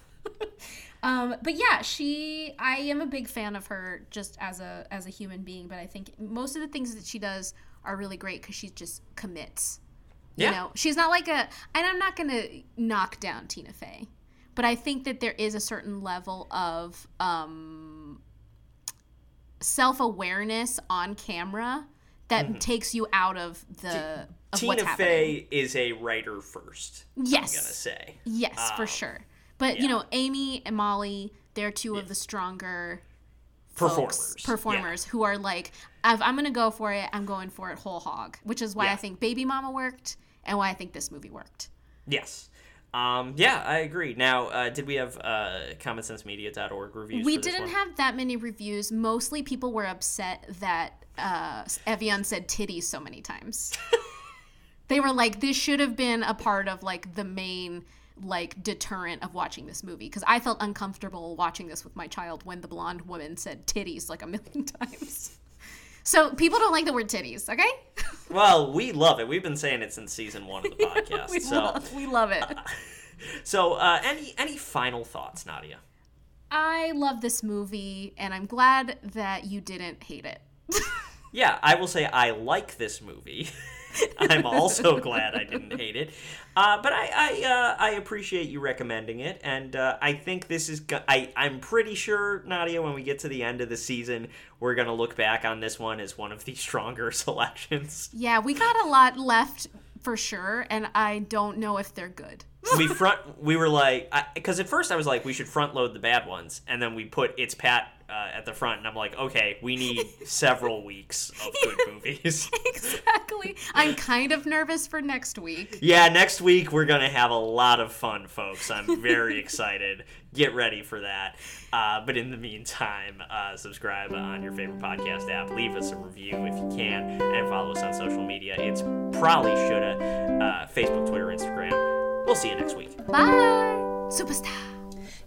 Um, 1.04 1.36
but 1.42 1.54
yeah, 1.56 1.82
she 1.84 2.54
I 2.60 2.78
am 2.78 3.00
a 3.02 3.06
big 3.06 3.28
fan 3.30 3.56
of 3.56 3.68
her 3.68 4.02
just 4.10 4.36
as 4.42 4.60
a 4.60 4.86
as 4.92 5.06
a 5.06 5.10
human 5.10 5.42
being, 5.44 5.68
but 5.68 5.78
I 5.78 5.86
think 5.86 6.20
most 6.20 6.56
of 6.58 6.62
the 6.62 6.68
things 6.68 6.96
that 6.96 7.06
she 7.06 7.18
does 7.18 7.54
are 7.86 7.96
really 7.96 8.18
great 8.18 8.42
cuz 8.44 8.56
she 8.56 8.70
just 8.70 9.02
commits. 9.16 9.80
You 10.36 10.46
Yeah. 10.46 10.52
know, 10.52 10.72
she's 10.76 10.98
not 10.98 11.10
like 11.10 11.28
a 11.30 11.48
and 11.74 11.86
I'm 11.88 11.98
not 11.98 12.16
going 12.18 12.30
to 12.30 12.62
knock 12.76 13.20
down 13.22 13.48
Tina 13.48 13.72
Fey, 13.72 14.08
but 14.54 14.66
I 14.66 14.76
think 14.76 15.06
that 15.06 15.20
there 15.22 15.32
is 15.34 15.56
a 15.56 15.60
certain 15.62 16.02
level 16.02 16.48
of 16.52 17.08
um 17.22 18.22
self-awareness 19.62 20.80
on 20.90 21.16
camera 21.16 21.86
that 22.30 22.60
takes 22.60 22.94
you 22.96 23.08
out 23.14 23.38
of 23.38 23.64
the 23.82 24.28
of 24.54 24.60
Mm-hmm. 24.60 24.72
Tina. 24.72 24.96
Fey 24.96 25.48
is 25.52 25.76
a 25.76 25.92
writer 25.92 26.40
first. 26.42 27.04
Yes. 27.16 27.56
I'm 27.56 27.64
gonna 27.64 27.74
say. 27.74 28.16
Yes, 28.26 28.72
for 28.78 28.88
sure. 28.88 29.20
But 29.58 29.80
you 29.80 29.88
know, 29.88 30.04
Amy 30.12 30.62
and 30.66 30.76
Molly, 30.76 31.34
they're 31.54 31.72
two 31.72 31.98
of 31.98 32.08
the 32.08 32.16
stronger 32.16 33.02
folks, 33.74 33.96
Performers. 33.98 34.36
Yeah. 34.40 34.46
performers 34.46 35.04
who 35.06 35.24
are 35.24 35.38
like, 35.38 35.72
if 36.06 36.22
I'm 36.22 36.36
gonna 36.36 36.52
go 36.52 36.72
for 36.72 36.94
it, 36.94 37.10
I'm 37.12 37.26
going 37.26 37.50
for 37.50 37.72
it 37.72 37.80
whole 37.80 38.00
hog. 38.00 38.38
Which 38.44 38.62
is 38.62 38.76
why 38.76 38.86
Yeah. 38.86 38.94
I 38.94 38.96
think 38.96 39.20
Baby 39.20 39.46
Mama 39.46 39.72
worked, 39.72 40.18
and 40.46 40.58
why 40.58 40.70
I 40.70 40.74
think 40.74 40.94
this 40.94 41.12
movie 41.12 41.30
worked. 41.30 41.70
Yes. 42.08 42.50
Um, 42.94 43.34
yeah, 43.36 43.62
I 43.66 43.80
agree. 43.80 44.14
Now, 44.16 44.48
uh, 44.48 44.70
did 44.70 44.88
we 44.88 44.96
have 44.96 45.18
uh, 45.18 45.74
commonsensemedia.org 45.80 46.96
reviews? 46.96 47.26
We 47.26 47.38
didn't 47.38 47.64
one? 47.66 47.70
have 47.70 47.96
that 47.98 48.16
many 48.16 48.38
reviews. 48.38 48.92
Mostly, 48.92 49.44
people 49.44 49.74
were 49.74 49.86
upset 49.86 50.46
that 50.62 51.04
uh, 51.18 51.66
Evian 51.86 52.24
said 52.24 52.48
titties 52.48 52.84
so 52.84 53.00
many 53.00 53.22
times. 53.22 53.78
they 54.88 55.00
were 55.00 55.12
like, 55.12 55.40
this 55.40 55.56
should 55.56 55.80
have 55.80 55.96
been 55.96 56.24
a 56.24 56.34
part 56.34 56.68
of 56.68 56.84
like 56.84 57.16
the 57.16 57.24
main 57.24 57.86
like 58.24 58.62
deterrent 58.64 59.24
of 59.24 59.34
watching 59.34 59.68
this 59.68 59.84
movie 59.84 60.08
because 60.08 60.24
I 60.26 60.40
felt 60.40 60.58
uncomfortable 60.60 61.36
watching 61.36 61.68
this 61.68 61.84
with 61.84 61.96
my 61.96 62.08
child 62.08 62.44
when 62.46 62.62
the 62.62 62.68
blonde 62.68 63.02
woman 63.02 63.38
said 63.38 63.68
titties 63.68 64.10
like 64.10 64.24
a 64.24 64.28
million 64.28 64.66
times. 64.80 65.38
So 66.04 66.32
people 66.32 66.58
don't 66.58 66.72
like 66.72 66.86
the 66.86 66.94
word 66.94 67.10
titties, 67.10 67.50
okay? 67.50 67.70
Well, 68.30 68.74
we 68.74 68.92
love 68.92 69.22
it. 69.22 69.28
We've 69.30 69.42
been 69.42 69.56
saying 69.56 69.82
it 69.82 69.94
since 69.94 70.12
season 70.12 70.48
one 70.48 70.66
of 70.66 70.78
the 70.78 70.84
podcast. 70.84 71.30
we, 71.30 71.40
so, 71.40 71.64
love, 71.64 71.94
we 71.94 72.06
love 72.08 72.32
it. 72.32 72.44
so 73.46 73.76
uh, 73.76 74.02
any 74.04 74.34
any 74.38 74.58
final 74.58 75.06
thoughts, 75.06 75.46
Nadia? 75.46 75.78
I 76.52 76.92
love 76.92 77.22
this 77.22 77.42
movie, 77.42 78.14
and 78.18 78.34
I'm 78.34 78.46
glad 78.46 78.98
that 79.14 79.46
you 79.46 79.62
didn't 79.62 80.04
hate 80.04 80.26
it. 80.26 80.42
Yeah, 81.32 81.60
I 81.62 81.76
will 81.76 81.88
say 81.88 82.06
I 82.06 82.32
like 82.32 82.78
this 82.78 83.02
movie. 83.02 83.50
I'm 84.20 84.46
also 84.46 85.00
glad 85.02 85.36
I 85.36 85.44
didn't 85.44 85.78
hate 85.78 85.96
it. 85.96 86.12
Uh, 86.56 86.82
but 86.82 86.94
I 86.94 87.10
I, 87.14 87.44
uh, 87.44 87.76
I 87.78 87.90
appreciate 87.92 88.50
you 88.50 88.60
recommending 88.60 89.20
it, 89.20 89.40
and 89.44 89.76
uh, 89.76 89.98
I 90.02 90.14
think 90.14 90.48
this 90.48 90.70
is. 90.70 90.80
Go- 90.80 91.02
I 91.08 91.32
I'm 91.36 91.60
pretty 91.60 91.96
sure 91.96 92.44
Nadia, 92.46 92.82
when 92.82 92.94
we 92.94 93.04
get 93.04 93.20
to 93.20 93.28
the 93.28 93.44
end 93.44 93.62
of 93.62 93.70
the 93.70 93.78
season, 93.78 94.30
we're 94.60 94.76
gonna 94.76 94.94
look 94.94 95.16
back 95.16 95.46
on 95.46 95.60
this 95.60 95.78
one 95.78 96.00
as 96.00 96.18
one 96.18 96.32
of 96.32 96.46
the 96.46 96.56
stronger 96.66 97.12
selections. 97.12 98.10
Yeah, 98.14 98.40
we 98.40 98.54
got 98.54 98.76
a 98.86 98.88
lot 98.88 99.18
left 99.18 99.68
for 100.02 100.18
sure, 100.18 100.66
and 100.70 100.88
I 100.96 101.20
don't 101.20 101.58
know 101.58 101.78
if 101.78 101.94
they're 101.94 102.08
good. 102.08 102.46
we 102.78 102.88
front 102.88 103.42
we 103.42 103.56
were 103.56 103.70
like 103.70 104.12
because 104.34 104.60
at 104.60 104.68
first 104.68 104.92
I 104.92 104.96
was 104.96 105.06
like 105.06 105.26
we 105.26 105.34
should 105.34 105.48
front 105.48 105.76
load 105.76 105.94
the 105.94 106.00
bad 106.00 106.26
ones, 106.28 106.62
and 106.68 106.82
then 106.82 106.96
we 106.96 107.06
put 107.06 107.34
it's 107.38 107.54
Pat 107.54 107.92
uh, 108.10 108.30
at 108.34 108.46
the 108.46 108.54
front, 108.54 108.80
and 108.80 108.88
I'm 108.88 108.96
like, 108.96 109.18
okay, 109.18 109.58
we 109.62 109.76
need 109.76 110.06
several 110.26 110.84
weeks 110.84 111.30
of 111.46 111.54
good 111.64 111.78
movies. 111.94 112.50
exactly. 112.66 113.56
I'm 113.74 113.96
kind 113.96 114.32
of 114.32 114.46
nervous 114.46 114.88
for 114.88 115.02
next 115.02 115.38
week. 115.40 115.80
Yeah, 115.82 116.08
next 116.10 116.42
week 116.42 116.72
we're 116.72 116.86
gonna 116.86 117.10
have 117.10 117.32
a 117.32 117.38
lot 117.38 117.80
of 117.80 117.92
fun, 117.92 118.28
folks. 118.28 118.72
I'm 118.72 119.02
very 119.02 119.40
excited. 119.40 120.06
Get 120.34 120.54
ready 120.56 120.84
for 120.84 121.02
that. 121.02 121.36
Uh, 121.74 122.06
but 122.06 122.18
in 122.18 122.32
the 122.32 122.38
meantime, 122.38 123.22
uh, 123.30 123.56
subscribe 123.56 124.14
on 124.14 124.42
your 124.42 124.52
favorite 124.52 124.80
podcast 124.80 125.30
app. 125.32 125.50
Leave 125.50 125.76
us 125.76 125.92
a 125.92 125.96
review 125.96 126.46
if 126.46 126.56
you 126.56 126.78
can, 126.78 127.22
and 127.22 127.50
follow 127.50 127.72
us 127.72 127.84
on 127.84 127.94
social 127.94 128.26
media. 128.26 128.56
It's 128.58 128.82
probably 129.18 129.56
shoulda 129.68 129.98
uh, 130.42 130.68
Facebook, 130.68 131.08
Twitter, 131.08 131.28
Instagram. 131.28 132.26
We'll 132.26 132.36
see 132.36 132.50
you 132.50 132.56
next 132.56 132.76
week. 132.76 132.96
Bye, 133.08 133.26
superstar. 134.10 134.54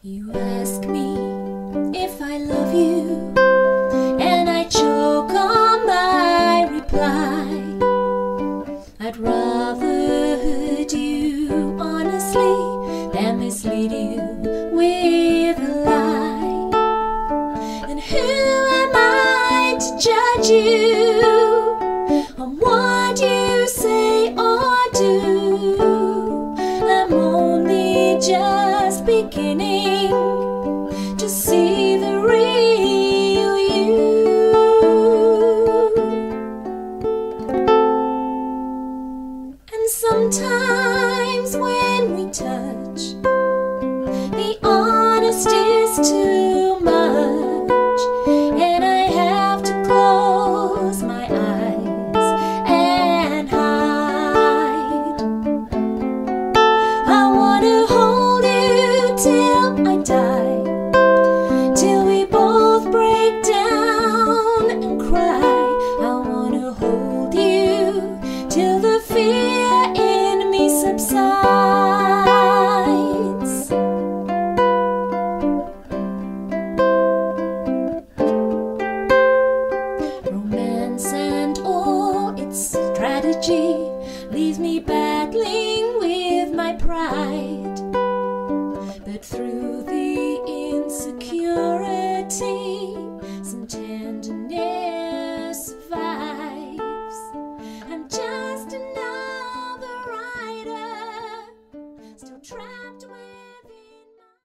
You 0.03 0.33
ask 0.33 0.83
me 0.87 1.00
if 2.03 2.23
I 2.23 2.39
love 2.39 2.75
you, 2.75 3.35
and 4.19 4.49
I 4.49 4.65
choke 4.65 5.31
on 5.31 5.87
my 5.87 6.67
reply. 6.71 7.47
I'd 9.01 9.17
rather 9.19 10.37
hurt 10.45 10.93
you 10.95 11.77
honestly 11.79 12.57
than 13.13 13.41
mislead 13.41 13.93
you 13.93 14.17
with 14.73 15.59
a 15.59 15.75
lie. 15.85 16.71
And 17.91 18.01
who 18.01 18.29
am 18.81 18.93
I 18.95 19.77
to 19.79 19.91
judge 20.07 20.49
you 20.49 21.20